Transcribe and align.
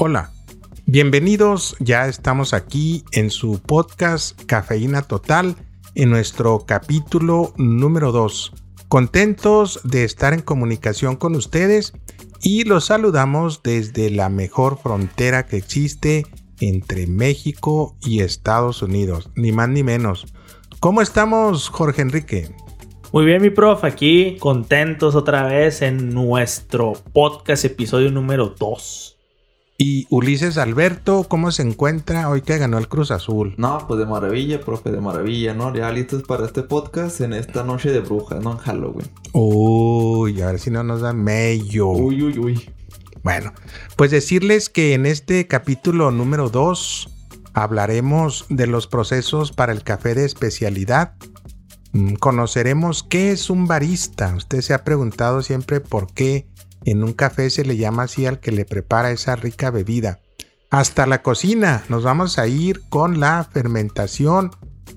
Hola, 0.00 0.30
bienvenidos, 0.86 1.74
ya 1.80 2.06
estamos 2.06 2.54
aquí 2.54 3.02
en 3.10 3.30
su 3.30 3.60
podcast 3.60 4.40
Cafeína 4.44 5.02
Total, 5.02 5.56
en 5.96 6.10
nuestro 6.10 6.66
capítulo 6.66 7.52
número 7.56 8.12
2. 8.12 8.52
Contentos 8.86 9.80
de 9.82 10.04
estar 10.04 10.34
en 10.34 10.42
comunicación 10.42 11.16
con 11.16 11.34
ustedes 11.34 11.94
y 12.40 12.62
los 12.62 12.84
saludamos 12.84 13.64
desde 13.64 14.10
la 14.10 14.28
mejor 14.28 14.78
frontera 14.78 15.46
que 15.46 15.56
existe 15.56 16.24
entre 16.60 17.08
México 17.08 17.96
y 18.00 18.20
Estados 18.20 18.82
Unidos, 18.82 19.30
ni 19.34 19.50
más 19.50 19.68
ni 19.68 19.82
menos. 19.82 20.32
¿Cómo 20.78 21.02
estamos, 21.02 21.68
Jorge 21.70 22.02
Enrique? 22.02 22.54
Muy 23.12 23.24
bien, 23.24 23.42
mi 23.42 23.50
prof, 23.50 23.82
aquí 23.82 24.36
contentos 24.38 25.16
otra 25.16 25.42
vez 25.42 25.82
en 25.82 26.14
nuestro 26.14 26.92
podcast 27.12 27.64
episodio 27.64 28.12
número 28.12 28.54
2. 28.56 29.17
Y 29.80 30.08
Ulises 30.10 30.58
Alberto, 30.58 31.26
¿cómo 31.28 31.52
se 31.52 31.62
encuentra 31.62 32.28
hoy 32.28 32.42
que 32.42 32.58
ganó 32.58 32.78
el 32.78 32.88
Cruz 32.88 33.12
Azul? 33.12 33.54
No, 33.58 33.86
pues 33.86 34.00
de 34.00 34.06
maravilla, 34.06 34.60
profe, 34.60 34.90
de 34.90 35.00
maravilla, 35.00 35.54
¿no? 35.54 35.72
Ya 35.72 35.92
listos 35.92 36.24
para 36.24 36.46
este 36.46 36.64
podcast 36.64 37.20
en 37.20 37.32
esta 37.32 37.62
noche 37.62 37.92
de 37.92 38.00
brujas, 38.00 38.42
¿no? 38.42 38.50
En 38.50 38.58
Halloween. 38.58 39.06
Uy, 39.34 40.42
a 40.42 40.46
ver 40.46 40.58
si 40.58 40.72
no 40.72 40.82
nos 40.82 41.02
dan 41.02 41.22
mello. 41.22 41.90
Uy, 41.90 42.20
uy, 42.24 42.38
uy. 42.40 42.70
Bueno, 43.22 43.52
pues 43.94 44.10
decirles 44.10 44.68
que 44.68 44.94
en 44.94 45.06
este 45.06 45.46
capítulo 45.46 46.10
número 46.10 46.48
2 46.48 47.08
hablaremos 47.52 48.46
de 48.48 48.66
los 48.66 48.88
procesos 48.88 49.52
para 49.52 49.72
el 49.72 49.84
café 49.84 50.16
de 50.16 50.24
especialidad. 50.24 51.14
Mm, 51.92 52.14
conoceremos 52.14 53.04
qué 53.04 53.30
es 53.30 53.48
un 53.48 53.68
barista. 53.68 54.34
Usted 54.34 54.60
se 54.60 54.74
ha 54.74 54.82
preguntado 54.82 55.40
siempre 55.42 55.78
por 55.78 56.12
qué 56.12 56.48
en 56.84 57.02
un 57.02 57.12
café 57.12 57.50
se 57.50 57.64
le 57.64 57.76
llama 57.76 58.04
así 58.04 58.26
al 58.26 58.40
que 58.40 58.52
le 58.52 58.64
prepara 58.64 59.10
esa 59.10 59.36
rica 59.36 59.70
bebida. 59.70 60.20
Hasta 60.70 61.06
la 61.06 61.22
cocina 61.22 61.84
nos 61.88 62.02
vamos 62.04 62.38
a 62.38 62.46
ir 62.46 62.82
con 62.88 63.20
la 63.20 63.48
fermentación 63.50 64.50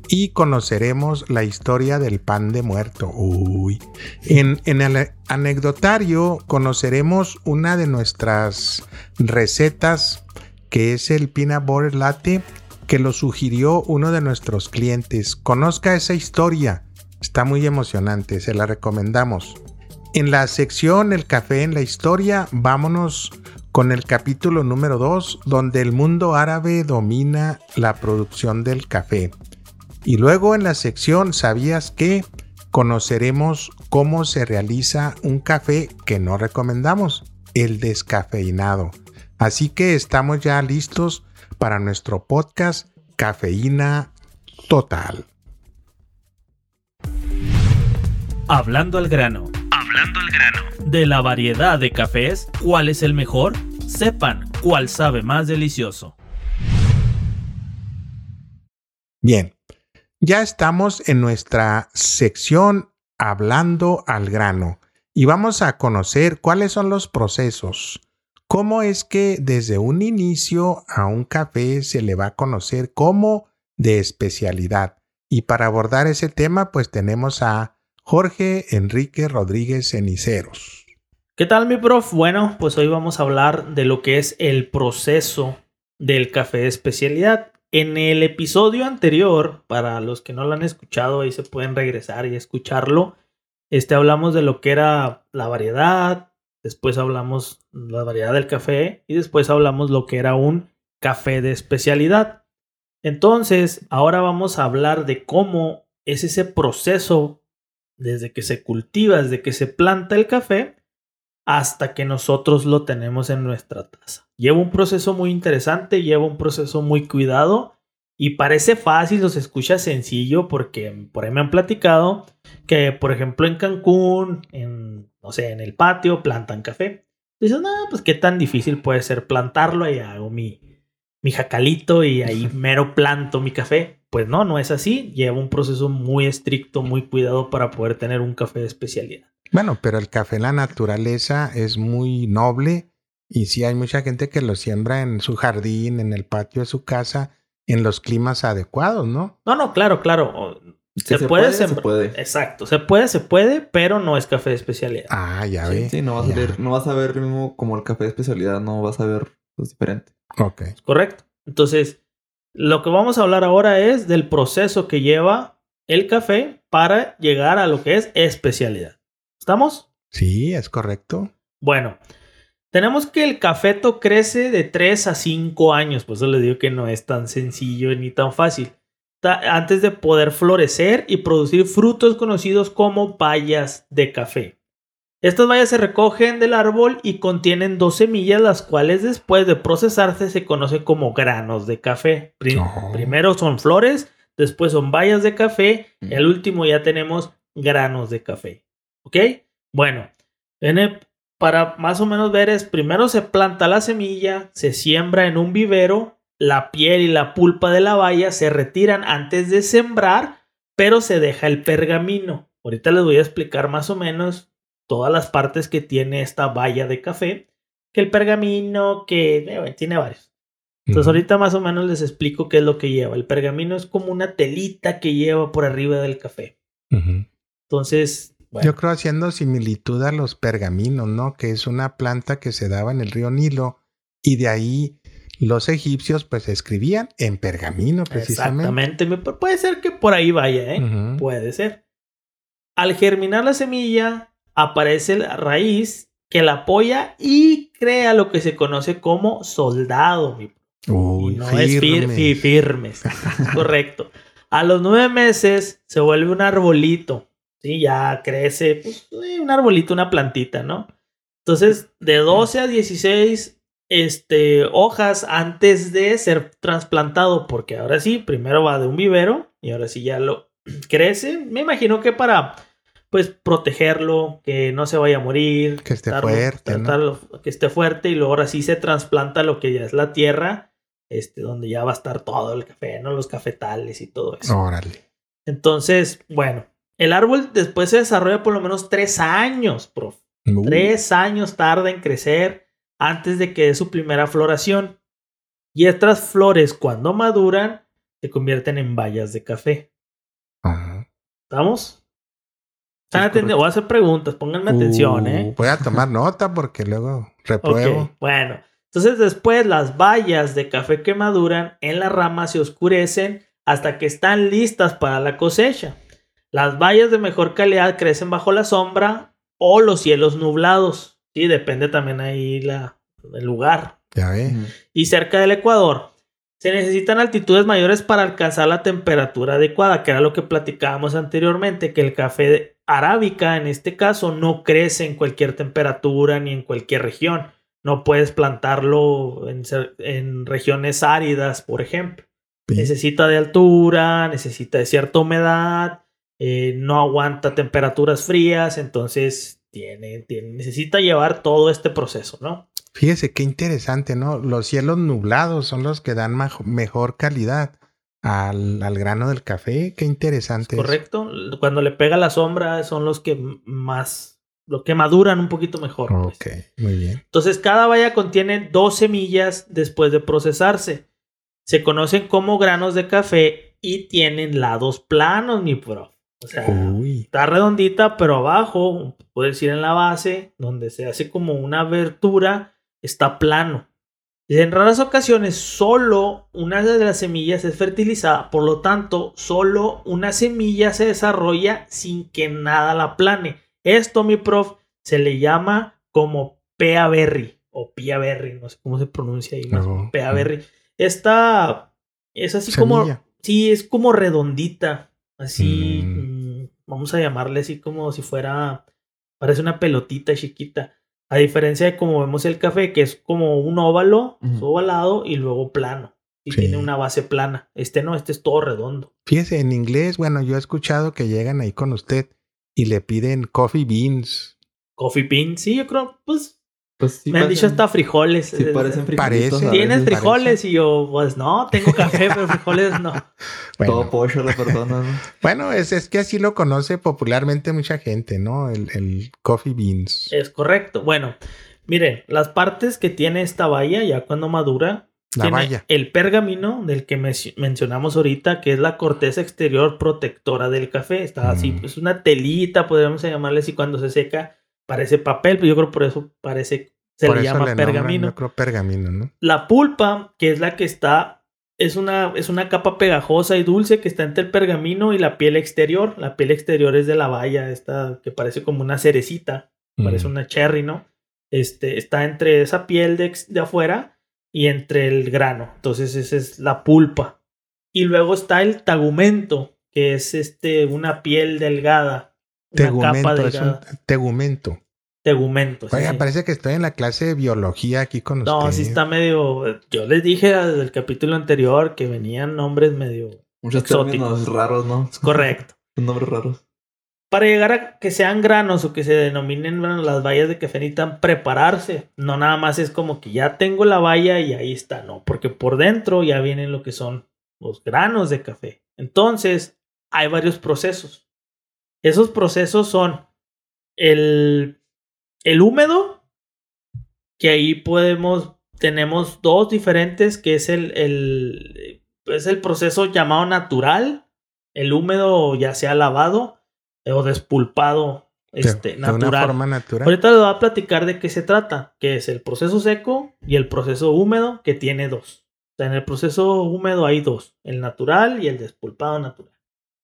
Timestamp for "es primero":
202.50-203.08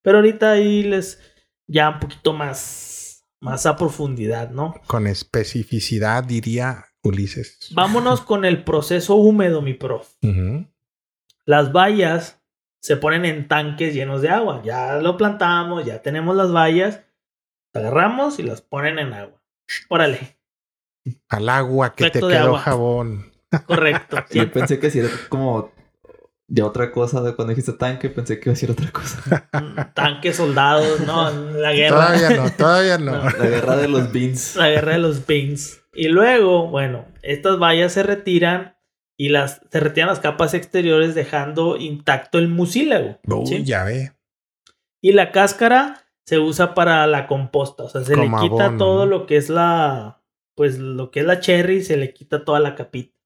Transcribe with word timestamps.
Pero 0.01 0.19
ahorita 0.19 0.51
ahí 0.51 0.83
les 0.83 1.21
ya 1.67 1.89
un 1.89 1.99
poquito 1.99 2.33
más, 2.33 3.25
más 3.41 3.65
a 3.65 3.75
profundidad, 3.75 4.49
¿no? 4.51 4.73
Con 4.87 5.07
especificidad, 5.07 6.23
diría 6.23 6.85
Ulises. 7.03 7.69
Vámonos 7.73 8.21
con 8.21 8.45
el 8.45 8.63
proceso 8.63 9.15
húmedo, 9.15 9.61
mi 9.61 9.73
prof. 9.73 10.09
Las 11.45 11.71
bayas 11.71 12.41
se 12.81 12.97
ponen 12.97 13.25
en 13.25 13.47
tanques 13.47 13.93
llenos 13.93 14.21
de 14.21 14.29
agua. 14.29 14.61
Ya 14.63 14.95
lo 14.97 15.17
plantamos, 15.17 15.85
ya 15.85 16.01
tenemos 16.01 16.35
las 16.35 16.51
bayas. 16.51 17.03
Agarramos 17.73 18.39
y 18.39 18.43
las 18.43 18.61
ponen 18.61 18.99
en 18.99 19.13
agua. 19.13 19.41
Órale, 19.89 20.37
Al 21.29 21.49
agua 21.49 21.93
que 21.95 22.09
te 22.09 22.19
quedó 22.19 22.29
agua. 22.47 22.59
jabón. 22.59 23.31
correcto. 23.65 24.17
Sí, 24.29 24.39
Yo 24.39 24.51
pensé 24.51 24.79
que 24.79 24.89
si 24.89 24.99
era 24.99 25.09
como 25.29 25.71
de 26.47 26.61
otra 26.61 26.91
cosa, 26.91 27.21
de 27.21 27.35
cuando 27.35 27.49
dijiste 27.49 27.73
tanque, 27.73 28.09
pensé 28.09 28.39
que 28.39 28.49
iba 28.49 28.51
a 28.51 28.55
decir 28.55 28.71
otra 28.71 28.89
cosa. 28.91 29.49
Tanques, 29.93 30.37
soldados, 30.37 31.01
¿no? 31.01 31.29
La 31.29 31.73
guerra. 31.73 32.07
Todavía 32.07 32.29
no, 32.37 32.51
todavía 32.51 32.97
no. 32.97 33.11
No. 33.17 33.29
La 33.29 33.47
guerra 33.47 33.75
de 33.75 33.87
los 33.89 34.11
beans. 34.13 34.55
La 34.55 34.69
guerra 34.69 34.93
de 34.93 34.99
los 34.99 35.25
beans. 35.25 35.81
Y 35.93 36.07
luego, 36.07 36.69
bueno, 36.69 37.05
estas 37.21 37.59
vallas 37.59 37.91
se 37.91 38.03
retiran 38.03 38.77
y 39.17 39.29
las 39.29 39.61
se 39.69 39.79
retiran 39.79 40.07
las 40.07 40.19
capas 40.19 40.53
exteriores 40.53 41.15
dejando 41.15 41.75
intacto 41.75 42.37
el 42.39 42.47
mucílago. 42.47 43.19
Uy, 43.25 43.47
¿sí? 43.47 43.63
ya 43.65 43.83
ve. 43.83 44.13
Y 45.01 45.11
la 45.11 45.31
cáscara 45.31 46.05
se 46.25 46.39
usa 46.39 46.73
para 46.73 47.07
la 47.07 47.27
composta, 47.27 47.83
o 47.83 47.89
sea, 47.89 48.03
se 48.03 48.13
Como 48.13 48.37
le 48.37 48.49
quita 48.49 48.65
abono, 48.65 48.77
todo 48.77 49.05
¿no? 49.05 49.11
lo 49.11 49.25
que 49.25 49.37
es 49.37 49.49
la 49.49 50.21
pues 50.55 50.79
lo 50.79 51.11
que 51.11 51.21
es 51.21 51.25
la 51.25 51.39
cherry, 51.39 51.83
se 51.83 51.97
le 51.97 52.13
quita 52.13 52.43
toda 52.43 52.59
la 52.59 52.75
capita. 52.75 53.16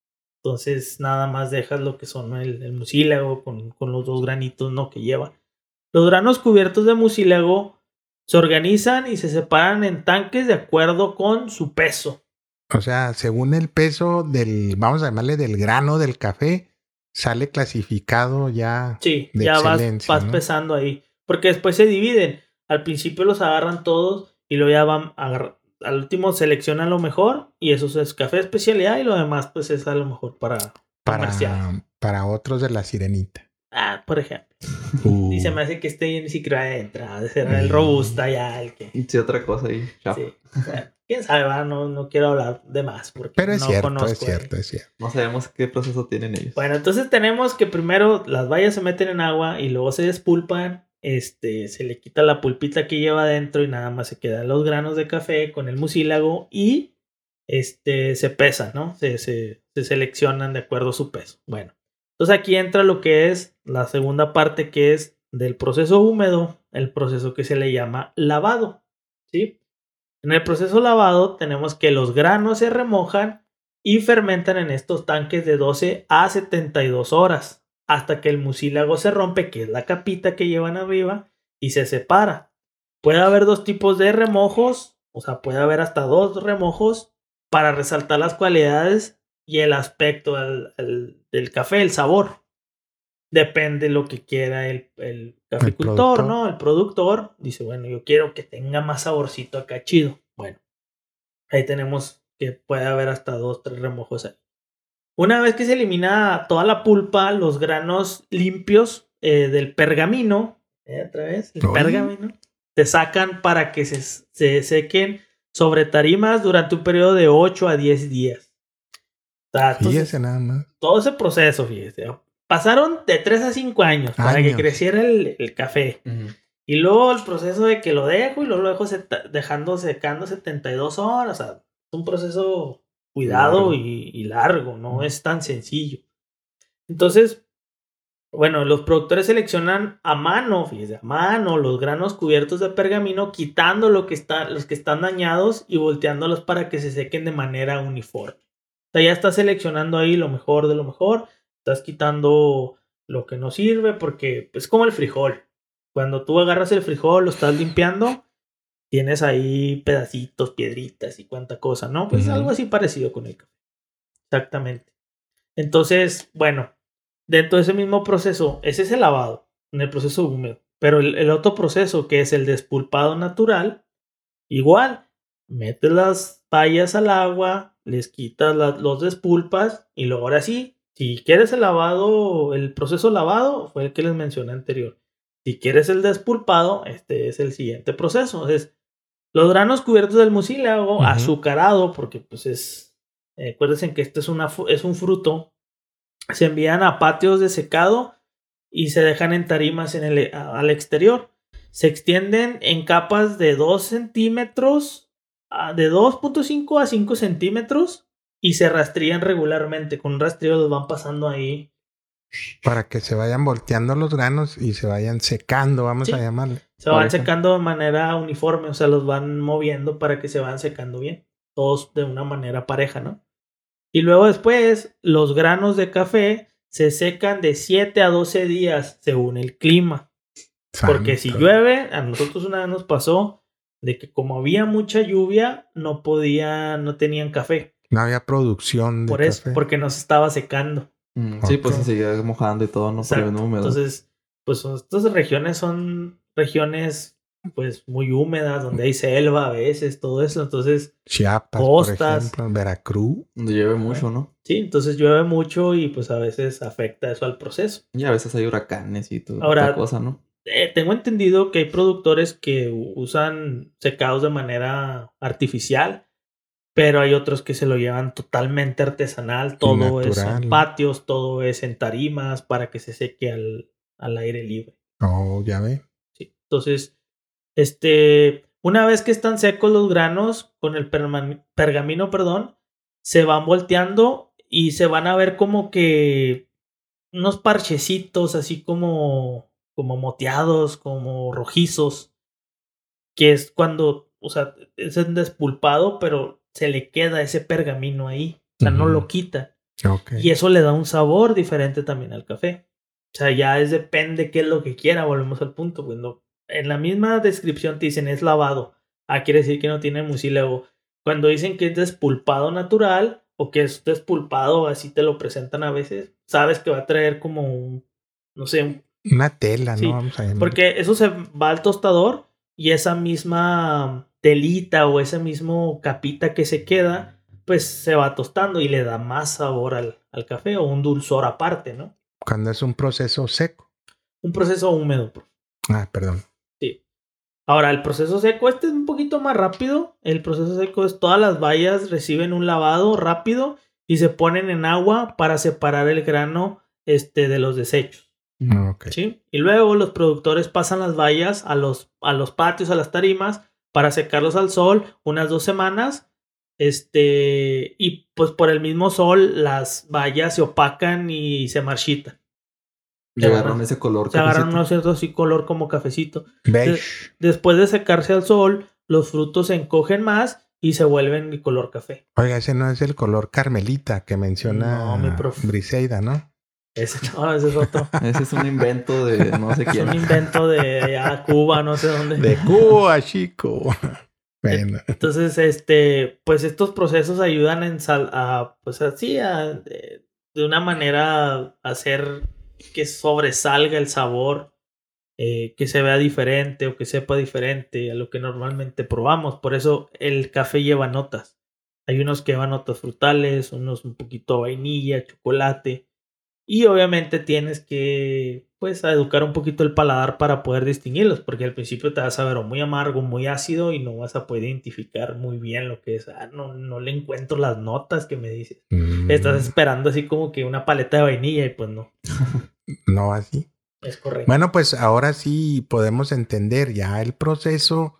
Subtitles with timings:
[0.43, 4.71] Entonces, nada más dejas lo que son el, el mucílago con, con los dos granitos,
[4.71, 4.89] ¿no?
[4.89, 5.33] que lleva.
[5.93, 7.79] Los granos cubiertos de mucílago
[8.25, 12.24] se organizan y se separan en tanques de acuerdo con su peso.
[12.74, 16.71] O sea, según el peso del, vamos a llamarle del grano del café,
[17.13, 18.98] sale clasificado ya.
[19.01, 20.31] Sí, de ya vas, excelencia, vas ¿no?
[20.31, 21.03] pesando ahí.
[21.25, 22.39] Porque después se dividen.
[22.67, 25.13] Al principio los agarran todos y luego ya van.
[25.83, 29.69] Al último seleccionan lo mejor y eso es café de especialidad y lo demás pues
[29.69, 30.57] es a lo mejor para
[31.05, 31.51] comercial.
[31.51, 33.50] para, para otros de la sirenita.
[33.71, 34.47] Ah, por ejemplo.
[35.05, 37.21] Uh, Y se me hace que este ni siquiera entra.
[37.21, 38.91] De ser el robusta ya el que...
[39.07, 39.89] Sí, otra cosa ahí.
[40.15, 40.33] Sí.
[41.07, 41.63] Quién sabe, va?
[41.65, 44.67] No, no quiero hablar de más porque Pero es no cierto, conozco es cierto, es
[44.67, 44.91] cierto.
[45.00, 46.53] No sabemos qué proceso tienen ellos.
[46.53, 50.85] Bueno, entonces tenemos que primero las bayas se meten en agua y luego se despulpan.
[51.01, 54.63] Este, se le quita la pulpita que lleva adentro y nada más se quedan los
[54.63, 56.96] granos de café con el mucílago y
[57.48, 58.96] este, se pesan, ¿no?
[58.96, 61.39] Se, se, se seleccionan de acuerdo a su peso.
[61.48, 61.74] Bueno,
[62.13, 66.93] entonces aquí entra lo que es la segunda parte que es del proceso húmedo, el
[66.93, 68.84] proceso que se le llama lavado,
[69.31, 69.60] ¿sí?
[70.24, 73.43] En el proceso lavado tenemos que los granos se remojan
[73.84, 79.11] y fermentan en estos tanques de 12 a 72 horas hasta que el mucílago se
[79.11, 81.29] rompe, que es la capita que llevan arriba,
[81.61, 82.51] y se separa.
[83.01, 87.13] Puede haber dos tipos de remojos, o sea, puede haber hasta dos remojos
[87.50, 92.41] para resaltar las cualidades y el aspecto del, el- del café, el sabor.
[93.33, 96.17] Depende lo que quiera el, el caficultor.
[96.27, 96.47] ¿no?
[96.50, 100.19] El productor dice, bueno, yo quiero que tenga más saborcito acá chido.
[100.35, 100.59] Bueno,
[101.50, 104.33] ahí tenemos que puede haber hasta dos, tres remojos ahí.
[105.15, 111.05] Una vez que se elimina toda la pulpa, los granos limpios eh, del pergamino, eh,
[111.07, 112.29] otra vez, el pergamino,
[112.75, 114.01] se sacan para que se,
[114.31, 115.21] se sequen
[115.53, 118.53] sobre tarimas durante un periodo de 8 a 10 días.
[119.53, 120.65] O sea, entonces, Fíjese nada más.
[120.79, 122.05] todo ese proceso, fíjese.
[122.47, 126.01] Pasaron de 3 a 5 años, para que creciera el, el café.
[126.65, 128.85] Y luego el proceso de que lo dejo y luego lo dejo
[129.31, 131.39] dejando secando 72 horas.
[131.39, 132.80] O sea, es un proceso
[133.13, 133.73] cuidado Largo.
[133.73, 135.99] Y, y largo, no es tan sencillo.
[136.87, 137.45] Entonces,
[138.33, 143.89] bueno, los productores seleccionan a mano, fíjese, a mano los granos cubiertos de pergamino, quitando
[143.89, 147.81] lo que está, los que están dañados y volteándolos para que se sequen de manera
[147.81, 148.39] uniforme.
[148.39, 151.27] O sea, ya estás seleccionando ahí lo mejor de lo mejor,
[151.57, 152.77] estás quitando
[153.07, 155.43] lo que no sirve porque es como el frijol.
[155.93, 158.23] Cuando tú agarras el frijol, lo estás limpiando,
[158.91, 162.07] tienes ahí pedacitos, piedritas y cuánta cosa, ¿no?
[162.10, 163.51] Pues algo así parecido con el café.
[164.29, 164.93] Exactamente.
[165.57, 166.71] Entonces, bueno,
[167.27, 170.60] dentro de ese mismo proceso, ese es el lavado, en el proceso húmedo.
[170.79, 173.86] Pero el, el otro proceso, que es el despulpado natural,
[174.50, 175.10] igual,
[175.50, 181.24] metes las bayas al agua, les quitas la- los despulpas y luego ahora sí, si
[181.24, 185.00] quieres el lavado, el proceso lavado fue el que les mencioné anterior.
[185.45, 188.38] Si quieres el despulpado, este es el siguiente proceso.
[188.43, 188.75] Entonces,
[189.33, 192.95] los granos cubiertos del mucílago, azucarado, porque pues es,
[193.38, 195.53] eh, acuérdense que este es, una, es un fruto,
[196.33, 198.15] se envían a patios de secado
[198.71, 201.29] y se dejan en tarimas en el, a- al exterior.
[201.71, 205.11] Se extienden en capas de 2 centímetros,
[205.50, 208.07] a- de 2.5 a 5 centímetros
[208.41, 209.97] y se rastrillan regularmente.
[209.97, 211.71] Con un rastrillo los van pasando ahí
[212.63, 216.13] Para que se vayan volteando los granos y se vayan secando, vamos Sí.
[216.13, 216.61] a llamarle.
[216.81, 220.57] Se van secando de manera uniforme, o sea, los van moviendo para que se van
[220.57, 221.27] secando bien.
[221.55, 223.23] Todos de una manera pareja, ¿no?
[223.93, 229.38] Y luego después, los granos de café se secan de 7 a 12 días según
[229.38, 230.11] el clima.
[230.88, 233.43] Porque si llueve, a nosotros una vez nos pasó
[233.83, 237.75] de que como había mucha lluvia, no podía, no tenían café.
[237.91, 239.53] No había producción de Por eso, café.
[239.53, 240.91] porque no se estaba secando.
[241.15, 243.01] Mm, Sí, pues se seguía mojando y todo, ¿no?
[243.31, 243.67] No húmedo.
[243.67, 244.09] Entonces,
[244.45, 247.17] pues estas regiones son regiones
[247.55, 250.43] pues muy húmedas, donde hay selva a veces, todo eso.
[250.43, 251.97] Entonces, Chiapas, Costas.
[252.29, 253.17] por ejemplo, Veracruz.
[253.33, 254.35] Donde llueve mucho, ¿no?
[254.43, 257.81] sí, entonces llueve mucho y pues a veces afecta eso al proceso.
[257.93, 260.23] Y a veces hay huracanes y toda Ahora- cosa, ¿no?
[260.45, 266.07] Eh, tengo entendido que hay productores que usan secados de manera artificial,
[266.73, 269.57] pero hay otros que se lo llevan totalmente artesanal.
[269.59, 273.69] Todo es en patios, todo es en tarimas para que se seque al,
[274.00, 274.77] al aire libre.
[275.00, 275.83] Oh, ya ve.
[276.51, 276.98] Entonces,
[277.55, 282.58] este, una vez que están secos los granos con el pergamino, perdón,
[283.01, 286.50] se van volteando y se van a ver como que
[287.13, 292.13] unos parchecitos así como como moteados, como rojizos,
[293.15, 298.63] que es cuando, o sea, es despulpado, pero se le queda ese pergamino ahí, o
[298.63, 299.55] sea, no lo quita.
[300.22, 302.67] Y eso le da un sabor diferente también al café.
[303.13, 305.86] O sea, ya es depende qué es lo que quiera, volvemos al punto.
[305.86, 308.74] Cuando en la misma descripción te dicen es lavado,
[309.08, 310.65] ah, quiere decir que no tiene mucílago.
[311.03, 315.72] Cuando dicen que es despulpado natural o que es despulpado, así te lo presentan a
[315.72, 317.86] veces, sabes que va a traer como un,
[318.36, 319.93] no sé, un- Una tela, Sí, ¿no?
[319.93, 325.81] Vamos a porque eso se va al tostador y esa misma telita o esa mismo
[325.81, 330.25] capita que se queda, pues se va tostando y le da más sabor al, al
[330.27, 331.98] café o un dulzor aparte, ¿no?
[332.24, 333.72] Cuando es un proceso seco.
[334.22, 335.12] Un proceso húmedo.
[335.70, 336.22] Ah, perdón.
[337.51, 339.98] Ahora, el proceso seco, este es un poquito más rápido.
[340.03, 344.63] El proceso seco es todas las bayas reciben un lavado rápido y se ponen en
[344.63, 348.10] agua para separar el grano este, de los desechos.
[348.70, 348.88] Ok.
[348.91, 349.25] ¿sí?
[349.31, 353.42] Y luego los productores pasan las bayas a los, a los patios, a las tarimas,
[353.74, 356.09] para secarlos al sol unas dos semanas.
[356.57, 362.21] Este, y pues por el mismo sol las bayas se opacan y se marchitan.
[363.15, 364.11] Y agarran ese color.
[364.11, 364.55] Se agarran cafecito.
[364.55, 366.25] unos ciertos así color como cafecito.
[366.45, 366.81] Beige.
[367.19, 371.71] Después de secarse al sol, los frutos se encogen más y se vuelven de color
[371.71, 372.07] café.
[372.15, 375.45] Oiga, ese no es el color carmelita que menciona No, mi profe.
[375.47, 376.31] Briseida, ¿no?
[376.74, 377.85] Ese, no, ese es otro.
[378.01, 379.89] Ese es un invento de no sé Es quién.
[379.89, 382.15] un invento de allá, Cuba, no sé dónde.
[382.15, 383.75] De Cuba, chico.
[384.41, 384.79] bueno.
[384.87, 390.61] Entonces, este, pues estos procesos ayudan en sal a, pues así, a, de, de una
[390.61, 392.21] manera hacer
[392.63, 394.55] que sobresalga el sabor,
[395.17, 399.35] eh, que se vea diferente o que sepa diferente a lo que normalmente probamos.
[399.39, 401.39] Por eso el café lleva notas.
[401.87, 405.87] Hay unos que llevan notas frutales, unos un poquito vainilla, chocolate.
[406.47, 411.45] Y obviamente tienes que, pues, a educar un poquito el paladar para poder distinguirlos, porque
[411.45, 414.27] al principio te vas a ver o muy amargo, muy ácido y no vas a
[414.27, 416.07] poder identificar muy bien lo que es.
[416.07, 418.61] Ah, no, no le encuentro las notas que me dices.
[418.69, 421.91] Mm, Estás esperando así como que una paleta de vainilla y pues no,
[422.87, 423.51] No así.
[423.81, 424.27] es correcto.
[424.27, 427.97] Bueno, pues ahora sí podemos entender ya el proceso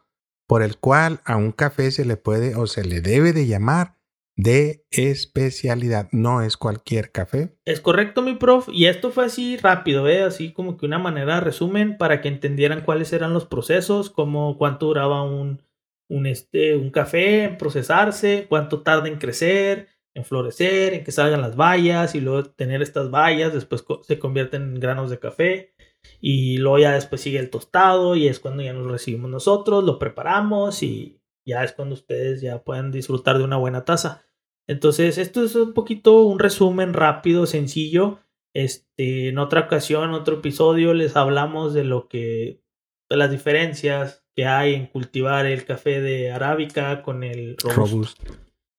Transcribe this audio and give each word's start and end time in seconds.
por 0.48 0.62
el 0.62 0.78
cual 0.78 1.22
a 1.26 1.38
un 1.38 1.54
café 1.54 1.90
se 1.90 2.06
le 2.06 2.18
puede 2.18 2.56
o 2.56 2.68
se 2.68 2.84
le 2.86 3.02
debe 3.02 3.34
de 3.34 3.48
llamar 3.48 3.96
de 4.36 4.86
especialidad. 4.92 6.10
No 6.12 6.42
es 6.42 6.58
cualquier 6.58 7.12
café. 7.12 7.56
Es 7.66 7.82
correcto, 7.82 8.22
mi 8.22 8.36
prof. 8.36 8.70
Y 8.72 8.86
esto 8.86 9.12
fue 9.12 9.26
así 9.26 9.58
rápido, 9.58 10.08
¿eh? 10.08 10.24
Así 10.24 10.54
como 10.54 10.78
que 10.78 10.86
una 10.86 11.00
manera 11.00 11.36
de 11.36 11.42
resumen 11.42 11.98
para 11.98 12.22
que 12.22 12.30
entendieran 12.30 12.82
cuáles 12.82 13.14
eran 13.14 13.34
los 13.34 13.46
procesos, 13.46 14.10
como 14.10 14.58
cuánto 14.58 14.88
duraba 14.88 15.24
un, 15.24 15.62
un, 16.10 16.26
este, 16.26 16.76
un 16.76 16.92
café 16.92 17.44
en 17.44 17.58
procesarse, 17.58 18.46
cuánto 18.50 18.82
tarda 18.82 19.08
en 19.08 19.18
crecer, 19.18 19.88
en 20.14 20.26
florecer, 20.26 20.94
en 20.94 21.04
que 21.04 21.12
salgan 21.12 21.42
las 21.42 21.56
bayas 21.56 22.16
y 22.16 22.22
luego 22.22 22.44
tener 22.44 22.82
estas 22.82 23.12
bayas, 23.12 23.54
después 23.54 23.86
se 24.04 24.20
convierten 24.20 24.64
en 24.64 24.80
granos 24.80 25.10
de 25.10 25.20
café 25.20 25.74
y 26.20 26.58
luego 26.58 26.80
ya 26.80 26.94
después 26.94 27.22
sigue 27.22 27.40
el 27.40 27.50
tostado 27.50 28.16
y 28.16 28.28
es 28.28 28.40
cuando 28.40 28.64
ya 28.64 28.74
nos 28.74 28.92
recibimos 28.92 29.30
nosotros, 29.30 29.84
lo 29.84 30.00
preparamos 30.00 30.84
y 30.84 31.21
ya 31.46 31.64
es 31.64 31.74
cuando 31.74 31.96
ustedes 31.96 32.42
ya 32.42 32.64
pueden 32.64 32.92
disfrutar 32.92 33.38
de 33.38 33.44
una 33.44 33.58
buena 33.58 33.86
taza. 33.86 34.24
Entonces, 34.68 35.18
esto 35.18 35.44
es 35.44 35.56
un 35.56 35.74
poquito 35.74 36.24
un 36.24 36.40
resumen 36.40 36.94
rápido, 36.94 37.46
sencillo. 37.46 38.20
Este, 38.54 39.30
en 39.30 39.38
otra 39.38 39.62
ocasión, 39.62 40.14
otro 40.14 40.38
episodio, 40.38 40.94
les 40.94 41.16
hablamos 41.16 41.74
de 41.74 41.84
lo 41.84 42.08
que, 42.08 42.62
de 43.10 43.18
las 43.18 43.32
diferencias 43.32 44.26
que 44.36 44.46
hay 44.46 44.76
en 44.76 44.88
cultivar 44.88 45.46
el 45.46 45.66
café 45.66 46.02
de 46.02 46.32
arábica 46.32 47.02
con 47.02 47.24
el 47.24 47.58
robusto. 47.58 47.76
Robusto. 47.76 48.34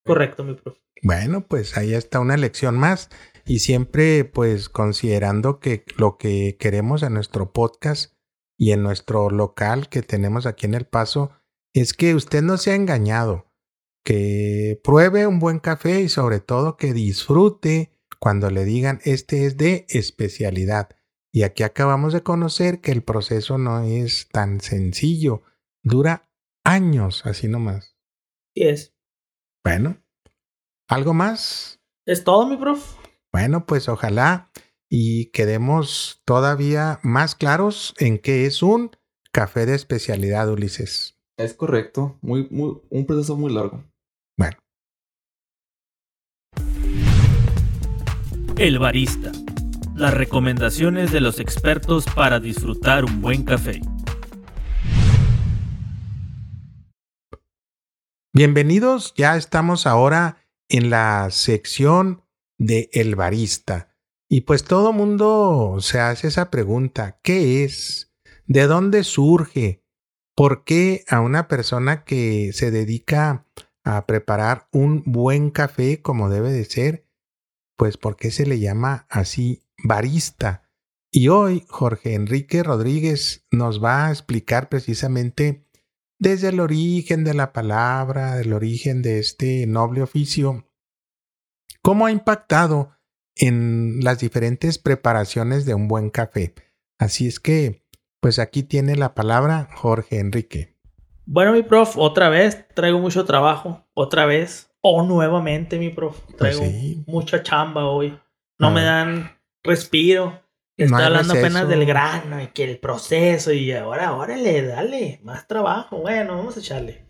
Correcto, 0.05 0.45
mi 0.45 0.55
profe. 0.55 0.81
Bueno, 1.03 1.47
pues 1.47 1.77
ahí 1.77 1.95
está 1.95 2.21
una 2.21 2.37
lección 2.37 2.77
más. 2.77 3.11
Y 3.45 3.59
siempre, 3.59 4.25
pues, 4.25 4.69
considerando 4.69 5.59
que 5.59 5.85
lo 5.97 6.17
que 6.17 6.57
queremos 6.59 7.03
en 7.03 7.15
nuestro 7.15 7.53
podcast 7.53 8.15
y 8.57 8.71
en 8.71 8.83
nuestro 8.83 9.31
local 9.31 9.89
que 9.89 10.03
tenemos 10.03 10.47
aquí 10.47 10.67
en 10.67 10.75
El 10.75 10.87
Paso 10.87 11.33
es 11.73 11.95
que 11.95 12.15
usted 12.15 12.43
no 12.43 12.59
sea 12.59 12.75
engañado, 12.75 13.51
que 14.05 14.81
pruebe 14.83 15.27
un 15.27 15.39
buen 15.39 15.59
café 15.59 16.01
y 16.01 16.09
sobre 16.09 16.41
todo 16.41 16.77
que 16.77 16.93
disfrute 16.93 17.93
cuando 18.19 18.51
le 18.51 18.65
digan 18.65 19.01
este 19.05 19.47
es 19.47 19.57
de 19.57 19.87
especialidad. 19.89 20.91
Y 21.33 21.45
aquí 21.45 21.63
acabamos 21.63 22.13
de 22.13 22.23
conocer 22.23 22.81
que 22.81 22.93
el 22.93 23.03
proceso 23.03 23.57
no 23.59 23.83
es 23.83 24.29
tan 24.29 24.61
sencillo, 24.61 25.43
dura 25.83 26.31
años, 26.63 27.25
así 27.25 27.49
nomás. 27.49 27.97
Sí 28.55 28.65
es. 28.65 28.95
Bueno, 29.65 30.03
¿algo 30.89 31.15
más? 31.15 31.81
Es 32.05 32.25
todo, 32.25 32.47
mi 32.47 32.57
profe. 32.57 32.97
Bueno, 33.33 33.65
pues 33.65 33.89
ojalá 33.89 34.51
y 34.91 35.31
quedemos 35.31 36.21
todavía 36.27 37.01
más 37.03 37.35
claros 37.35 37.95
en 37.99 38.19
qué 38.19 38.45
es 38.45 38.63
un 38.63 38.91
café 39.33 39.65
de 39.65 39.75
especialidad, 39.75 40.51
Ulises. 40.51 41.12
Es 41.39 41.55
correcto. 41.55 42.19
Muy, 42.21 42.47
muy, 42.51 42.81
un 42.91 43.07
proceso 43.07 43.37
muy 43.37 43.53
largo. 43.53 43.85
Bueno, 44.37 44.59
El 48.59 48.79
barista. 48.79 49.33
Las 49.97 50.15
recomendaciones 50.15 51.11
de 51.11 51.21
los 51.21 51.41
expertos 51.41 52.05
para 52.15 52.39
disfrutar 52.39 53.05
un 53.05 53.21
buen 53.21 53.45
café. 53.45 53.81
Bienvenidos, 58.35 59.13
ya 59.15 59.37
estamos 59.37 59.87
ahora 59.87 60.39
en 60.69 60.91
la 60.91 61.29
sección 61.31 62.23
de 62.59 62.89
El 62.93 63.15
Barista. 63.15 63.95
Y 64.31 64.43
pues 64.43 64.65
todo 64.65 64.93
mundo 64.93 65.77
se 65.81 66.01
hace 66.01 66.29
esa 66.29 66.51
pregunta, 66.51 67.21
¿qué 67.23 67.65
es? 67.65 68.15
¿De 68.47 68.67
dónde 68.67 69.05
surge? 69.05 69.82
¿Por 70.35 70.65
qué 70.65 71.05
a 71.09 71.21
una 71.21 71.47
persona 71.49 72.05
que 72.05 72.53
se 72.53 72.71
dedica 72.71 73.47
a 73.85 74.07
preparar 74.07 74.69
un 74.73 75.03
buen 75.05 75.51
café 75.51 76.01
como 76.01 76.31
debe 76.31 76.53
de 76.53 76.65
ser, 76.65 77.07
pues 77.77 77.97
por 77.97 78.17
qué 78.17 78.31
se 78.31 78.47
le 78.47 78.59
llama 78.59 79.07
así 79.11 79.63
barista? 79.83 80.71
Y 81.11 81.29
hoy 81.29 81.65
Jorge 81.69 82.15
Enrique 82.15 82.63
Rodríguez 82.63 83.47
nos 83.51 83.85
va 83.85 84.07
a 84.07 84.11
explicar 84.11 84.71
precisamente 84.71 85.67
desde 86.19 86.49
el 86.49 86.61
origen 86.61 87.25
de 87.25 87.35
la 87.35 87.53
palabra, 87.53 88.37
del 88.37 88.53
origen 88.55 89.03
de 89.03 89.19
este 89.19 89.67
noble 89.67 90.03
oficio, 90.03 90.67
cómo 91.83 92.07
ha 92.07 92.13
impactado 92.13 92.97
en 93.35 94.01
las 94.03 94.21
diferentes 94.21 94.79
preparaciones 94.79 95.67
de 95.67 95.75
un 95.75 95.89
buen 95.89 96.11
café. 96.11 96.55
Así 96.99 97.27
es 97.27 97.41
que, 97.41 97.82
pues 98.23 98.39
aquí 98.39 98.63
tiene 98.63 98.95
la 98.95 99.17
palabra 99.17 99.69
Jorge 99.75 100.21
Enrique. 100.21 100.77
Bueno, 101.27 101.53
mi 101.53 101.65
prof, 101.65 101.99
otra 101.99 102.29
vez 102.29 102.69
traigo 102.73 103.01
mucho 103.01 103.25
trabajo, 103.25 103.85
otra 103.95 104.27
vez, 104.27 104.71
o 104.81 105.03
nuevamente, 105.03 105.77
mi 105.77 105.89
prof, 105.89 106.21
Pues 106.27 106.37
traigo 106.37 106.63
sí. 106.63 107.03
mucha 107.09 107.43
chamba 107.43 107.87
hoy. 107.87 108.17
No 108.61 108.71
me 108.71 108.77
ver. 108.81 108.85
dan 108.85 109.39
respiro. 109.65 110.41
Estoy 110.77 111.03
hablando 111.03 111.35
apenas 111.35 111.69
del 111.69 111.85
grano 111.85 112.41
y 112.41 112.47
que 112.49 112.63
el 112.63 112.79
proceso 112.79 113.53
y 113.53 113.73
ahora, 113.73 114.15
órale, 114.15 114.63
dale, 114.63 115.19
más 115.25 115.49
trabajo. 115.49 115.99
Bueno, 115.99 116.37
vamos 116.37 116.57
a 116.57 116.61
echarle. 116.61 117.09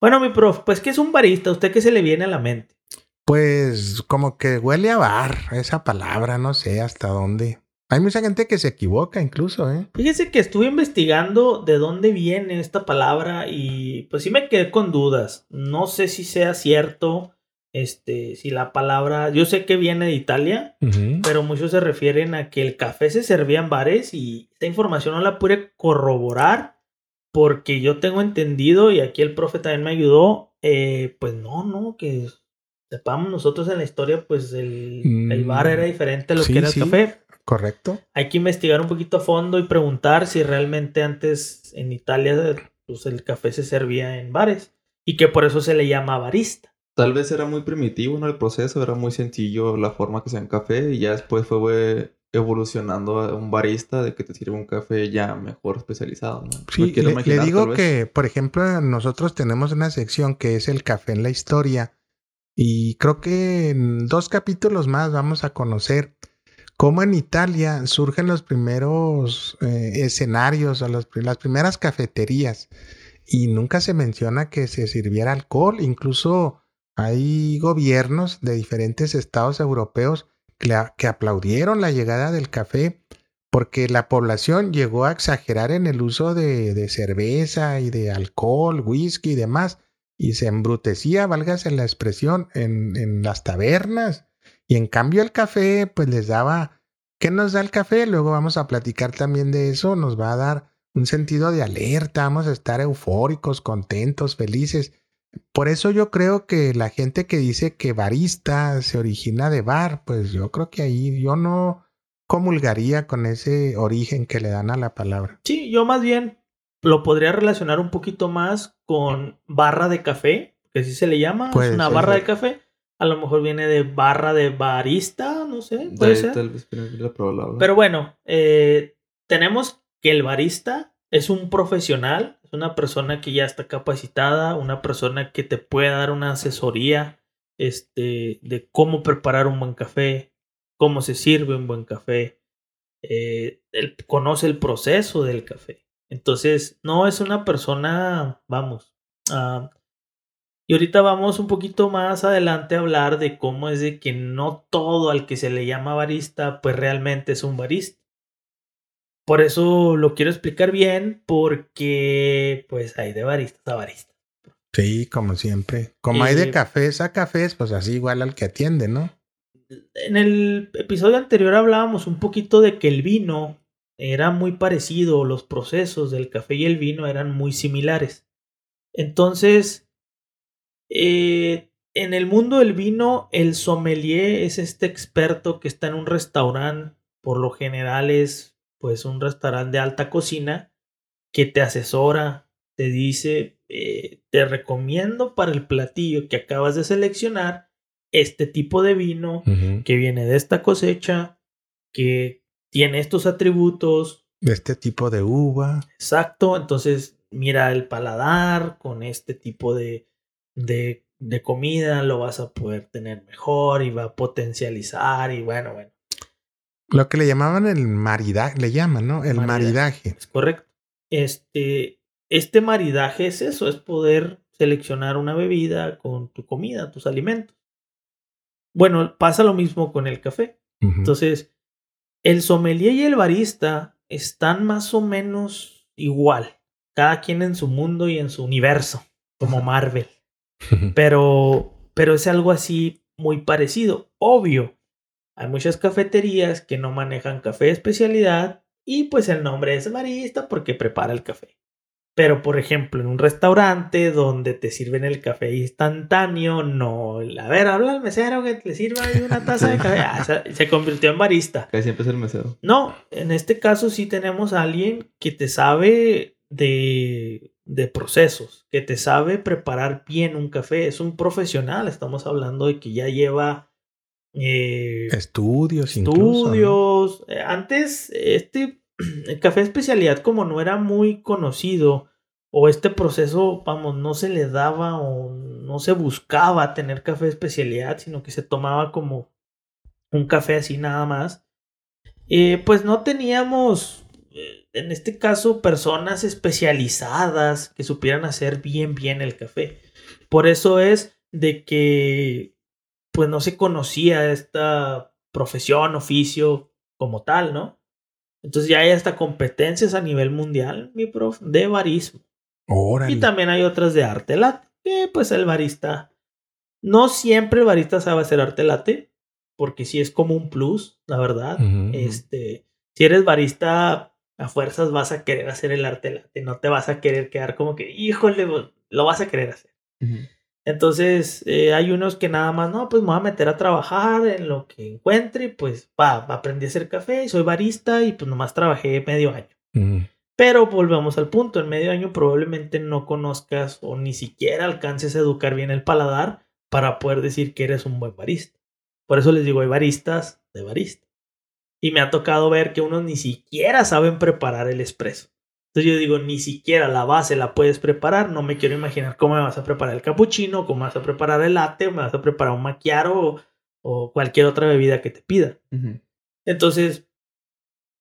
Bueno, 0.00 0.20
mi 0.20 0.28
prof, 0.28 0.60
pues 0.60 0.78
¿qué 0.78 0.90
es 0.90 0.98
un 0.98 1.10
barista? 1.10 1.50
¿Usted 1.50 1.72
qué 1.72 1.80
se 1.80 1.90
le 1.90 2.00
viene 2.00 2.26
a 2.26 2.28
la 2.28 2.38
mente? 2.38 2.76
Pues 3.24 4.02
como 4.02 4.38
que 4.38 4.58
huele 4.58 4.90
a 4.92 4.98
bar, 4.98 5.36
esa 5.50 5.82
palabra, 5.82 6.38
no 6.38 6.54
sé 6.54 6.80
hasta 6.80 7.08
dónde. 7.08 7.58
Hay 7.94 8.00
mucha 8.00 8.20
gente 8.20 8.48
que 8.48 8.58
se 8.58 8.66
equivoca 8.68 9.22
incluso, 9.22 9.72
¿eh? 9.72 9.86
Fíjese 9.94 10.32
que 10.32 10.40
estuve 10.40 10.66
investigando 10.66 11.62
de 11.62 11.78
dónde 11.78 12.10
viene 12.10 12.58
esta 12.58 12.84
palabra 12.84 13.46
y 13.48 14.08
pues 14.10 14.24
sí 14.24 14.30
me 14.30 14.48
quedé 14.48 14.72
con 14.72 14.90
dudas. 14.90 15.46
No 15.48 15.86
sé 15.86 16.08
si 16.08 16.24
sea 16.24 16.54
cierto, 16.54 17.36
este, 17.72 18.34
si 18.34 18.50
la 18.50 18.72
palabra, 18.72 19.30
yo 19.30 19.46
sé 19.46 19.64
que 19.64 19.76
viene 19.76 20.06
de 20.06 20.12
Italia, 20.12 20.76
pero 21.22 21.44
muchos 21.44 21.70
se 21.70 21.78
refieren 21.78 22.34
a 22.34 22.50
que 22.50 22.62
el 22.62 22.76
café 22.76 23.10
se 23.10 23.22
servía 23.22 23.60
en 23.60 23.68
bares 23.68 24.12
y 24.12 24.48
esta 24.52 24.66
información 24.66 25.14
no 25.14 25.20
la 25.20 25.38
pude 25.38 25.72
corroborar 25.76 26.80
porque 27.32 27.80
yo 27.80 27.98
tengo 28.00 28.20
entendido 28.20 28.90
y 28.90 28.98
aquí 29.00 29.22
el 29.22 29.34
profe 29.34 29.60
también 29.60 29.84
me 29.84 29.90
ayudó, 29.90 30.56
eh, 30.62 31.16
pues 31.20 31.34
no, 31.34 31.64
no, 31.64 31.96
que 31.96 32.28
sepamos 32.90 33.28
nosotros 33.30 33.68
en 33.68 33.78
la 33.78 33.84
historia, 33.84 34.24
pues 34.26 34.52
el, 34.52 35.02
el 35.32 35.44
Mm, 35.44 35.48
bar 35.48 35.66
era 35.66 35.82
diferente 35.82 36.32
a 36.32 36.36
lo 36.36 36.44
sí, 36.44 36.52
que 36.52 36.58
era 36.60 36.68
el 36.68 36.74
sí. 36.74 36.80
café. 36.80 37.23
¿Correcto? 37.44 38.00
Hay 38.14 38.28
que 38.28 38.38
investigar 38.38 38.80
un 38.80 38.88
poquito 38.88 39.18
a 39.18 39.20
fondo 39.20 39.58
y 39.58 39.64
preguntar 39.64 40.26
si 40.26 40.42
realmente 40.42 41.02
antes 41.02 41.72
en 41.74 41.92
Italia 41.92 42.56
pues, 42.86 43.06
el 43.06 43.22
café 43.22 43.52
se 43.52 43.64
servía 43.64 44.18
en 44.18 44.32
bares 44.32 44.74
y 45.04 45.16
que 45.16 45.28
por 45.28 45.44
eso 45.44 45.60
se 45.60 45.74
le 45.74 45.86
llama 45.86 46.18
barista. 46.18 46.74
Tal 46.96 47.12
vez 47.12 47.30
era 47.32 47.44
muy 47.44 47.62
primitivo, 47.62 48.18
¿no? 48.18 48.26
El 48.26 48.36
proceso 48.36 48.82
era 48.82 48.94
muy 48.94 49.10
sencillo, 49.10 49.76
la 49.76 49.90
forma 49.90 50.22
que 50.22 50.30
se 50.30 50.38
un 50.38 50.46
café, 50.46 50.92
y 50.92 51.00
ya 51.00 51.10
después 51.10 51.44
fue 51.46 52.14
evolucionando 52.32 53.20
a 53.20 53.34
un 53.34 53.50
barista 53.50 54.02
de 54.02 54.14
que 54.14 54.24
te 54.24 54.34
sirve 54.34 54.56
un 54.56 54.66
café 54.66 55.10
ya 55.10 55.34
mejor 55.34 55.76
especializado, 55.76 56.42
¿no? 56.42 56.50
Sí, 56.72 56.82
Me 56.82 56.92
quiero 56.92 57.10
le, 57.10 57.38
digo 57.44 57.60
tal 57.60 57.68
vez. 57.70 57.76
que, 57.76 58.06
por 58.06 58.26
ejemplo, 58.26 58.80
nosotros 58.80 59.34
tenemos 59.34 59.72
una 59.72 59.90
sección 59.90 60.34
que 60.36 60.56
es 60.56 60.68
el 60.68 60.82
café 60.82 61.12
en 61.12 61.22
la 61.22 61.30
historia 61.30 61.96
y 62.56 62.96
creo 62.96 63.20
que 63.20 63.70
en 63.70 64.06
dos 64.06 64.28
capítulos 64.28 64.86
más 64.86 65.12
vamos 65.12 65.44
a 65.44 65.50
conocer 65.50 66.16
cómo 66.76 67.02
en 67.02 67.14
Italia 67.14 67.86
surgen 67.86 68.26
los 68.26 68.42
primeros 68.42 69.56
eh, 69.60 69.92
escenarios 69.96 70.82
o 70.82 70.88
las 70.88 71.36
primeras 71.36 71.78
cafeterías 71.78 72.68
y 73.26 73.48
nunca 73.48 73.80
se 73.80 73.94
menciona 73.94 74.50
que 74.50 74.66
se 74.66 74.86
sirviera 74.86 75.32
alcohol, 75.32 75.80
incluso 75.80 76.60
hay 76.96 77.58
gobiernos 77.58 78.40
de 78.40 78.54
diferentes 78.54 79.14
estados 79.14 79.60
europeos 79.60 80.26
que, 80.58 80.68
la- 80.68 80.94
que 80.96 81.06
aplaudieron 81.06 81.80
la 81.80 81.90
llegada 81.90 82.30
del 82.32 82.50
café 82.50 83.02
porque 83.50 83.88
la 83.88 84.08
población 84.08 84.72
llegó 84.72 85.04
a 85.04 85.12
exagerar 85.12 85.70
en 85.70 85.86
el 85.86 86.02
uso 86.02 86.34
de, 86.34 86.88
cerveza 86.88 87.78
y 87.80 87.90
de 87.90 88.10
alcohol, 88.10 88.80
whisky 88.84 89.30
y 89.30 89.36
demás, 89.36 89.78
y 90.18 90.32
se 90.34 90.46
embrutecía, 90.48 91.28
válgase 91.28 91.70
la 91.70 91.84
expresión, 91.84 92.48
en 92.54 93.22
las 93.22 93.44
tabernas. 93.44 94.26
Y 94.66 94.76
en 94.76 94.86
cambio 94.86 95.22
el 95.22 95.32
café, 95.32 95.86
pues 95.86 96.08
les 96.08 96.26
daba, 96.26 96.80
¿qué 97.18 97.30
nos 97.30 97.52
da 97.52 97.60
el 97.60 97.70
café? 97.70 98.06
Luego 98.06 98.30
vamos 98.30 98.56
a 98.56 98.66
platicar 98.66 99.12
también 99.12 99.52
de 99.52 99.70
eso, 99.70 99.96
nos 99.96 100.18
va 100.18 100.32
a 100.32 100.36
dar 100.36 100.74
un 100.94 101.06
sentido 101.06 101.50
de 101.50 101.62
alerta, 101.62 102.22
vamos 102.22 102.46
a 102.46 102.52
estar 102.52 102.80
eufóricos, 102.80 103.60
contentos, 103.60 104.36
felices. 104.36 104.92
Por 105.52 105.68
eso 105.68 105.90
yo 105.90 106.10
creo 106.10 106.46
que 106.46 106.72
la 106.74 106.90
gente 106.90 107.26
que 107.26 107.38
dice 107.38 107.76
que 107.76 107.92
barista 107.92 108.80
se 108.82 108.98
origina 108.98 109.50
de 109.50 109.62
bar, 109.62 110.04
pues 110.04 110.32
yo 110.32 110.50
creo 110.50 110.70
que 110.70 110.82
ahí 110.82 111.20
yo 111.20 111.34
no 111.36 111.84
comulgaría 112.26 113.06
con 113.06 113.26
ese 113.26 113.76
origen 113.76 114.26
que 114.26 114.40
le 114.40 114.48
dan 114.48 114.70
a 114.70 114.76
la 114.76 114.94
palabra. 114.94 115.40
Sí, 115.44 115.70
yo 115.70 115.84
más 115.84 116.00
bien 116.00 116.38
lo 116.82 117.02
podría 117.02 117.32
relacionar 117.32 117.80
un 117.80 117.90
poquito 117.90 118.28
más 118.28 118.76
con 118.86 119.40
barra 119.46 119.88
de 119.88 120.02
café, 120.02 120.56
que 120.72 120.80
así 120.80 120.94
se 120.94 121.06
le 121.06 121.18
llama, 121.18 121.50
es 121.50 121.72
una 121.72 121.86
ser. 121.86 121.94
barra 121.94 122.14
de 122.14 122.22
café. 122.22 122.60
A 122.98 123.06
lo 123.06 123.16
mejor 123.18 123.42
viene 123.42 123.66
de 123.66 123.82
barra 123.82 124.32
de 124.32 124.50
barista, 124.50 125.44
no 125.44 125.62
sé, 125.62 125.78
De 125.88 125.96
puede 125.96 126.16
ser. 126.16 126.32
tal 126.32 126.50
vez 126.50 126.66
palabra. 127.16 127.56
Pero 127.58 127.74
bueno, 127.74 128.16
eh, 128.24 128.96
tenemos 129.26 129.82
que 130.00 130.10
el 130.10 130.22
barista 130.22 130.94
es 131.10 131.30
un 131.30 131.50
profesional, 131.50 132.38
es 132.42 132.52
una 132.52 132.74
persona 132.74 133.20
que 133.20 133.32
ya 133.32 133.44
está 133.44 133.66
capacitada, 133.66 134.54
una 134.54 134.82
persona 134.82 135.32
que 135.32 135.42
te 135.42 135.58
puede 135.58 135.90
dar 135.90 136.10
una 136.10 136.32
asesoría 136.32 137.20
este, 137.58 138.40
de 138.42 138.68
cómo 138.70 139.02
preparar 139.02 139.46
un 139.46 139.60
buen 139.60 139.74
café, 139.74 140.32
cómo 140.76 141.02
se 141.02 141.14
sirve 141.14 141.54
un 141.54 141.66
buen 141.66 141.84
café, 141.84 142.40
eh, 143.02 143.62
él 143.72 143.96
conoce 144.06 144.46
el 144.46 144.58
proceso 144.58 145.24
del 145.24 145.44
café. 145.44 145.86
Entonces, 146.10 146.78
no 146.82 147.06
es 147.06 147.20
una 147.20 147.44
persona, 147.44 148.42
vamos, 148.48 148.94
ah, 149.30 149.70
y 150.66 150.74
ahorita 150.74 151.02
vamos 151.02 151.38
un 151.38 151.46
poquito 151.46 151.90
más 151.90 152.24
adelante 152.24 152.74
a 152.74 152.80
hablar 152.80 153.18
de 153.18 153.38
cómo 153.38 153.68
es 153.68 153.80
de 153.80 154.00
que 154.00 154.12
no 154.12 154.66
todo 154.70 155.10
al 155.10 155.26
que 155.26 155.36
se 155.36 155.50
le 155.50 155.66
llama 155.66 155.94
barista, 155.94 156.60
pues 156.62 156.76
realmente 156.76 157.32
es 157.32 157.44
un 157.44 157.56
barista. 157.56 158.00
Por 159.26 159.40
eso 159.40 159.96
lo 159.96 160.14
quiero 160.14 160.30
explicar 160.30 160.70
bien, 160.70 161.22
porque 161.26 162.66
pues 162.68 162.98
hay 162.98 163.12
de 163.12 163.24
baristas 163.24 163.62
a 163.66 163.76
baristas. 163.76 164.14
Sí, 164.74 165.06
como 165.06 165.36
siempre. 165.36 165.94
Como 166.00 166.24
hay 166.24 166.34
de 166.34 166.44
Eh, 166.44 166.50
cafés 166.50 167.00
a 167.00 167.12
cafés, 167.12 167.54
pues 167.54 167.72
así 167.72 167.92
igual 167.94 168.22
al 168.22 168.34
que 168.34 168.44
atiende, 168.46 168.88
¿no? 168.88 169.10
En 169.94 170.16
el 170.16 170.70
episodio 170.74 171.16
anterior 171.16 171.54
hablábamos 171.54 172.06
un 172.06 172.20
poquito 172.20 172.60
de 172.60 172.78
que 172.78 172.88
el 172.88 173.02
vino 173.02 173.58
era 173.98 174.30
muy 174.30 174.52
parecido, 174.52 175.24
los 175.24 175.44
procesos 175.44 176.10
del 176.10 176.28
café 176.28 176.54
y 176.54 176.66
el 176.66 176.78
vino 176.78 177.06
eran 177.06 177.34
muy 177.34 177.52
similares. 177.52 178.26
Entonces, 178.92 179.88
eh, 180.88 181.70
en 181.94 182.12
el 182.12 182.26
mundo 182.26 182.58
del 182.58 182.72
vino, 182.72 183.28
el 183.32 183.54
sommelier 183.54 184.42
es 184.42 184.58
este 184.58 184.86
experto 184.86 185.60
que 185.60 185.68
está 185.68 185.86
en 185.86 185.94
un 185.94 186.06
restaurante, 186.06 186.96
por 187.22 187.38
lo 187.38 187.50
general 187.50 188.10
es 188.10 188.56
pues 188.78 189.04
un 189.04 189.20
restaurante 189.20 189.76
de 189.76 189.78
alta 189.78 190.10
cocina, 190.10 190.72
que 191.32 191.46
te 191.46 191.62
asesora, 191.62 192.50
te 192.76 192.90
dice, 192.90 193.58
eh, 193.68 194.22
te 194.30 194.44
recomiendo 194.44 195.34
para 195.34 195.52
el 195.52 195.66
platillo 195.66 196.28
que 196.28 196.36
acabas 196.36 196.74
de 196.74 196.84
seleccionar 196.84 197.70
este 198.12 198.46
tipo 198.46 198.82
de 198.82 198.94
vino 198.94 199.42
que 199.84 199.96
viene 199.96 200.24
de 200.26 200.36
esta 200.36 200.62
cosecha, 200.62 201.40
que 201.92 202.44
tiene 202.70 202.98
estos 203.00 203.26
atributos, 203.26 204.26
De 204.40 204.52
este 204.52 204.76
tipo 204.76 205.10
de 205.10 205.22
uva. 205.22 205.80
exacto, 205.94 206.56
entonces 206.56 207.18
mira 207.30 207.72
el 207.72 207.88
paladar 207.88 208.78
con 208.78 209.02
este 209.02 209.34
tipo 209.34 209.74
de, 209.74 210.08
de, 210.54 211.04
de 211.18 211.42
comida, 211.42 212.02
lo 212.02 212.18
vas 212.18 212.40
a 212.40 212.52
poder 212.52 212.86
tener 212.86 213.24
mejor 213.24 213.82
y 213.82 213.90
va 213.90 214.04
a 214.04 214.14
potencializar 214.16 215.32
y 215.32 215.42
bueno, 215.42 215.74
bueno, 215.74 215.90
Lo 216.88 217.08
que 217.08 217.16
le 217.16 217.26
llamaban 217.26 217.66
el 217.66 217.86
maridaje, 217.86 218.58
le 218.58 218.70
llaman, 218.72 219.06
¿no? 219.06 219.24
El 219.24 219.36
Maridaje. 219.36 219.46
maridaje. 219.46 220.08
es 220.18 220.26
correcto. 220.26 220.70
Este, 221.10 222.00
este 222.30 222.60
maridaje 222.60 223.26
es 223.26 223.42
eso, 223.42 223.68
es 223.68 223.76
poder 223.76 224.40
seleccionar 224.50 225.16
una 225.16 225.34
bebida 225.34 225.98
con 225.98 226.28
tu 226.32 226.46
comida, 226.46 226.90
tus 226.90 227.06
alimentos. 227.06 227.56
Bueno, 228.74 229.16
pasa 229.18 229.44
lo 229.44 229.54
mismo 229.54 229.92
con 229.92 230.06
el 230.06 230.20
café. 230.20 230.58
Entonces, 230.80 231.54
el 232.22 232.42
sommelier 232.42 232.92
y 232.92 233.04
el 233.04 233.16
barista 233.16 233.96
están 234.08 234.66
más 234.66 234.92
o 234.92 235.00
menos 235.00 235.88
igual, 235.96 236.58
cada 236.94 237.20
quien 237.20 237.40
en 237.42 237.54
su 237.54 237.68
mundo 237.68 238.08
y 238.08 238.18
en 238.18 238.28
su 238.28 238.44
universo, 238.44 239.02
como 239.38 239.60
Marvel. 239.62 240.08
Pero, 240.94 241.74
pero 241.94 242.14
es 242.14 242.26
algo 242.26 242.50
así 242.50 243.04
muy 243.16 243.42
parecido. 243.42 244.12
Obvio, 244.18 244.78
hay 245.36 245.48
muchas 245.48 245.76
cafeterías 245.76 246.60
que 246.60 246.78
no 246.78 246.90
manejan 246.92 247.40
café 247.40 247.66
de 247.66 247.70
especialidad 247.72 248.64
y 248.84 249.04
pues 249.04 249.28
el 249.28 249.42
nombre 249.42 249.74
es 249.74 249.90
barista 249.90 250.48
porque 250.48 250.74
prepara 250.74 251.12
el 251.12 251.22
café. 251.22 251.56
Pero, 252.16 252.42
por 252.42 252.60
ejemplo, 252.60 253.00
en 253.00 253.08
un 253.08 253.18
restaurante 253.18 254.12
donde 254.12 254.54
te 254.54 254.70
sirven 254.70 255.04
el 255.04 255.20
café 255.20 255.52
instantáneo, 255.56 256.62
no. 256.62 257.18
A 257.18 257.48
ver, 257.48 257.66
habla 257.66 257.94
al 257.94 258.02
mesero 258.02 258.44
que 258.44 258.54
te 258.54 258.72
sirva 258.72 259.02
ahí 259.04 259.20
una 259.20 259.44
taza 259.44 259.68
de 259.68 259.78
café. 259.78 259.98
Ah, 259.98 260.22
se, 260.24 260.54
se 260.54 260.68
convirtió 260.68 261.10
en 261.10 261.18
barista. 261.18 261.68
Casi 261.72 261.82
siempre 261.82 262.04
es 262.04 262.08
el 262.08 262.16
mesero. 262.16 262.56
No, 262.62 262.94
en 263.10 263.32
este 263.32 263.58
caso 263.58 263.90
sí 263.90 264.06
tenemos 264.06 264.52
a 264.52 264.62
alguien 264.62 265.10
que 265.18 265.32
te 265.32 265.48
sabe 265.48 266.36
de, 266.50 267.53
de 267.64 267.88
procesos, 267.88 268.66
que 268.70 268.80
te 268.80 268.96
sabe 268.96 269.38
preparar 269.38 270.04
bien 270.06 270.36
un 270.36 270.50
café. 270.50 270.86
Es 270.86 271.00
un 271.00 271.16
profesional. 271.16 271.88
Estamos 271.88 272.26
hablando 272.26 272.66
de 272.66 272.78
que 272.78 272.92
ya 272.92 273.08
lleva 273.08 273.70
eh, 274.34 275.08
Estudios, 275.12 275.96
incluso. 275.96 276.20
¿no? 276.20 276.54
estudios. 276.54 277.24
Eh, 277.28 277.40
Antes, 277.40 278.10
este 278.10 278.82
el 279.26 279.40
café 279.40 279.60
de 279.60 279.66
especialidad, 279.66 280.18
como 280.18 280.44
no 280.44 280.60
era 280.60 280.76
muy 280.76 281.22
conocido, 281.22 282.08
o 282.50 282.68
este 282.68 282.90
proceso, 282.90 283.62
vamos, 283.64 283.96
no 283.96 284.14
se 284.14 284.28
le 284.28 284.48
daba 284.48 285.00
o 285.00 285.32
no 285.32 285.78
se 285.80 285.92
buscaba 285.92 286.74
tener 286.74 287.02
café 287.02 287.24
de 287.24 287.30
especialidad, 287.30 287.98
sino 287.98 288.22
que 288.22 288.30
se 288.30 288.42
tomaba 288.42 288.92
como 288.92 289.32
un 290.12 290.26
café 290.26 290.56
así 290.56 290.78
nada 290.78 291.04
más. 291.06 291.44
eh, 292.28 292.62
pues 292.64 292.84
no 292.84 293.02
teníamos, 293.02 294.03
en 294.72 294.90
este 294.90 295.18
caso, 295.18 295.62
personas 295.62 296.24
especializadas 296.24 297.68
que 297.70 297.84
supieran 297.84 298.24
hacer 298.24 298.60
bien, 298.60 298.94
bien 298.94 299.22
el 299.22 299.36
café. 299.36 299.80
Por 300.28 300.46
eso 300.46 300.80
es 300.80 301.16
de 301.30 301.64
que, 301.64 302.56
pues 303.12 303.28
no 303.28 303.40
se 303.40 303.56
conocía 303.56 304.32
esta 304.32 305.14
profesión, 305.32 305.94
oficio 305.94 306.72
como 306.96 307.22
tal, 307.22 307.54
¿no? 307.54 307.80
Entonces 308.42 308.68
ya 308.68 308.80
hay 308.80 308.90
hasta 308.90 309.16
competencias 309.16 309.94
a 309.94 310.00
nivel 310.00 310.30
mundial, 310.30 310.90
mi 310.94 311.06
prof, 311.06 311.40
de 311.40 311.66
barismo. 311.66 312.20
Órale. 312.66 313.12
Y 313.12 313.20
también 313.20 313.48
hay 313.48 313.62
otras 313.62 313.94
de 313.94 314.04
arte 314.04 314.36
latte, 314.36 314.68
que 314.82 315.08
pues 315.12 315.32
el 315.32 315.44
barista, 315.44 316.12
no 316.82 317.08
siempre 317.08 317.60
el 317.60 317.66
barista 317.66 318.00
sabe 318.00 318.22
hacer 318.22 318.40
arte 318.40 318.64
latte, 318.64 319.12
porque 319.56 319.84
sí 319.84 320.00
es 320.00 320.10
como 320.10 320.34
un 320.34 320.50
plus, 320.50 321.00
la 321.06 321.18
verdad. 321.18 321.58
Este, 321.92 322.66
si 322.94 323.04
eres 323.04 323.24
barista, 323.24 324.13
a 324.38 324.48
fuerzas 324.48 324.90
vas 324.90 325.12
a 325.12 325.24
querer 325.24 325.48
hacer 325.48 325.72
el 325.72 325.84
arte 325.84 326.10
latte, 326.10 326.42
no 326.42 326.58
te 326.58 326.68
vas 326.68 326.88
a 326.88 327.00
querer 327.00 327.30
quedar 327.30 327.54
como 327.54 327.76
que, 327.76 327.90
híjole, 327.90 328.46
lo 328.88 329.04
vas 329.04 329.20
a 329.20 329.28
querer 329.28 329.50
hacer. 329.50 329.74
Entonces, 330.66 331.44
eh, 331.46 331.74
hay 331.74 331.90
unos 331.90 332.16
que 332.16 332.28
nada 332.28 332.50
más, 332.52 332.70
no, 332.70 332.88
pues 332.88 333.02
me 333.02 333.08
voy 333.08 333.16
a 333.16 333.20
meter 333.20 333.48
a 333.48 333.56
trabajar 333.56 334.26
en 334.26 334.48
lo 334.48 334.66
que 334.66 334.94
encuentre, 334.94 335.50
pues 335.50 335.90
va, 336.00 336.16
aprendí 336.16 336.64
a 336.64 336.68
hacer 336.68 336.88
café, 336.88 337.28
soy 337.28 337.42
barista 337.42 338.02
y 338.02 338.12
pues 338.12 338.28
nomás 338.28 338.54
trabajé 338.54 339.02
medio 339.06 339.30
año. 339.34 339.48
Pero 340.36 340.66
volvemos 340.66 341.18
al 341.18 341.28
punto, 341.28 341.60
en 341.60 341.68
medio 341.68 341.90
año 341.90 342.12
probablemente 342.12 342.80
no 342.80 343.06
conozcas 343.06 343.78
o 343.82 343.96
ni 343.96 344.14
siquiera 344.14 344.64
alcances 344.64 345.14
a 345.14 345.20
educar 345.20 345.54
bien 345.54 345.70
el 345.70 345.84
paladar 345.84 346.46
para 346.70 346.98
poder 346.98 347.20
decir 347.20 347.54
que 347.54 347.64
eres 347.64 347.86
un 347.86 348.00
buen 348.00 348.16
barista. 348.16 348.58
Por 349.06 349.18
eso 349.18 349.32
les 349.32 349.44
digo, 349.44 349.60
hay 349.60 349.68
baristas 349.68 350.42
de 350.54 350.62
barista. 350.62 351.06
Y 351.84 351.90
me 351.92 352.00
ha 352.00 352.08
tocado 352.10 352.48
ver 352.48 352.72
que 352.72 352.80
unos 352.80 353.02
ni 353.04 353.16
siquiera 353.16 353.84
saben 353.84 354.18
preparar 354.18 354.68
el 354.68 354.80
espresso. 354.80 355.28
Entonces 355.68 355.92
yo 355.92 355.98
digo, 355.98 356.18
ni 356.18 356.38
siquiera 356.38 356.88
la 356.88 357.04
base 357.04 357.36
la 357.36 357.52
puedes 357.54 357.78
preparar. 357.78 358.30
No 358.30 358.42
me 358.42 358.56
quiero 358.56 358.74
imaginar 358.74 359.18
cómo 359.18 359.34
me 359.34 359.42
vas 359.42 359.58
a 359.58 359.64
preparar 359.64 359.94
el 359.94 360.00
cappuccino, 360.02 360.66
cómo 360.66 360.80
vas 360.80 360.96
a 360.96 361.02
preparar 361.02 361.42
el 361.42 361.54
latte, 361.54 361.90
me 361.90 361.98
vas 361.98 362.14
a 362.14 362.22
preparar 362.22 362.54
un 362.54 362.62
macchiato 362.62 363.12
o, 363.14 363.40
o 363.82 364.12
cualquier 364.14 364.46
otra 364.46 364.66
bebida 364.66 365.02
que 365.02 365.10
te 365.10 365.20
pida. 365.22 365.58
Entonces, 366.46 367.06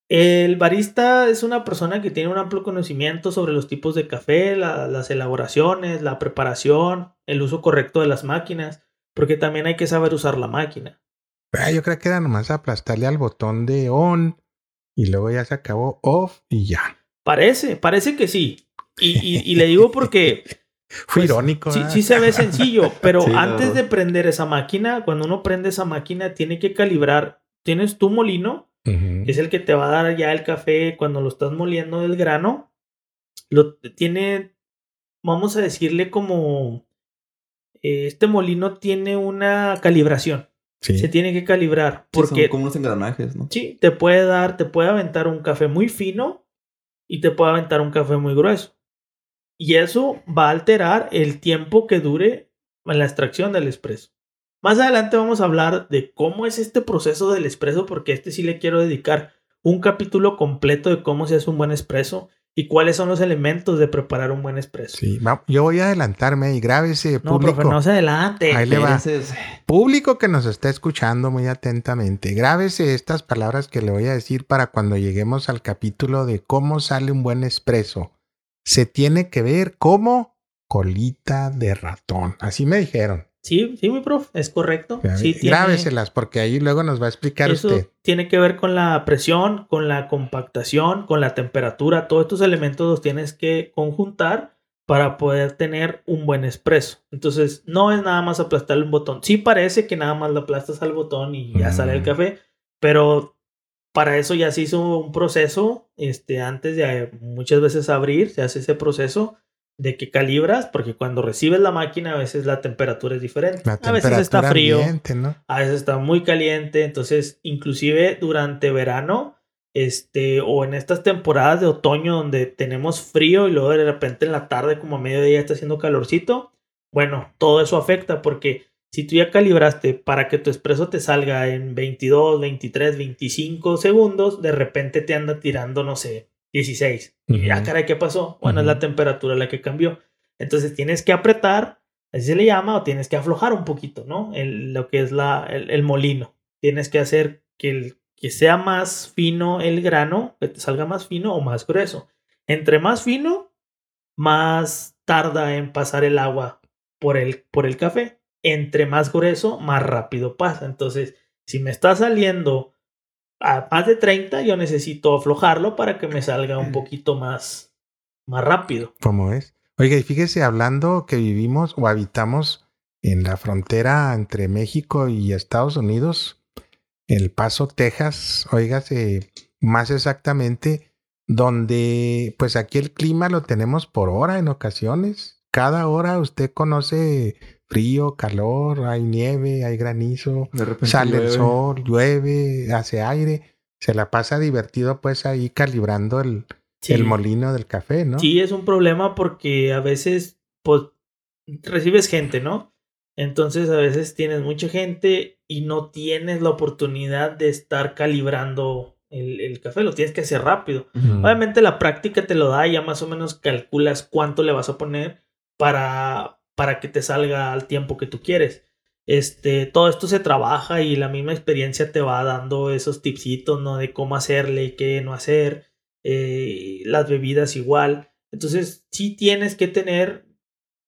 el 0.09 0.55
barista 0.55 1.27
es 1.27 1.43
una 1.43 1.65
persona 1.65 2.01
que 2.01 2.09
tiene 2.11 2.31
un 2.31 2.37
amplio 2.37 2.63
conocimiento 2.63 3.33
sobre 3.33 3.51
los 3.53 3.67
tipos 3.67 3.95
de 3.95 4.07
café, 4.07 4.55
la- 4.55 4.87
las 4.87 5.09
elaboraciones, 5.11 6.01
la 6.01 6.19
preparación, 6.19 7.13
el 7.25 7.41
uso 7.41 7.61
correcto 7.61 7.99
de 7.99 8.07
las 8.07 8.23
máquinas, 8.23 8.81
porque 9.13 9.35
también 9.37 9.65
hay 9.65 9.75
que 9.75 9.87
saber 9.87 10.13
usar 10.13 10.37
la 10.37 10.47
máquina. 10.47 11.02
Ah, 11.53 11.71
yo 11.71 11.83
creo 11.83 11.99
que 11.99 12.09
era 12.09 12.19
nomás 12.19 12.49
aplastarle 12.51 13.05
al 13.07 13.17
botón 13.17 13.65
de 13.65 13.89
on 13.89 14.41
y 14.95 15.07
luego 15.11 15.31
ya 15.31 15.45
se 15.45 15.53
acabó 15.53 15.99
off 16.03 16.39
y 16.49 16.65
ya. 16.67 16.81
Parece, 17.23 17.75
parece 17.77 18.15
que 18.15 18.27
sí. 18.27 18.67
Y, 18.99 19.11
y- 19.19 19.41
y 19.45 19.55
le 19.55 19.65
digo 19.65 19.91
porque 19.91 20.43
Fue 21.07 21.21
Pues, 21.21 21.25
irónico. 21.25 21.71
sí, 21.71 22.03
se 22.03 22.19
ve 22.19 22.31
sencillo, 22.31 22.91
pero 23.01 23.21
Sí, 23.25 23.31
antes 23.33 23.73
de 23.73 23.83
prender 23.83 24.27
esa 24.27 24.45
máquina, 24.45 25.03
cuando 25.05 25.25
uno 25.25 25.41
prende 25.41 25.69
esa 25.69 25.85
máquina, 25.85 26.35
tiene 26.35 26.59
que 26.59 26.73
calibrar. 26.75 27.41
Tienes 27.63 27.97
tu 27.97 28.09
molino, 28.11 28.69
que 28.83 29.23
es 29.31 29.37
el 29.39 29.49
que 29.49 29.59
te 29.59 29.73
va 29.73 29.87
a 29.87 30.03
dar 30.03 30.17
ya 30.17 30.31
el 30.33 30.43
café 30.43 30.95
cuando 30.97 31.21
lo 31.21 31.29
estás 31.29 31.51
moliendo 31.51 32.01
del 32.01 32.15
grano. 32.17 32.71
Lo 33.49 33.75
tiene, 33.77 34.55
vamos 35.23 35.55
a 35.55 35.61
decirle 35.61 36.11
como 36.11 36.85
eh, 37.81 38.05
este 38.07 38.27
molino 38.27 38.77
tiene 38.77 39.15
una 39.17 39.79
calibración. 39.81 40.49
Sí. 40.83 40.97
Se 40.97 41.07
tiene 41.07 41.31
que 41.31 41.45
calibrar 41.45 42.07
Porque 42.11 42.41
son 42.41 42.47
como 42.49 42.63
unos 42.63 42.75
engranajes, 42.75 43.37
¿no? 43.37 43.47
sí, 43.49 43.77
te 43.79 43.91
puede 43.91 44.25
dar, 44.25 44.57
te 44.57 44.65
puede 44.65 44.89
aventar 44.89 45.29
un 45.29 45.39
café 45.39 45.67
muy 45.69 45.87
fino 45.87 46.45
y 47.07 47.21
te 47.21 47.31
puede 47.31 47.51
aventar 47.51 47.79
un 47.79 47.91
café 47.91 48.17
muy 48.17 48.35
grueso. 48.35 48.75
Y 49.57 49.75
eso 49.75 50.21
va 50.27 50.47
a 50.47 50.51
alterar 50.51 51.07
el 51.13 51.39
tiempo 51.39 51.87
que 51.87 52.01
dure 52.01 52.51
en 52.85 52.99
la 52.99 53.05
extracción 53.05 53.53
del 53.53 53.67
espresso. 53.67 54.11
Más 54.61 54.77
adelante 54.77 55.15
vamos 55.15 55.39
a 55.39 55.45
hablar 55.45 55.87
de 55.87 56.11
cómo 56.13 56.45
es 56.45 56.59
este 56.59 56.81
proceso 56.81 57.31
del 57.31 57.45
espresso, 57.45 57.85
porque 57.85 58.11
este 58.11 58.31
sí 58.31 58.43
le 58.43 58.59
quiero 58.59 58.81
dedicar 58.81 59.31
un 59.61 59.79
capítulo 59.79 60.35
completo 60.35 60.89
de 60.89 61.01
cómo 61.01 61.27
se 61.27 61.35
hace 61.35 61.49
un 61.49 61.57
buen 61.57 61.71
espresso 61.71 62.27
y 62.55 62.67
cuáles 62.67 62.95
son 62.95 63.09
los 63.09 63.19
elementos 63.19 63.79
de 63.79 63.87
preparar 63.87 64.31
un 64.31 64.43
buen 64.43 64.57
espresso. 64.57 64.97
Sí, 64.97 65.19
yo 65.47 65.63
voy 65.63 65.79
a 65.79 65.85
adelantarme 65.87 66.53
y 66.55 66.59
grábese, 66.59 67.13
No, 67.23 67.31
público. 67.33 67.55
profe, 67.55 67.69
no 67.69 67.81
se 67.81 67.91
adelante. 67.91 68.55
Ahí 68.55 68.67
le 68.67 68.77
va. 68.77 69.01
Público 69.65 70.17
que 70.17 70.27
nos 70.27 70.45
está 70.45 70.69
escuchando 70.69 71.31
muy 71.31 71.47
atentamente, 71.47 72.33
grábese 72.33 72.93
estas 72.93 73.23
palabras 73.23 73.67
que 73.67 73.81
le 73.81 73.91
voy 73.91 74.05
a 74.05 74.13
decir 74.13 74.45
para 74.45 74.67
cuando 74.67 74.97
lleguemos 74.97 75.49
al 75.49 75.61
capítulo 75.61 76.25
de 76.25 76.43
cómo 76.43 76.79
sale 76.79 77.11
un 77.11 77.23
buen 77.23 77.43
espresso. 77.43 78.11
Se 78.65 78.85
tiene 78.85 79.29
que 79.29 79.41
ver 79.41 79.77
como 79.77 80.37
colita 80.67 81.49
de 81.49 81.73
ratón. 81.75 82.35
Así 82.39 82.65
me 82.65 82.77
dijeron. 82.77 83.27
Sí, 83.43 83.75
sí, 83.77 83.89
mi 83.89 83.99
prof, 83.99 84.29
es 84.33 84.49
correcto. 84.49 85.01
Sí, 85.17 85.33
tiene- 85.33 85.49
Grábeselas 85.57 86.09
porque 86.11 86.39
ahí 86.39 86.59
luego 86.61 86.81
nos 86.83 87.01
va 87.01 87.07
a 87.07 87.09
explicar 87.09 87.51
Eso 87.51 87.67
usted. 87.67 87.89
tiene 88.01 88.29
que 88.29 88.39
ver 88.39 88.55
con 88.55 88.73
la 88.73 89.03
presión, 89.05 89.65
con 89.69 89.89
la 89.89 90.07
compactación, 90.07 91.05
con 91.05 91.19
la 91.19 91.35
temperatura. 91.35 92.07
Todos 92.07 92.21
estos 92.23 92.41
elementos 92.41 92.87
los 92.89 93.01
tienes 93.01 93.33
que 93.33 93.71
conjuntar 93.75 94.55
para 94.85 95.17
poder 95.17 95.51
tener 95.53 96.03
un 96.05 96.25
buen 96.25 96.45
espresso. 96.45 96.99
Entonces, 97.11 97.63
no 97.65 97.91
es 97.91 98.01
nada 98.01 98.21
más 98.21 98.39
aplastarle 98.39 98.85
un 98.85 98.91
botón. 98.91 99.21
Sí 99.23 99.37
parece 99.37 99.87
que 99.87 99.97
nada 99.97 100.13
más 100.13 100.31
le 100.31 100.39
aplastas 100.39 100.81
al 100.81 100.93
botón 100.93 101.35
y 101.35 101.53
ya 101.57 101.71
sale 101.73 101.93
el 101.93 102.01
Mm. 102.01 102.05
café, 102.05 102.39
pero 102.79 103.35
para 103.93 104.17
eso 104.17 104.33
ya 104.35 104.51
se 104.51 104.61
hizo 104.61 104.99
un 104.99 105.11
proceso. 105.11 105.89
Este, 105.97 106.41
antes 106.41 106.75
de 106.77 106.83
eh, 107.03 107.11
muchas 107.21 107.59
veces 107.61 107.89
abrir, 107.89 108.29
se 108.29 108.41
hace 108.41 108.59
ese 108.59 108.75
proceso 108.75 109.35
de 109.77 109.97
que 109.97 110.11
calibras, 110.11 110.67
porque 110.67 110.95
cuando 110.95 111.21
recibes 111.21 111.59
la 111.59 111.71
máquina, 111.71 112.13
a 112.13 112.17
veces 112.17 112.45
la 112.45 112.61
temperatura 112.61 113.15
es 113.15 113.21
diferente. 113.21 113.63
La 113.65 113.73
a 113.73 113.91
veces 113.91 114.17
está 114.19 114.43
frío 114.43 114.77
ambiente, 114.77 115.15
¿no? 115.15 115.35
a 115.47 115.59
veces 115.59 115.75
está 115.75 115.97
muy 115.97 116.23
caliente, 116.23 116.83
entonces 116.83 117.39
inclusive 117.43 118.17
durante 118.19 118.71
verano, 118.71 119.37
este, 119.75 120.41
o 120.41 120.63
en 120.63 120.75
estas 120.75 121.01
temporadas 121.01 121.61
de 121.61 121.67
otoño 121.67 122.15
donde 122.15 122.45
tenemos 122.45 123.01
frío 123.01 123.47
y 123.47 123.51
luego 123.51 123.69
de 123.71 123.83
repente 123.83 124.25
en 124.25 124.31
la 124.31 124.47
tarde 124.47 124.77
como 124.77 124.97
a 124.97 125.01
mediodía 125.01 125.39
está 125.39 125.53
haciendo 125.53 125.79
calorcito, 125.79 126.51
bueno, 126.93 127.33
todo 127.39 127.59
eso 127.59 127.77
afecta 127.77 128.21
porque 128.21 128.67
si 128.93 129.07
tú 129.07 129.15
ya 129.15 129.31
calibraste 129.31 129.95
para 129.95 130.27
que 130.27 130.37
tu 130.37 130.51
espresso 130.51 130.89
te 130.89 130.99
salga 130.99 131.47
en 131.47 131.73
22, 131.73 132.39
23, 132.39 132.95
25 132.95 133.77
segundos, 133.77 134.43
de 134.43 134.51
repente 134.51 135.01
te 135.01 135.15
anda 135.15 135.39
tirando, 135.39 135.83
no 135.83 135.95
sé, 135.95 136.29
16. 136.53 137.17
Y 137.27 137.45
ya, 137.47 137.55
Ujú. 137.57 137.65
caray, 137.65 137.85
¿qué 137.85 137.95
pasó? 137.95 138.37
Bueno, 138.41 138.61
es 138.61 138.65
la 138.65 138.79
temperatura 138.79 139.35
la 139.35 139.49
que 139.49 139.61
cambió. 139.61 139.99
Entonces 140.39 140.75
tienes 140.75 141.01
que 141.03 141.11
apretar, 141.13 141.81
así 142.11 142.25
se 142.27 142.35
le 142.35 142.45
llama, 142.45 142.77
o 142.77 142.83
tienes 142.83 143.09
que 143.09 143.15
aflojar 143.17 143.53
un 143.53 143.65
poquito, 143.65 144.05
¿no? 144.05 144.31
El- 144.35 144.73
lo 144.73 144.87
que 144.87 144.99
es 144.99 145.11
la, 145.11 145.45
el, 145.49 145.69
el 145.71 145.83
molino. 145.83 146.35
Tienes 146.61 146.89
que 146.89 146.99
hacer 146.99 147.43
que, 147.57 147.69
el- 147.71 147.97
que 148.15 148.29
sea 148.29 148.57
más 148.57 149.11
fino 149.15 149.61
el 149.61 149.81
grano, 149.81 150.37
que 150.39 150.47
te 150.47 150.59
salga 150.59 150.85
más 150.85 151.07
fino 151.07 151.33
o 151.35 151.41
más 151.41 151.65
grueso. 151.67 152.07
Entre 152.47 152.77
más 152.79 153.03
fino, 153.03 153.51
más 154.15 154.97
tarda 155.05 155.55
en 155.55 155.71
pasar 155.73 156.03
el 156.03 156.17
agua 156.19 156.61
por 156.99 157.17
el, 157.17 157.45
por 157.51 157.65
el 157.65 157.77
café. 157.77 158.19
Entre 158.43 158.85
más 158.85 159.11
grueso, 159.11 159.59
más 159.59 159.81
rápido 159.81 160.35
pasa. 160.37 160.65
Entonces, 160.65 161.15
si 161.45 161.59
me 161.59 161.71
está 161.71 161.95
saliendo 161.95 162.72
a 163.39 163.67
más 163.71 163.85
de 163.87 163.95
30, 163.95 164.41
yo 164.41 164.57
necesito 164.57 165.15
aflojarlo 165.15 165.75
para 165.75 165.99
que 165.99 166.07
me 166.07 166.21
salga 166.21 166.57
un 166.57 166.71
poquito 166.71 167.15
más, 167.15 167.75
más 168.25 168.43
rápido. 168.43 168.93
¿Cómo 169.01 169.33
es? 169.33 169.55
Oiga, 169.77 169.97
y 169.97 170.03
fíjese, 170.03 170.43
hablando 170.43 171.05
que 171.05 171.17
vivimos 171.17 171.73
o 171.77 171.87
habitamos 171.87 172.67
en 173.01 173.23
la 173.23 173.37
frontera 173.37 174.13
entre 174.13 174.47
México 174.47 175.09
y 175.09 175.33
Estados 175.33 175.77
Unidos, 175.77 176.41
El 177.07 177.31
Paso, 177.31 177.67
Texas, 177.67 178.47
oígase, 178.51 179.31
más 179.59 179.91
exactamente, 179.91 180.93
donde 181.27 182.35
pues 182.37 182.55
aquí 182.55 182.77
el 182.77 182.91
clima 182.91 183.29
lo 183.29 183.43
tenemos 183.43 183.87
por 183.87 184.09
hora 184.09 184.37
en 184.37 184.47
ocasiones. 184.47 185.43
Cada 185.51 185.87
hora 185.87 186.19
usted 186.19 186.51
conoce 186.53 187.35
frío, 187.73 188.15
calor, 188.15 188.85
hay 188.85 189.01
nieve, 189.01 189.65
hay 189.65 189.77
granizo, 189.77 190.47
sale 190.83 191.17
el 191.17 191.29
sol, 191.31 191.83
llueve, 191.83 192.71
hace 192.71 193.01
aire. 193.01 193.41
Se 193.79 193.95
la 193.95 194.11
pasa 194.11 194.37
divertido 194.37 195.01
pues 195.01 195.25
ahí 195.25 195.49
calibrando 195.49 196.21
el, 196.21 196.45
el 196.87 197.03
molino 197.03 197.51
del 197.51 197.65
café, 197.65 198.05
¿no? 198.05 198.19
Sí, 198.19 198.39
es 198.39 198.51
un 198.51 198.63
problema 198.63 199.15
porque 199.15 199.73
a 199.73 199.79
veces 199.79 200.39
pues 200.63 200.83
recibes 201.63 202.07
gente, 202.07 202.41
¿no? 202.41 202.75
Entonces 203.17 203.69
a 203.69 203.77
veces 203.77 204.13
tienes 204.13 204.41
mucha 204.41 204.69
gente 204.69 205.39
y 205.47 205.61
no 205.61 205.89
tienes 205.89 206.41
la 206.43 206.49
oportunidad 206.49 207.31
de 207.31 207.49
estar 207.49 207.95
calibrando 207.95 208.99
el, 209.09 209.59
café, 209.61 209.83
lo 209.83 209.93
tienes 209.93 210.13
que 210.13 210.21
hacer 210.21 210.41
rápido. 210.41 210.87
Obviamente 210.95 211.61
la 211.61 211.79
práctica 211.79 212.25
te 212.25 212.35
lo 212.35 212.49
da, 212.49 212.67
ya 212.67 212.81
más 212.81 213.01
o 213.01 213.07
menos 213.07 213.35
calculas 213.35 214.03
cuánto 214.03 214.43
le 214.43 214.51
vas 214.51 214.69
a 214.69 214.77
poner 214.77 215.23
para, 215.57 216.39
para 216.55 216.79
que 216.79 216.87
te 216.87 217.01
salga 217.01 217.53
al 217.53 217.67
tiempo 217.67 217.97
que 217.97 218.07
tú 218.07 218.21
quieres. 218.21 218.63
Este, 219.05 219.65
todo 219.65 219.89
esto 219.89 220.07
se 220.07 220.19
trabaja 220.19 220.81
y 220.81 220.95
la 220.95 221.09
misma 221.09 221.33
experiencia 221.33 221.91
te 221.91 222.01
va 222.01 222.23
dando 222.23 222.71
esos 222.71 223.01
tipsitos, 223.01 223.61
¿no? 223.61 223.77
De 223.77 223.91
cómo 223.91 224.15
hacerle 224.15 224.63
y 224.63 224.71
qué 224.71 225.01
no 225.01 225.13
hacer. 225.13 225.71
Eh, 226.03 226.81
las 226.85 227.09
bebidas 227.09 227.55
igual. 227.55 228.11
Entonces, 228.31 228.85
sí 228.91 229.15
tienes 229.15 229.55
que 229.55 229.67
tener 229.67 230.25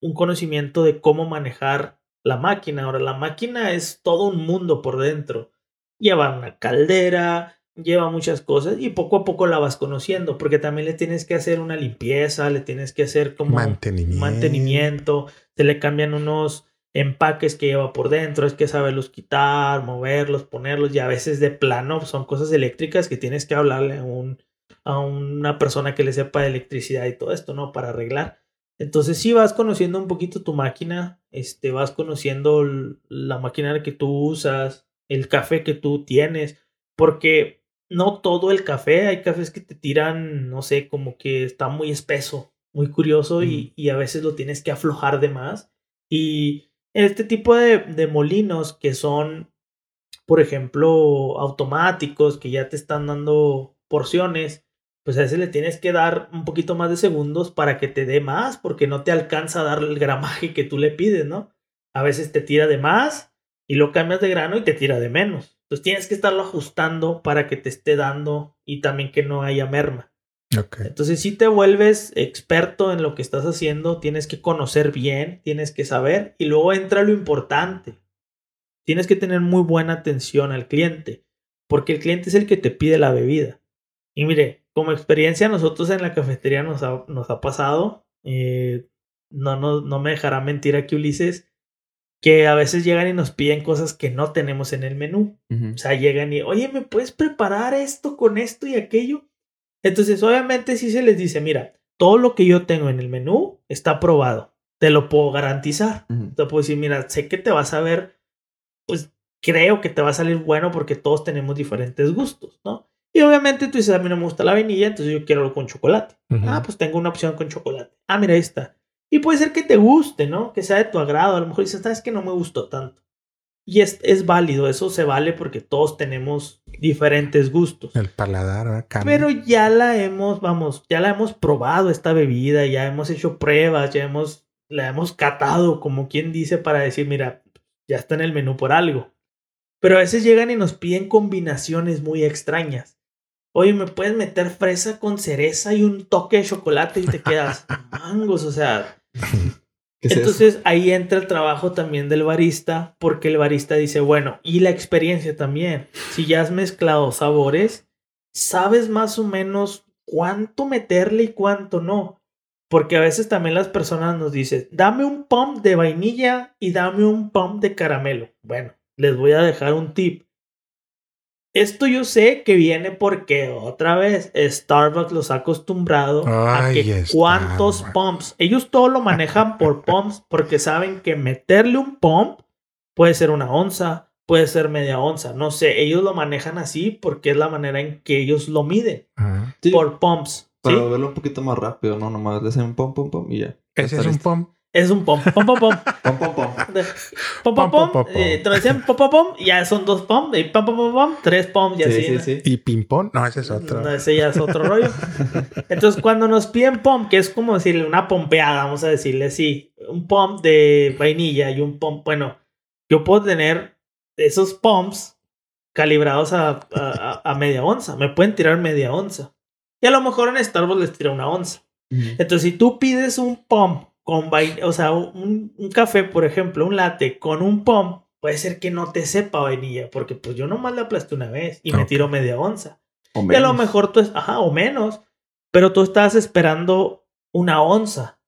un 0.02 0.14
conocimiento 0.14 0.84
de 0.84 1.00
cómo 1.02 1.26
manejar 1.26 2.00
la 2.24 2.38
máquina. 2.38 2.84
Ahora, 2.84 3.00
la 3.00 3.14
máquina 3.14 3.74
es 3.74 4.02
todo 4.02 4.30
un 4.30 4.46
mundo 4.46 4.82
por 4.82 5.00
dentro. 5.00 5.52
Lleva 6.00 6.38
una 6.38 6.58
caldera, 6.58 7.56
lleva 7.76 8.10
muchas 8.10 8.42
cosas 8.42 8.78
y 8.80 8.90
poco 8.90 9.18
a 9.18 9.26
poco 9.26 9.48
la 9.48 9.60
vas 9.60 9.78
conociendo, 9.78 10.38
porque 10.38 10.60
también 10.60 10.86
le 10.86 10.94
tienes 10.94 11.26
que 11.26 11.36
hacer 11.36 11.60
una 11.60 11.76
limpieza, 11.76 12.50
le 12.50 12.62
tienes 12.62 12.94
que 12.94 13.04
hacer 13.04 13.36
como 13.36 13.56
mantenimiento, 13.56 14.20
mantenimiento 14.20 15.28
se 15.56 15.64
le 15.64 15.80
cambian 15.80 16.14
unos 16.14 16.66
empaques 16.94 17.56
que 17.56 17.68
lleva 17.68 17.92
por 17.92 18.10
dentro, 18.10 18.48
es 18.48 18.54
que 18.54 18.68
saberlos 18.68 19.10
quitar, 19.10 19.84
moverlos, 19.84 20.44
ponerlos 20.44 20.96
y 20.96 21.00
a 21.00 21.08
veces 21.08 21.40
de 21.40 21.52
plano 21.52 22.06
son 22.06 22.26
cosas 22.26 22.52
eléctricas 22.54 23.10
que 23.10 23.18
tienes 23.18 23.46
que 23.46 23.56
hablarle 23.56 23.98
a, 23.98 24.04
un, 24.04 24.42
a 24.86 25.00
una 25.00 25.60
persona 25.60 25.94
que 25.94 26.06
le 26.06 26.14
sepa 26.14 26.42
de 26.42 26.48
electricidad 26.48 27.06
y 27.06 27.18
todo 27.18 27.34
esto, 27.34 27.54
¿no? 27.54 27.74
Para 27.74 27.90
arreglar. 27.90 28.40
Entonces 28.80 29.18
sí 29.18 29.34
vas 29.34 29.54
conociendo 29.54 30.00
un 30.00 30.08
poquito 30.08 30.44
tu 30.44 30.54
máquina, 30.54 31.22
este, 31.32 31.72
vas 31.72 31.92
conociendo 31.92 32.64
la 33.10 33.40
máquina 33.40 33.84
que 33.84 33.92
tú 33.92 34.10
usas, 34.10 34.88
el 35.10 35.28
café 35.28 35.64
que 35.64 35.74
tú 35.74 36.06
tienes, 36.06 36.58
porque 36.96 37.64
no 37.90 38.22
todo 38.22 38.52
el 38.52 38.64
café, 38.64 39.08
hay 39.08 39.22
cafés 39.22 39.52
que 39.52 39.62
te 39.62 39.76
tiran, 39.76 40.50
no 40.50 40.62
sé, 40.62 40.88
como 40.88 41.18
que 41.18 41.44
está 41.44 41.68
muy 41.68 41.92
espeso, 41.92 42.54
muy 42.76 42.90
curioso 42.90 43.42
y, 43.42 43.74
y, 43.76 43.90
a 43.90 43.96
veces 43.96 44.22
lo 44.22 44.36
tienes 44.36 44.62
que 44.62 44.72
aflojar 44.72 45.22
de 45.22 45.30
más. 45.30 45.72
Y 46.10 46.72
este 46.94 47.24
tipo 47.24 47.56
de, 47.56 47.80
de, 47.80 48.06
molinos 48.06 48.74
que 48.74 48.94
son, 48.94 49.50
por 50.26 50.42
ejemplo, 50.42 51.40
automáticos, 51.40 52.38
que 52.38 52.52
ya 52.52 52.68
te 52.68 52.76
están 52.76 53.08
dando 53.08 53.78
porciones, 53.88 54.66
pues 55.04 55.18
a 55.18 55.22
veces 55.22 55.40
le 55.40 55.48
tienes 55.48 55.78
que 55.80 55.94
dar 55.94 56.30
un 56.34 56.44
poquito 56.44 56.76
más 56.76 56.90
de 56.90 56.98
segundos 56.98 57.50
para 57.50 57.78
que 57.78 57.88
te 57.88 58.06
dé 58.06 58.20
más, 58.20 58.58
porque 58.58 58.88
no 58.88 59.04
te 59.04 59.12
alcanza 59.12 59.62
a 59.62 59.64
dar 59.64 59.82
el 59.82 59.98
gramaje 59.98 60.54
que 60.54 60.66
tú 60.66 60.78
le 60.78 60.92
pides, 60.92 61.26
¿no? 61.26 61.52
A 61.94 62.04
veces 62.04 62.34
te 62.34 62.42
tira 62.42 62.68
de 62.68 62.78
más 62.78 63.34
y 63.68 63.76
lo 63.76 63.94
cambias 63.94 64.20
de 64.20 64.30
grano 64.30 64.58
y 64.58 64.62
te 64.62 64.74
tira 64.74 65.00
de 65.00 65.10
menos. 65.10 65.58
Entonces 65.64 65.84
tienes 65.84 66.08
que 66.08 66.16
estarlo 66.16 66.42
ajustando 66.42 67.24
para 67.24 67.48
que 67.48 67.56
te 67.56 67.70
esté 67.70 67.96
dando 67.96 68.58
y 68.66 68.82
también 68.82 69.14
que 69.14 69.24
no 69.24 69.44
haya 69.44 69.66
merma. 69.66 70.12
Entonces 70.80 71.20
si 71.20 71.32
te 71.32 71.48
vuelves 71.48 72.12
experto 72.16 72.92
en 72.92 73.02
lo 73.02 73.16
que 73.16 73.22
estás 73.22 73.46
haciendo, 73.46 74.00
tienes 74.00 74.28
que 74.28 74.42
conocer 74.42 74.92
bien, 74.92 75.42
tienes 75.44 75.72
que 75.72 75.86
saber 75.86 76.36
y 76.38 76.46
luego 76.46 76.74
entra 76.74 77.04
lo 77.04 77.12
importante. 77.12 78.00
Tienes 78.86 79.08
que 79.08 79.16
tener 79.16 79.42
muy 79.42 79.64
buena 79.64 79.94
atención 79.94 80.52
al 80.52 80.68
cliente, 80.68 81.26
porque 81.68 81.94
el 81.94 82.00
cliente 82.00 82.30
es 82.30 82.36
el 82.36 82.46
que 82.46 82.58
te 82.58 82.72
pide 82.72 82.98
la 82.98 83.12
bebida. 83.12 83.62
Y 84.14 84.26
mire, 84.26 84.64
como 84.74 84.92
experiencia 84.92 85.50
nosotros 85.50 85.90
en 85.90 86.02
la 86.02 86.14
cafetería 86.14 86.62
nos 86.62 86.84
ha, 86.84 87.04
nos 87.08 87.30
ha 87.30 87.42
pasado, 87.42 88.06
eh, 88.24 88.88
no, 89.32 89.60
no, 89.60 89.82
no 89.82 90.00
me 90.00 90.12
dejará 90.12 90.40
mentir 90.42 90.76
aquí 90.76 90.96
Ulises, 90.96 91.50
que 92.22 92.48
a 92.48 92.56
veces 92.56 92.84
llegan 92.84 93.08
y 93.08 93.14
nos 93.14 93.32
piden 93.32 93.64
cosas 93.64 93.94
que 93.94 94.10
no 94.10 94.32
tenemos 94.32 94.74
en 94.74 94.84
el 94.84 94.96
menú. 94.96 95.40
O 95.50 95.78
sea, 95.78 95.94
llegan 95.94 96.34
y, 96.34 96.42
oye, 96.42 96.70
¿me 96.70 96.82
puedes 96.82 97.12
preparar 97.12 97.74
esto 97.74 98.18
con 98.18 98.38
esto 98.38 98.66
y 98.66 98.76
aquello? 98.76 99.28
Entonces, 99.86 100.24
obviamente 100.24 100.78
sí 100.78 100.90
se 100.90 101.04
les 101.04 101.16
dice, 101.16 101.42
mira, 101.42 101.76
todo 101.98 102.18
lo 102.18 102.34
que 102.34 102.48
yo 102.48 102.66
tengo 102.66 102.90
en 102.90 103.00
el 103.00 103.08
menú 103.08 103.60
está 103.70 104.00
probado. 104.00 104.52
Te 104.80 104.90
lo 104.90 105.10
puedo 105.10 105.32
garantizar. 105.32 106.08
Te 106.08 106.46
puedo 106.48 106.64
decir, 106.64 106.76
mira, 106.76 107.08
sé 107.08 107.28
que 107.28 107.38
te 107.38 107.52
vas 107.52 107.72
a 107.76 107.82
ver, 107.82 108.20
pues 108.88 109.14
creo 109.44 109.82
que 109.82 109.90
te 109.90 110.02
va 110.02 110.10
a 110.10 110.14
salir 110.14 110.38
bueno 110.38 110.72
porque 110.72 110.96
todos 110.96 111.24
tenemos 111.24 111.56
diferentes 111.56 112.12
gustos, 112.16 112.60
¿no? 112.66 112.90
Y 113.14 113.22
obviamente 113.22 113.68
tú 113.68 113.78
dices, 113.78 113.94
a 113.94 114.00
mí 114.00 114.10
no 114.10 114.18
me 114.18 114.24
gusta 114.24 114.44
la 114.44 114.54
vainilla, 114.54 114.88
entonces 114.88 115.14
yo 115.14 115.24
quiero 115.24 115.54
con 115.54 115.68
chocolate. 115.68 116.16
Ah, 116.48 116.64
pues 116.66 116.80
tengo 116.80 116.98
una 116.98 117.10
opción 117.10 117.36
con 117.36 117.48
chocolate. 117.48 117.96
Ah, 118.08 118.18
mira, 118.18 118.34
ahí 118.34 118.40
está. 118.40 118.76
Y 119.12 119.20
puede 119.20 119.38
ser 119.38 119.54
que 119.54 119.62
te 119.62 119.78
guste, 119.78 120.26
¿no? 120.26 120.52
Que 120.52 120.64
sea 120.64 120.78
de 120.78 120.86
tu 120.86 120.98
agrado. 120.98 121.38
A 121.38 121.42
lo 121.42 121.46
mejor 121.46 121.64
dices, 121.64 121.84
sabes 121.84 122.02
que 122.02 122.12
no 122.12 122.24
me 122.24 122.32
gustó 122.32 122.70
tanto. 122.70 123.04
Y 123.68 123.82
es, 123.82 124.00
es 124.04 124.28
válido, 124.28 124.70
eso 124.70 124.92
se 124.92 125.04
vale 125.04 125.34
porque 125.34 125.60
todos 125.60 125.98
tenemos 125.98 126.62
diferentes 126.80 127.52
gustos. 127.52 127.96
El 127.96 128.10
paladar 128.10 128.88
cambia. 128.88 129.18
Pero 129.18 129.30
ya 129.32 129.70
la 129.70 129.98
hemos, 129.98 130.40
vamos, 130.40 130.84
ya 130.88 131.00
la 131.00 131.10
hemos 131.10 131.34
probado 131.34 131.90
esta 131.90 132.14
bebida, 132.14 132.68
ya 132.68 132.86
hemos 132.86 133.10
hecho 133.10 133.40
pruebas, 133.40 133.92
ya 133.92 134.04
hemos, 134.04 134.48
la 134.70 134.88
hemos 134.88 135.14
catado, 135.14 135.80
como 135.80 136.08
quien 136.08 136.32
dice, 136.32 136.60
para 136.60 136.80
decir, 136.80 137.08
mira, 137.08 137.44
ya 137.88 137.98
está 137.98 138.14
en 138.14 138.22
el 138.22 138.34
menú 138.34 138.56
por 138.56 138.72
algo. 138.72 139.12
Pero 139.80 139.98
a 139.98 140.02
veces 140.02 140.24
llegan 140.24 140.52
y 140.52 140.56
nos 140.56 140.74
piden 140.74 141.10
combinaciones 141.10 142.04
muy 142.04 142.24
extrañas. 142.24 143.00
Oye, 143.52 143.74
¿me 143.74 143.88
puedes 143.88 144.16
meter 144.16 144.50
fresa 144.50 145.00
con 145.00 145.18
cereza 145.18 145.74
y 145.74 145.84
un 145.84 146.06
toque 146.06 146.38
de 146.38 146.44
chocolate 146.44 147.00
y 147.00 147.06
te 147.06 147.22
quedas 147.22 147.66
mangos? 147.92 148.44
O 148.44 148.52
sea, 148.52 149.02
entonces 150.02 150.60
ahí 150.64 150.92
entra 150.92 151.18
el 151.18 151.28
trabajo 151.28 151.72
también 151.72 152.10
del 152.10 152.24
barista, 152.24 152.96
porque 153.00 153.30
el 153.30 153.38
barista 153.38 153.76
dice, 153.76 154.00
bueno, 154.00 154.40
y 154.44 154.60
la 154.60 154.70
experiencia 154.70 155.36
también. 155.36 155.88
Si 156.12 156.26
ya 156.26 156.42
has 156.42 156.52
mezclado 156.52 157.12
sabores, 157.12 157.88
sabes 158.34 158.90
más 158.90 159.18
o 159.18 159.24
menos 159.24 159.86
cuánto 160.06 160.66
meterle 160.66 161.24
y 161.24 161.28
cuánto 161.30 161.82
no. 161.82 162.22
Porque 162.70 162.98
a 162.98 163.02
veces 163.02 163.30
también 163.30 163.56
las 163.56 163.68
personas 163.68 164.18
nos 164.18 164.32
dicen, 164.32 164.68
dame 164.72 165.06
un 165.06 165.24
pump 165.24 165.62
de 165.62 165.76
vainilla 165.76 166.56
y 166.60 166.72
dame 166.72 167.06
un 167.06 167.30
pump 167.30 167.62
de 167.62 167.76
caramelo. 167.76 168.30
Bueno, 168.42 168.74
les 168.98 169.16
voy 169.16 169.34
a 169.34 169.42
dejar 169.42 169.74
un 169.74 169.94
tip. 169.94 170.25
Esto 171.56 171.88
yo 171.88 172.04
sé 172.04 172.44
que 172.44 172.56
viene 172.56 172.92
porque 172.92 173.50
otra 173.50 173.96
vez 173.96 174.30
Starbucks 174.36 175.14
los 175.14 175.32
ha 175.32 175.36
acostumbrado 175.36 176.28
a 176.28 176.72
que 176.74 177.06
cuántos 177.14 177.84
pumps. 177.94 178.36
Ellos 178.40 178.70
todo 178.70 178.90
lo 178.90 179.00
manejan 179.00 179.58
por 179.58 179.82
pumps 179.86 180.22
porque 180.28 180.60
saben 180.60 181.00
que 181.00 181.16
meterle 181.16 181.78
un 181.78 181.96
pump 181.96 182.42
puede 182.94 183.14
ser 183.14 183.32
una 183.32 183.50
onza, 183.50 184.12
puede 184.28 184.48
ser 184.48 184.68
media 184.68 185.00
onza. 185.00 185.32
No 185.32 185.50
sé, 185.50 185.82
ellos 185.82 186.04
lo 186.04 186.14
manejan 186.14 186.58
así 186.58 186.92
porque 186.92 187.32
es 187.32 187.38
la 187.38 187.48
manera 187.48 187.80
en 187.80 188.02
que 188.02 188.20
ellos 188.20 188.50
lo 188.50 188.64
miden. 188.64 189.08
Por 189.72 190.00
pumps. 190.00 190.52
Para 190.62 190.84
verlo 190.84 191.08
un 191.08 191.14
poquito 191.14 191.42
más 191.42 191.58
rápido, 191.58 191.98
¿no? 191.98 192.10
Nomás 192.10 192.44
le 192.44 192.50
hacen 192.50 192.64
un 192.64 192.76
pump, 192.76 192.96
pump, 192.96 193.12
pump 193.14 193.32
y 193.32 193.40
ya. 193.40 193.56
Ese 193.76 193.98
es 193.98 194.06
un 194.06 194.18
pump. 194.18 194.50
Es 194.76 194.90
un 194.92 195.06
pom, 195.06 195.22
pom, 195.34 195.46
pom, 195.46 195.58
pom. 195.60 195.74
pom, 196.04 196.18
pom, 196.20 196.36
pom. 196.36 196.54
Pom, 197.44 197.56
pom, 197.72 197.92
pom. 197.94 198.06
Eh, 198.14 198.42
te 198.44 198.50
decían 198.50 198.84
pom, 198.86 198.98
pom, 198.98 199.10
pom. 199.10 199.28
Ya 199.40 199.64
son 199.64 199.86
dos 199.86 200.02
pom. 200.02 200.36
Y 200.36 200.44
pom, 200.44 200.66
pom, 200.66 200.76
pom, 200.76 200.92
pom. 200.92 201.16
Tres 201.24 201.48
pom. 201.48 201.76
Y 201.80 201.84
así. 201.84 202.04
Sí, 202.04 202.20
sí. 202.20 202.42
¿Y 202.44 202.58
ping 202.58 202.84
pong? 202.84 203.10
No, 203.14 203.26
ese 203.26 203.40
es 203.40 203.50
otro. 203.52 203.80
No, 203.80 203.90
ese 203.90 204.18
ya 204.18 204.28
es 204.28 204.38
otro 204.38 204.66
rollo. 204.66 204.90
Entonces, 205.70 206.02
cuando 206.02 206.28
nos 206.28 206.48
piden 206.48 206.82
pom, 206.82 207.08
que 207.08 207.16
es 207.16 207.30
como 207.30 207.54
decirle 207.54 207.86
una 207.86 208.10
pompeada, 208.10 208.66
vamos 208.66 208.84
a 208.84 208.90
decirle 208.90 209.28
así. 209.28 209.74
Un 209.88 210.08
pom 210.08 210.42
de 210.42 210.94
vainilla 211.00 211.52
y 211.52 211.62
un 211.62 211.80
pom. 211.80 212.04
Bueno, 212.04 212.38
yo 212.90 213.06
puedo 213.06 213.24
tener 213.24 213.78
esos 214.18 214.54
poms 214.56 215.18
calibrados 215.72 216.34
a, 216.34 216.68
a, 216.74 217.22
a 217.24 217.36
media 217.36 217.64
onza. 217.64 217.96
Me 217.96 218.10
pueden 218.10 218.36
tirar 218.36 218.58
media 218.58 218.92
onza. 218.92 219.34
Y 219.80 219.88
a 219.88 219.92
lo 219.92 220.02
mejor 220.02 220.36
en 220.36 220.44
Starbucks 220.44 220.82
les 220.82 220.92
tira 220.92 221.12
una 221.12 221.30
onza. 221.30 221.62
Entonces, 221.90 222.42
si 222.42 222.52
tú 222.52 222.78
pides 222.78 223.18
un 223.18 223.46
pom 223.46 223.86
con 224.06 224.30
vainilla, 224.30 224.68
o 224.68 224.72
sea, 224.72 224.92
un, 224.92 225.54
un, 225.58 225.72
café, 225.72 226.04
por 226.04 226.26
ejemplo, 226.26 226.66
un 226.66 226.76
latte 226.76 227.18
con 227.18 227.42
un 227.42 227.64
pom, 227.64 228.04
puede 228.22 228.38
ser 228.38 228.60
que 228.60 228.70
no 228.70 228.92
te 228.92 229.06
sepa 229.06 229.40
vainilla, 229.40 229.90
porque 229.90 230.14
pues 230.14 230.36
yo 230.36 230.46
nomás 230.46 230.76
le 230.76 230.82
aplasté 230.82 231.16
una 231.16 231.30
vez 231.30 231.60
y 231.64 231.74
me 231.74 231.86
tiro 231.86 232.08
media 232.08 232.40
onza. 232.40 232.80
y 233.16 233.36
a 233.36 233.40
lo 233.40 233.54
mejor 233.54 233.92
tú, 233.92 234.02
ajá, 234.14 234.40
o 234.40 234.52
menos, 234.52 235.02
pero 235.52 235.74
tú 235.74 235.82
estás 235.82 236.14
esperando 236.14 237.08
una 237.34 237.62
onza. 237.64 238.20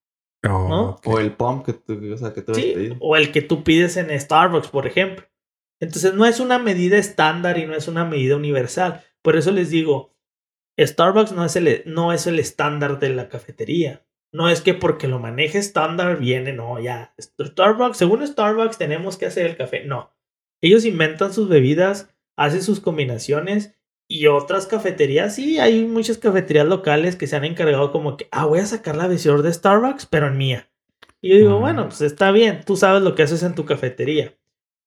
Oh, 0.43 0.67
¿no? 0.67 0.99
O 1.05 1.19
el 1.19 1.33
pump 1.33 1.65
que 1.65 1.73
tú, 1.73 1.99
o 2.11 2.17
sea, 2.17 2.33
que 2.33 2.41
tú 2.41 2.55
Sí, 2.55 2.71
pedido. 2.73 2.95
o 2.99 3.15
el 3.15 3.31
que 3.31 3.41
tú 3.41 3.63
pides 3.63 3.97
en 3.97 4.19
Starbucks, 4.19 4.69
por 4.69 4.87
ejemplo. 4.87 5.25
Entonces 5.79 6.15
no 6.15 6.25
es 6.25 6.39
una 6.39 6.57
medida 6.57 6.97
estándar 6.97 7.59
y 7.59 7.67
no 7.67 7.75
es 7.75 7.87
una 7.87 8.03
medida 8.03 8.35
universal. 8.35 9.03
Por 9.21 9.35
eso 9.35 9.51
les 9.51 9.69
digo, 9.69 10.15
Starbucks 10.79 11.33
no 11.33 11.45
es 11.45 11.55
el, 11.55 11.83
no 11.85 12.13
es 12.13 12.25
el 12.25 12.39
estándar 12.39 12.99
de 12.99 13.09
la 13.09 13.29
cafetería. 13.29 14.06
No 14.31 14.49
es 14.49 14.61
que 14.61 14.73
porque 14.73 15.07
lo 15.07 15.19
maneje 15.19 15.57
estándar 15.57 16.17
viene, 16.17 16.53
no, 16.53 16.79
ya. 16.79 17.13
Starbucks, 17.19 17.97
según 17.97 18.25
Starbucks 18.25 18.77
tenemos 18.77 19.17
que 19.17 19.25
hacer 19.25 19.45
el 19.45 19.57
café. 19.57 19.85
No. 19.85 20.11
Ellos 20.61 20.85
inventan 20.85 21.33
sus 21.33 21.47
bebidas, 21.49 22.09
hacen 22.35 22.61
sus 22.61 22.79
combinaciones 22.79 23.75
y 24.07 24.27
otras 24.27 24.67
cafeterías, 24.67 25.35
sí, 25.35 25.59
hay 25.59 25.85
muchas 25.85 26.17
cafeterías 26.17 26.65
locales 26.65 27.15
que 27.17 27.27
se 27.27 27.35
han 27.35 27.43
encargado 27.43 27.91
como 27.91 28.15
que, 28.15 28.29
ah, 28.31 28.45
voy 28.45 28.59
a 28.59 28.65
sacar 28.65 28.95
la 28.95 29.07
versión 29.07 29.41
de 29.43 29.51
Starbucks, 29.51 30.05
pero 30.05 30.27
en 30.27 30.37
mía. 30.37 30.69
Y 31.21 31.29
yo 31.29 31.35
digo, 31.35 31.59
bueno, 31.59 31.89
pues 31.89 32.01
está 32.01 32.31
bien, 32.31 32.61
tú 32.65 32.77
sabes 32.77 33.01
lo 33.01 33.15
que 33.15 33.23
haces 33.23 33.43
en 33.43 33.55
tu 33.55 33.65
cafetería. 33.65 34.37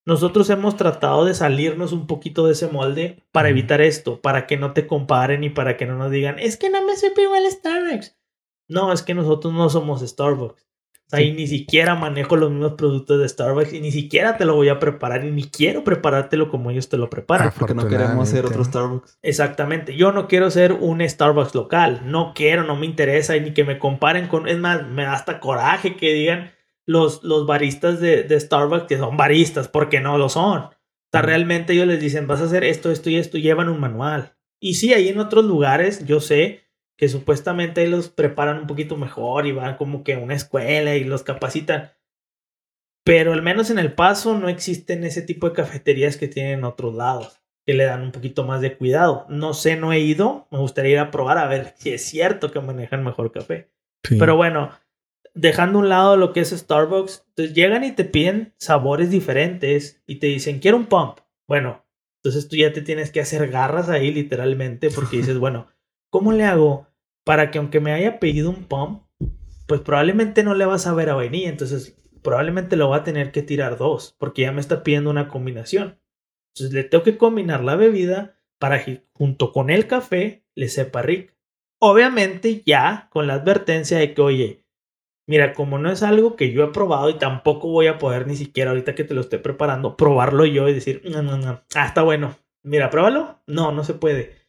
Nosotros 0.06 0.48
hemos 0.48 0.76
tratado 0.76 1.26
de 1.26 1.34
salirnos 1.34 1.92
un 1.92 2.06
poquito 2.06 2.46
de 2.46 2.52
ese 2.52 2.68
molde 2.68 3.22
para 3.30 3.50
evitar 3.50 3.82
esto, 3.82 4.20
para 4.22 4.46
que 4.46 4.56
no 4.56 4.72
te 4.72 4.86
comparen 4.86 5.44
y 5.44 5.50
para 5.50 5.76
que 5.76 5.84
no 5.84 5.96
nos 5.96 6.10
digan, 6.10 6.38
es 6.38 6.56
que 6.56 6.70
no 6.70 6.84
me 6.86 6.96
supe 6.96 7.22
igual 7.22 7.44
Starbucks. 7.50 8.16
No, 8.70 8.92
es 8.92 9.02
que 9.02 9.14
nosotros 9.14 9.52
no 9.52 9.68
somos 9.68 10.00
Starbucks. 10.00 10.62
O 10.62 11.10
sea, 11.10 11.18
Sí. 11.18 11.26
y 11.26 11.32
ni 11.32 11.46
siquiera 11.48 11.96
manejo 11.96 12.36
los 12.36 12.50
mismos 12.52 12.74
productos 12.74 13.18
de 13.20 13.28
Starbucks 13.28 13.72
y 13.72 13.80
ni 13.80 13.90
siquiera 13.90 14.36
te 14.36 14.44
lo 14.44 14.54
voy 14.54 14.68
a 14.68 14.78
preparar 14.78 15.24
y 15.24 15.32
ni 15.32 15.42
quiero 15.42 15.82
preparártelo 15.82 16.48
como 16.48 16.70
ellos 16.70 16.88
te 16.88 16.96
lo 16.96 17.10
preparan. 17.10 17.52
Porque 17.58 17.74
no 17.74 17.88
queremos 17.88 18.28
ser 18.28 18.46
otro. 18.46 18.62
Starbucks. 18.64 19.18
Exactamente. 19.22 19.96
Yo 19.96 20.12
no 20.12 20.28
quiero 20.28 20.50
ser 20.52 20.72
un 20.72 21.00
Starbucks 21.06 21.54
local. 21.56 22.02
No 22.04 22.32
quiero, 22.32 22.62
no 22.62 22.76
me 22.76 22.86
interesa 22.86 23.36
y 23.36 23.40
ni 23.40 23.52
que 23.52 23.64
me 23.64 23.78
comparen 23.80 24.28
con. 24.28 24.46
Es 24.46 24.58
más, 24.58 24.86
me 24.86 25.02
da 25.02 25.14
hasta 25.14 25.40
coraje 25.40 25.96
que 25.96 26.12
digan 26.14 26.52
los, 26.86 27.24
los 27.24 27.44
baristas 27.44 27.98
de, 28.00 28.22
de 28.22 28.38
Starbucks 28.38 28.84
que 28.86 28.96
son 28.98 29.16
baristas, 29.16 29.66
porque 29.66 29.98
no 30.00 30.16
lo 30.16 30.28
son. 30.28 30.62
O 30.62 30.72
sea, 31.10 31.22
realmente 31.22 31.72
ellos 31.72 31.88
les 31.88 32.00
dicen, 32.00 32.28
vas 32.28 32.40
a 32.40 32.44
hacer 32.44 32.62
esto, 32.62 32.92
esto 32.92 33.10
y 33.10 33.16
esto, 33.16 33.36
y 33.36 33.42
llevan 33.42 33.68
un 33.68 33.80
manual. 33.80 34.34
Y 34.60 34.74
sí, 34.74 34.94
ahí 34.94 35.08
en 35.08 35.18
otros 35.18 35.44
lugares, 35.44 36.06
yo 36.06 36.20
sé 36.20 36.60
que 37.00 37.08
supuestamente 37.08 37.80
ahí 37.80 37.86
los 37.86 38.10
preparan 38.10 38.58
un 38.58 38.66
poquito 38.66 38.98
mejor 38.98 39.46
y 39.46 39.52
van 39.52 39.78
como 39.78 40.04
que 40.04 40.12
a 40.12 40.18
una 40.18 40.34
escuela 40.34 40.96
y 40.96 41.04
los 41.04 41.22
capacitan. 41.22 41.92
Pero 43.04 43.32
al 43.32 43.40
menos 43.40 43.70
en 43.70 43.78
El 43.78 43.94
Paso 43.94 44.38
no 44.38 44.50
existen 44.50 45.04
ese 45.04 45.22
tipo 45.22 45.48
de 45.48 45.54
cafeterías 45.54 46.18
que 46.18 46.28
tienen 46.28 46.58
en 46.58 46.64
otros 46.64 46.94
lados, 46.94 47.40
que 47.64 47.72
le 47.72 47.84
dan 47.84 48.02
un 48.02 48.12
poquito 48.12 48.44
más 48.44 48.60
de 48.60 48.76
cuidado. 48.76 49.24
No 49.30 49.54
sé, 49.54 49.76
no 49.76 49.94
he 49.94 50.00
ido, 50.00 50.46
me 50.50 50.58
gustaría 50.58 50.92
ir 50.92 50.98
a 50.98 51.10
probar 51.10 51.38
a 51.38 51.46
ver 51.46 51.72
si 51.78 51.88
es 51.88 52.04
cierto 52.04 52.50
que 52.50 52.60
manejan 52.60 53.02
mejor 53.02 53.32
café. 53.32 53.70
Sí. 54.06 54.16
Pero 54.18 54.36
bueno, 54.36 54.70
dejando 55.32 55.78
a 55.78 55.80
un 55.80 55.88
lado 55.88 56.18
lo 56.18 56.34
que 56.34 56.40
es 56.40 56.50
Starbucks, 56.50 57.24
entonces 57.28 57.54
llegan 57.54 57.82
y 57.82 57.92
te 57.92 58.04
piden 58.04 58.52
sabores 58.58 59.10
diferentes 59.10 60.02
y 60.06 60.16
te 60.16 60.26
dicen, 60.26 60.58
quiero 60.58 60.76
un 60.76 60.84
pump. 60.84 61.20
Bueno, 61.48 61.82
entonces 62.22 62.46
tú 62.46 62.56
ya 62.56 62.74
te 62.74 62.82
tienes 62.82 63.10
que 63.10 63.22
hacer 63.22 63.48
garras 63.48 63.88
ahí 63.88 64.12
literalmente 64.12 64.90
porque 64.90 65.16
dices, 65.16 65.38
bueno, 65.38 65.68
¿cómo 66.10 66.32
le 66.32 66.44
hago 66.44 66.89
para 67.24 67.50
que 67.50 67.58
aunque 67.58 67.80
me 67.80 67.92
haya 67.92 68.18
pedido 68.18 68.50
un 68.50 68.64
pump, 68.64 69.02
pues 69.66 69.80
probablemente 69.80 70.42
no 70.42 70.54
le 70.54 70.66
vas 70.66 70.86
a 70.86 70.94
ver 70.94 71.10
a 71.10 71.14
vainilla, 71.14 71.48
entonces 71.48 71.96
probablemente 72.22 72.76
lo 72.76 72.88
va 72.88 72.98
a 72.98 73.04
tener 73.04 73.32
que 73.32 73.42
tirar 73.42 73.78
dos 73.78 74.16
porque 74.18 74.42
ya 74.42 74.52
me 74.52 74.60
está 74.60 74.82
pidiendo 74.82 75.10
una 75.10 75.28
combinación. 75.28 75.98
Entonces 76.54 76.74
le 76.74 76.84
tengo 76.84 77.04
que 77.04 77.16
combinar 77.16 77.62
la 77.62 77.76
bebida 77.76 78.38
para 78.58 78.84
que 78.84 79.04
junto 79.12 79.52
con 79.52 79.70
el 79.70 79.86
café 79.86 80.44
le 80.54 80.68
sepa 80.68 81.02
rico. 81.02 81.34
Obviamente 81.78 82.62
ya 82.66 83.08
con 83.10 83.26
la 83.26 83.34
advertencia 83.34 83.98
de 83.98 84.12
que, 84.12 84.20
oye, 84.20 84.64
mira, 85.26 85.54
como 85.54 85.78
no 85.78 85.90
es 85.90 86.02
algo 86.02 86.36
que 86.36 86.52
yo 86.52 86.64
he 86.64 86.68
probado 86.68 87.08
y 87.08 87.18
tampoco 87.18 87.68
voy 87.68 87.86
a 87.86 87.98
poder 87.98 88.26
ni 88.26 88.36
siquiera 88.36 88.70
ahorita 88.70 88.94
que 88.94 89.04
te 89.04 89.14
lo 89.14 89.20
esté 89.20 89.38
preparando, 89.38 89.96
probarlo 89.96 90.44
yo 90.44 90.68
y 90.68 90.74
decir, 90.74 91.02
no, 91.04 91.22
no, 91.22 91.38
no, 91.38 91.62
ah, 91.74 91.86
está 91.86 92.02
bueno. 92.02 92.36
Mira, 92.62 92.90
pruébalo. 92.90 93.38
No, 93.46 93.72
no 93.72 93.84
se 93.84 93.94
puede. 93.94 94.39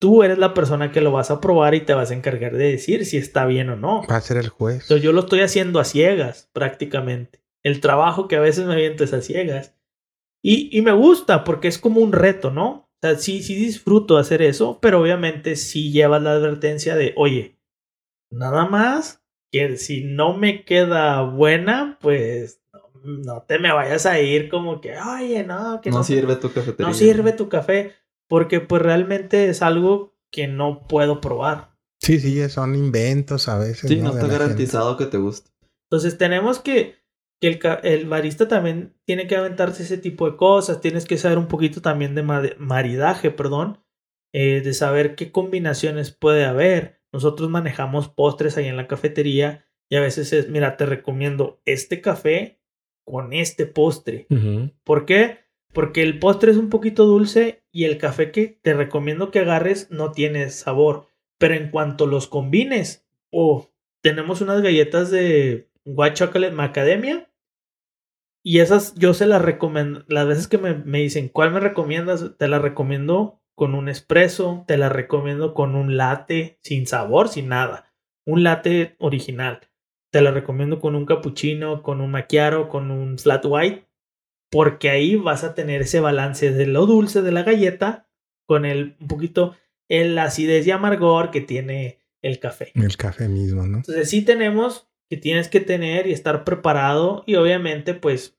Tú 0.00 0.22
eres 0.22 0.38
la 0.38 0.54
persona 0.54 0.92
que 0.92 1.00
lo 1.00 1.10
vas 1.10 1.30
a 1.30 1.40
probar 1.40 1.74
y 1.74 1.80
te 1.80 1.94
vas 1.94 2.10
a 2.10 2.14
encargar 2.14 2.52
de 2.56 2.70
decir 2.70 3.04
si 3.04 3.16
está 3.16 3.46
bien 3.46 3.68
o 3.70 3.76
no. 3.76 4.02
Va 4.08 4.16
a 4.16 4.20
ser 4.20 4.36
el 4.36 4.48
juez. 4.48 4.82
Entonces 4.82 5.02
yo 5.02 5.12
lo 5.12 5.20
estoy 5.20 5.40
haciendo 5.40 5.80
a 5.80 5.84
ciegas, 5.84 6.48
prácticamente. 6.52 7.40
El 7.64 7.80
trabajo 7.80 8.28
que 8.28 8.36
a 8.36 8.40
veces 8.40 8.66
me 8.66 8.74
aviento 8.74 9.02
es 9.04 9.12
a 9.12 9.20
ciegas. 9.20 9.74
Y, 10.42 10.76
y 10.76 10.82
me 10.82 10.92
gusta 10.92 11.42
porque 11.42 11.66
es 11.68 11.78
como 11.78 12.00
un 12.00 12.12
reto, 12.12 12.50
¿no? 12.52 12.68
O 12.70 12.98
sea, 13.02 13.16
sí, 13.16 13.42
sí 13.42 13.54
disfruto 13.56 14.16
hacer 14.18 14.40
eso, 14.42 14.78
pero 14.80 15.00
obviamente 15.00 15.56
sí 15.56 15.90
llevas 15.90 16.22
la 16.22 16.32
advertencia 16.32 16.94
de, 16.96 17.12
oye, 17.16 17.58
nada 18.30 18.66
más 18.66 19.22
que 19.50 19.76
si 19.76 20.04
no 20.04 20.34
me 20.36 20.64
queda 20.64 21.22
buena, 21.22 21.98
pues 22.00 22.60
no, 22.72 22.80
no 23.04 23.42
te 23.42 23.58
me 23.58 23.72
vayas 23.72 24.06
a 24.06 24.20
ir 24.20 24.48
como 24.48 24.80
que, 24.80 24.96
oye, 24.96 25.42
no, 25.44 25.80
que 25.80 25.90
No 25.90 25.98
no, 25.98 26.04
sirve 26.04 26.36
tu 26.36 26.52
cafetería. 26.52 26.86
no 26.86 26.94
sirve 26.94 27.32
tu 27.32 27.48
café, 27.48 27.94
porque 28.28 28.60
pues 28.60 28.82
realmente 28.82 29.48
es 29.48 29.62
algo 29.62 30.16
que 30.30 30.46
no 30.46 30.86
puedo 30.86 31.20
probar. 31.20 31.76
Sí, 32.00 32.20
sí, 32.20 32.48
son 32.48 32.74
inventos 32.76 33.48
a 33.48 33.58
veces. 33.58 33.88
Sí, 33.90 33.96
no 33.96 34.10
De 34.12 34.16
está 34.16 34.26
la 34.26 34.32
gente. 34.34 34.38
garantizado 34.44 34.96
que 34.96 35.06
te 35.06 35.18
guste. 35.18 35.50
Entonces 35.90 36.16
tenemos 36.18 36.58
que, 36.60 36.96
que 37.40 37.48
el, 37.48 37.60
el 37.82 38.06
barista 38.06 38.46
también 38.46 38.94
tiene 39.04 39.26
que 39.26 39.36
aventarse 39.36 39.82
ese 39.82 39.98
tipo 39.98 40.30
de 40.30 40.36
cosas, 40.36 40.80
tienes 40.80 41.06
que 41.06 41.16
saber 41.18 41.38
un 41.38 41.48
poquito 41.48 41.80
también 41.80 42.14
de 42.14 42.22
ma- 42.22 42.42
maridaje, 42.58 43.30
perdón, 43.30 43.82
eh, 44.32 44.60
de 44.62 44.74
saber 44.74 45.14
qué 45.16 45.32
combinaciones 45.32 46.12
puede 46.12 46.44
haber. 46.44 47.00
Nosotros 47.12 47.48
manejamos 47.48 48.08
postres 48.08 48.58
ahí 48.58 48.66
en 48.66 48.76
la 48.76 48.86
cafetería 48.86 49.64
y 49.90 49.96
a 49.96 50.00
veces 50.02 50.32
es, 50.34 50.50
mira, 50.50 50.76
te 50.76 50.84
recomiendo 50.84 51.62
este 51.64 52.02
café 52.02 52.60
con 53.06 53.32
este 53.32 53.64
postre. 53.64 54.26
Ujú. 54.30 54.70
¿Por 54.84 55.06
qué? 55.06 55.38
Porque 55.72 56.02
el 56.02 56.18
postre 56.18 56.50
es 56.50 56.58
un 56.58 56.68
poquito 56.68 57.06
dulce 57.06 57.64
y 57.78 57.84
el 57.84 57.96
café 57.96 58.32
que 58.32 58.58
te 58.60 58.74
recomiendo 58.74 59.30
que 59.30 59.38
agarres 59.38 59.88
no 59.92 60.10
tiene 60.10 60.50
sabor. 60.50 61.06
Pero 61.38 61.54
en 61.54 61.70
cuanto 61.70 62.08
los 62.08 62.26
combines, 62.26 63.06
oh, 63.30 63.70
tenemos 64.02 64.40
unas 64.40 64.62
galletas 64.62 65.12
de 65.12 65.70
White 65.84 66.14
Chocolate 66.14 66.52
Macadamia. 66.52 67.30
Y 68.42 68.58
esas 68.58 68.96
yo 68.96 69.14
se 69.14 69.26
las 69.26 69.42
recomiendo. 69.42 70.02
Las 70.08 70.26
veces 70.26 70.48
que 70.48 70.58
me, 70.58 70.74
me 70.74 70.98
dicen, 70.98 71.28
¿cuál 71.28 71.52
me 71.52 71.60
recomiendas? 71.60 72.36
Te 72.36 72.48
las 72.48 72.62
recomiendo 72.62 73.40
con 73.54 73.76
un 73.76 73.88
espresso, 73.88 74.64
te 74.66 74.76
las 74.76 74.90
recomiendo 74.90 75.54
con 75.54 75.76
un 75.76 75.96
latte 75.96 76.58
sin 76.60 76.84
sabor, 76.88 77.28
sin 77.28 77.46
nada. 77.46 77.94
Un 78.26 78.42
latte 78.42 78.96
original. 78.98 79.60
Te 80.10 80.20
la 80.20 80.32
recomiendo 80.32 80.80
con 80.80 80.96
un 80.96 81.06
cappuccino, 81.06 81.84
con 81.84 82.00
un 82.00 82.10
macchiato, 82.10 82.68
con 82.68 82.90
un 82.90 83.18
flat 83.18 83.44
white 83.46 83.87
porque 84.50 84.90
ahí 84.90 85.16
vas 85.16 85.44
a 85.44 85.54
tener 85.54 85.82
ese 85.82 86.00
balance 86.00 86.52
de 86.52 86.66
lo 86.66 86.86
dulce 86.86 87.22
de 87.22 87.32
la 87.32 87.42
galleta 87.42 88.08
con 88.46 88.64
el 88.64 88.96
un 89.00 89.08
poquito 89.08 89.56
el 89.88 90.18
acidez 90.18 90.66
y 90.66 90.70
amargor 90.70 91.30
que 91.30 91.40
tiene 91.40 91.98
el 92.22 92.38
café. 92.38 92.72
El 92.74 92.96
café 92.96 93.28
mismo, 93.28 93.66
¿no? 93.66 93.78
Entonces 93.78 94.08
sí 94.10 94.22
tenemos 94.22 94.88
que 95.08 95.16
tienes 95.16 95.48
que 95.48 95.60
tener 95.60 96.06
y 96.06 96.12
estar 96.12 96.44
preparado 96.44 97.24
y 97.26 97.36
obviamente 97.36 97.94
pues 97.94 98.38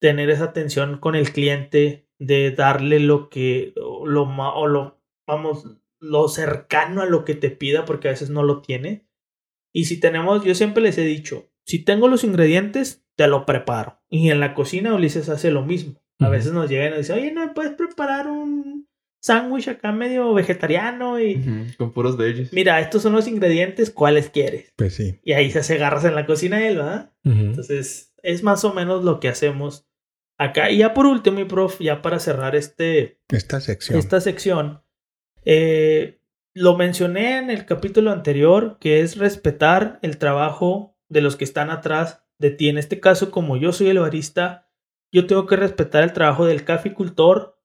tener 0.00 0.30
esa 0.30 0.44
atención 0.44 0.98
con 0.98 1.14
el 1.16 1.32
cliente 1.32 2.08
de 2.18 2.52
darle 2.52 3.00
lo 3.00 3.28
que 3.28 3.72
lo 3.76 4.22
o 4.22 4.66
lo 4.66 5.00
vamos 5.26 5.64
lo 6.00 6.28
cercano 6.28 7.02
a 7.02 7.06
lo 7.06 7.24
que 7.24 7.34
te 7.34 7.50
pida 7.50 7.84
porque 7.84 8.08
a 8.08 8.12
veces 8.12 8.30
no 8.30 8.42
lo 8.42 8.62
tiene. 8.62 9.06
Y 9.74 9.84
si 9.84 10.00
tenemos, 10.00 10.44
yo 10.44 10.54
siempre 10.54 10.82
les 10.82 10.96
he 10.98 11.04
dicho, 11.04 11.50
si 11.64 11.84
tengo 11.84 12.08
los 12.08 12.24
ingredientes, 12.24 13.04
te 13.18 13.26
lo 13.26 13.44
preparo. 13.44 14.00
Y 14.08 14.30
en 14.30 14.38
la 14.38 14.54
cocina 14.54 14.94
Ulises 14.94 15.28
hace 15.28 15.50
lo 15.50 15.62
mismo. 15.64 16.00
A 16.20 16.28
veces 16.28 16.52
nos 16.52 16.70
llegan 16.70 16.86
y 16.86 16.90
nos 16.90 16.98
dicen, 17.00 17.16
oye, 17.18 17.32
¿no 17.32 17.44
me 17.44 17.52
puedes 17.52 17.72
preparar 17.72 18.28
un 18.28 18.88
sándwich 19.20 19.66
acá 19.68 19.90
medio 19.90 20.32
vegetariano? 20.34 21.20
Y 21.20 21.74
Con 21.76 21.92
puros 21.92 22.16
veggies. 22.16 22.52
mira, 22.52 22.78
estos 22.80 23.02
son 23.02 23.12
los 23.14 23.26
ingredientes, 23.26 23.90
¿cuáles 23.90 24.30
quieres? 24.30 24.72
Pues 24.76 24.94
sí. 24.94 25.18
Y 25.24 25.32
ahí 25.32 25.50
se 25.50 25.58
hace 25.58 25.78
garras 25.78 26.04
en 26.04 26.14
la 26.14 26.26
cocina 26.26 26.64
él, 26.64 26.76
¿verdad? 26.76 27.12
Entonces, 27.24 28.14
es 28.22 28.42
más 28.44 28.64
o 28.64 28.72
menos 28.72 29.02
lo 29.04 29.18
que 29.18 29.28
hacemos 29.28 29.88
acá. 30.38 30.70
Y 30.70 30.78
ya 30.78 30.94
por 30.94 31.06
último, 31.06 31.36
mi 31.38 31.44
prof, 31.44 31.80
ya 31.80 32.02
para 32.02 32.20
cerrar 32.20 32.54
este, 32.54 33.18
Esta 33.28 33.60
sección. 33.60 33.98
esta 33.98 34.20
sección, 34.20 34.82
eh, 35.44 36.20
lo 36.54 36.76
mencioné 36.76 37.38
en 37.38 37.50
el 37.50 37.66
capítulo 37.66 38.12
anterior, 38.12 38.78
que 38.80 39.00
es 39.00 39.16
respetar 39.16 39.98
el 40.02 40.18
trabajo 40.18 40.96
de 41.08 41.20
los 41.20 41.34
que 41.36 41.44
están 41.44 41.70
atrás 41.70 42.24
de 42.38 42.50
ti. 42.50 42.68
En 42.68 42.78
este 42.78 43.00
caso, 43.00 43.30
como 43.30 43.56
yo 43.56 43.72
soy 43.72 43.88
el 43.88 43.98
barista, 43.98 44.68
yo 45.12 45.26
tengo 45.26 45.46
que 45.46 45.56
respetar 45.56 46.02
el 46.02 46.12
trabajo 46.12 46.46
del 46.46 46.64
caficultor 46.64 47.58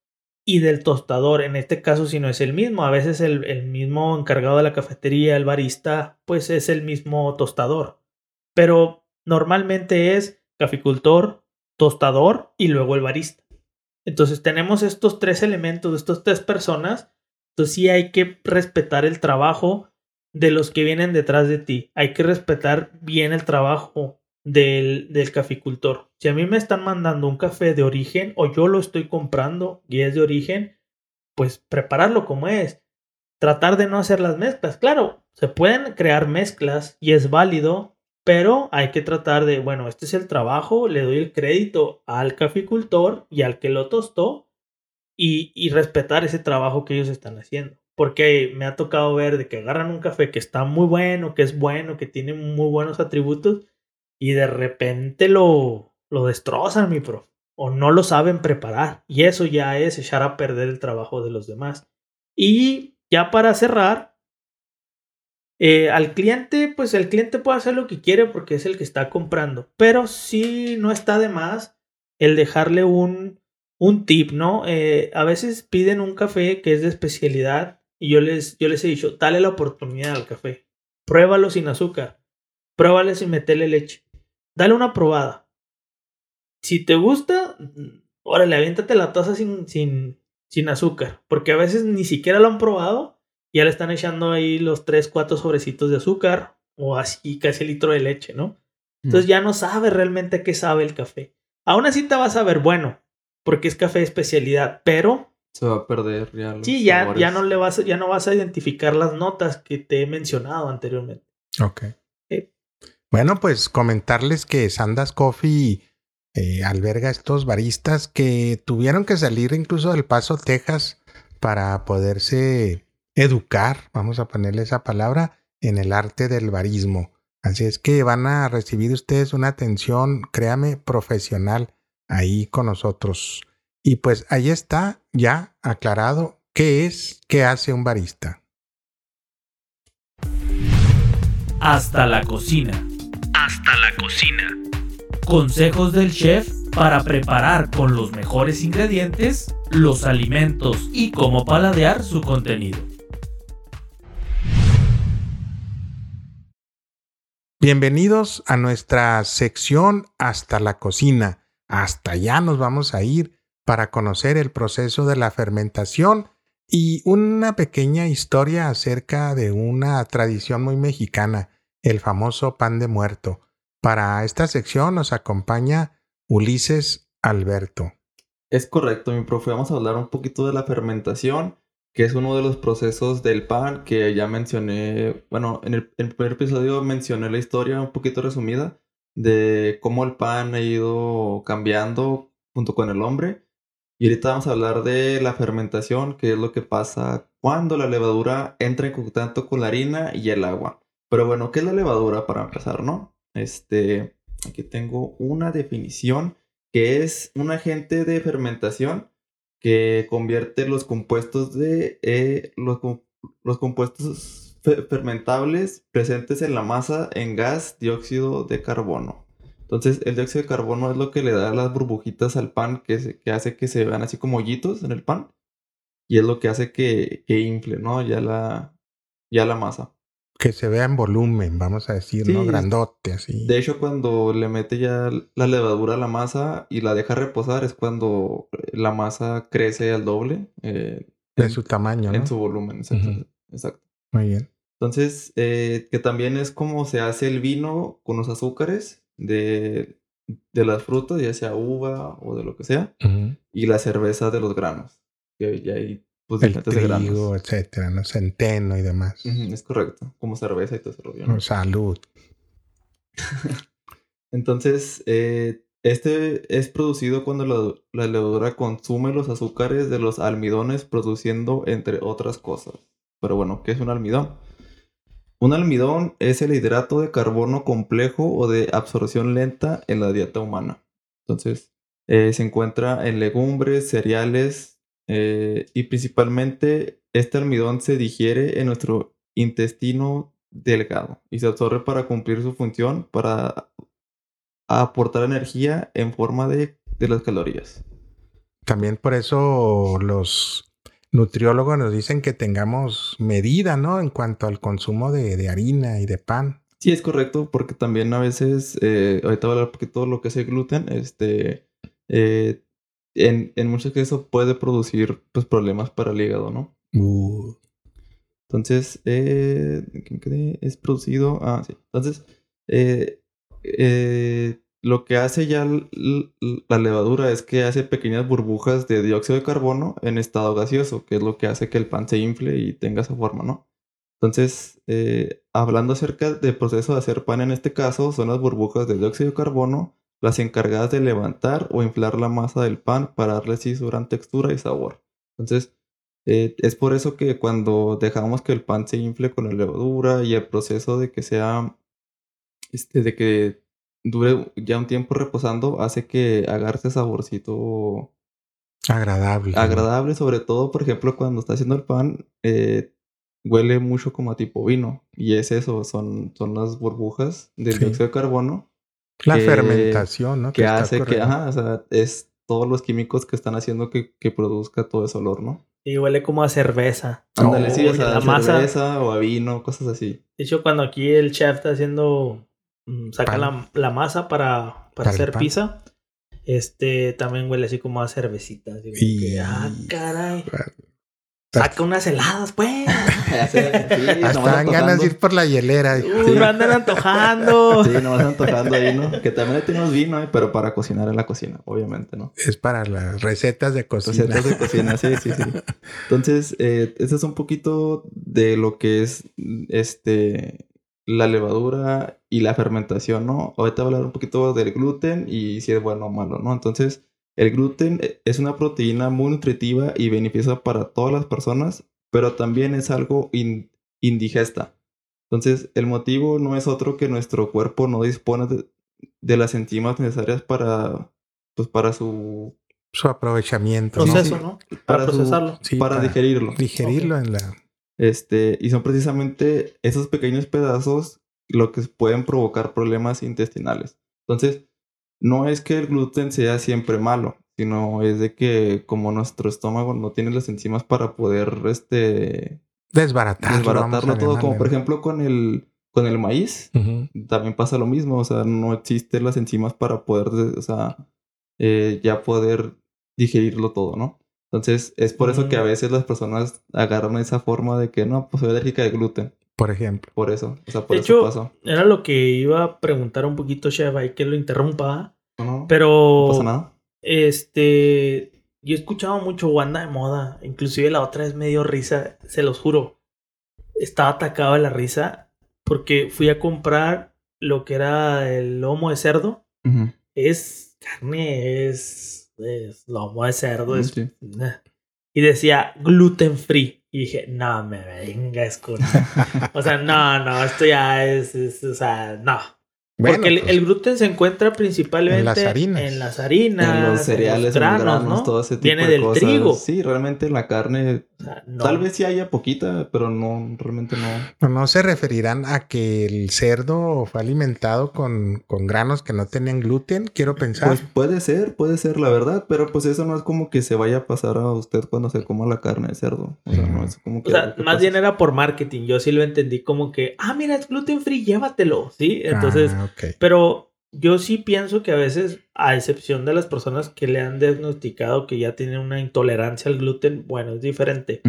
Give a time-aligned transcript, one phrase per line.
[0.45, 1.41] y del tostador.
[1.41, 4.73] En este caso, si no es el mismo, a veces el, mismo encargado de la
[4.73, 7.99] cafetería, el barista, pues es el mismo tostador.
[8.53, 11.45] Pero normalmente es caficultor,
[11.77, 13.43] tostador y luego el barista.
[14.05, 17.11] Entonces tenemos estos tres elementos estas tres personas.
[17.51, 19.89] Entonces sí hay que respetar el trabajo
[20.33, 21.91] de los que vienen detrás de ti.
[21.95, 26.09] Hay que respetar bien el trabajo del, del caficultor.
[26.19, 29.83] Si a mí me están mandando un café de origen o yo lo estoy comprando
[29.87, 30.77] y es de origen,
[31.35, 32.81] pues prepararlo como es.
[33.39, 34.77] Tratar de no hacer las mezclas.
[34.77, 40.05] Claro, se pueden crear mezclas y es válido, pero hay que tratar de, bueno, este
[40.05, 44.49] es el trabajo, le doy el crédito al caficultor y al que lo tostó
[45.17, 47.77] y, y respetar ese trabajo que ellos están haciendo.
[47.95, 51.43] Porque me ha tocado ver de que agarran un café que está muy bueno, que
[51.43, 53.67] es bueno, que tiene muy buenos atributos
[54.23, 57.27] y de repente lo, lo destrozan, mi prof.
[57.55, 59.03] O no lo saben preparar.
[59.05, 61.91] Y eso ya es echar a perder el trabajo de los demás.
[62.33, 64.17] Y ya para cerrar,
[65.59, 68.85] eh, al cliente, pues el cliente puede hacer lo que quiere porque es el que
[68.85, 69.73] está comprando.
[69.75, 71.77] Pero sí no está de más
[72.17, 73.41] el dejarle un,
[73.77, 74.63] un tip, ¿no?
[74.65, 78.85] Eh, a veces piden un café que es de especialidad y yo les, yo les
[78.85, 80.65] he dicho, dale la oportunidad al café.
[81.05, 82.23] Pruébalo sin azúcar.
[82.77, 84.02] Pruébale sin meterle leche.
[84.55, 85.47] Dale una probada.
[86.61, 87.57] Si te gusta,
[88.23, 91.21] órale, aviéntate la taza sin, sin, sin azúcar.
[91.27, 93.19] Porque a veces ni siquiera lo han probado.
[93.53, 96.57] Ya le están echando ahí los 3, 4 sobrecitos de azúcar.
[96.75, 98.57] O así casi el litro de leche, ¿no?
[99.03, 101.35] Entonces ya no sabe realmente qué sabe el café.
[101.65, 102.99] Aún así te vas a ver bueno.
[103.43, 104.81] Porque es café de especialidad.
[104.85, 106.55] Pero Se va a perder ya.
[106.55, 107.19] los Sí, ya, sabores.
[107.19, 110.07] ya, no le vas, a- ya no vas a identificar las notas que te he
[110.07, 111.25] mencionado anteriormente.
[111.61, 111.83] Ok.
[113.13, 115.83] Bueno, pues comentarles que Sandas Coffee
[116.33, 120.99] eh, alberga estos baristas que tuvieron que salir incluso del Paso, Texas,
[121.39, 127.11] para poderse educar, vamos a ponerle esa palabra, en el arte del barismo.
[127.43, 131.71] Así es que van a recibir ustedes una atención, créame, profesional
[132.07, 133.43] ahí con nosotros.
[133.83, 138.41] Y pues ahí está ya aclarado qué es, qué hace un barista.
[141.59, 142.87] Hasta la cocina.
[143.65, 144.57] Hasta la cocina.
[145.25, 152.19] Consejos del chef para preparar con los mejores ingredientes los alimentos y cómo paladear su
[152.21, 152.79] contenido.
[157.61, 161.47] Bienvenidos a nuestra sección Hasta la cocina.
[161.69, 166.27] Hasta allá nos vamos a ir para conocer el proceso de la fermentación
[166.67, 171.49] y una pequeña historia acerca de una tradición muy mexicana,
[171.81, 173.42] el famoso pan de muerto.
[173.83, 177.91] Para esta sección nos acompaña Ulises Alberto.
[178.49, 179.51] Es correcto, mi profe.
[179.51, 181.57] Vamos a hablar un poquito de la fermentación,
[181.93, 185.25] que es uno de los procesos del pan que ya mencioné.
[185.29, 188.79] Bueno, en el, primer episodio mencioné la historia un poquito resumida
[189.15, 193.45] de cómo el pan ha ido cambiando junto con el hombre.
[193.99, 197.87] Y ahorita vamos a hablar de la fermentación, que es lo que pasa cuando la
[197.87, 200.79] levadura entra en contacto con la harina y el agua.
[201.09, 203.12] Pero bueno, ¿qué es la levadura para empezar, no?
[203.33, 204.15] Este,
[204.47, 206.35] aquí tengo una definición
[206.71, 209.09] que es un agente de fermentación
[209.59, 212.79] que convierte los compuestos de eh, los,
[213.43, 219.25] los compuestos fe- fermentables presentes en la masa en gas dióxido de carbono.
[219.61, 222.99] Entonces, el dióxido de carbono es lo que le da las burbujitas al pan que,
[222.99, 225.31] se- que hace que se vean así como hoyitos en el pan.
[226.09, 228.01] Y es lo que hace que, que infle, ¿no?
[228.01, 228.77] Ya la,
[229.31, 229.95] ya la masa.
[230.37, 232.45] Que se vea en volumen, vamos a decir, ¿no?
[232.45, 233.45] Grandote, así.
[233.45, 237.63] De hecho, cuando le mete ya la levadura a la masa y la deja reposar,
[237.63, 242.17] es cuando la masa crece al doble eh, de en, su tamaño, ¿no?
[242.17, 242.77] en su volumen.
[242.79, 243.27] Exacto.
[243.51, 243.87] Exacto.
[244.11, 244.49] Muy bien.
[244.79, 250.65] Entonces, eh, que también es como se hace el vino con los azúcares de, de
[250.65, 252.95] las frutas, ya sea uva o de lo que sea,
[253.51, 254.99] y la cerveza de los granos.
[255.39, 257.07] Que ya hay pues, El de granos.
[257.07, 258.03] trigo, etcétera, ¿no?
[258.03, 259.25] Centeno y demás.
[259.25, 261.41] Es correcto, como cerveza y todo ese rollo, ¿no?
[261.41, 261.97] Salud.
[264.31, 270.85] Entonces, eh, este es producido cuando la, la levadura consume los azúcares de los almidones,
[270.85, 272.75] produciendo entre otras cosas.
[273.19, 274.37] Pero bueno, ¿qué es un almidón?
[275.39, 280.39] Un almidón es el hidrato de carbono complejo o de absorción lenta en la dieta
[280.39, 280.81] humana.
[281.27, 281.73] Entonces,
[282.07, 284.72] eh, se encuentra en legumbres, cereales
[285.07, 292.07] eh, y principalmente este almidón se digiere en nuestro intestino delgado y se absorbe para
[292.07, 293.69] cumplir su función para
[294.67, 297.83] aportar energía en forma de, de las calorías.
[298.65, 300.71] También por eso los
[301.11, 303.99] nutriólogos nos dicen que tengamos medida, ¿no?
[303.99, 306.61] En cuanto al consumo de, de harina y de pan.
[306.79, 310.07] Sí, es correcto, porque también a veces, eh, ahorita voy a hablar un poquito de
[310.07, 311.67] lo que es el gluten, este,
[312.09, 312.62] eh,
[313.15, 316.75] en, en muchos casos puede producir pues, problemas para el hígado, ¿no?
[316.93, 317.55] Uh,
[318.49, 320.59] Entonces, eh, ¿qué me quedé?
[320.61, 321.39] es producido.
[321.41, 321.75] Ah, sí.
[321.91, 322.25] Entonces,
[322.67, 323.21] eh,
[323.63, 329.45] eh, lo que hace ya la levadura es que hace pequeñas burbujas de dióxido de
[329.45, 332.73] carbono en estado gaseoso, que es lo que hace que el pan se infle y
[332.73, 333.67] tenga esa forma, ¿no?
[334.21, 338.87] Entonces, eh, hablando acerca del proceso de hacer pan en este caso, son las burbujas
[338.87, 343.33] de dióxido de carbono las encargadas de levantar o inflar la masa del pan para
[343.33, 345.03] darle así su gran textura y sabor.
[345.37, 345.73] Entonces,
[346.25, 350.23] eh, es por eso que cuando dejamos que el pan se infle con la levadura
[350.23, 351.75] y el proceso de que sea,
[352.71, 353.61] este, de que
[354.05, 358.13] dure ya un tiempo reposando, hace que agarre ese saborcito
[358.87, 359.53] Agradable.
[359.57, 362.93] agradable, sobre todo, por ejemplo, cuando está haciendo el pan, eh,
[363.45, 365.03] huele mucho como a tipo vino.
[365.15, 367.79] Y es eso, son, son las burbujas del Sí.
[367.79, 368.69] dióxido de carbono
[369.25, 370.53] La que- fermentación, ¿no?
[370.53, 374.31] que hace que, ajá, o sea, es todos los químicos que están haciendo que, que
[374.31, 375.65] produzca todo ese olor, ¿no?
[375.85, 377.25] Y huele como a cerveza.
[377.35, 378.53] Ándale, sí, o sea, la a masa.
[378.53, 380.23] cerveza o a vino, cosas así.
[380.37, 382.47] De hecho, cuando aquí el chef está haciendo.
[382.85, 385.83] mm, saca la, la masa para, para, hacer pizza.
[386.45, 388.71] Este también huele así como a cervecita.
[388.73, 390.43] Así Y- que, ah, caray.
[391.53, 392.85] Saca unas heladas, pues.
[394.23, 395.97] Hasta dan ganas de ir por la hielera.
[395.97, 397.83] Uy, me andan antojando.
[397.83, 399.21] Sí, nos van antojando ahí, ¿no?
[399.21, 400.29] Que también le tenemos vino, ¿eh?
[400.31, 402.33] pero para cocinar en la cocina, obviamente, ¿no?
[402.37, 404.25] Es para las recetas de cocina.
[404.25, 405.43] Recetas de cocina, sí, sí, sí.
[406.03, 409.23] Entonces, eh, eso es un poquito de lo que es
[409.69, 410.67] este
[411.05, 413.53] la levadura y la fermentación, ¿no?
[413.57, 416.53] Ahorita voy a hablar un poquito del gluten y si es bueno o malo, ¿no?
[416.53, 417.05] Entonces,
[417.35, 422.33] el gluten eh, es una proteína muy nutritiva y beneficiosa para todas las personas, pero
[422.35, 423.69] también es algo in-
[424.01, 424.75] indigesta.
[425.29, 428.69] Entonces, el motivo no es otro que nuestro cuerpo no dispone de,
[429.21, 431.11] de las enzimas necesarias para,
[431.55, 432.55] pues, para su
[432.93, 434.05] Su aprovechamiento.
[434.05, 434.13] ¿no?
[434.13, 434.59] Proceso, ¿no?
[434.85, 435.57] Para, su- procesarlo.
[435.61, 436.53] Sí, para, para digerirlo.
[436.57, 437.55] Digerirlo en la.
[437.99, 443.97] Este, y son precisamente esos pequeños pedazos lo que pueden provocar problemas intestinales.
[444.27, 444.65] Entonces,
[445.21, 449.93] no es que el gluten sea siempre malo, sino es de que como nuestro estómago
[449.93, 453.57] no tiene las enzimas para poder este, Desbaratarlo.
[453.57, 456.71] desbaratarlo todo, como por ejemplo con el, con el maíz,
[457.27, 460.97] también pasa lo mismo, o sea, no existen las enzimas para poder, de- o sea,
[461.59, 462.75] eh, ya poder
[463.17, 464.19] digerirlo todo, ¿no?
[464.51, 465.65] Entonces, es por eso que a Mm.
[465.65, 469.69] veces las personas agarran esa forma de que no, pues soy alérgica de gluten, Por
[469.71, 470.11] ejemplo.
[470.15, 471.51] por eso, o sea, por De eso hecho, pasó.
[471.63, 475.15] Era lo que iba a preguntar un poquito, chef, ahí que lo interrumpa.
[475.39, 475.87] No, no, Pero.
[475.87, 476.72] no pasa nada.
[477.03, 478.31] Este.
[478.61, 480.39] Yo he escuchado mucho Wanda de moda.
[480.41, 482.17] Inclusive la otra vez me dio risa.
[482.27, 483.01] Se los juro.
[483.75, 485.29] Estaba atacado de la risa.
[485.65, 489.45] Porque fui a comprar lo que era el lomo de cerdo.
[490.15, 492.33] Es carne, es.
[492.37, 493.75] es lomo de cerdo.
[493.77, 493.93] Es.
[495.13, 496.83] Y decía gluten free.
[496.91, 498.75] Y dije, no me vengas con.
[499.53, 501.33] o sea, no, no, esto ya es.
[501.35, 502.39] es- o sea, no.
[503.03, 505.81] Bueno, Porque el, pues, el gluten se encuentra principalmente En las harinas.
[505.81, 508.23] en las harinas, En los cereales, en granos, los granos, ¿no?
[508.23, 509.23] todo ese tipo Viene de del cosas.
[509.23, 509.53] trigo.
[509.55, 511.63] Sí, realmente la carne, O sea, no.
[511.63, 514.07] tal vez sí haya poquita, pero no, realmente no.
[514.39, 519.25] no, no se referirán a que el cerdo fue alimentado con, con granos que no
[519.25, 520.69] tenían gluten, quiero pensar.
[520.69, 523.75] Pues puede ser, puede ser la verdad, pero pues eso no es como que se
[523.75, 526.37] vaya a pasar a usted cuando se coma la carne de cerdo.
[526.45, 527.29] O sea, no es como que...
[527.29, 527.81] O sea, más pase.
[527.81, 528.85] bien era por marketing.
[528.85, 531.91] Yo sí lo entendí como que, ah, mira, es gluten free, llévatelo.
[531.97, 532.89] Sí, entonces, Ah,
[533.19, 537.39] pero yo sí pienso que a veces, a excepción de las personas que le han
[537.39, 541.21] diagnosticado que ya tienen una intolerancia al gluten, bueno, es diferente.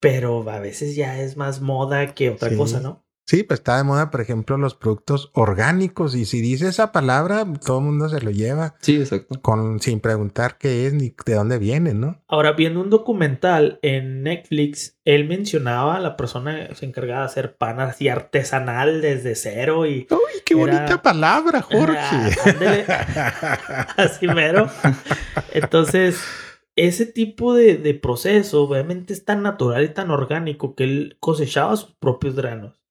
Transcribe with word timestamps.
Pero 0.00 0.48
a 0.50 0.58
veces 0.60 0.96
ya 0.96 1.20
es 1.20 1.36
más 1.36 1.60
moda 1.60 2.14
que 2.14 2.30
otra 2.30 2.48
Sí. 2.48 2.56
cosa, 2.56 2.80
¿no? 2.80 3.01
Sí, 3.24 3.44
pues 3.44 3.60
está 3.60 3.76
de 3.76 3.84
moda, 3.84 4.10
por 4.10 4.20
ejemplo, 4.20 4.58
los 4.58 4.74
productos 4.74 5.30
orgánicos. 5.32 6.14
Y 6.16 6.24
si 6.26 6.40
dice 6.40 6.66
esa 6.68 6.90
palabra, 6.90 7.46
todo 7.64 7.78
el 7.78 7.84
mundo 7.84 8.08
se 8.08 8.20
lo 8.20 8.30
lleva 8.32 8.74
Sí, 8.80 8.96
exacto. 8.96 9.40
con, 9.40 9.78
sin 9.80 10.00
preguntar 10.00 10.58
qué 10.58 10.86
es 10.86 10.92
ni 10.92 11.14
de 11.24 11.34
dónde 11.34 11.58
viene, 11.58 11.94
¿no? 11.94 12.20
Ahora, 12.26 12.52
viendo 12.52 12.80
un 12.80 12.90
documental 12.90 13.78
en 13.82 14.22
Netflix, 14.24 14.98
él 15.04 15.28
mencionaba 15.28 15.96
a 15.96 16.00
la 16.00 16.16
persona 16.16 16.68
que 16.68 16.74
se 16.74 16.84
encargaba 16.84 17.20
de 17.20 17.26
hacer 17.26 17.56
pan 17.56 17.78
así 17.80 18.08
artesanal 18.08 19.00
desde 19.00 19.36
cero 19.36 19.86
y 19.86 20.08
¡Uy, 20.10 20.42
qué 20.44 20.54
Era- 20.54 20.60
bonita 20.74 21.02
palabra, 21.02 21.60
Ah, 21.60 21.62
Jorge! 21.62 22.50
ándele. 22.50 22.84
así 23.96 24.26
mero. 24.26 24.68
Entonces, 25.52 26.20
ese 26.76 27.06
tipo 27.06 27.54
de, 27.54 27.76
de 27.76 27.94
proceso 27.94 28.62
obviamente 28.64 29.12
es 29.12 29.24
tan 29.24 29.42
natural 29.42 29.84
y 29.84 29.88
tan 29.90 30.10
orgánico 30.10 30.74
que 30.74 30.84
él 30.84 31.16
cosechaba 31.20 31.76
sus 31.76 31.92
propios 31.94 32.34
granos. 32.34 32.81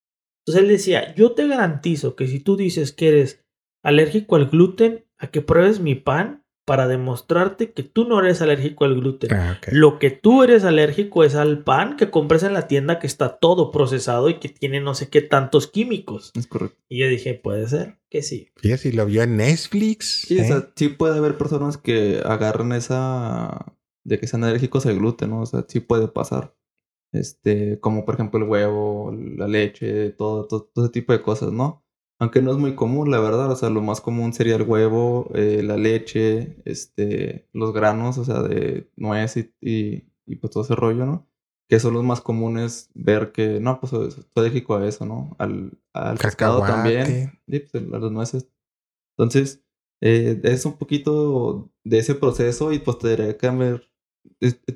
Entonces 0.51 0.69
él 0.69 0.75
decía, 0.75 1.15
yo 1.15 1.31
te 1.31 1.47
garantizo 1.47 2.15
que 2.15 2.27
si 2.27 2.39
tú 2.39 2.57
dices 2.57 2.91
que 2.91 3.07
eres 3.07 3.45
alérgico 3.83 4.35
al 4.35 4.49
gluten, 4.49 5.05
a 5.17 5.27
que 5.27 5.41
pruebes 5.41 5.79
mi 5.79 5.95
pan 5.95 6.43
para 6.65 6.87
demostrarte 6.87 7.71
que 7.71 7.83
tú 7.83 8.05
no 8.05 8.19
eres 8.19 8.41
alérgico 8.41 8.85
al 8.85 8.95
gluten. 8.95 9.33
Ah. 9.33 9.59
Lo 9.71 9.97
que 9.99 10.11
tú 10.11 10.43
eres 10.43 10.63
alérgico 10.63 11.23
es 11.23 11.35
al 11.35 11.63
pan 11.63 11.97
que 11.97 12.11
compras 12.11 12.43
en 12.43 12.53
la 12.53 12.67
tienda 12.67 12.99
que 12.99 13.07
está 13.07 13.39
todo 13.39 13.71
procesado 13.71 14.29
y 14.29 14.39
que 14.39 14.49
tiene 14.49 14.79
no 14.79 14.93
sé 14.93 15.09
qué 15.09 15.21
tantos 15.21 15.67
químicos. 15.67 16.31
Es 16.35 16.47
correcto. 16.47 16.77
Y 16.87 16.99
yo 16.99 17.07
dije, 17.07 17.33
puede 17.33 17.67
ser 17.67 17.97
que 18.09 18.21
sí. 18.21 18.49
Fíjate, 18.57 18.83
si 18.83 18.91
lo 18.91 19.05
vio 19.05 19.23
en 19.23 19.37
Netflix. 19.37 20.21
Sí, 20.27 20.37
o 20.37 20.41
¿eh? 20.41 20.47
sea, 20.47 20.71
sí 20.75 20.89
puede 20.89 21.17
haber 21.17 21.37
personas 21.37 21.77
que 21.77 22.21
agarran 22.23 22.73
esa... 22.73 23.75
de 24.03 24.19
que 24.19 24.27
sean 24.27 24.43
alérgicos 24.43 24.85
al 24.85 24.97
gluten, 24.97 25.31
¿no? 25.31 25.41
O 25.41 25.45
sea, 25.45 25.65
sí 25.67 25.79
puede 25.79 26.07
pasar. 26.07 26.55
Este, 27.11 27.79
como 27.79 28.05
por 28.05 28.15
ejemplo 28.15 28.39
el 28.39 28.49
huevo, 28.49 29.11
la 29.11 29.47
leche, 29.47 30.11
todo, 30.11 30.47
todo, 30.47 30.63
todo 30.73 30.85
ese 30.85 30.93
tipo 30.93 31.13
de 31.13 31.21
cosas, 31.21 31.51
¿no? 31.51 31.83
Aunque 32.19 32.41
no 32.41 32.51
es 32.51 32.57
muy 32.57 32.75
común, 32.75 33.11
la 33.11 33.19
verdad. 33.19 33.51
O 33.51 33.55
sea, 33.55 33.69
lo 33.69 33.81
más 33.81 34.01
común 34.01 34.33
sería 34.33 34.55
el 34.55 34.63
huevo, 34.63 35.29
eh, 35.33 35.61
la 35.63 35.77
leche, 35.77 36.57
este, 36.65 37.49
los 37.53 37.73
granos, 37.73 38.17
o 38.17 38.25
sea, 38.25 38.41
de 38.43 38.89
nuez 38.95 39.37
y, 39.37 39.53
y, 39.61 40.05
y 40.25 40.35
pues 40.37 40.51
todo 40.51 40.63
ese 40.63 40.75
rollo, 40.75 41.05
¿no? 41.05 41.27
que 41.71 41.79
son 41.79 41.93
los 41.93 42.03
más 42.03 42.19
comunes 42.19 42.89
ver 42.93 43.31
que, 43.31 43.61
no, 43.61 43.79
pues 43.79 43.91
soy 43.91 44.25
alérgico 44.35 44.75
a 44.75 44.85
eso, 44.85 45.05
¿no? 45.05 45.37
Al, 45.39 45.79
al 45.93 46.17
pescado 46.17 46.59
también. 46.59 47.39
Sí, 47.47 47.59
pues, 47.59 47.81
a 47.81 47.97
las 47.97 48.11
nueces. 48.11 48.49
Entonces, 49.17 49.63
eh, 50.01 50.37
es 50.43 50.65
un 50.65 50.77
poquito 50.77 51.71
de 51.85 51.99
ese 51.99 52.13
proceso 52.13 52.73
y 52.73 52.79
pues 52.79 52.97
tendría 52.97 53.37
que 53.37 53.47
haber, 53.47 53.89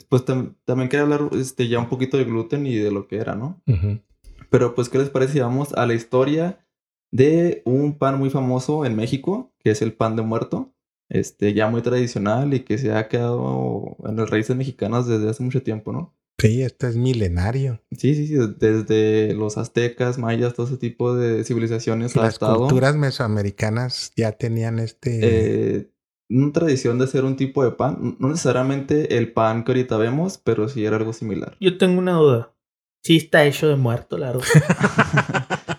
pues 0.09 0.25
tam- 0.25 0.55
también 0.65 0.89
quería 0.89 1.03
hablar 1.03 1.29
este, 1.33 1.67
ya 1.67 1.79
un 1.79 1.89
poquito 1.89 2.17
del 2.17 2.27
gluten 2.27 2.65
y 2.65 2.75
de 2.75 2.91
lo 2.91 3.07
que 3.07 3.17
era, 3.17 3.35
¿no? 3.35 3.61
Ujú. 3.67 3.99
Pero 4.49 4.75
pues, 4.75 4.89
¿qué 4.89 4.97
les 4.99 5.09
parece 5.09 5.33
si 5.33 5.39
vamos 5.39 5.73
a 5.73 5.85
la 5.85 5.93
historia 5.93 6.59
de 7.11 7.61
un 7.65 7.97
pan 7.97 8.17
muy 8.17 8.29
famoso 8.29 8.85
en 8.85 8.95
México, 8.95 9.53
que 9.59 9.71
es 9.71 9.81
el 9.81 9.93
pan 9.93 10.15
de 10.15 10.21
muerto? 10.21 10.71
Este, 11.09 11.53
ya 11.53 11.69
muy 11.69 11.81
tradicional 11.81 12.53
y 12.53 12.61
que 12.61 12.77
se 12.79 12.91
ha 12.91 13.07
quedado 13.07 13.95
en 14.07 14.15
las 14.15 14.29
raíces 14.29 14.55
mexicanas 14.55 15.05
desde 15.07 15.29
hace 15.29 15.43
mucho 15.43 15.61
tiempo, 15.61 15.91
¿no? 15.93 16.15
Sí, 16.39 16.63
esto 16.63 16.87
es 16.87 16.95
milenario. 16.97 17.81
Sí, 17.91 18.13
sí, 18.15 18.27
sí, 18.27 18.35
desde 18.59 19.33
los 19.35 19.57
aztecas, 19.57 20.17
mayas, 20.17 20.53
todo 20.53 20.65
ese 20.67 20.77
tipo 20.77 21.15
de 21.15 21.43
civilizaciones 21.43 22.15
ha 22.17 22.23
Las 22.23 22.33
estado 22.33 22.57
culturas 22.59 22.95
mesoamericanas 22.95 24.11
ya 24.17 24.31
tenían 24.33 24.79
este... 24.79 25.77
eh, 25.77 25.91
una 26.29 26.51
tradición 26.51 26.97
de 26.97 27.05
hacer 27.05 27.23
un 27.23 27.35
tipo 27.35 27.63
de 27.63 27.71
pan, 27.71 28.15
no 28.19 28.29
necesariamente 28.29 29.17
el 29.17 29.31
pan 29.33 29.63
que 29.63 29.71
ahorita 29.71 29.97
vemos, 29.97 30.39
pero 30.43 30.67
sí 30.69 30.83
era 30.85 30.97
algo 30.97 31.13
similar. 31.13 31.55
Yo 31.59 31.77
tengo 31.77 31.99
una 31.99 32.13
duda. 32.13 32.51
Sí 33.03 33.17
está 33.17 33.45
hecho 33.45 33.67
de 33.67 33.75
muerto, 33.75 34.17
la. 34.17 34.33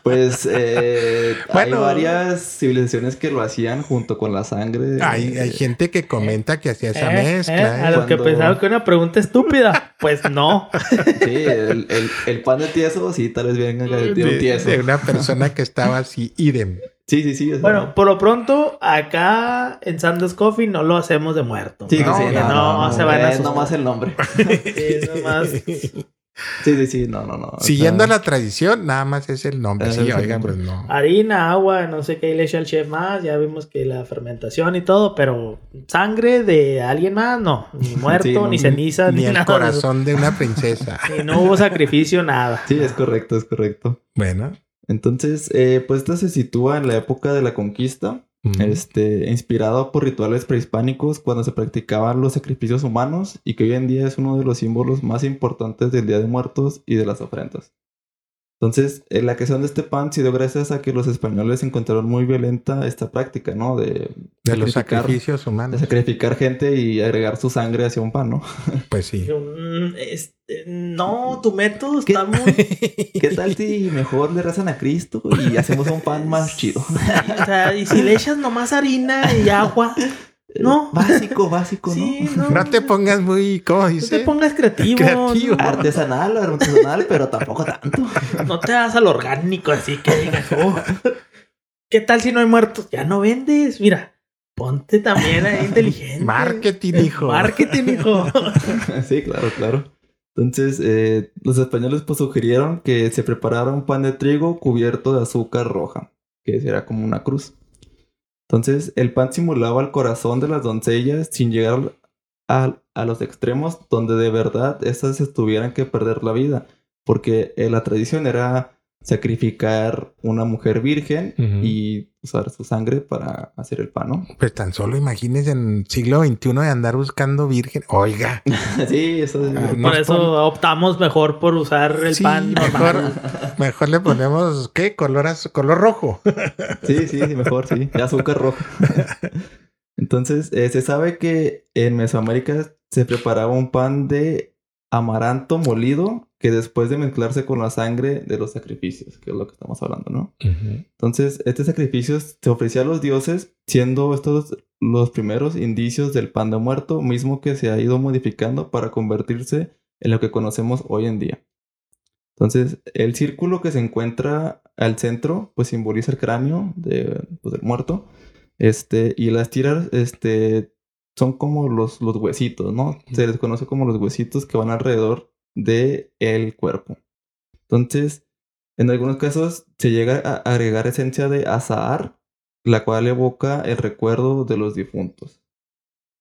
Pues 0.02 0.46
eh, 0.48 1.34
Bueno. 1.52 1.78
hay 1.78 1.82
varias 1.82 2.40
civilizaciones 2.58 3.16
que 3.16 3.30
lo 3.32 3.40
hacían 3.40 3.82
junto 3.82 4.18
con 4.18 4.32
la 4.32 4.44
sangre. 4.44 5.02
hay, 5.02 5.36
hay 5.36 5.48
eh, 5.48 5.52
gente 5.52 5.90
que 5.90 6.06
comenta 6.06 6.60
que 6.60 6.70
hacía 6.70 6.90
esa 6.90 7.12
Eh, 7.12 7.20
eh, 7.20 7.36
mezcla. 7.36 7.54
A 7.86 7.88
¿eh? 7.88 7.96
los 7.96 8.04
que 8.06 8.14
Cuando- 8.16 8.24
pensaron 8.24 8.58
que 8.60 8.66
era 8.66 8.76
una 8.76 8.84
pregunta 8.84 9.18
estúpida. 9.18 9.96
Pues 9.98 10.28
no. 10.30 10.68
Sí, 11.24 11.34
el, 11.34 11.86
el- 11.90 12.10
el 12.26 12.42
pan 12.42 12.60
de 12.60 12.68
tieso, 12.68 13.12
sí, 13.12 13.28
tal 13.30 13.46
vez 13.48 13.58
venga 13.58 13.84
de, 13.86 14.14
de 14.14 14.24
un 14.24 14.38
tieso. 14.38 14.70
de 14.70 14.78
una 14.78 14.98
persona 14.98 15.52
que 15.52 15.62
estaba 15.62 15.98
así, 15.98 16.32
idem. 16.36 16.78
Sí, 17.08 17.22
sí, 17.22 17.34
sí. 17.36 17.50
o 17.52 17.54
sea, 17.54 17.62
Bueno, 17.62 17.94
por 17.94 18.06
lo 18.06 18.18
pronto, 18.18 18.78
acá 18.80 19.78
en 19.82 20.00
Sanders 20.00 20.34
Coffee 20.34 20.66
no 20.66 20.82
lo 20.82 20.96
hacemos 20.96 21.34
de 21.36 21.42
muerto. 21.44 21.86
sí, 21.88 22.00
no, 22.04 22.16
sí, 22.16 22.24
no, 22.34 22.88
no, 22.88 22.92
se 22.92 23.04
van 23.04 23.20
a 23.20 23.28
es 23.28 23.34
asustar. 23.34 23.44
nomás 23.54 23.72
el 23.72 23.84
nombre. 23.84 24.14
Es 24.76 25.08
nomás- 25.14 25.62
Sí, 26.64 26.76
sí, 26.76 26.86
sí, 26.86 27.06
no, 27.08 27.22
no, 27.24 27.38
no. 27.38 27.46
o 27.46 27.60
Siguiendo 27.60 28.04
sea, 28.04 28.16
la 28.16 28.22
tradición, 28.22 28.84
nada 28.84 29.06
más 29.06 29.30
es 29.30 29.46
el 29.46 29.62
nombre. 29.62 29.88
Es 29.88 29.94
Sí, 29.94 30.02
oigan, 30.02 30.28
nombre. 30.28 30.52
pues 30.52 30.56
no. 30.66 30.84
harina, 30.90 31.50
agua, 31.50 31.86
no 31.86 32.02
sé 32.02 32.18
qué 32.18 32.34
le 32.34 32.42
echa 32.44 32.58
el 32.58 32.66
chef 32.66 32.88
más. 32.88 33.22
Ya 33.22 33.38
vimos 33.38 33.64
que 33.66 33.86
la 33.86 34.04
fermentación 34.04 34.76
y 34.76 34.82
todo, 34.82 35.14
pero 35.14 35.58
sangre 35.88 36.42
de 36.42 36.82
alguien 36.82 37.14
más, 37.14 37.40
no. 37.40 37.68
Ni 37.72 37.96
muerto, 37.96 38.24
Sí, 38.28 38.34
no, 38.34 38.44
ni 38.44 38.50
ni- 38.50 38.58
ceniza, 38.58 39.10
ni, 39.12 39.20
Ni 39.22 39.26
el 39.28 39.32
nada. 39.32 39.46
corazón 39.46 40.04
de 40.04 40.14
una 40.14 40.36
princesa. 40.36 41.00
Y 41.18 41.22
no 41.24 41.40
hubo 41.40 41.56
sacrificio, 41.56 42.22
nada. 42.22 42.60
Sí, 42.68 42.78
es 42.82 42.92
correcto, 42.92 43.38
es 43.38 43.44
correcto. 43.44 44.02
Bueno. 44.14 44.52
Entonces, 44.88 45.50
eh, 45.54 45.84
pues 45.86 46.00
esta 46.00 46.16
se 46.16 46.28
sitúa 46.28 46.76
en 46.78 46.86
la 46.86 46.96
época 46.96 47.32
de 47.32 47.42
la 47.42 47.54
conquista, 47.54 48.24
ujú. 48.44 48.62
este, 48.62 49.30
inspirado 49.30 49.90
por 49.92 50.04
rituales 50.04 50.44
prehispánicos 50.44 51.18
cuando 51.18 51.44
se 51.44 51.52
practicaban 51.52 52.20
los 52.20 52.34
sacrificios 52.34 52.84
humanos 52.84 53.40
y 53.44 53.54
que 53.54 53.64
hoy 53.64 53.72
en 53.72 53.88
día 53.88 54.06
es 54.06 54.18
uno 54.18 54.38
de 54.38 54.44
los 54.44 54.58
símbolos 54.58 55.02
más 55.02 55.24
importantes 55.24 55.92
del 55.92 56.06
Día 56.06 56.20
de 56.20 56.26
Muertos 56.26 56.82
y 56.86 56.94
de 56.94 57.06
las 57.06 57.20
ofrendas. 57.20 57.72
Entonces, 58.60 59.02
eh, 59.10 59.20
la 59.20 59.36
creación 59.36 59.60
de 59.60 59.66
este 59.66 59.82
pan 59.82 60.10
se 60.12 60.22
dio 60.22 60.32
gracias 60.32 60.70
a 60.70 60.80
que 60.80 60.92
los 60.94 61.06
españoles 61.06 61.62
encontraron 61.62 62.06
muy 62.06 62.24
violenta 62.24 62.86
esta 62.86 63.10
práctica, 63.10 63.54
¿no? 63.54 63.76
De, 63.76 64.10
de 64.44 64.56
los 64.56 64.70
sacrificar- 64.74 65.02
sacrificios 65.02 65.44
de 65.44 65.50
humanos. 65.50 65.80
sacrificar 65.80 66.36
gente 66.36 66.74
y 66.76 67.02
agregar 67.02 67.36
su 67.36 67.50
sangre 67.50 67.84
hacia 67.84 68.00
un 68.00 68.12
pan, 68.12 68.30
¿no? 68.30 68.42
Pues 68.88 69.06
sí. 69.06 69.28
Mm, 69.30 69.94
este, 69.98 70.64
no, 70.66 71.40
tu 71.42 71.52
método 71.52 71.98
está 71.98 72.24
muy. 72.24 72.54
¿Qué 73.20 73.30
tal 73.36 73.54
si 73.56 73.90
mejor 73.92 74.32
le 74.32 74.40
rezan 74.40 74.68
a 74.68 74.78
Cristo 74.78 75.22
y 75.50 75.58
hacemos 75.58 75.88
un 75.90 76.00
pan 76.00 76.26
más 76.26 76.56
chido? 76.56 76.80
O 76.80 77.44
sea, 77.44 77.74
y 77.76 77.84
si 77.84 78.00
le 78.02 78.14
echas 78.14 78.38
nomás 78.38 78.72
harina 78.72 79.34
y 79.36 79.50
agua, 79.50 79.94
no. 80.60 80.90
Básico, 80.94 81.48
básico, 81.50 81.92
Sí, 81.92 82.28
¿no? 82.36 82.44
no. 82.50 82.50
No 82.50 82.64
te 82.64 82.80
pongas 82.80 83.20
muy, 83.20 83.60
¿cómo 83.60 83.82
No 83.82 83.88
dice? 83.88 84.18
te 84.18 84.24
pongas 84.24 84.54
creativo. 84.54 84.96
Creativo. 84.98 85.56
No, 85.56 85.64
Artesanal, 85.68 86.36
artesanal, 86.36 87.06
pero 87.08 87.28
tampoco 87.28 87.64
tanto. 87.64 88.02
no 88.46 88.60
te 88.60 88.72
das 88.72 88.94
al 88.96 89.06
orgánico 89.06 89.72
así 89.72 89.96
que 89.98 90.14
digas, 90.16 90.46
oh, 90.52 90.74
¿qué 91.90 92.00
tal 92.00 92.20
si 92.20 92.32
no 92.32 92.40
hay 92.40 92.46
muertos? 92.46 92.88
Ya 92.90 93.04
no 93.04 93.20
vendes. 93.20 93.80
Mira, 93.80 94.14
ponte 94.54 94.98
también 95.00 95.46
ahí 95.46 95.64
inteligente. 95.66 96.24
Marketing, 96.24 96.94
hijo. 96.94 97.26
Marketing, 97.28 97.84
hijo. 97.94 98.26
sí, 99.08 99.22
claro, 99.22 99.50
claro. 99.56 99.92
Entonces, 100.38 100.80
eh, 100.84 101.32
los 101.42 101.56
españoles 101.56 102.02
pues 102.02 102.18
sugirieron 102.18 102.80
que 102.80 103.10
se 103.10 103.22
preparara 103.22 103.72
un 103.72 103.86
pan 103.86 104.02
de 104.02 104.12
trigo 104.12 104.58
cubierto 104.60 105.14
de 105.16 105.22
azúcar 105.22 105.66
roja, 105.66 106.12
que 106.44 106.56
era 106.58 106.84
como 106.84 107.04
una 107.04 107.22
cruz. 107.22 107.54
Entonces, 108.48 108.92
el 108.96 109.12
pan 109.12 109.32
simulaba 109.32 109.82
el 109.82 109.90
corazón 109.90 110.40
de 110.40 110.48
las 110.48 110.62
doncellas 110.62 111.28
sin 111.32 111.50
llegar 111.50 111.92
a, 112.48 112.76
a 112.94 113.04
los 113.04 113.20
extremos 113.20 113.88
donde 113.90 114.14
de 114.14 114.30
verdad 114.30 114.84
estas 114.86 115.32
tuvieran 115.34 115.72
que 115.72 115.84
perder 115.84 116.22
la 116.22 116.32
vida, 116.32 116.66
porque 117.04 117.54
eh, 117.56 117.70
la 117.70 117.82
tradición 117.82 118.26
era 118.26 118.76
sacrificar 119.02 120.14
una 120.22 120.44
mujer 120.44 120.80
virgen 120.80 121.34
y 121.62 122.08
usar 122.26 122.50
su 122.50 122.62
sangre 122.64 123.00
para 123.00 123.52
hacer 123.56 123.80
el 123.80 123.88
pan, 123.88 124.08
¿no? 124.08 124.26
Pues 124.38 124.52
tan 124.54 124.72
solo 124.72 124.96
imagínense 124.96 125.50
en 125.52 125.84
siglo 125.88 126.22
XXI 126.24 126.52
de 126.52 126.68
andar 126.68 126.96
buscando 126.96 127.48
virgen. 127.48 127.82
Oiga. 127.88 128.42
sí, 128.88 129.22
eso 129.22 129.46
es... 129.46 129.56
Ah, 129.56 129.72
Por 129.80 129.96
eso 129.96 130.16
pon- 130.16 130.38
optamos 130.40 131.00
mejor 131.00 131.38
por 131.38 131.54
usar 131.54 131.98
el 132.04 132.14
Sí, 132.14 132.22
pan 132.22 132.52
mejor, 132.52 132.94
normal. 132.94 133.54
mejor 133.58 133.88
le 133.88 134.00
ponemos, 134.00 134.68
¿qué? 134.74 134.94
Color, 134.96 135.26
az- 135.28 135.48
color 135.52 135.78
rojo. 135.78 136.20
Sí, 136.82 137.08
sí, 137.08 137.20
sí, 137.20 137.34
mejor, 137.34 137.66
sí. 137.66 137.86
De 137.92 138.02
azúcar 138.02 138.36
roja. 138.38 138.64
Entonces, 139.98 140.52
eh, 140.52 140.68
se 140.68 140.82
sabe 140.82 141.18
que 141.18 141.68
en 141.74 141.96
Mesoamérica 141.96 142.72
se 142.90 143.04
preparaba 143.04 143.52
un 143.52 143.70
pan 143.70 144.08
de 144.08 144.54
amaranto 144.90 145.58
molido 145.58 146.25
que 146.38 146.50
después 146.50 146.90
de 146.90 146.98
mezclarse 146.98 147.46
con 147.46 147.60
la 147.60 147.70
sangre 147.70 148.20
de 148.20 148.38
los 148.38 148.52
sacrificios, 148.52 149.18
que 149.18 149.30
es 149.30 149.36
lo 149.36 149.46
que 149.46 149.54
estamos 149.54 149.82
hablando, 149.82 150.10
¿no? 150.10 150.34
Entonces, 150.38 151.42
este 151.46 151.64
sacrificio 151.64 152.18
se 152.20 152.50
ofrecía 152.50 152.82
a 152.82 152.84
los 152.84 153.00
dioses, 153.00 153.54
siendo 153.66 154.12
estos 154.14 154.56
los 154.78 155.10
primeros 155.10 155.56
indicios 155.56 156.12
del 156.12 156.30
pan 156.30 156.50
de 156.50 156.58
muerto, 156.58 157.00
mismo 157.00 157.40
que 157.40 157.56
se 157.56 157.70
ha 157.70 157.80
ido 157.80 157.98
modificando 157.98 158.70
para 158.70 158.90
convertirse 158.90 159.70
en 160.00 160.10
lo 160.10 160.20
que 160.20 160.30
conocemos 160.30 160.84
hoy 160.88 161.06
en 161.06 161.18
día. 161.18 161.42
Entonces, 162.36 162.82
el 162.92 163.14
círculo 163.14 163.62
que 163.62 163.72
se 163.72 163.78
encuentra 163.78 164.62
al 164.76 164.98
centro, 164.98 165.52
pues 165.56 165.68
simboliza 165.68 166.12
el 166.12 166.18
cráneo 166.18 166.74
de, 166.76 167.26
pues, 167.40 167.52
del 167.54 167.62
muerto. 167.62 168.06
Este, 168.58 169.14
y 169.16 169.30
las 169.30 169.48
tiras, 169.48 169.88
este, 169.92 170.74
son 171.16 171.38
como 171.38 171.70
los, 171.70 172.02
los 172.02 172.16
huesitos, 172.16 172.74
¿no? 172.74 172.98
Se 173.10 173.26
les 173.26 173.38
conoce 173.38 173.64
como 173.64 173.86
los 173.86 173.96
huesitos 173.96 174.44
que 174.44 174.58
van 174.58 174.68
alrededor 174.68 175.32
de 175.56 176.12
el 176.20 176.54
cuerpo. 176.54 176.96
Entonces, 177.62 178.24
en 178.76 178.90
algunos 178.90 179.16
casos 179.16 179.66
se 179.78 179.90
llega 179.90 180.18
a 180.24 180.36
agregar 180.36 180.86
esencia 180.86 181.28
de 181.28 181.46
azahar, 181.48 182.16
la 182.62 182.84
cual 182.84 183.08
evoca 183.08 183.62
el 183.62 183.76
recuerdo 183.78 184.44
de 184.44 184.56
los 184.56 184.74
difuntos. 184.76 185.42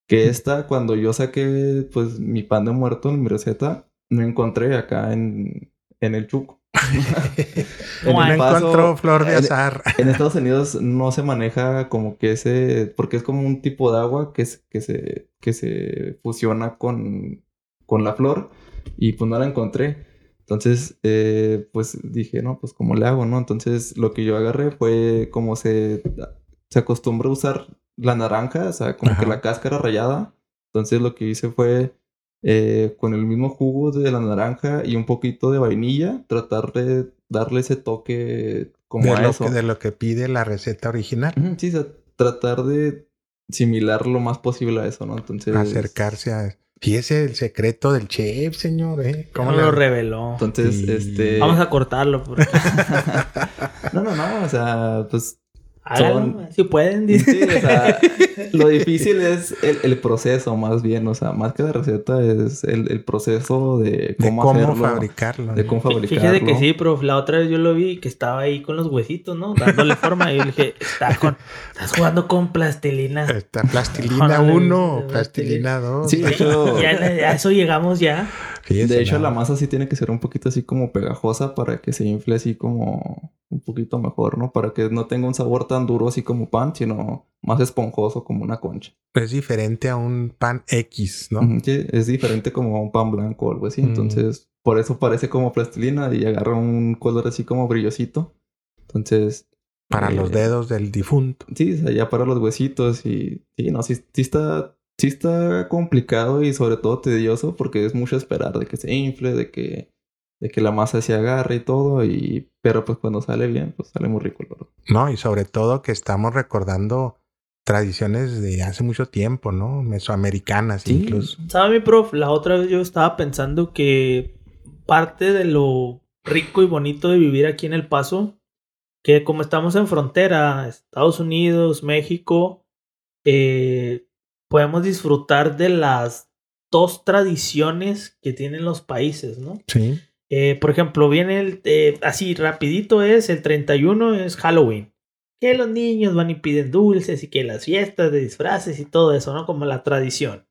Que 0.08 0.28
esta, 0.28 0.66
cuando 0.66 0.94
yo 0.96 1.12
saqué 1.12 1.88
pues 1.92 2.18
mi 2.18 2.42
pan 2.42 2.64
de 2.64 2.72
muerto 2.72 3.10
en 3.10 3.22
mi 3.22 3.28
receta, 3.28 3.88
no 4.10 4.22
encontré 4.22 4.74
acá 4.76 5.12
en, 5.12 5.72
en 6.00 6.14
el 6.14 6.26
Chuco. 6.26 6.60
No 8.04 8.12
No 8.12 8.20
hay. 8.20 8.38
paso, 8.38 8.58
encontró 8.58 8.96
flor 8.96 9.24
de 9.24 9.32
en- 9.32 9.38
azar. 9.38 9.82
En 9.98 10.08
Estados 10.08 10.34
Unidos 10.36 10.80
no 10.80 11.10
se 11.12 11.22
maneja 11.22 11.88
como 11.88 12.18
que 12.18 12.32
ese, 12.32 12.86
porque 12.96 13.16
es 13.16 13.22
como 13.22 13.40
un 13.42 13.60
tipo 13.62 13.92
de 13.92 13.98
agua 13.98 14.32
que, 14.32 14.42
es- 14.42 14.64
que, 14.70 14.80
se, 14.80 15.28
que 15.40 15.52
se 15.52 16.18
fusiona 16.22 16.76
con, 16.78 17.42
con 17.86 18.04
la 18.04 18.14
flor 18.14 18.50
y 18.96 19.12
pues 19.12 19.28
no 19.28 19.38
la 19.38 19.46
encontré. 19.46 20.06
Entonces, 20.40 20.98
eh, 21.02 21.68
pues 21.72 21.98
dije, 22.04 22.40
no, 22.42 22.60
pues 22.60 22.72
¿cómo 22.72 22.94
le 22.94 23.06
hago, 23.06 23.26
no? 23.26 23.38
Entonces 23.38 23.96
lo 23.96 24.12
que 24.12 24.24
yo 24.24 24.36
agarré 24.36 24.70
fue 24.70 25.28
como 25.32 25.56
se, 25.56 26.02
se 26.70 26.78
acostumbra 26.78 27.28
a 27.28 27.32
usar 27.32 27.66
la 27.96 28.14
naranja, 28.14 28.68
o 28.68 28.72
sea, 28.72 28.96
como 28.96 29.16
que 29.18 29.26
la 29.26 29.40
cáscara 29.40 29.78
rallada. 29.78 30.34
Entonces 30.72 31.00
lo 31.00 31.14
que 31.14 31.26
hice 31.26 31.48
fue 31.48 31.96
eh, 32.42 32.94
con 33.00 33.14
el 33.14 33.26
mismo 33.26 33.48
jugo 33.48 33.90
de 33.90 34.10
la 34.12 34.20
naranja 34.20 34.82
y 34.84 34.94
un 34.94 35.04
poquito 35.04 35.50
de 35.50 35.58
vainilla, 35.58 36.24
tratar 36.28 36.72
de 36.72 37.10
darle 37.28 37.60
ese 37.60 37.74
toque 37.74 38.72
como 38.86 39.06
De 39.06 39.10
a 39.10 39.20
lo, 39.20 39.30
eso. 39.30 39.46
que, 39.46 39.50
de 39.50 39.62
lo 39.62 39.78
que 39.78 39.90
pide 39.90 40.28
la 40.28 40.44
receta 40.44 40.88
original. 40.88 41.34
Sí, 41.58 41.70
o 41.70 41.72
sea, 41.72 41.86
tratar 42.14 42.62
de 42.62 43.08
similar 43.48 44.06
lo 44.06 44.20
más 44.20 44.38
posible 44.38 44.80
a 44.80 44.86
eso, 44.86 45.06
¿no? 45.06 45.16
Entonces. 45.16 45.56
Acercarse 45.56 46.32
a... 46.32 46.56
Fíjese 46.80 47.24
el 47.24 47.34
secreto 47.34 47.92
del 47.92 48.06
chef, 48.06 48.54
señor, 48.56 49.04
¿eh? 49.06 49.30
¿Cómo 49.34 49.50
le- 49.52 49.58
lo 49.62 49.70
reveló? 49.70 50.32
Entonces, 50.32 50.74
Sí. 50.76 50.86
este. 50.92 51.38
Vamos 51.38 51.58
a 51.58 51.70
cortarlo. 51.70 52.22
porque- 52.22 52.46
No, 53.92 54.02
no, 54.02 54.14
no. 54.14 54.44
O 54.44 54.48
sea, 54.48 55.06
pues. 55.10 55.38
Háganlo, 55.88 56.46
si 56.50 56.64
pueden. 56.64 57.06
Sí, 57.06 57.14
dice. 57.14 57.44
o 57.56 57.60
sea, 57.60 57.98
lo 58.52 58.68
difícil 58.68 59.20
es 59.20 59.54
el, 59.62 59.78
el 59.84 59.98
proceso 59.98 60.56
más 60.56 60.82
bien, 60.82 61.06
o 61.06 61.14
sea, 61.14 61.32
más 61.32 61.52
que 61.52 61.62
la 61.62 61.72
receta 61.72 62.20
es 62.22 62.64
el, 62.64 62.90
el 62.90 63.04
proceso 63.04 63.78
de 63.78 63.90
De 63.90 64.16
cómo, 64.20 64.50
hacerlo, 64.50 64.74
fabricarlo. 64.76 65.54
de 65.54 65.64
cómo 65.66 65.80
fabricarlo. 65.80 66.08
Fíjese 66.30 66.44
que 66.44 66.58
sí, 66.58 66.72
prof. 66.72 67.02
La 67.02 67.16
otra 67.16 67.38
vez 67.38 67.48
yo 67.50 67.58
lo 67.58 67.74
vi 67.74 67.98
que 67.98 68.08
estaba 68.08 68.40
ahí 68.40 68.62
con 68.62 68.76
los 68.76 68.88
huesitos, 68.88 69.36
¿no? 69.36 69.54
Dándole 69.54 69.94
forma. 69.96 70.32
Y 70.32 70.38
yo 70.38 70.44
le 70.44 70.50
dije, 70.50 70.74
"Está 70.80 71.14
con- 71.16 71.36
estás 71.72 71.92
jugando 71.92 72.26
con 72.26 72.52
plastilina. 72.52 73.24
Está 73.26 73.62
plastilina 73.62 74.24
Órale, 74.24 74.52
1, 74.52 74.96
de 75.06 75.12
plastilina 75.12 75.78
2. 75.78 76.10
Sí, 76.10 76.16
de 76.22 76.30
hecho, 76.30 76.80
Ya 76.80 76.90
a 76.90 77.32
eso 77.34 77.50
llegamos 77.52 78.00
ya. 78.00 78.28
De 78.74 79.00
hecho 79.00 79.18
la 79.18 79.30
masa 79.30 79.56
sí 79.56 79.66
tiene 79.66 79.88
que 79.88 79.96
ser 79.96 80.10
un 80.10 80.18
poquito 80.18 80.48
así 80.48 80.62
como 80.62 80.92
pegajosa 80.92 81.54
para 81.54 81.80
que 81.80 81.92
se 81.92 82.04
infle 82.04 82.36
así 82.36 82.54
como 82.54 83.32
un 83.48 83.60
poquito 83.60 83.98
mejor, 83.98 84.38
¿no? 84.38 84.52
Para 84.52 84.72
que 84.72 84.90
no 84.90 85.06
tenga 85.06 85.28
un 85.28 85.34
sabor 85.34 85.68
tan 85.68 85.86
duro 85.86 86.08
así 86.08 86.22
como 86.22 86.50
pan, 86.50 86.74
sino 86.74 87.26
más 87.42 87.60
esponjoso 87.60 88.24
como 88.24 88.42
una 88.42 88.58
concha. 88.58 88.92
es 89.14 89.30
diferente 89.30 89.88
a 89.88 89.96
un 89.96 90.34
pan 90.36 90.64
X, 90.66 91.28
¿no? 91.30 91.40
Sí, 91.62 91.86
es 91.90 92.06
diferente 92.06 92.52
como 92.52 92.76
a 92.76 92.80
un 92.80 92.90
pan 92.90 93.10
blanco 93.10 93.46
o 93.46 93.52
algo 93.52 93.66
así. 93.66 93.82
Mm. 93.82 93.86
Entonces, 93.86 94.48
por 94.62 94.78
eso 94.78 94.98
parece 94.98 95.28
como 95.28 95.52
plastilina 95.52 96.12
y 96.12 96.24
agarra 96.24 96.54
un 96.54 96.94
color 96.94 97.28
así 97.28 97.44
como 97.44 97.68
brillosito. 97.68 98.34
Entonces, 98.80 99.48
Para 99.88 100.10
los 100.10 100.30
eh, 100.30 100.34
dedos 100.34 100.68
del 100.68 100.90
difunto. 100.90 101.46
Sí, 101.54 101.74
o 101.74 101.76
sea, 101.76 101.92
ya 101.92 102.10
para 102.10 102.24
los 102.24 102.38
huesitos 102.38 103.06
y 103.06 103.44
sí, 103.56 103.70
no, 103.70 103.82
sí, 103.82 103.94
sí 103.94 104.22
está, 104.22 104.75
sí 104.98 105.08
está 105.08 105.68
complicado 105.68 106.42
y 106.42 106.52
sobre 106.52 106.76
todo 106.76 107.00
tedioso 107.00 107.56
porque 107.56 107.84
es 107.84 107.94
mucho 107.94 108.16
esperar 108.16 108.58
de 108.58 108.66
que 108.66 108.76
se 108.76 108.92
infle, 108.94 109.32
de 109.34 109.50
que, 109.50 109.92
de 110.40 110.48
que 110.50 110.60
la 110.60 110.70
masa 110.72 111.02
se 111.02 111.14
agarre 111.14 111.56
y 111.56 111.60
todo, 111.60 112.04
y 112.04 112.50
pero 112.62 112.84
pues 112.84 112.98
cuando 112.98 113.20
sale 113.22 113.46
bien, 113.46 113.72
pues 113.76 113.88
sale 113.90 114.08
muy 114.08 114.20
rico. 114.20 114.44
verdad. 114.48 114.66
No, 114.88 115.10
y 115.10 115.16
sobre 115.16 115.44
todo 115.44 115.82
que 115.82 115.92
estamos 115.92 116.34
recordando 116.34 117.16
tradiciones 117.64 118.40
de 118.40 118.62
hace 118.62 118.84
mucho 118.84 119.06
tiempo, 119.08 119.50
¿no? 119.52 119.82
Mesoamericanas 119.82 120.82
Sí. 120.82 121.02
incluso. 121.02 121.38
¿Sabe, 121.48 121.74
mi 121.74 121.80
prof? 121.84 122.12
La 122.12 122.30
otra 122.30 122.58
vez 122.58 122.68
yo 122.70 122.80
estaba 122.80 123.16
pensando 123.16 123.72
que 123.72 124.34
parte 124.86 125.32
de 125.32 125.44
lo 125.44 126.00
rico 126.24 126.62
y 126.62 126.66
bonito 126.66 127.08
de 127.10 127.18
vivir 127.18 127.46
aquí 127.46 127.66
en 127.66 127.72
El 127.72 127.88
Paso, 127.88 128.38
que 129.02 129.24
como 129.24 129.42
estamos 129.42 129.74
en 129.74 129.88
frontera, 129.88 130.68
Estados 130.68 131.18
Unidos, 131.18 131.82
México, 131.82 132.64
eh, 133.24 134.06
podemos 134.48 134.82
disfrutar 134.82 135.56
de 135.56 135.68
las 135.68 136.30
dos 136.70 137.04
tradiciones 137.04 138.18
que 138.20 138.32
tienen 138.32 138.64
los 138.64 138.80
países, 138.80 139.38
¿no? 139.38 139.60
Sí. 139.66 140.00
Eh, 140.28 140.56
por 140.60 140.70
ejemplo, 140.70 141.08
viene 141.08 141.40
el, 141.40 141.60
eh, 141.64 141.98
así 142.02 142.34
rapidito 142.34 143.02
es, 143.02 143.30
el 143.30 143.42
31 143.42 144.14
es 144.14 144.36
Halloween. 144.36 144.92
Que 145.40 145.54
los 145.54 145.68
niños 145.68 146.14
van 146.14 146.30
y 146.30 146.36
piden 146.36 146.70
dulces 146.70 147.22
y 147.22 147.28
que 147.28 147.44
las 147.44 147.64
fiestas 147.64 148.10
de 148.10 148.20
disfraces 148.20 148.80
y 148.80 148.84
todo 148.84 149.14
eso, 149.14 149.34
¿no? 149.34 149.46
Como 149.46 149.64
la 149.66 149.82
tradición. 149.82 150.46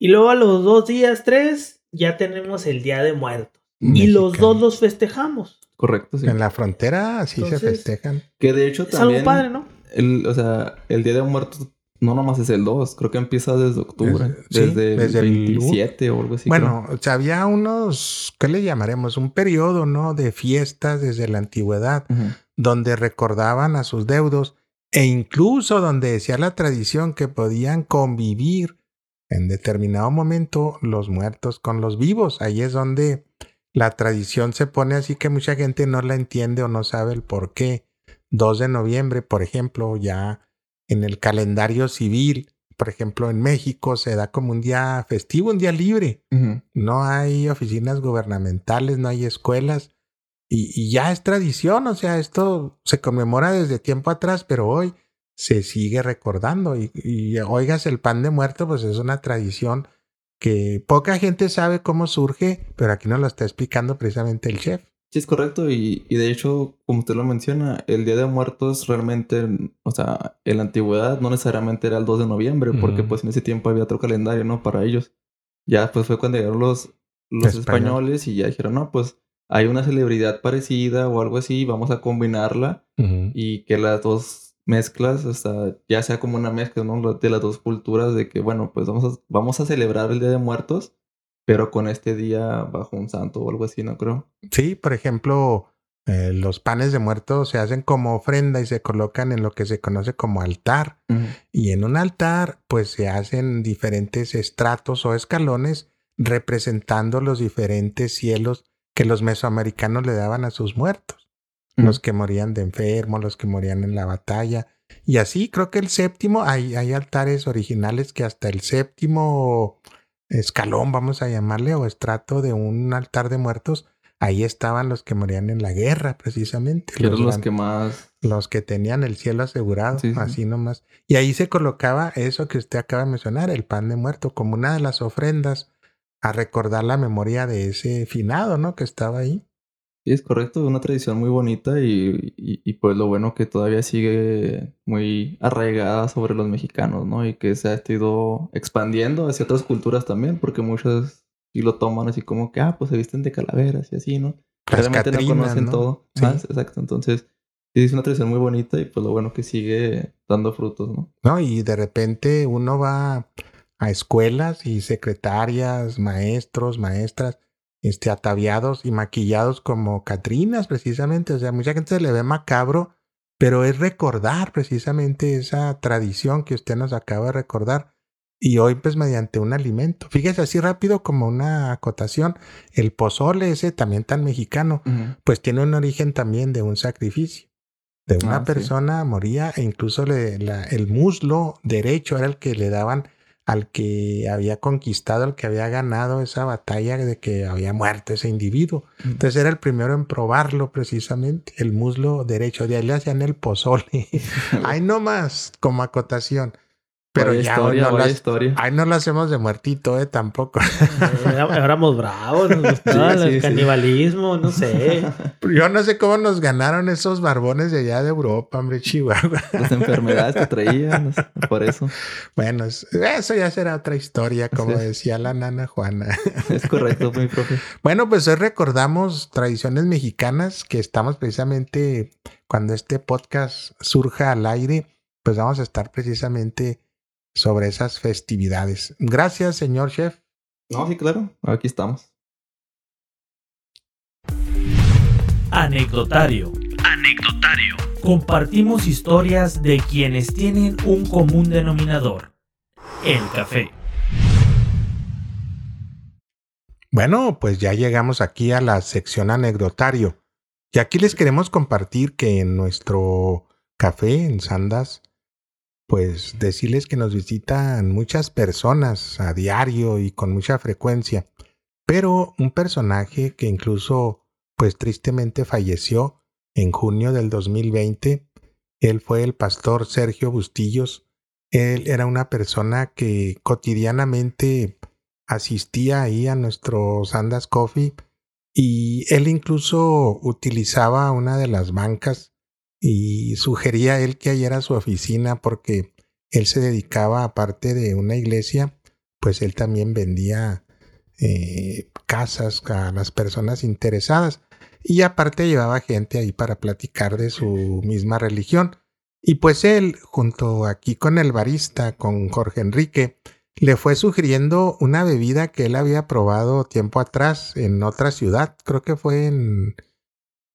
Y 0.00 0.08
luego 0.08 0.30
a 0.30 0.34
los 0.34 0.64
dos 0.64 0.86
días, 0.86 1.22
tres, 1.24 1.82
ya 1.92 2.16
tenemos 2.16 2.66
el 2.66 2.82
Día 2.82 3.02
de 3.02 3.12
Muertos. 3.12 3.62
Y 3.80 4.06
los 4.06 4.38
dos 4.38 4.58
los 4.60 4.78
festejamos. 4.78 5.60
Correcto, 5.76 6.16
sí. 6.16 6.26
En 6.26 6.38
la 6.38 6.50
frontera 6.50 7.26
sí 7.26 7.36
se 7.36 7.46
Entonces, 7.46 7.70
festejan. 7.84 8.22
Que 8.38 8.54
de 8.54 8.68
hecho 8.68 8.84
Es 8.84 8.90
también, 8.90 9.20
algo 9.20 9.24
padre, 9.24 9.50
¿no? 9.50 9.66
el, 9.92 10.26
o 10.26 10.34
sea, 10.34 10.76
el 10.88 11.02
Día 11.02 11.14
de 11.14 11.22
Muertos 11.22 11.68
no 12.04 12.14
nomás 12.14 12.38
es 12.38 12.50
el 12.50 12.64
2, 12.64 12.94
creo 12.94 13.10
que 13.10 13.18
empieza 13.18 13.56
desde 13.56 13.80
octubre, 13.80 14.36
sí, 14.50 14.60
desde, 14.60 14.96
desde 14.96 15.18
el 15.20 15.26
el 15.26 15.58
27 15.58 16.10
o 16.10 16.20
algo 16.20 16.34
así. 16.36 16.48
bueno, 16.48 16.84
o 16.88 16.96
sea, 16.98 17.14
había 17.14 17.44
unos, 17.46 18.34
¿qué 18.38 18.48
le 18.48 18.62
llamaremos? 18.62 19.16
Un 19.16 19.30
periodo, 19.30 19.86
¿no? 19.86 20.14
De 20.14 20.30
fiestas 20.30 21.00
desde 21.00 21.28
la 21.28 21.38
antigüedad, 21.38 22.04
donde 22.56 22.96
recordaban 22.96 23.76
a 23.76 23.84
sus 23.84 24.06
deudos 24.06 24.54
e 24.92 25.06
incluso 25.06 25.80
donde 25.80 26.12
decía 26.12 26.38
la 26.38 26.54
tradición 26.54 27.14
que 27.14 27.26
podían 27.26 27.82
convivir 27.82 28.78
en 29.28 29.48
determinado 29.48 30.10
momento 30.10 30.78
los 30.82 31.08
muertos 31.08 31.58
con 31.58 31.80
los 31.80 31.98
vivos. 31.98 32.40
Ahí 32.40 32.62
es 32.62 32.72
donde 32.72 33.24
la 33.72 33.90
tradición 33.90 34.52
se 34.52 34.68
pone 34.68 34.94
así 34.94 35.16
que 35.16 35.28
mucha 35.28 35.56
gente 35.56 35.88
no 35.88 36.00
la 36.00 36.14
entiende 36.14 36.62
o 36.62 36.68
no 36.68 36.84
sabe 36.84 37.12
el 37.12 37.22
por 37.22 37.52
qué. 37.54 37.84
2 38.30 38.60
de 38.60 38.68
noviembre, 38.68 39.22
por 39.22 39.42
ejemplo, 39.42 39.96
ya 39.96 40.40
en 40.88 41.04
el 41.04 41.18
calendario 41.18 41.88
civil, 41.88 42.50
por 42.76 42.88
ejemplo, 42.88 43.30
en 43.30 43.40
México 43.40 43.96
se 43.96 44.16
da 44.16 44.30
como 44.30 44.52
un 44.52 44.60
día 44.60 45.04
festivo, 45.08 45.50
un 45.50 45.58
día 45.58 45.72
libre. 45.72 46.24
No 46.74 47.04
hay 47.04 47.48
oficinas 47.48 48.00
gubernamentales, 48.00 48.98
no 48.98 49.08
hay 49.08 49.24
escuelas. 49.24 49.90
Y, 50.48 50.70
y 50.74 50.90
ya 50.90 51.10
es 51.10 51.22
tradición, 51.22 51.86
o 51.86 51.94
sea, 51.94 52.18
esto 52.18 52.80
se 52.84 53.00
conmemora 53.00 53.52
desde 53.52 53.78
tiempo 53.78 54.10
atrás, 54.10 54.44
pero 54.44 54.68
hoy 54.68 54.94
se 55.36 55.62
sigue 55.62 56.02
recordando. 56.02 56.76
Y, 56.76 56.90
y 56.94 57.38
oigas, 57.38 57.86
el 57.86 58.00
pan 58.00 58.22
de 58.22 58.30
muerto, 58.30 58.66
pues 58.66 58.82
es 58.82 58.98
una 58.98 59.20
tradición 59.20 59.88
que 60.38 60.84
poca 60.86 61.18
gente 61.18 61.48
sabe 61.48 61.82
cómo 61.82 62.06
surge, 62.06 62.66
pero 62.76 62.92
aquí 62.92 63.08
nos 63.08 63.20
lo 63.20 63.26
está 63.26 63.44
explicando 63.44 63.96
precisamente 63.98 64.50
el 64.50 64.58
chef. 64.58 64.84
Sí, 65.14 65.20
es 65.20 65.26
correcto. 65.28 65.70
Y, 65.70 66.04
y 66.08 66.16
de 66.16 66.28
hecho, 66.28 66.76
como 66.86 66.98
usted 66.98 67.14
lo 67.14 67.22
menciona, 67.22 67.84
el 67.86 68.04
Día 68.04 68.16
de 68.16 68.26
Muertos 68.26 68.88
realmente, 68.88 69.46
o 69.84 69.92
sea, 69.92 70.40
en 70.44 70.56
la 70.56 70.64
antigüedad 70.64 71.20
no 71.20 71.30
necesariamente 71.30 71.86
era 71.86 71.98
el 71.98 72.04
2 72.04 72.18
de 72.18 72.26
noviembre, 72.26 72.72
porque 72.80 73.04
pues 73.04 73.22
en 73.22 73.30
ese 73.30 73.40
tiempo 73.40 73.70
había 73.70 73.84
otro 73.84 74.00
calendario, 74.00 74.42
¿no? 74.42 74.64
Para 74.64 74.82
ellos. 74.82 75.12
Ya 75.66 75.92
pues 75.92 76.08
fue 76.08 76.18
cuando 76.18 76.38
llegaron 76.38 76.58
los, 76.58 76.92
los 77.30 77.54
Español. 77.54 77.60
españoles 77.60 78.26
y 78.26 78.34
ya 78.34 78.48
dijeron, 78.48 78.74
no, 78.74 78.90
pues 78.90 79.16
hay 79.48 79.66
una 79.66 79.84
celebridad 79.84 80.40
parecida 80.40 81.08
o 81.08 81.20
algo 81.20 81.38
así, 81.38 81.64
vamos 81.64 81.92
a 81.92 82.00
combinarla 82.00 82.84
y 82.96 83.64
que 83.66 83.78
las 83.78 84.02
dos 84.02 84.56
mezclas, 84.66 85.24
o 85.26 85.32
sea, 85.32 85.76
ya 85.88 86.02
sea 86.02 86.18
como 86.18 86.38
una 86.38 86.50
mezcla, 86.50 86.82
¿no? 86.82 87.14
De 87.14 87.30
las 87.30 87.40
dos 87.40 87.58
culturas, 87.58 88.16
de 88.16 88.28
que, 88.28 88.40
bueno, 88.40 88.72
pues 88.74 88.88
vamos 88.88 89.04
a, 89.04 89.20
vamos 89.28 89.60
a 89.60 89.66
celebrar 89.66 90.10
el 90.10 90.18
Día 90.18 90.30
de 90.30 90.38
Muertos, 90.38 90.96
pero 91.44 91.70
con 91.70 91.88
este 91.88 92.14
día 92.14 92.62
bajo 92.62 92.96
un 92.96 93.08
santo 93.08 93.40
o 93.40 93.50
algo 93.50 93.64
así, 93.64 93.82
¿no 93.82 93.96
creo? 93.98 94.28
Sí, 94.50 94.74
por 94.74 94.92
ejemplo, 94.92 95.68
eh, 96.06 96.32
los 96.32 96.60
panes 96.60 96.92
de 96.92 96.98
muerto 96.98 97.44
se 97.46 97.58
hacen 97.58 97.80
como 97.80 98.14
ofrenda 98.14 98.60
y 98.60 98.66
se 98.66 98.82
colocan 98.82 99.32
en 99.32 99.42
lo 99.42 99.52
que 99.52 99.64
se 99.64 99.80
conoce 99.80 100.14
como 100.14 100.42
altar. 100.42 100.98
Y 101.52 101.70
en 101.70 101.84
un 101.84 101.96
altar, 101.96 102.60
pues 102.68 102.90
se 102.90 103.08
hacen 103.08 103.62
diferentes 103.62 104.34
estratos 104.34 105.06
o 105.06 105.14
escalones 105.14 105.90
representando 106.16 107.20
los 107.20 107.38
diferentes 107.38 108.14
cielos 108.14 108.64
que 108.94 109.04
los 109.04 109.22
mesoamericanos 109.22 110.06
le 110.06 110.14
daban 110.14 110.44
a 110.44 110.50
sus 110.50 110.76
muertos. 110.76 111.30
Los 111.76 111.98
que 111.98 112.12
morían 112.12 112.54
de 112.54 112.62
enfermo, 112.62 113.18
los 113.18 113.36
que 113.36 113.48
morían 113.48 113.82
en 113.82 113.96
la 113.96 114.06
batalla. 114.06 114.68
Y 115.04 115.16
así 115.16 115.48
creo 115.48 115.70
que 115.70 115.80
el 115.80 115.88
séptimo, 115.88 116.44
hay, 116.44 116.76
hay 116.76 116.92
altares 116.92 117.48
originales 117.48 118.12
que 118.12 118.22
hasta 118.22 118.48
el 118.48 118.60
séptimo 118.60 119.80
escalón, 120.28 120.92
vamos 120.92 121.22
a 121.22 121.28
llamarle, 121.28 121.74
o 121.74 121.86
estrato 121.86 122.42
de 122.42 122.52
un 122.52 122.92
altar 122.92 123.28
de 123.28 123.38
muertos, 123.38 123.86
ahí 124.20 124.44
estaban 124.44 124.88
los 124.88 125.02
que 125.02 125.14
morían 125.14 125.50
en 125.50 125.60
la 125.62 125.72
guerra, 125.72 126.16
precisamente. 126.16 126.94
Que 126.94 127.06
eran 127.06 127.22
los 127.22 127.38
que 127.38 127.50
más... 127.50 128.10
los 128.20 128.48
que 128.48 128.62
tenían 128.62 129.04
el 129.04 129.16
cielo 129.16 129.42
asegurado, 129.42 129.98
Sí, 129.98 130.14
sí. 130.14 130.20
así 130.20 130.44
nomás. 130.44 130.84
Y 131.06 131.16
ahí 131.16 131.34
se 131.34 131.48
colocaba 131.48 132.12
eso 132.16 132.48
que 132.48 132.58
usted 132.58 132.78
acaba 132.78 133.04
de 133.04 133.10
mencionar, 133.10 133.50
el 133.50 133.64
pan 133.64 133.88
de 133.88 133.96
muerto, 133.96 134.34
como 134.34 134.54
una 134.54 134.72
de 134.74 134.80
las 134.80 135.02
ofrendas 135.02 135.70
a 136.22 136.32
recordar 136.32 136.84
la 136.84 136.96
memoria 136.96 137.46
de 137.46 137.68
ese 137.68 138.06
finado, 138.06 138.56
¿no? 138.56 138.74
Que 138.74 138.84
estaba 138.84 139.18
ahí. 139.18 139.46
Sí, 140.04 140.12
es 140.12 140.20
correcto, 140.22 140.66
una 140.66 140.80
tradición 140.80 141.18
muy 141.18 141.30
bonita 141.30 141.80
y, 141.80 142.34
y, 142.36 142.60
y, 142.62 142.72
pues 142.74 142.94
lo 142.96 143.06
bueno 143.06 143.34
que 143.34 143.46
todavía 143.46 143.82
sigue 143.82 144.74
muy 144.84 145.38
arraigada 145.40 146.08
sobre 146.08 146.34
los 146.34 146.46
mexicanos, 146.46 147.06
¿no? 147.06 147.26
Y 147.26 147.34
que 147.34 147.54
se 147.56 147.68
ha 147.68 147.82
ido 147.88 148.50
expandiendo 148.52 149.28
hacia 149.28 149.44
otras 149.44 149.62
culturas 149.62 150.04
también, 150.04 150.38
porque 150.38 150.60
muchas 150.60 151.24
sí 151.54 151.62
lo 151.62 151.76
toman 151.76 152.08
así 152.08 152.20
como 152.20 152.52
que, 152.52 152.60
ah, 152.60 152.76
pues 152.78 152.90
se 152.90 152.98
visten 152.98 153.22
de 153.22 153.32
calaveras 153.32 153.92
y 153.92 153.96
así, 153.96 154.18
¿no? 154.18 154.34
Realmente 154.66 155.10
no 155.10 155.26
conocen 155.26 155.64
¿no? 155.66 155.70
todo. 155.70 156.08
Sí. 156.14 156.24
Exacto, 156.26 156.80
entonces 156.80 157.26
sí 157.74 157.84
es 157.84 157.92
una 157.92 158.02
tradición 158.02 158.28
muy 158.28 158.38
bonita 158.38 158.78
y 158.78 158.84
pues 158.84 159.04
lo 159.04 159.12
bueno 159.12 159.32
que 159.32 159.42
sigue 159.42 160.14
dando 160.28 160.52
frutos, 160.52 160.90
¿no? 160.90 161.12
¿no? 161.22 161.40
Y 161.40 161.62
de 161.62 161.76
repente 161.76 162.46
uno 162.46 162.78
va 162.78 163.30
a 163.78 163.90
escuelas 163.90 164.66
y 164.66 164.80
secretarias, 164.80 165.98
maestros, 165.98 166.78
maestras, 166.78 167.38
este, 167.84 168.10
ataviados 168.10 168.80
y 168.84 168.90
maquillados 168.90 169.60
como 169.60 170.02
Catrinas, 170.02 170.66
precisamente. 170.66 171.34
O 171.34 171.38
sea, 171.38 171.52
mucha 171.52 171.72
gente 171.74 171.94
se 171.94 172.00
le 172.00 172.10
ve 172.10 172.22
macabro, 172.22 172.96
pero 173.38 173.64
es 173.64 173.78
recordar 173.78 174.52
precisamente 174.52 175.36
esa 175.36 175.78
tradición 175.80 176.42
que 176.44 176.54
usted 176.54 176.76
nos 176.76 176.92
acaba 176.92 177.26
de 177.26 177.32
recordar. 177.32 177.92
Y 178.40 178.58
hoy, 178.58 178.74
pues, 178.74 178.96
mediante 178.96 179.38
un 179.38 179.52
alimento. 179.52 180.08
Fíjese 180.10 180.42
así 180.42 180.60
rápido 180.60 181.02
como 181.02 181.28
una 181.28 181.72
acotación. 181.72 182.36
El 182.72 182.92
pozole 182.92 183.50
ese 183.50 183.70
también 183.72 184.04
tan 184.04 184.24
mexicano, 184.24 184.82
pues 185.24 185.40
tiene 185.40 185.62
un 185.62 185.72
origen 185.74 186.12
también 186.12 186.52
de 186.52 186.62
un 186.62 186.76
sacrificio. 186.76 187.48
De 188.06 188.18
una 188.22 188.36
Ah, 188.36 188.40
sí. 188.40 188.44
persona 188.52 189.04
moría 189.04 189.50
e 189.56 189.62
incluso 189.62 190.04
le- 190.04 190.38
la- 190.38 190.64
el 190.64 190.88
muslo 190.88 191.54
derecho 191.62 192.18
era 192.18 192.26
el 192.26 192.36
que 192.36 192.54
le 192.54 192.68
daban 192.68 193.08
al 193.46 193.68
que 193.68 194.28
había 194.30 194.58
conquistado, 194.58 195.24
al 195.24 195.34
que 195.34 195.46
había 195.46 195.68
ganado 195.68 196.22
esa 196.22 196.44
batalla 196.44 196.96
de 196.96 197.18
que 197.18 197.44
había 197.46 197.72
muerto 197.72 198.14
ese 198.14 198.28
individuo. 198.28 198.84
Entonces 199.04 199.40
era 199.40 199.50
el 199.50 199.58
primero 199.58 199.94
en 199.94 200.06
probarlo 200.06 200.72
precisamente, 200.72 201.52
el 201.58 201.72
muslo 201.72 202.24
derecho. 202.24 202.66
De 202.66 202.76
ahí 202.76 202.82
le 202.82 202.94
hacían 202.94 203.22
el 203.22 203.34
pozole. 203.34 204.08
ahí 204.64 204.80
nomás, 204.80 205.52
como 205.60 205.82
acotación. 205.82 206.56
Pero 207.14 207.28
Vaya 207.28 207.42
ya 207.42 207.52
historia, 207.52 207.82
no 207.90 207.96
las, 207.98 208.10
historia. 208.10 208.54
ahí 208.56 208.72
no 208.72 208.84
lo 208.86 208.94
hacemos 208.96 209.30
de 209.30 209.38
muertito, 209.38 210.00
eh, 210.00 210.06
tampoco. 210.06 210.58
Era- 211.24 211.56
Éramos 211.64 211.96
bravos, 211.96 212.50
nos 212.50 212.60
gustaba 212.72 213.16
Sí, 213.16 213.22
el 213.22 213.34
sí. 213.34 213.40
canibalismo, 213.40 214.36
no 214.36 214.50
sé. 214.50 215.06
Yo 215.42 215.68
no 215.68 215.84
sé 215.84 215.96
cómo 215.96 216.18
nos 216.18 216.40
ganaron 216.40 216.88
esos 216.88 217.20
barbones 217.20 217.70
de 217.70 217.78
allá 217.80 218.02
de 218.02 218.08
Europa, 218.08 218.58
hombre, 218.58 218.80
Chihuahua. 218.80 219.40
Las 219.52 219.70
enfermedades 219.70 220.34
que 220.34 220.46
traían, 220.48 221.04
no 221.04 221.12
sé, 221.12 221.24
por 221.48 221.62
eso. 221.62 221.88
Bueno, 222.34 222.64
es- 222.64 222.84
eso 222.92 223.34
ya 223.36 223.48
será 223.52 223.76
otra 223.76 223.94
historia, 223.94 224.48
como 224.48 224.72
decía 224.76 225.16
la 225.18 225.34
nana 225.34 225.68
Juana. 225.68 226.18
Es 226.50 226.66
correcto, 226.66 227.12
mi 227.12 227.28
profe. 227.28 227.60
Bueno, 227.84 228.08
pues 228.08 228.26
hoy 228.26 228.34
recordamos 228.34 229.30
tradiciones 229.30 229.84
mexicanas 229.84 230.64
que 230.64 230.80
estamos 230.80 231.16
precisamente 231.16 232.10
cuando 232.48 232.74
este 232.74 232.98
podcast 232.98 233.70
surja 233.80 234.32
al 234.32 234.46
aire, 234.46 234.88
pues 235.22 235.36
vamos 235.36 235.60
a 235.60 235.62
estar 235.62 235.92
precisamente 235.92 236.80
sobre 237.34 237.68
esas 237.68 238.00
festividades. 238.00 238.94
Gracias, 238.98 239.56
señor 239.56 239.90
chef. 239.90 240.20
No, 240.70 240.86
sí, 240.86 240.96
claro. 240.96 241.30
Aquí 241.42 241.66
estamos. 241.66 242.12
Anecdotario. 245.50 246.52
Anecdotario. 246.84 247.76
Compartimos 248.02 248.86
historias 248.86 249.62
de 249.62 249.78
quienes 249.78 250.34
tienen 250.34 250.76
un 250.84 251.06
común 251.06 251.48
denominador. 251.48 252.34
El 253.04 253.20
café. 253.34 253.70
Bueno, 256.90 257.38
pues 257.40 257.58
ya 257.58 257.72
llegamos 257.72 258.20
aquí 258.20 258.52
a 258.52 258.60
la 258.60 258.80
sección 258.80 259.30
anecdotario. 259.30 260.22
Y 260.72 260.78
aquí 260.80 260.98
les 260.98 261.14
queremos 261.14 261.50
compartir 261.50 262.16
que 262.16 262.40
en 262.40 262.56
nuestro 262.56 263.46
café 263.76 264.24
en 264.24 264.40
Sandas, 264.40 265.02
pues 265.86 266.38
decirles 266.38 266.86
que 266.86 266.96
nos 266.96 267.14
visitan 267.14 267.92
muchas 267.92 268.30
personas 268.30 269.20
a 269.20 269.34
diario 269.34 269.98
y 269.98 270.10
con 270.10 270.32
mucha 270.32 270.58
frecuencia. 270.58 271.26
Pero 271.86 272.34
un 272.38 272.50
personaje 272.50 273.34
que 273.34 273.46
incluso, 273.46 274.22
pues 274.56 274.76
tristemente 274.76 275.44
falleció 275.44 276.22
en 276.54 276.72
junio 276.72 277.12
del 277.12 277.30
2020, 277.30 278.26
él 278.80 279.00
fue 279.00 279.22
el 279.22 279.34
pastor 279.34 279.86
Sergio 279.86 280.30
Bustillos. 280.30 281.06
Él 281.50 281.84
era 281.86 282.06
una 282.06 282.30
persona 282.30 282.92
que 282.94 283.38
cotidianamente 283.42 284.78
asistía 285.26 286.02
ahí 286.02 286.26
a 286.26 286.34
nuestro 286.34 287.04
Sandas 287.04 287.46
Coffee 287.46 287.94
y 288.52 289.12
él 289.12 289.26
incluso 289.26 290.20
utilizaba 290.22 291.10
una 291.12 291.36
de 291.38 291.48
las 291.48 291.72
bancas 291.72 292.33
y 292.86 293.36
sugería 293.36 293.94
a 293.94 294.00
él 294.00 294.18
que 294.18 294.44
era 294.44 294.60
su 294.60 294.74
oficina 294.74 295.40
porque 295.40 295.94
él 296.30 296.44
se 296.44 296.60
dedicaba, 296.60 297.24
aparte 297.24 297.72
de 297.72 297.94
una 297.94 298.14
iglesia, 298.14 298.78
pues 299.20 299.40
él 299.40 299.54
también 299.54 299.94
vendía 299.94 300.64
eh, 301.18 301.88
casas 302.04 302.62
a 302.66 302.92
las 302.92 303.10
personas 303.10 303.64
interesadas 303.64 304.42
y 304.82 305.00
aparte 305.00 305.48
llevaba 305.48 305.80
gente 305.80 306.18
ahí 306.18 306.32
para 306.32 306.60
platicar 306.60 307.16
de 307.16 307.30
su 307.30 307.80
misma 307.84 308.18
religión. 308.18 308.76
Y 309.22 309.36
pues 309.36 309.64
él, 309.64 309.96
junto 310.02 310.66
aquí 310.66 310.94
con 310.94 311.16
el 311.16 311.32
barista, 311.32 311.96
con 311.96 312.28
Jorge 312.28 312.60
Enrique, 312.60 313.18
le 313.56 313.78
fue 313.78 313.96
sugiriendo 313.96 314.76
una 314.78 315.04
bebida 315.04 315.48
que 315.48 315.64
él 315.64 315.76
había 315.76 316.06
probado 316.06 316.64
tiempo 316.64 317.00
atrás 317.00 317.56
en 317.56 317.82
otra 317.82 318.10
ciudad, 318.10 318.58
creo 318.62 318.82
que 318.82 318.96
fue 318.96 319.24
en, 319.24 319.74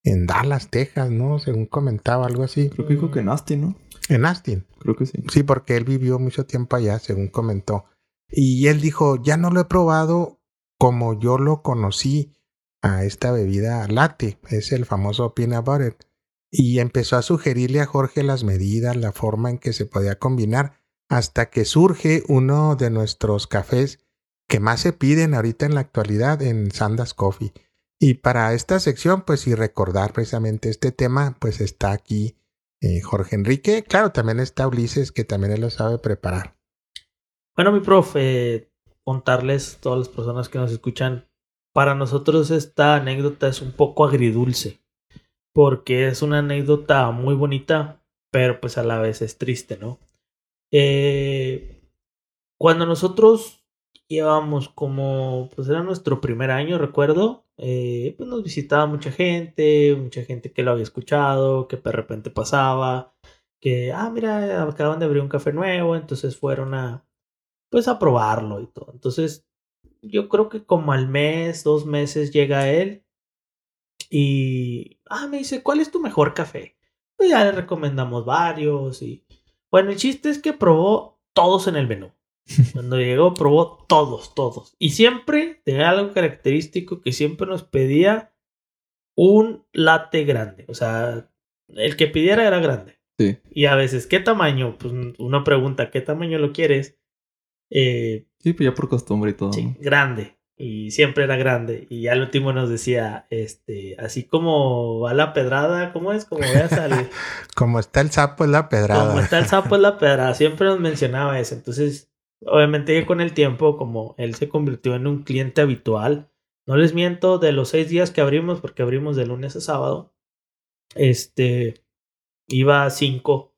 en 0.03 0.25
Dallas, 0.25 0.69
Texas, 0.69 1.09
¿no? 1.11 1.39
Según 1.39 1.65
comentaba 1.65 2.25
algo 2.25 2.43
así. 2.43 2.69
Creo 2.69 2.87
que 2.87 2.93
dijo 2.95 3.11
que 3.11 3.23
Nasty, 3.23 3.57
¿no? 3.57 3.75
En 4.09 4.25
Austin. 4.25 4.65
Creo 4.79 4.95
que 4.95 5.05
sí. 5.05 5.23
Sí, 5.31 5.43
porque 5.43 5.77
él 5.77 5.83
vivió 5.83 6.19
mucho 6.19 6.45
tiempo 6.45 6.75
allá, 6.75 6.99
según 6.99 7.27
comentó. 7.27 7.85
Y 8.27 8.67
él 8.67 8.81
dijo, 8.81 9.21
ya 9.21 9.37
no 9.37 9.49
lo 9.51 9.61
he 9.61 9.65
probado 9.65 10.39
como 10.77 11.19
yo 11.19 11.37
lo 11.37 11.61
conocí 11.61 12.33
a 12.81 13.03
esta 13.03 13.31
bebida 13.31 13.87
latte, 13.87 14.39
es 14.49 14.71
el 14.71 14.85
famoso 14.85 15.33
peanut 15.33 15.65
butter. 15.65 15.97
Y 16.49 16.79
empezó 16.79 17.17
a 17.17 17.21
sugerirle 17.21 17.81
a 17.81 17.85
Jorge 17.85 18.23
las 18.23 18.43
medidas, 18.43 18.95
la 18.95 19.11
forma 19.11 19.49
en 19.49 19.59
que 19.59 19.73
se 19.73 19.85
podía 19.85 20.17
combinar, 20.17 20.73
hasta 21.09 21.49
que 21.49 21.65
surge 21.65 22.23
uno 22.27 22.75
de 22.75 22.89
nuestros 22.89 23.45
cafés 23.47 23.99
que 24.47 24.59
más 24.59 24.79
se 24.79 24.93
piden 24.93 25.35
ahorita 25.35 25.65
en 25.67 25.75
la 25.75 25.81
actualidad 25.81 26.41
en 26.41 26.71
Sandas 26.71 27.13
Coffee. 27.13 27.53
Y 27.99 28.15
para 28.15 28.53
esta 28.53 28.79
sección, 28.79 29.23
pues 29.23 29.45
y 29.45 29.55
recordar 29.55 30.13
precisamente 30.13 30.69
este 30.69 30.93
tema, 30.93 31.35
pues 31.39 31.59
está 31.59 31.91
aquí 31.91 32.37
eh, 32.81 33.01
Jorge 33.01 33.35
Enrique. 33.35 33.83
Claro, 33.83 34.11
también 34.11 34.39
está 34.39 34.67
Ulises, 34.67 35.11
que 35.11 35.25
también 35.25 35.51
él 35.51 35.61
lo 35.61 35.69
sabe 35.69 35.97
preparar. 35.97 36.55
Bueno, 37.57 37.73
mi 37.73 37.81
profe, 37.81 38.71
contarles 39.03 39.75
a 39.75 39.81
todas 39.81 39.99
las 39.99 40.07
personas 40.07 40.47
que 40.47 40.59
nos 40.59 40.71
escuchan, 40.71 41.27
para 41.73 41.93
nosotros 41.93 42.51
esta 42.51 42.95
anécdota 42.95 43.49
es 43.49 43.61
un 43.61 43.73
poco 43.73 44.05
agridulce, 44.05 44.81
porque 45.53 46.07
es 46.07 46.21
una 46.21 46.39
anécdota 46.39 47.11
muy 47.11 47.35
bonita, 47.35 48.01
pero 48.31 48.61
pues 48.61 48.77
a 48.77 48.83
la 48.83 48.99
vez 48.99 49.21
es 49.21 49.37
triste, 49.37 49.77
¿no? 49.77 49.99
Eh, 50.71 51.81
cuando 52.57 52.85
nosotros 52.85 53.58
llevábamos 54.09 54.69
como, 54.69 55.49
pues 55.55 55.69
era 55.69 55.83
nuestro 55.83 56.19
primer 56.19 56.51
año, 56.51 56.77
recuerdo, 56.79 57.45
eh, 57.57 58.15
pues 58.17 58.27
nos 58.27 58.43
visitaba 58.43 58.87
mucha 58.87 59.11
gente, 59.11 59.95
mucha 59.95 60.23
gente 60.23 60.51
que 60.51 60.63
lo 60.63 60.71
había 60.71 60.83
escuchado, 60.83 61.67
que 61.67 61.77
de 61.77 61.91
repente 61.91 62.31
pasaba, 62.31 63.13
que, 63.61 63.93
ah, 63.93 64.09
mira, 64.09 64.63
acaban 64.63 64.99
de 64.99 65.05
abrir 65.05 65.21
un 65.21 65.29
café 65.29 65.53
nuevo, 65.53 65.95
entonces 65.95 66.37
fueron 66.37 66.73
a, 66.73 67.05
pues 67.71 67.87
a 67.87 67.99
probarlo 67.99 68.61
y 68.61 68.67
todo. 68.67 68.91
Entonces, 68.93 69.47
yo 70.01 70.29
creo 70.29 70.49
que 70.49 70.65
como 70.65 70.91
al 70.93 71.07
mes, 71.07 71.63
dos 71.63 71.85
meses 71.85 72.31
llega 72.31 72.69
él 72.69 73.05
y, 74.09 74.99
ah, 75.09 75.27
me 75.27 75.37
dice, 75.37 75.61
¿cuál 75.63 75.79
es 75.81 75.91
tu 75.91 75.99
mejor 76.01 76.33
café? 76.33 76.77
Pues 77.15 77.29
ya 77.29 77.43
le 77.43 77.51
recomendamos 77.51 78.25
varios 78.25 79.01
y, 79.03 79.25
bueno, 79.71 79.91
el 79.91 79.97
chiste 79.97 80.29
es 80.29 80.41
que 80.41 80.53
probó 80.53 81.19
todos 81.33 81.67
en 81.67 81.75
el 81.75 81.87
menú. 81.87 82.11
Cuando 82.73 82.97
llegó, 82.97 83.33
probó 83.33 83.85
todos, 83.87 84.33
todos. 84.35 84.75
Y 84.79 84.91
siempre 84.91 85.61
tenía 85.65 85.89
algo 85.89 86.13
característico 86.13 87.01
que 87.01 87.11
siempre 87.11 87.47
nos 87.47 87.63
pedía 87.63 88.33
un 89.15 89.65
latte 89.73 90.23
grande. 90.25 90.65
O 90.67 90.73
sea, 90.73 91.29
el 91.67 91.95
que 91.97 92.07
pidiera 92.07 92.47
era 92.47 92.59
grande. 92.59 92.99
Sí. 93.17 93.37
Y 93.51 93.65
a 93.65 93.75
veces, 93.75 94.07
¿qué 94.07 94.19
tamaño? 94.19 94.77
Pues 94.77 94.93
uno 95.17 95.43
pregunta, 95.43 95.91
¿qué 95.91 96.01
tamaño 96.01 96.39
lo 96.39 96.53
quieres? 96.53 96.97
Eh, 97.69 98.25
Sí, 98.41 98.53
pues 98.53 98.69
ya 98.69 98.73
por 98.73 98.87
costumbre 98.87 99.31
y 99.31 99.33
todo. 99.33 99.51
sí, 99.51 99.65
¿no? 99.65 99.75
grande. 99.79 100.37
Y 100.55 100.91
siempre 100.91 101.23
era 101.25 101.35
grande. 101.37 101.87
Y 101.89 102.01
ya 102.03 102.13
al 102.13 102.21
último 102.21 102.51
nos 102.53 102.69
decía, 102.69 103.27
este, 103.29 103.95
así 103.99 104.23
como 104.23 104.99
va 105.01 105.13
la 105.13 105.33
pedrada, 105.33 105.91
¿cómo 105.93 106.11
es? 106.13 106.25
Como 106.25 106.41
veas 106.41 106.73
al... 106.73 107.09
Como 107.55 107.79
está 107.79 108.01
el 108.01 108.11
sapo 108.11 108.43
es 108.45 108.49
la 108.49 108.67
pedrada. 108.69 109.07
como 109.09 109.19
está 109.19 109.39
el 109.39 109.45
sapo 109.45 109.75
es 109.75 109.81
la 109.81 109.97
pedrada. 109.97 110.33
Siempre 110.33 110.67
nos 110.67 110.79
mencionaba 110.79 111.39
eso. 111.39 111.55
Entonces, 111.55 112.08
obviamente 112.45 112.99
que 112.99 113.05
con 113.05 113.21
el 113.21 113.33
tiempo, 113.33 113.77
como 113.77 114.15
él 114.17 114.35
se 114.35 114.49
convirtió 114.49 114.95
en 114.95 115.07
un 115.07 115.23
cliente 115.23 115.61
habitual, 115.61 116.31
no 116.65 116.77
les 116.77 116.93
miento, 116.93 117.39
de 117.39 117.51
los 117.51 117.69
seis 117.69 117.89
días 117.89 118.11
que 118.11 118.21
abrimos, 118.21 118.61
porque 118.61 118.83
abrimos 118.83 119.15
de 119.15 119.25
lunes 119.25 119.55
a 119.55 119.61
sábado, 119.61 120.13
este, 120.95 121.83
iba 122.47 122.85
a 122.85 122.89
cinco, 122.89 123.55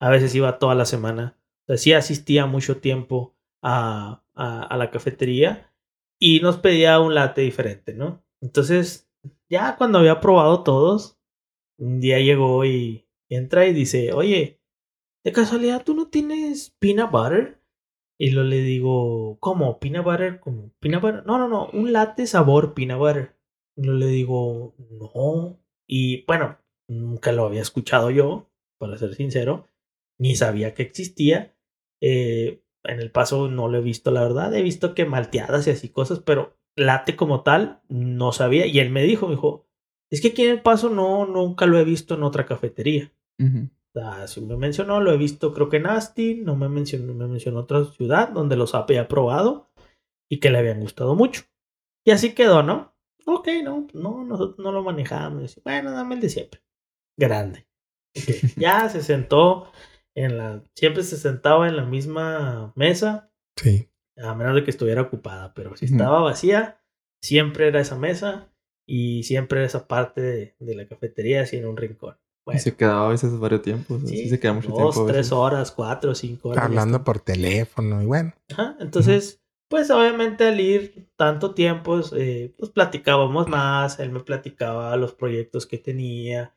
a 0.00 0.10
veces 0.10 0.34
iba 0.34 0.58
toda 0.58 0.74
la 0.74 0.84
semana. 0.84 1.38
O 1.62 1.64
sea, 1.68 1.76
sí 1.78 1.92
asistía 1.92 2.46
mucho 2.46 2.78
tiempo 2.78 3.36
a, 3.62 4.22
a, 4.34 4.76
la 4.76 4.90
cafetería 4.90 5.72
y 6.18 6.40
nos 6.40 6.58
pedía 6.58 7.00
un 7.00 7.14
latte 7.14 7.42
diferente, 7.42 7.94
¿no? 7.94 8.24
Entonces, 8.40 9.08
ya 9.48 9.76
cuando 9.76 9.98
había 9.98 10.20
probado 10.20 10.62
todos, 10.62 11.18
un 11.78 12.00
día 12.00 12.18
llegó 12.18 12.64
y 12.64 13.08
entra 13.28 13.66
y 13.66 13.72
dice, 13.72 14.12
oye, 14.12 14.60
de 15.24 15.32
casualidad 15.32 15.84
tú 15.84 15.94
no 15.94 16.08
tienes 16.08 16.70
peanut 16.78 17.10
butter? 17.10 17.61
Y 18.18 18.30
lo 18.30 18.44
le 18.44 18.60
digo, 18.62 19.38
¿cómo? 19.40 19.78
¿Peanut 19.78 20.04
butter? 20.04 20.40
¿Cómo? 20.40 20.72
¿Peanut 20.80 21.02
butter? 21.02 21.26
No, 21.26 21.38
no, 21.38 21.48
no, 21.48 21.68
un 21.72 21.92
latte 21.92 22.26
sabor 22.26 22.74
peanut 22.74 22.98
butter. 22.98 23.36
Y 23.76 23.84
lo 23.84 23.94
le 23.94 24.06
digo, 24.06 24.74
no. 24.78 25.60
Y 25.86 26.24
bueno, 26.26 26.58
nunca 26.88 27.32
lo 27.32 27.44
había 27.44 27.62
escuchado 27.62 28.10
yo, 28.10 28.50
para 28.78 28.96
ser 28.96 29.14
sincero, 29.14 29.68
ni 30.18 30.36
sabía 30.36 30.74
que 30.74 30.82
existía. 30.82 31.56
Eh, 32.00 32.62
en 32.84 33.00
el 33.00 33.10
paso 33.10 33.48
no 33.48 33.68
lo 33.68 33.78
he 33.78 33.82
visto, 33.82 34.10
la 34.10 34.22
verdad. 34.22 34.54
He 34.54 34.62
visto 34.62 34.94
que 34.94 35.04
malteadas 35.04 35.66
y 35.66 35.70
así 35.70 35.88
cosas, 35.88 36.20
pero 36.20 36.56
latte 36.76 37.16
como 37.16 37.42
tal 37.42 37.80
no 37.88 38.32
sabía. 38.32 38.66
Y 38.66 38.78
él 38.78 38.90
me 38.90 39.02
dijo, 39.02 39.26
me 39.26 39.34
dijo, 39.34 39.66
es 40.10 40.20
que 40.20 40.28
aquí 40.28 40.42
en 40.42 40.50
el 40.50 40.62
paso 40.62 40.90
no, 40.90 41.26
nunca 41.26 41.66
lo 41.66 41.78
he 41.78 41.84
visto 41.84 42.14
en 42.14 42.22
otra 42.22 42.46
cafetería. 42.46 43.12
Ah, 43.94 44.26
sí 44.26 44.40
me 44.40 44.56
mencionó, 44.56 45.00
lo 45.00 45.12
he 45.12 45.16
visto 45.18 45.52
creo 45.52 45.68
que 45.68 45.76
en 45.76 45.86
Austin, 45.86 46.44
no 46.44 46.56
me 46.56 46.68
mencionó, 46.68 47.12
me 47.12 47.26
mencionó 47.26 47.60
otra 47.60 47.84
ciudad 47.84 48.30
donde 48.30 48.56
los 48.56 48.74
había 48.74 49.06
probado 49.06 49.70
y 50.30 50.40
que 50.40 50.50
le 50.50 50.58
habían 50.58 50.80
gustado 50.80 51.14
mucho. 51.14 51.42
Y 52.06 52.10
así 52.10 52.34
quedó, 52.34 52.62
¿no? 52.62 52.94
Ok, 53.26 53.48
no, 53.62 53.86
no, 53.92 54.24
nosotros 54.24 54.58
no 54.58 54.72
lo 54.72 54.82
manejamos. 54.82 55.60
Bueno, 55.62 55.92
dame 55.92 56.14
el 56.16 56.20
de 56.22 56.28
siempre. 56.30 56.62
Grande. 57.18 57.66
Ok, 58.16 58.56
Ya 58.56 58.88
se 58.88 59.02
sentó 59.02 59.70
en 60.14 60.38
la, 60.38 60.62
siempre 60.74 61.02
se 61.02 61.16
sentaba 61.16 61.68
en 61.68 61.76
la 61.76 61.84
misma 61.84 62.72
mesa, 62.74 63.30
Sí. 63.58 63.88
a 64.16 64.34
menos 64.34 64.54
de 64.54 64.64
que 64.64 64.70
estuviera 64.70 65.02
ocupada, 65.02 65.52
pero 65.54 65.76
si 65.76 65.84
estaba 65.84 66.20
vacía, 66.20 66.82
siempre 67.22 67.68
era 67.68 67.80
esa 67.80 67.96
mesa 67.98 68.50
y 68.86 69.22
siempre 69.24 69.60
era 69.60 69.66
esa 69.66 69.86
parte 69.86 70.20
de, 70.22 70.56
de 70.58 70.74
la 70.74 70.88
cafetería 70.88 71.42
así 71.42 71.58
en 71.58 71.66
un 71.66 71.76
rincón. 71.76 72.16
Y 72.50 72.56
Bueno, 72.56 72.60
se 72.60 72.76
quedaba 72.76 73.06
a 73.06 73.08
veces 73.10 73.38
varios 73.38 73.62
tiempos. 73.62 74.02
Sí, 74.04 74.28
se 74.28 74.40
queda 74.40 74.52
mucho 74.52 74.68
dos, 74.68 74.94
tiempo. 74.94 75.08
a 75.08 75.12
tres 75.12 75.32
horas, 75.32 75.70
cuatro, 75.72 76.14
cinco 76.14 76.50
horas. 76.50 76.64
Hablando 76.64 77.04
por 77.04 77.20
teléfono 77.20 78.02
y 78.02 78.06
bueno. 78.06 78.32
Ajá, 78.50 78.76
entonces, 78.80 79.40
pues 79.68 79.90
obviamente 79.90 80.44
al 80.44 80.60
ir 80.60 81.08
tanto 81.16 81.54
tiempo, 81.54 82.00
eh, 82.16 82.52
pues 82.58 82.70
platicábamos 82.70 83.48
más, 83.48 83.98
él 84.00 84.10
me 84.10 84.20
platicaba 84.20 84.96
los 84.96 85.14
proyectos 85.14 85.66
que 85.66 85.78
tenía, 85.78 86.54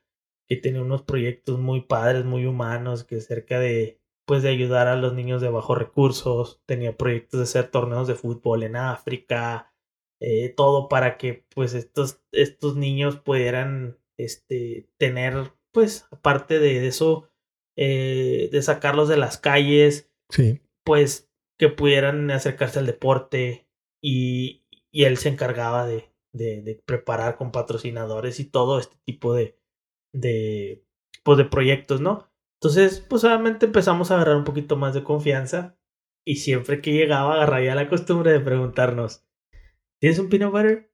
que 0.48 0.58
tenía 0.58 0.82
unos 0.82 1.04
proyectos 1.04 1.60
muy 1.60 1.82
padres, 1.82 2.26
muy 2.26 2.46
humanos, 2.46 3.04
que 3.04 3.22
cerca 3.22 3.60
de, 3.60 4.02
pues 4.26 4.44
de 4.44 4.50
ayudar 4.50 4.88
a 4.88 4.96
los 4.96 5.14
niños 5.14 5.42
de 5.42 5.50
bajos 5.50 5.78
recursos, 5.78 6.62
tenía 6.66 6.98
proyectos 6.98 7.40
de 7.40 7.44
hacer 7.44 7.70
torneos 7.70 8.08
de 8.08 8.16
fútbol 8.16 8.64
en 8.64 8.76
África, 8.76 9.72
eh, 10.20 10.50
todo 10.50 10.90
para 10.90 11.18
que 11.18 11.46
pues 11.54 11.74
estos, 11.74 12.22
estos 12.32 12.76
niños 12.76 13.18
pudieran 13.18 13.98
este, 14.18 14.90
tener, 14.98 15.54
pues 15.76 16.08
aparte 16.10 16.58
de 16.58 16.88
eso, 16.88 17.30
eh, 17.78 18.50
de 18.52 18.62
sacarlos 18.64 19.08
de 19.10 19.18
las 19.18 19.38
calles, 19.38 20.10
Sí. 20.30 20.60
pues 20.84 21.30
que 21.60 21.70
pudieran 21.70 22.32
acercarse 22.32 22.80
al 22.80 22.88
deporte 22.88 23.68
y, 24.02 24.66
y 24.92 25.04
él 25.04 25.18
se 25.18 25.30
encargaba 25.30 25.86
de, 25.86 26.12
de, 26.34 26.62
de 26.64 26.76
preparar 26.86 27.36
con 27.38 27.52
patrocinadores 27.52 28.40
y 28.40 28.46
todo 28.46 28.80
este 28.80 28.96
tipo 29.06 29.34
de, 29.36 29.60
de, 30.14 30.84
pues 31.24 31.38
de 31.38 31.46
proyectos, 31.46 32.02
¿no? 32.02 32.32
Entonces, 32.62 33.02
pues 33.08 33.24
obviamente 33.26 33.66
empezamos 33.68 34.10
a 34.10 34.16
agarrar 34.16 34.38
un 34.38 34.46
poquito 34.46 34.78
más 34.78 34.94
de 34.94 35.04
confianza 35.04 35.78
y 36.26 36.38
siempre 36.38 36.82
que 36.82 36.94
llegaba 36.94 37.36
agarraría 37.36 37.76
la 37.76 37.90
costumbre 37.90 38.32
de 38.32 38.40
preguntarnos, 38.40 39.24
¿tienes 40.00 40.18
un 40.20 40.30
peanut 40.30 40.52
butter? 40.54 40.92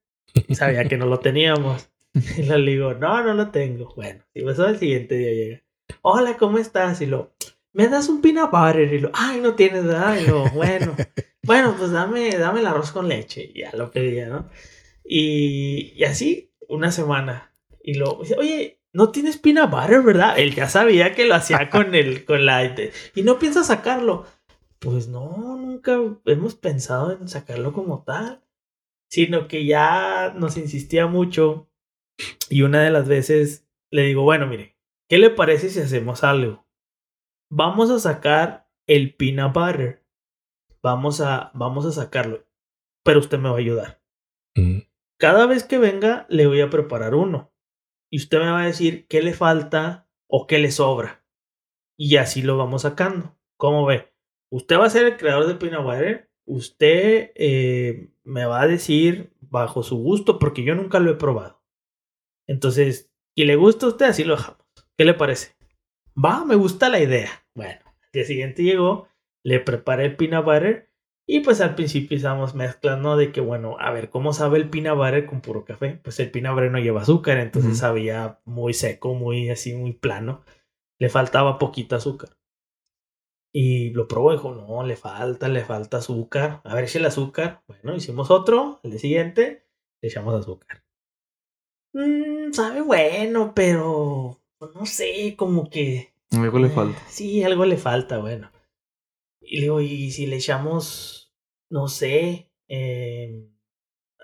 Sabía 0.50 0.84
que 0.88 0.96
no 0.96 1.06
lo 1.06 1.20
teníamos. 1.20 1.90
Y 2.36 2.42
le 2.42 2.58
digo, 2.58 2.94
no, 2.94 3.22
no 3.22 3.34
lo 3.34 3.50
tengo. 3.50 3.92
Bueno, 3.94 4.22
y 4.34 4.42
pues 4.42 4.58
al 4.58 4.78
siguiente 4.78 5.16
día 5.16 5.32
llega, 5.32 5.62
hola, 6.02 6.36
¿cómo 6.36 6.58
estás? 6.58 7.00
Y 7.00 7.06
lo, 7.06 7.34
¿me 7.72 7.88
das 7.88 8.08
un 8.08 8.20
peanut 8.20 8.50
butter? 8.50 8.92
Y 8.92 8.98
lo, 8.98 9.10
ay, 9.14 9.40
no 9.40 9.54
tienes, 9.54 9.84
¿verdad? 9.84 10.18
Y 10.20 10.26
lo, 10.26 10.48
bueno, 10.50 10.94
bueno, 11.42 11.74
pues 11.78 11.90
dame, 11.90 12.30
dame 12.36 12.60
el 12.60 12.66
arroz 12.66 12.92
con 12.92 13.08
leche. 13.08 13.50
Y 13.54 13.60
ya 13.60 13.70
lo 13.74 13.90
pedía, 13.90 14.28
¿no? 14.28 14.48
Y, 15.04 15.94
y 15.96 16.04
así, 16.04 16.52
una 16.68 16.92
semana. 16.92 17.54
Y 17.82 17.94
lo, 17.94 18.18
oye, 18.38 18.82
no 18.92 19.10
tienes 19.10 19.38
peanut 19.38 19.70
butter, 19.70 20.02
¿verdad? 20.02 20.38
Él 20.38 20.54
ya 20.54 20.68
sabía 20.68 21.14
que 21.14 21.24
lo 21.24 21.34
hacía 21.34 21.70
con 21.70 21.94
el, 21.94 22.24
con 22.26 22.44
la, 22.44 22.64
y 23.14 23.22
no 23.22 23.38
piensa 23.38 23.64
sacarlo. 23.64 24.26
Pues 24.78 25.08
no, 25.08 25.56
nunca 25.56 25.98
hemos 26.26 26.54
pensado 26.56 27.12
en 27.12 27.28
sacarlo 27.28 27.72
como 27.72 28.02
tal. 28.02 28.42
Sino 29.08 29.46
que 29.46 29.66
ya 29.66 30.32
nos 30.36 30.56
insistía 30.56 31.06
mucho. 31.06 31.68
Y 32.48 32.62
una 32.62 32.82
de 32.82 32.90
las 32.90 33.08
veces 33.08 33.68
le 33.90 34.02
digo, 34.02 34.22
bueno, 34.22 34.46
mire, 34.46 34.76
¿qué 35.08 35.18
le 35.18 35.30
parece 35.30 35.70
si 35.70 35.80
hacemos 35.80 36.24
algo? 36.24 36.66
Vamos 37.50 37.90
a 37.90 37.98
sacar 37.98 38.68
el 38.86 39.14
peanut 39.14 39.54
butter. 39.54 40.04
Vamos 40.82 41.20
a, 41.20 41.50
vamos 41.54 41.86
a 41.86 41.92
sacarlo. 41.92 42.46
Pero 43.04 43.20
usted 43.20 43.38
me 43.38 43.48
va 43.48 43.56
a 43.56 43.58
ayudar. 43.58 44.02
Mm. 44.54 44.80
Cada 45.18 45.46
vez 45.46 45.64
que 45.64 45.78
venga, 45.78 46.26
le 46.28 46.46
voy 46.46 46.60
a 46.60 46.70
preparar 46.70 47.14
uno. 47.14 47.52
Y 48.10 48.18
usted 48.18 48.38
me 48.38 48.50
va 48.50 48.62
a 48.62 48.66
decir 48.66 49.06
qué 49.06 49.22
le 49.22 49.32
falta 49.32 50.08
o 50.26 50.46
qué 50.46 50.58
le 50.58 50.70
sobra. 50.70 51.24
Y 51.96 52.16
así 52.16 52.42
lo 52.42 52.56
vamos 52.56 52.82
sacando. 52.82 53.38
¿Cómo 53.56 53.86
ve? 53.86 54.12
Usted 54.50 54.78
va 54.78 54.86
a 54.86 54.90
ser 54.90 55.06
el 55.06 55.16
creador 55.16 55.46
de 55.46 55.54
peanut 55.54 55.84
butter. 55.84 56.30
Usted 56.44 57.30
eh, 57.36 58.12
me 58.24 58.44
va 58.44 58.62
a 58.62 58.66
decir 58.66 59.32
bajo 59.40 59.82
su 59.82 59.96
gusto, 59.96 60.38
porque 60.38 60.64
yo 60.64 60.74
nunca 60.74 60.98
lo 60.98 61.10
he 61.10 61.14
probado. 61.14 61.61
Entonces, 62.46 63.12
si 63.36 63.44
le 63.44 63.56
gusta 63.56 63.86
a 63.86 63.88
usted, 63.90 64.06
así 64.06 64.24
lo 64.24 64.36
dejamos. 64.36 64.66
¿Qué 64.96 65.04
le 65.04 65.14
parece? 65.14 65.56
Va, 66.16 66.44
me 66.44 66.54
gusta 66.54 66.88
la 66.88 67.00
idea. 67.00 67.30
Bueno, 67.54 67.80
al 67.84 68.10
día 68.12 68.24
siguiente 68.24 68.62
llegó, 68.62 69.08
le 69.44 69.60
preparé 69.60 70.04
el 70.06 70.16
peanut 70.16 70.44
butter 70.44 70.92
y 71.26 71.40
pues 71.40 71.60
al 71.60 71.74
principio 71.74 72.16
estábamos 72.16 72.54
mezclando 72.54 73.16
de 73.16 73.32
que, 73.32 73.40
bueno, 73.40 73.76
a 73.78 73.90
ver, 73.92 74.10
¿cómo 74.10 74.32
sabe 74.32 74.58
el 74.58 74.68
peanut 74.68 74.98
butter 74.98 75.26
con 75.26 75.40
puro 75.40 75.64
café? 75.64 76.00
Pues 76.02 76.18
el 76.20 76.30
peanut 76.30 76.54
butter 76.54 76.70
no 76.70 76.78
lleva 76.78 77.02
azúcar, 77.02 77.38
entonces 77.38 77.78
sabía 77.78 78.40
muy 78.44 78.74
seco, 78.74 79.14
muy 79.14 79.48
así, 79.50 79.74
muy 79.74 79.92
plano. 79.92 80.44
Le 80.98 81.08
faltaba 81.08 81.58
poquito 81.58 81.96
azúcar. 81.96 82.36
Y 83.54 83.90
lo 83.90 84.08
probó 84.08 84.32
y 84.32 84.36
dijo, 84.36 84.54
no, 84.54 84.82
le 84.82 84.96
falta, 84.96 85.48
le 85.48 85.64
falta 85.64 85.98
azúcar. 85.98 86.60
A 86.64 86.74
ver, 86.74 86.84
eche 86.84 86.98
el 86.98 87.06
azúcar. 87.06 87.62
Bueno, 87.66 87.94
hicimos 87.94 88.30
otro, 88.30 88.80
el 88.82 88.90
día 88.92 89.00
siguiente, 89.00 89.66
le 90.02 90.08
echamos 90.08 90.34
azúcar. 90.34 90.84
Mm, 91.94 92.52
sabe 92.52 92.80
bueno, 92.80 93.52
pero 93.54 94.40
pues, 94.58 94.74
no 94.74 94.86
sé, 94.86 95.34
como 95.36 95.68
que 95.68 96.12
Algo 96.32 96.58
le 96.58 96.68
eh, 96.68 96.70
falta. 96.70 97.00
Sí, 97.08 97.42
algo 97.42 97.64
le 97.64 97.76
falta, 97.76 98.18
bueno. 98.18 98.50
Y 99.40 99.56
le 99.56 99.62
digo, 99.62 99.80
¿y 99.80 100.10
si 100.12 100.26
le 100.26 100.36
echamos, 100.36 101.34
no 101.68 101.88
sé, 101.88 102.50
eh, 102.68 103.48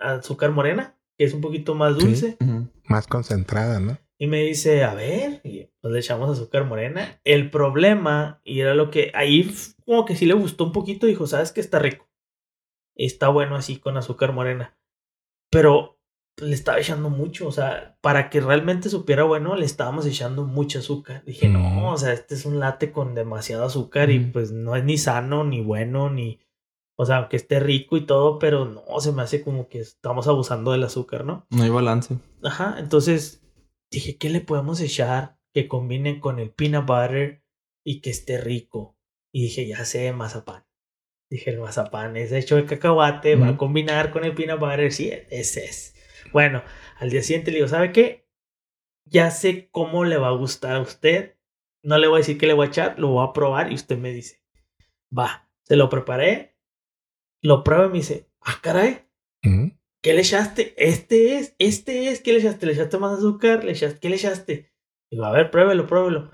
azúcar 0.00 0.52
morena? 0.52 0.98
Que 1.18 1.24
es 1.24 1.34
un 1.34 1.40
poquito 1.40 1.74
más 1.74 1.96
Sí. 1.96 2.06
dulce. 2.06 2.36
Más 2.84 3.06
concentrada, 3.06 3.80
¿no? 3.80 3.98
Y 4.20 4.26
me 4.26 4.42
dice, 4.42 4.82
a 4.84 4.94
ver, 4.94 5.40
y 5.44 5.68
pues 5.80 5.92
le 5.92 6.00
echamos 6.00 6.30
azúcar 6.30 6.64
morena. 6.64 7.20
El 7.24 7.50
problema, 7.50 8.40
y 8.44 8.60
era 8.60 8.74
lo 8.74 8.90
que 8.90 9.12
ahí 9.14 9.48
como 9.84 10.04
que 10.04 10.16
sí 10.16 10.26
le 10.26 10.34
gustó 10.34 10.64
un 10.64 10.72
poquito, 10.72 11.06
dijo, 11.06 11.26
¿sabes 11.26 11.52
que 11.52 11.60
Está 11.60 11.78
rico. 11.78 12.08
Está 12.96 13.28
bueno 13.28 13.54
así 13.56 13.78
con 13.78 13.96
azúcar 13.96 14.32
morena. 14.32 14.76
Pero 15.50 15.97
le 16.40 16.54
estaba 16.54 16.78
echando 16.78 17.10
mucho, 17.10 17.46
o 17.48 17.52
sea, 17.52 17.96
para 18.00 18.30
que 18.30 18.40
realmente 18.40 18.88
supiera 18.88 19.24
bueno, 19.24 19.56
le 19.56 19.64
estábamos 19.64 20.06
echando 20.06 20.44
mucho 20.44 20.78
azúcar. 20.78 21.24
Dije, 21.24 21.48
no, 21.48 21.90
o 21.92 21.96
sea, 21.96 22.12
este 22.12 22.34
es 22.34 22.46
un 22.46 22.58
latte 22.58 22.92
con 22.92 23.14
demasiado 23.14 23.64
azúcar 23.64 24.10
y 24.10 24.20
pues 24.20 24.52
no 24.52 24.76
es 24.76 24.84
ni 24.84 24.98
sano, 24.98 25.44
ni 25.44 25.60
bueno, 25.60 26.10
ni... 26.10 26.40
O 27.00 27.06
sea, 27.06 27.18
aunque 27.18 27.36
esté 27.36 27.60
rico 27.60 27.96
y 27.96 28.06
todo, 28.06 28.40
pero 28.40 28.64
no, 28.64 28.82
se 29.00 29.12
me 29.12 29.22
hace 29.22 29.42
como 29.42 29.68
que 29.68 29.78
estamos 29.78 30.26
abusando 30.26 30.72
del 30.72 30.82
azúcar, 30.82 31.24
¿no? 31.24 31.46
No 31.50 31.62
hay 31.62 31.70
balance. 31.70 32.18
Ajá, 32.42 32.76
entonces 32.78 33.40
dije, 33.90 34.16
¿qué 34.16 34.30
le 34.30 34.40
podemos 34.40 34.80
echar 34.80 35.38
que 35.54 35.68
combine 35.68 36.18
con 36.18 36.40
el 36.40 36.50
peanut 36.50 36.86
butter 36.86 37.44
y 37.84 38.00
que 38.00 38.10
esté 38.10 38.40
rico? 38.40 38.96
Y 39.32 39.42
dije, 39.42 39.68
ya 39.68 39.84
sé, 39.84 40.12
mazapán. 40.12 40.64
Dije, 41.30 41.50
el 41.50 41.60
mazapán 41.60 42.16
es 42.16 42.32
hecho 42.32 42.56
de 42.56 42.64
cacahuate, 42.64 43.36
va 43.36 43.48
a 43.50 43.56
combinar 43.56 44.10
con 44.10 44.24
el 44.24 44.34
peanut 44.34 44.58
butter. 44.58 44.92
Sí, 44.92 45.12
ese 45.30 45.66
es. 45.66 45.94
Bueno, 46.32 46.62
al 46.98 47.10
día 47.10 47.22
siguiente 47.22 47.50
le 47.50 47.58
digo, 47.58 47.68
¿sabe 47.68 47.92
qué? 47.92 48.28
Ya 49.04 49.30
sé 49.30 49.68
cómo 49.70 50.04
le 50.04 50.18
va 50.18 50.28
a 50.28 50.36
gustar 50.36 50.76
a 50.76 50.80
usted. 50.80 51.36
No 51.82 51.98
le 51.98 52.08
voy 52.08 52.16
a 52.16 52.18
decir 52.18 52.38
qué 52.38 52.46
le 52.46 52.54
voy 52.54 52.66
a 52.66 52.68
echar, 52.68 52.98
lo 52.98 53.08
voy 53.08 53.26
a 53.26 53.32
probar 53.32 53.70
y 53.72 53.74
usted 53.74 53.96
me 53.96 54.12
dice, 54.12 54.42
va, 55.16 55.48
se 55.62 55.76
lo 55.76 55.88
preparé, 55.88 56.56
lo 57.40 57.62
prueba 57.64 57.86
y 57.86 57.90
me 57.90 57.98
dice, 57.98 58.28
ah, 58.40 58.58
caray, 58.60 59.08
Mm. 59.42 59.68
¿Qué 60.02 60.12
le 60.14 60.20
echaste? 60.20 60.74
Este 60.76 61.38
es, 61.38 61.54
este 61.58 62.10
es. 62.10 62.20
¿Qué 62.20 62.32
le 62.32 62.38
echaste? 62.38 62.66
¿Le 62.66 62.72
echaste 62.72 62.98
más 62.98 63.18
azúcar? 63.18 63.64
¿Le 63.64 63.72
echaste? 63.72 63.98
¿Qué 64.00 64.08
le 64.08 64.16
echaste? 64.16 64.72
Digo, 65.10 65.24
a 65.24 65.32
ver, 65.32 65.50
pruébelo, 65.50 65.86
pruébelo. 65.86 66.30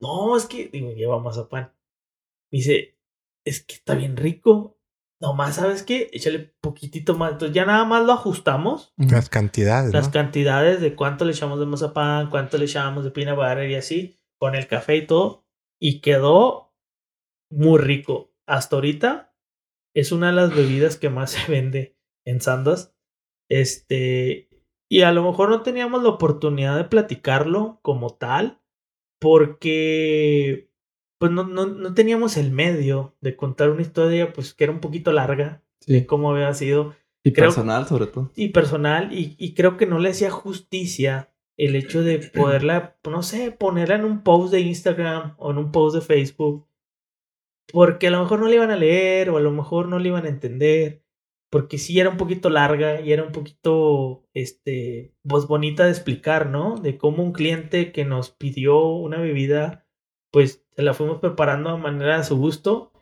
No, 0.00 0.36
es 0.36 0.46
que, 0.46 0.68
digo, 0.68 0.92
lleva 0.92 1.20
mazapán. 1.20 1.72
Me 2.50 2.58
dice, 2.58 2.98
es 3.44 3.62
que 3.62 3.74
está 3.74 3.94
bien 3.94 4.16
rico. 4.16 4.78
Nomás, 5.22 5.54
¿sabes 5.54 5.84
qué? 5.84 6.10
Échale 6.12 6.52
poquitito 6.60 7.16
más. 7.16 7.32
Entonces 7.32 7.54
ya 7.54 7.64
nada 7.64 7.84
más 7.84 8.04
lo 8.04 8.12
ajustamos. 8.12 8.92
Las 8.96 9.28
cantidades, 9.28 9.92
Las 9.92 10.06
¿no? 10.06 10.12
cantidades 10.12 10.80
de 10.80 10.96
cuánto 10.96 11.24
le 11.24 11.30
echamos 11.30 11.60
de 11.60 11.66
mazapán, 11.66 12.28
cuánto 12.28 12.58
le 12.58 12.64
echamos 12.64 13.04
de 13.04 13.12
peanut 13.12 13.36
butter 13.36 13.70
y 13.70 13.76
así, 13.76 14.18
con 14.36 14.56
el 14.56 14.66
café 14.66 14.96
y 14.96 15.06
todo. 15.06 15.46
Y 15.80 16.00
quedó 16.00 16.74
muy 17.48 17.78
rico. 17.78 18.34
Hasta 18.46 18.74
ahorita 18.74 19.32
es 19.94 20.10
una 20.10 20.26
de 20.26 20.32
las 20.32 20.56
bebidas 20.56 20.96
que 20.96 21.08
más 21.08 21.30
se 21.30 21.48
vende 21.48 21.96
en 22.26 22.40
Sandas. 22.40 22.92
Este, 23.48 24.50
y 24.90 25.02
a 25.02 25.12
lo 25.12 25.22
mejor 25.22 25.50
no 25.50 25.62
teníamos 25.62 26.02
la 26.02 26.08
oportunidad 26.08 26.76
de 26.76 26.84
platicarlo 26.84 27.78
como 27.82 28.16
tal, 28.16 28.60
porque 29.20 30.71
pues 31.22 31.30
no, 31.30 31.44
no, 31.44 31.66
no 31.66 31.94
teníamos 31.94 32.36
el 32.36 32.50
medio 32.50 33.14
de 33.20 33.36
contar 33.36 33.70
una 33.70 33.82
historia, 33.82 34.32
pues 34.32 34.54
que 34.54 34.64
era 34.64 34.72
un 34.72 34.80
poquito 34.80 35.12
larga, 35.12 35.62
Sí. 35.78 36.04
como 36.04 36.32
había 36.32 36.52
sido 36.52 36.96
Y 37.22 37.32
creo- 37.32 37.46
personal, 37.50 37.86
sobre 37.86 38.06
todo. 38.08 38.32
y 38.34 38.48
personal, 38.48 39.12
y, 39.12 39.36
y 39.38 39.54
creo 39.54 39.76
que 39.76 39.86
no 39.86 40.00
le 40.00 40.08
hacía 40.10 40.32
justicia 40.32 41.32
el 41.56 41.76
hecho 41.76 42.02
de 42.02 42.18
poderla, 42.34 42.96
no 43.08 43.22
sé, 43.22 43.52
ponerla 43.52 43.94
en 43.94 44.04
un 44.04 44.24
post 44.24 44.52
de 44.52 44.62
Instagram 44.62 45.36
o 45.38 45.52
en 45.52 45.58
un 45.58 45.70
post 45.70 45.94
de 45.94 46.00
Facebook, 46.02 46.66
porque 47.72 48.08
a 48.08 48.10
lo 48.10 48.20
mejor 48.20 48.40
no 48.40 48.48
le 48.48 48.56
iban 48.56 48.72
a 48.72 48.76
leer 48.76 49.30
o 49.30 49.36
a 49.36 49.40
lo 49.40 49.52
mejor 49.52 49.88
no 49.88 50.00
le 50.00 50.08
iban 50.08 50.26
a 50.26 50.28
entender, 50.28 51.04
porque 51.50 51.78
sí 51.78 52.00
era 52.00 52.10
un 52.10 52.16
poquito 52.16 52.50
larga 52.50 53.00
y 53.00 53.12
era 53.12 53.22
un 53.22 53.30
poquito, 53.30 54.24
este, 54.34 55.14
pues 55.22 55.46
bonita 55.46 55.84
de 55.84 55.90
explicar, 55.92 56.48
¿no? 56.48 56.78
De 56.78 56.98
cómo 56.98 57.22
un 57.22 57.32
cliente 57.32 57.92
que 57.92 58.04
nos 58.04 58.30
pidió 58.30 58.86
una 58.88 59.18
bebida, 59.20 59.86
pues 60.32 60.64
se 60.74 60.82
la 60.82 60.94
fuimos 60.94 61.20
preparando 61.20 61.70
a 61.70 61.76
manera 61.76 62.18
de 62.18 62.24
su 62.24 62.36
gusto 62.36 62.92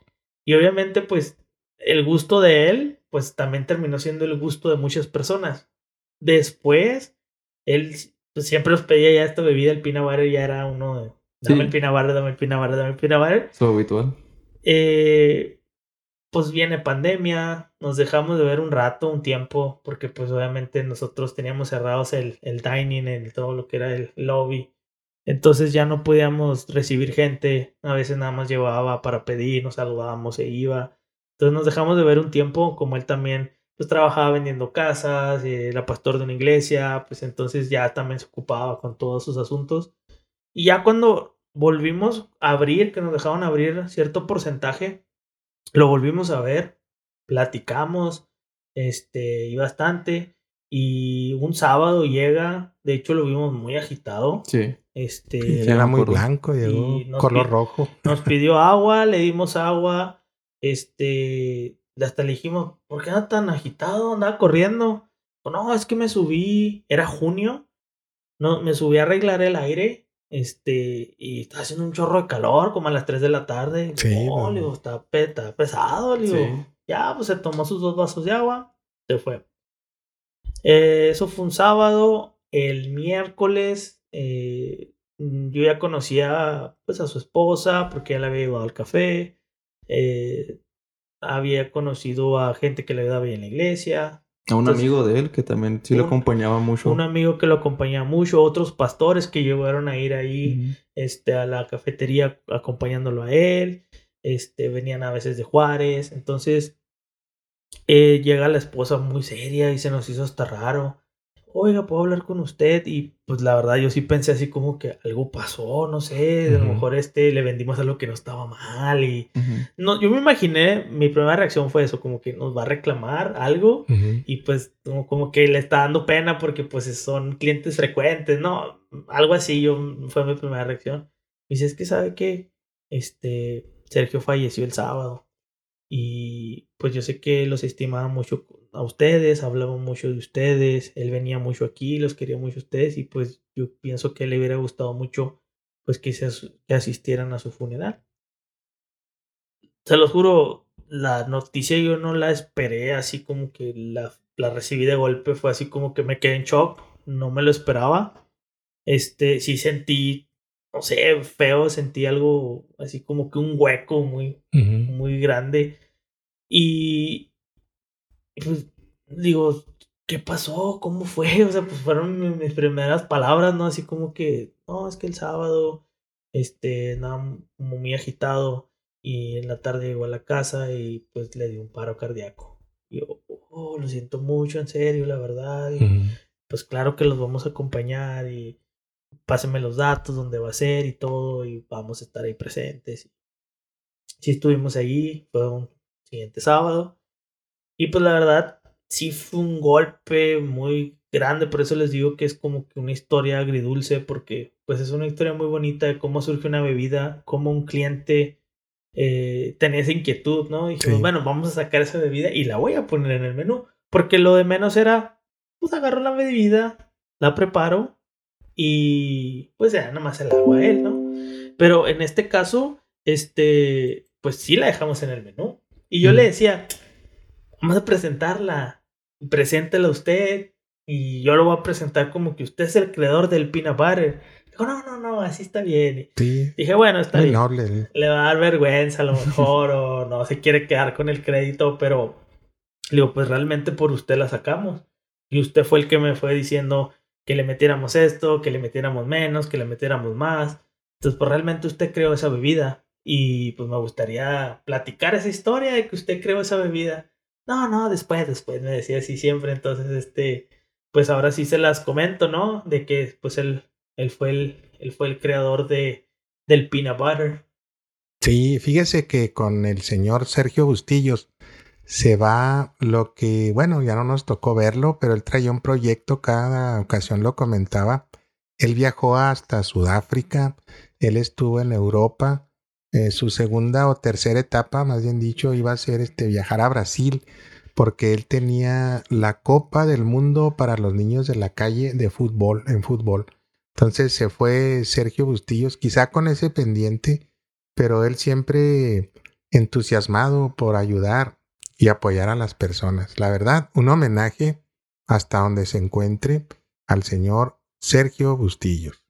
y 0.45 0.53
obviamente 0.53 1.01
pues 1.01 1.39
el 1.79 2.05
gusto 2.05 2.41
de 2.41 2.69
él, 2.69 2.99
pues 3.09 3.35
también 3.35 3.65
terminó 3.65 3.97
siendo 3.97 4.25
el 4.25 4.37
gusto 4.37 4.69
de 4.69 4.77
muchas 4.77 5.07
personas. 5.07 5.69
Después, 6.19 7.17
él 7.65 7.95
pues, 8.33 8.47
siempre 8.47 8.71
nos 8.71 8.83
pedía 8.83 9.11
ya 9.11 9.23
esta 9.23 9.41
bebida, 9.41 9.71
el 9.71 9.81
butter 9.81 10.29
ya 10.29 10.43
era 10.43 10.67
uno 10.67 11.01
de, 11.01 11.11
dame 11.41 11.63
el 11.63 11.69
peanut 11.69 11.91
butter, 11.91 12.13
dame 12.13 12.29
el 12.29 12.35
butter, 12.35 12.75
dame 12.75 12.89
el 12.89 13.19
butter. 13.19 13.49
Su 13.51 13.65
habitual. 13.65 14.15
Eh, 14.63 15.59
pues 16.31 16.51
viene 16.51 16.79
pandemia, 16.79 17.73
nos 17.79 17.97
dejamos 17.97 18.37
de 18.37 18.45
ver 18.45 18.59
un 18.59 18.71
rato, 18.71 19.09
un 19.09 19.21
tiempo, 19.21 19.81
porque 19.83 20.07
pues 20.07 20.31
obviamente 20.31 20.83
nosotros 20.83 21.35
teníamos 21.35 21.69
cerrados 21.69 22.13
el, 22.13 22.39
el 22.41 22.61
dining, 22.61 23.07
el, 23.07 23.33
todo 23.33 23.53
lo 23.53 23.67
que 23.67 23.77
era 23.77 23.93
el 23.93 24.11
lobby. 24.15 24.71
Entonces 25.25 25.73
ya 25.73 25.85
no 25.85 26.03
podíamos 26.03 26.67
recibir 26.67 27.13
gente, 27.13 27.77
a 27.83 27.93
veces 27.93 28.17
nada 28.17 28.31
más 28.31 28.49
llevaba 28.49 29.01
para 29.01 29.25
pedir, 29.25 29.63
nos 29.63 29.75
saludábamos 29.75 30.39
e 30.39 30.47
iba. 30.47 30.97
Entonces 31.33 31.53
nos 31.53 31.65
dejamos 31.65 31.97
de 31.97 32.03
ver 32.03 32.19
un 32.19 32.31
tiempo, 32.31 32.75
como 32.75 32.95
él 32.95 33.05
también 33.05 33.51
pues 33.77 33.87
trabajaba 33.87 34.31
vendiendo 34.31 34.73
casas, 34.73 35.43
eh, 35.43 35.69
era 35.69 35.85
pastor 35.85 36.17
de 36.17 36.25
una 36.25 36.33
iglesia, 36.33 37.05
pues 37.07 37.23
entonces 37.23 37.69
ya 37.69 37.93
también 37.93 38.19
se 38.19 38.27
ocupaba 38.27 38.79
con 38.79 38.97
todos 38.97 39.25
sus 39.25 39.37
asuntos. 39.37 39.93
Y 40.53 40.65
ya 40.65 40.83
cuando 40.83 41.39
volvimos 41.53 42.29
a 42.39 42.51
abrir, 42.51 42.91
que 42.91 43.01
nos 43.01 43.13
dejaron 43.13 43.43
abrir 43.43 43.89
cierto 43.89 44.27
porcentaje, 44.27 45.05
lo 45.73 45.87
volvimos 45.87 46.29
a 46.31 46.41
ver, 46.41 46.79
platicamos, 47.27 48.29
este, 48.75 49.47
y 49.47 49.55
bastante. 49.55 50.35
Y 50.69 51.33
un 51.41 51.53
sábado 51.53 52.05
llega, 52.05 52.75
de 52.83 52.93
hecho 52.93 53.13
lo 53.13 53.25
vimos 53.25 53.51
muy 53.51 53.77
agitado. 53.77 54.43
Sí. 54.45 54.75
Este, 54.93 55.63
Era 55.63 55.85
muy 55.85 56.03
blanco, 56.03 56.53
llegó 56.53 56.99
color 57.17 57.49
rojo. 57.49 57.87
nos 58.03 58.21
pidió 58.21 58.59
agua, 58.59 59.05
le 59.05 59.19
dimos 59.19 59.55
agua, 59.55 60.23
este, 60.61 61.79
hasta 61.99 62.23
le 62.23 62.31
dijimos, 62.31 62.79
¿por 62.87 63.03
qué 63.03 63.09
anda 63.09 63.29
tan 63.29 63.49
agitado? 63.49 64.13
Andaba 64.13 64.37
corriendo. 64.37 65.07
No, 65.45 65.73
es 65.73 65.85
que 65.85 65.95
me 65.95 66.09
subí, 66.09 66.85
era 66.87 67.07
junio, 67.07 67.67
no, 68.39 68.61
me 68.61 68.73
subí 68.73 68.97
a 68.97 69.03
arreglar 69.03 69.41
el 69.41 69.55
aire, 69.55 70.07
este, 70.29 71.15
y 71.17 71.41
estaba 71.41 71.63
haciendo 71.63 71.85
un 71.85 71.93
chorro 71.93 72.21
de 72.21 72.27
calor, 72.27 72.73
como 72.73 72.87
a 72.89 72.91
las 72.91 73.05
3 73.05 73.21
de 73.21 73.29
la 73.29 73.45
tarde. 73.45 73.93
Sí, 73.95 74.09
digo, 74.09 74.73
está, 74.73 75.05
está 75.11 75.55
pesado, 75.55 76.15
digo. 76.17 76.35
Sí. 76.35 76.65
Ya, 76.87 77.13
pues 77.15 77.27
se 77.27 77.37
tomó 77.37 77.65
sus 77.65 77.81
dos 77.81 77.95
vasos 77.95 78.25
de 78.25 78.31
agua, 78.31 78.75
se 79.07 79.17
fue. 79.17 79.47
Eh, 80.63 81.09
eso 81.11 81.27
fue 81.27 81.45
un 81.45 81.51
sábado. 81.51 82.39
El 82.51 82.91
miércoles 82.91 84.00
eh, 84.11 84.93
mm, 85.17 85.49
yo 85.51 85.63
ya 85.63 85.79
conocía 85.79 86.75
pues 86.85 86.99
a 87.01 87.07
su 87.07 87.17
esposa 87.17 87.89
porque 87.89 88.13
ya 88.13 88.19
le 88.19 88.27
había 88.27 88.39
llevado 88.41 88.63
al 88.63 88.73
café. 88.73 89.37
eh, 89.87 90.59
había 91.21 91.71
conocido 91.71 92.39
a 92.39 92.53
gente 92.55 92.83
que 92.83 92.93
le 92.95 93.03
daba 93.05 93.27
en 93.27 93.41
la 93.41 93.47
iglesia. 93.47 94.25
A 94.49 94.55
un 94.55 94.61
Entonces, 94.61 94.83
amigo 94.83 95.05
de 95.05 95.19
él 95.19 95.31
que 95.31 95.43
también 95.43 95.81
sí 95.83 95.95
lo 95.95 96.05
acompañaba 96.05 96.59
mucho. 96.59 96.91
Un 96.91 97.01
amigo 97.01 97.37
que 97.37 97.45
lo 97.45 97.55
acompañaba 97.55 98.05
mucho, 98.05 98.41
otros 98.41 98.71
pastores 98.71 99.27
que 99.27 99.43
llegaron 99.43 99.87
a 99.87 99.97
ir 99.97 100.13
ahí 100.15 100.75
este, 100.95 101.35
a 101.35 101.45
la 101.45 101.67
cafetería 101.67 102.41
acompañándolo 102.47 103.23
a 103.23 103.31
él. 103.31 103.85
Este, 104.23 104.69
venían 104.69 105.03
a 105.03 105.11
veces 105.11 105.37
de 105.37 105.43
Juárez. 105.43 106.11
Entonces, 106.11 106.79
eh, 107.87 108.21
llega 108.23 108.47
la 108.47 108.57
esposa 108.57 108.97
muy 108.97 109.21
seria 109.23 109.71
y 109.71 109.77
se 109.77 109.91
nos 109.91 110.09
hizo 110.09 110.23
hasta 110.23 110.45
raro. 110.45 111.00
Oiga, 111.53 111.85
¿puedo 111.85 112.03
hablar 112.03 112.23
con 112.23 112.39
usted? 112.39 112.83
Y 112.85 113.13
pues 113.25 113.41
la 113.41 113.55
verdad 113.55 113.75
yo 113.77 113.89
sí 113.89 114.01
pensé 114.01 114.31
así 114.31 114.49
como 114.49 114.79
que 114.79 114.97
algo 115.03 115.31
pasó, 115.31 115.87
no 115.87 116.01
sé, 116.01 116.55
a 116.55 116.59
lo 116.59 116.65
mejor 116.65 116.95
este 116.95 117.31
le 117.31 117.41
vendimos 117.41 117.79
algo 117.79 117.97
que 117.97 118.07
no 118.07 118.13
estaba 118.13 118.47
mal 118.47 119.03
y... 119.03 119.29
No, 119.77 120.01
yo 120.01 120.09
me 120.09 120.17
imaginé, 120.17 120.85
mi 120.85 121.09
primera 121.09 121.35
reacción 121.35 121.69
fue 121.69 121.83
eso, 121.83 121.99
como 121.99 122.21
que 122.21 122.33
nos 122.33 122.55
va 122.55 122.63
a 122.63 122.65
reclamar 122.65 123.35
algo 123.37 123.85
y 123.87 124.37
pues 124.37 124.75
como, 124.83 125.07
como 125.07 125.31
que 125.31 125.47
le 125.47 125.59
está 125.59 125.79
dando 125.79 126.05
pena 126.05 126.37
porque 126.37 126.63
pues 126.63 126.85
son 126.97 127.37
clientes 127.37 127.75
frecuentes, 127.75 128.39
¿no? 128.39 128.81
Algo 129.07 129.33
así 129.33 129.61
yo 129.61 129.77
fue 130.09 130.25
mi 130.25 130.35
primera 130.35 130.63
reacción. 130.63 131.09
Y 131.49 131.55
dice, 131.55 131.65
es 131.65 131.75
que 131.75 131.85
sabe 131.85 132.15
que 132.15 132.51
este 132.89 133.65
Sergio 133.85 134.21
falleció 134.21 134.63
el 134.63 134.71
sábado 134.71 135.27
y 135.89 136.69
pues 136.77 136.93
yo 136.93 137.01
sé 137.01 137.19
que 137.19 137.45
los 137.45 137.65
estimaba 137.65 138.07
mucho 138.07 138.45
a 138.73 138.83
ustedes, 138.83 139.43
hablaba 139.43 139.77
mucho 139.77 140.09
de 140.11 140.17
ustedes, 140.17 140.93
él 140.95 141.11
venía 141.11 141.39
mucho 141.39 141.65
aquí, 141.65 141.99
los 141.99 142.13
quería 142.15 142.37
mucho 142.37 142.57
a 142.59 142.63
ustedes 142.63 142.97
y 142.97 143.03
pues 143.03 143.43
yo 143.55 143.75
pienso 143.81 144.13
que 144.13 144.27
le 144.27 144.37
hubiera 144.37 144.55
gustado 144.57 144.93
mucho 144.93 145.41
pues 145.83 145.99
que, 145.99 146.13
se 146.13 146.25
as- 146.25 146.53
que 146.67 146.73
asistieran 146.75 147.33
a 147.33 147.39
su 147.39 147.51
funeral. 147.51 148.03
Se 149.85 149.97
los 149.97 150.11
juro, 150.11 150.67
la 150.87 151.27
noticia 151.27 151.77
yo 151.77 151.97
no 151.97 152.13
la 152.13 152.31
esperé 152.31 152.93
así 152.93 153.23
como 153.23 153.51
que 153.51 153.73
la, 153.75 154.13
la 154.37 154.49
recibí 154.53 154.85
de 154.85 154.95
golpe, 154.95 155.35
fue 155.35 155.51
así 155.51 155.69
como 155.69 155.93
que 155.93 156.03
me 156.03 156.19
quedé 156.19 156.35
en 156.35 156.43
shock, 156.43 156.81
no 157.05 157.31
me 157.31 157.41
lo 157.41 157.51
esperaba. 157.51 158.27
Este, 158.85 159.39
sí 159.39 159.57
sentí, 159.57 160.29
no 160.73 160.81
sé, 160.81 161.21
feo, 161.23 161.69
sentí 161.69 162.05
algo 162.05 162.67
así 162.79 163.03
como 163.03 163.31
que 163.31 163.39
un 163.39 163.55
hueco 163.57 164.03
muy, 164.03 164.43
muy 164.53 165.19
grande. 165.19 165.79
Y 166.49 167.30
pues 168.35 168.67
digo, 169.07 169.63
¿qué 170.07 170.19
pasó? 170.19 170.79
¿Cómo 170.81 171.05
fue? 171.05 171.27
O 171.45 171.51
sea, 171.51 171.61
pues 171.63 171.79
fueron 171.81 172.19
mi- 172.19 172.29
mis 172.35 172.53
primeras 172.53 173.03
palabras, 173.03 173.53
¿no? 173.55 173.65
Así 173.65 173.83
como 173.85 174.13
que, 174.13 174.55
no, 174.67 174.87
es 174.87 174.97
que 174.97 175.07
el 175.07 175.15
sábado, 175.15 175.87
este, 176.33 176.97
nada, 176.97 177.37
como 177.57 177.77
muy 177.77 177.93
agitado. 177.93 178.69
Y 179.03 179.37
en 179.37 179.47
la 179.47 179.61
tarde 179.61 179.87
llegó 179.87 180.05
a 180.05 180.07
la 180.09 180.23
casa 180.25 180.71
y 180.73 180.99
pues 181.13 181.35
le 181.35 181.47
dio 181.49 181.61
un 181.61 181.71
paro 181.71 181.97
cardíaco. 181.97 182.59
Y 182.89 182.99
yo, 182.99 183.21
oh, 183.49 183.77
lo 183.79 183.87
siento 183.87 184.19
mucho, 184.19 184.59
en 184.59 184.67
serio, 184.67 185.05
la 185.07 185.17
verdad. 185.17 185.71
Y, 185.71 185.83
Ujú. 185.83 186.03
pues 186.47 186.63
claro 186.63 186.95
que 186.95 187.05
los 187.05 187.17
vamos 187.19 187.45
a 187.45 187.49
acompañar 187.49 188.27
y 188.31 188.59
pásenme 189.25 189.59
los 189.61 189.77
datos, 189.77 190.15
dónde 190.15 190.39
va 190.39 190.49
a 190.49 190.53
ser 190.53 190.85
y 190.87 190.93
todo, 190.93 191.45
y 191.45 191.65
vamos 191.69 192.01
a 192.01 192.05
estar 192.05 192.25
ahí 192.25 192.33
presentes. 192.35 193.09
Sí 194.21 194.31
estuvimos 194.31 194.75
ahí, 194.77 195.27
fue 195.31 195.49
un 195.49 195.69
siguiente 196.03 196.39
sábado. 196.41 196.97
Y 197.81 197.87
pues 197.87 198.03
la 198.03 198.13
verdad, 198.13 198.59
sí 198.89 199.11
fue 199.11 199.39
un 199.39 199.59
golpe 199.59 200.37
muy 200.39 200.99
grande, 201.11 201.47
por 201.47 201.61
eso 201.61 201.75
les 201.75 201.89
digo 201.91 202.15
que 202.15 202.25
es 202.25 202.35
como 202.35 202.67
que 202.67 202.79
una 202.79 202.91
historia 202.91 203.39
agridulce, 203.39 203.99
porque 204.01 204.53
pues 204.65 204.79
es 204.79 204.91
una 204.91 205.07
historia 205.07 205.33
muy 205.33 205.47
bonita 205.47 205.87
de 205.87 205.97
cómo 205.97 206.21
surge 206.21 206.47
una 206.47 206.61
bebida, 206.61 207.23
cómo 207.25 207.49
un 207.49 207.65
cliente 207.65 208.39
eh, 208.93 209.55
tenía 209.59 209.79
esa 209.79 209.93
inquietud, 209.93 210.49
¿no? 210.49 210.69
Y 210.69 210.75
dijimos, 210.75 210.97
Sí. 210.97 211.01
bueno, 211.01 211.23
vamos 211.23 211.47
a 211.47 211.51
sacar 211.63 211.81
esa 211.81 211.97
bebida 211.97 212.29
y 212.31 212.43
la 212.43 212.57
voy 212.57 212.73
a 212.75 212.85
poner 212.85 213.13
en 213.13 213.23
el 213.25 213.33
menú, 213.33 213.65
porque 213.89 214.19
lo 214.19 214.35
de 214.35 214.43
menos 214.43 214.77
era, 214.77 215.19
pues 215.59 215.73
agarro 215.73 216.01
la 216.01 216.11
bebida, 216.11 216.93
la 217.19 217.33
preparo 217.33 217.97
y 218.55 219.53
pues 219.57 219.71
ya 219.71 219.87
nada 219.87 220.01
más 220.01 220.21
el 220.21 220.31
agua 220.31 220.57
a 220.57 220.65
él, 220.65 220.83
¿no? 220.83 221.01
Pero 221.57 221.87
en 221.87 222.01
este 222.01 222.27
caso, 222.27 222.79
este, 223.05 224.07
pues 224.21 224.35
sí 224.35 224.55
la 224.55 224.67
dejamos 224.67 225.01
en 225.03 225.09
el 225.09 225.23
menú. 225.23 225.59
Y 225.89 226.01
yo 226.01 226.11
Mm. 226.11 226.15
le 226.15 226.23
decía, 226.23 226.67
vamos 227.61 227.77
a 227.77 227.85
presentarla, 227.85 228.83
preséntela 229.29 229.89
usted 229.89 230.51
y 230.87 231.21
yo 231.23 231.35
lo 231.35 231.45
voy 231.45 231.57
a 231.57 231.63
presentar 231.63 232.09
como 232.11 232.35
que 232.35 232.43
usted 232.43 232.65
es 232.65 232.75
el 232.75 232.91
creador 232.91 233.29
del 233.29 233.49
peanut 233.51 233.77
butter. 233.77 234.21
Dijo, 234.47 234.65
no, 234.65 234.83
no, 234.83 234.97
no, 234.99 235.21
así 235.21 235.43
está 235.43 235.61
bien. 235.61 236.09
Sí. 236.17 236.51
Dije, 236.57 236.73
bueno, 236.73 236.99
está 236.99 237.19
Muy 237.19 237.27
bien 237.29 237.39
noble. 237.39 237.63
el- 237.63 237.89
le 237.93 238.09
va 238.09 238.21
a 238.23 238.25
dar 238.25 238.39
vergüenza 238.39 239.03
a 239.03 239.05
lo 239.05 239.13
mejor 239.13 239.71
o 239.71 240.05
no 240.05 240.25
se 240.25 240.39
quiere 240.41 240.67
quedar 240.67 240.93
con 240.93 241.07
el 241.09 241.23
crédito, 241.23 241.77
pero 241.77 242.15
le 242.89 242.97
digo, 242.97 243.13
pues 243.13 243.27
realmente 243.29 243.71
por 243.71 243.91
usted 243.91 244.17
la 244.17 244.27
sacamos. 244.27 244.83
Y 245.29 245.39
usted 245.39 245.63
fue 245.63 245.79
el 245.79 245.87
que 245.87 245.97
me 245.99 246.15
fue 246.15 246.33
diciendo 246.33 246.93
que 247.25 247.35
le 247.35 247.43
metiéramos 247.43 247.95
esto, 247.95 248.41
que 248.41 248.51
le 248.51 248.59
metiéramos 248.59 249.07
menos, 249.07 249.47
que 249.47 249.57
le 249.57 249.63
metiéramos 249.65 250.13
más. 250.15 250.59
Entonces, 250.99 251.17
pues 251.17 251.29
realmente 251.29 251.67
usted 251.67 251.93
creó 251.93 252.11
esa 252.13 252.27
bebida. 252.27 252.83
Y 253.05 253.53
pues 253.53 253.69
me 253.69 253.77
gustaría 253.77 254.61
platicar 254.65 255.15
esa 255.15 255.29
historia 255.29 255.71
de 255.73 255.87
que 255.87 255.95
usted 255.95 256.21
creó 256.21 256.41
esa 256.41 256.57
bebida. 256.57 257.09
No, 257.47 257.67
no, 257.67 257.89
después, 257.89 258.27
después, 258.27 258.61
me 258.61 258.71
decía 258.71 258.99
así 258.99 259.17
siempre. 259.17 259.51
Entonces, 259.51 259.87
este, 259.91 260.49
pues 260.91 261.09
ahora 261.09 261.31
sí 261.31 261.45
se 261.45 261.57
las 261.57 261.79
comento, 261.79 262.27
¿no? 262.27 262.63
De 262.65 262.85
que 262.85 263.17
pues 263.21 263.37
él, 263.37 263.63
él 263.95 264.09
fue 264.09 264.29
el, 264.29 264.71
él 264.79 264.91
fue 264.91 265.07
el 265.07 265.19
creador 265.19 265.67
de, 265.67 266.09
del 266.47 266.69
peanut 266.69 266.97
butter. 266.97 267.45
Sí, 268.21 268.59
fíjese 268.59 269.07
que 269.07 269.33
con 269.33 269.65
el 269.65 269.81
señor 269.81 270.25
Sergio 270.25 270.65
Bustillos 270.65 271.29
se 271.85 272.15
va 272.15 272.75
lo 272.79 273.13
que, 273.13 273.51
bueno, 273.53 273.81
ya 273.81 273.95
no 273.95 274.03
nos 274.03 274.25
tocó 274.25 274.53
verlo, 274.53 274.99
pero 274.99 275.13
él 275.13 275.23
traía 275.23 275.51
un 275.51 275.61
proyecto, 275.61 276.21
cada 276.21 276.79
ocasión 276.79 277.23
lo 277.23 277.35
comentaba, 277.35 278.07
él 278.57 278.75
viajó 278.75 279.17
hasta 279.17 279.63
Sudáfrica, 279.63 280.55
él 280.99 281.17
estuvo 281.17 281.59
en 281.59 281.71
Europa. 281.73 282.47
Eh, 282.93 283.11
su 283.11 283.29
segunda 283.29 283.87
o 283.87 283.95
tercera 283.95 284.39
etapa, 284.39 284.83
más 284.83 285.03
bien 285.03 285.19
dicho, 285.19 285.53
iba 285.53 285.71
a 285.71 285.77
ser 285.77 286.01
este, 286.01 286.27
viajar 286.27 286.59
a 286.59 286.69
Brasil, 286.69 287.25
porque 287.73 288.13
él 288.13 288.25
tenía 288.25 289.03
la 289.09 289.41
Copa 289.41 289.85
del 289.85 290.03
Mundo 290.03 290.55
para 290.57 290.77
los 290.77 290.93
niños 290.93 291.27
de 291.27 291.35
la 291.35 291.49
calle 291.49 291.93
de 291.93 292.09
fútbol, 292.09 292.63
en 292.67 292.83
fútbol. 292.83 293.27
Entonces 293.75 294.13
se 294.13 294.29
fue 294.29 294.83
Sergio 294.83 295.25
Bustillos, 295.25 295.77
quizá 295.77 296.11
con 296.11 296.27
ese 296.27 296.49
pendiente, 296.49 297.31
pero 297.75 298.03
él 298.03 298.15
siempre 298.15 299.13
entusiasmado 299.49 300.53
por 300.55 300.75
ayudar 300.75 301.39
y 301.77 301.87
apoyar 301.87 302.29
a 302.29 302.35
las 302.35 302.53
personas. 302.53 303.19
La 303.19 303.29
verdad, 303.29 303.69
un 303.73 303.89
homenaje 303.89 304.63
hasta 305.07 305.39
donde 305.39 305.65
se 305.65 305.77
encuentre 305.77 306.45
al 306.87 307.03
señor 307.03 307.59
Sergio 307.79 308.37
Bustillos. 308.37 309.00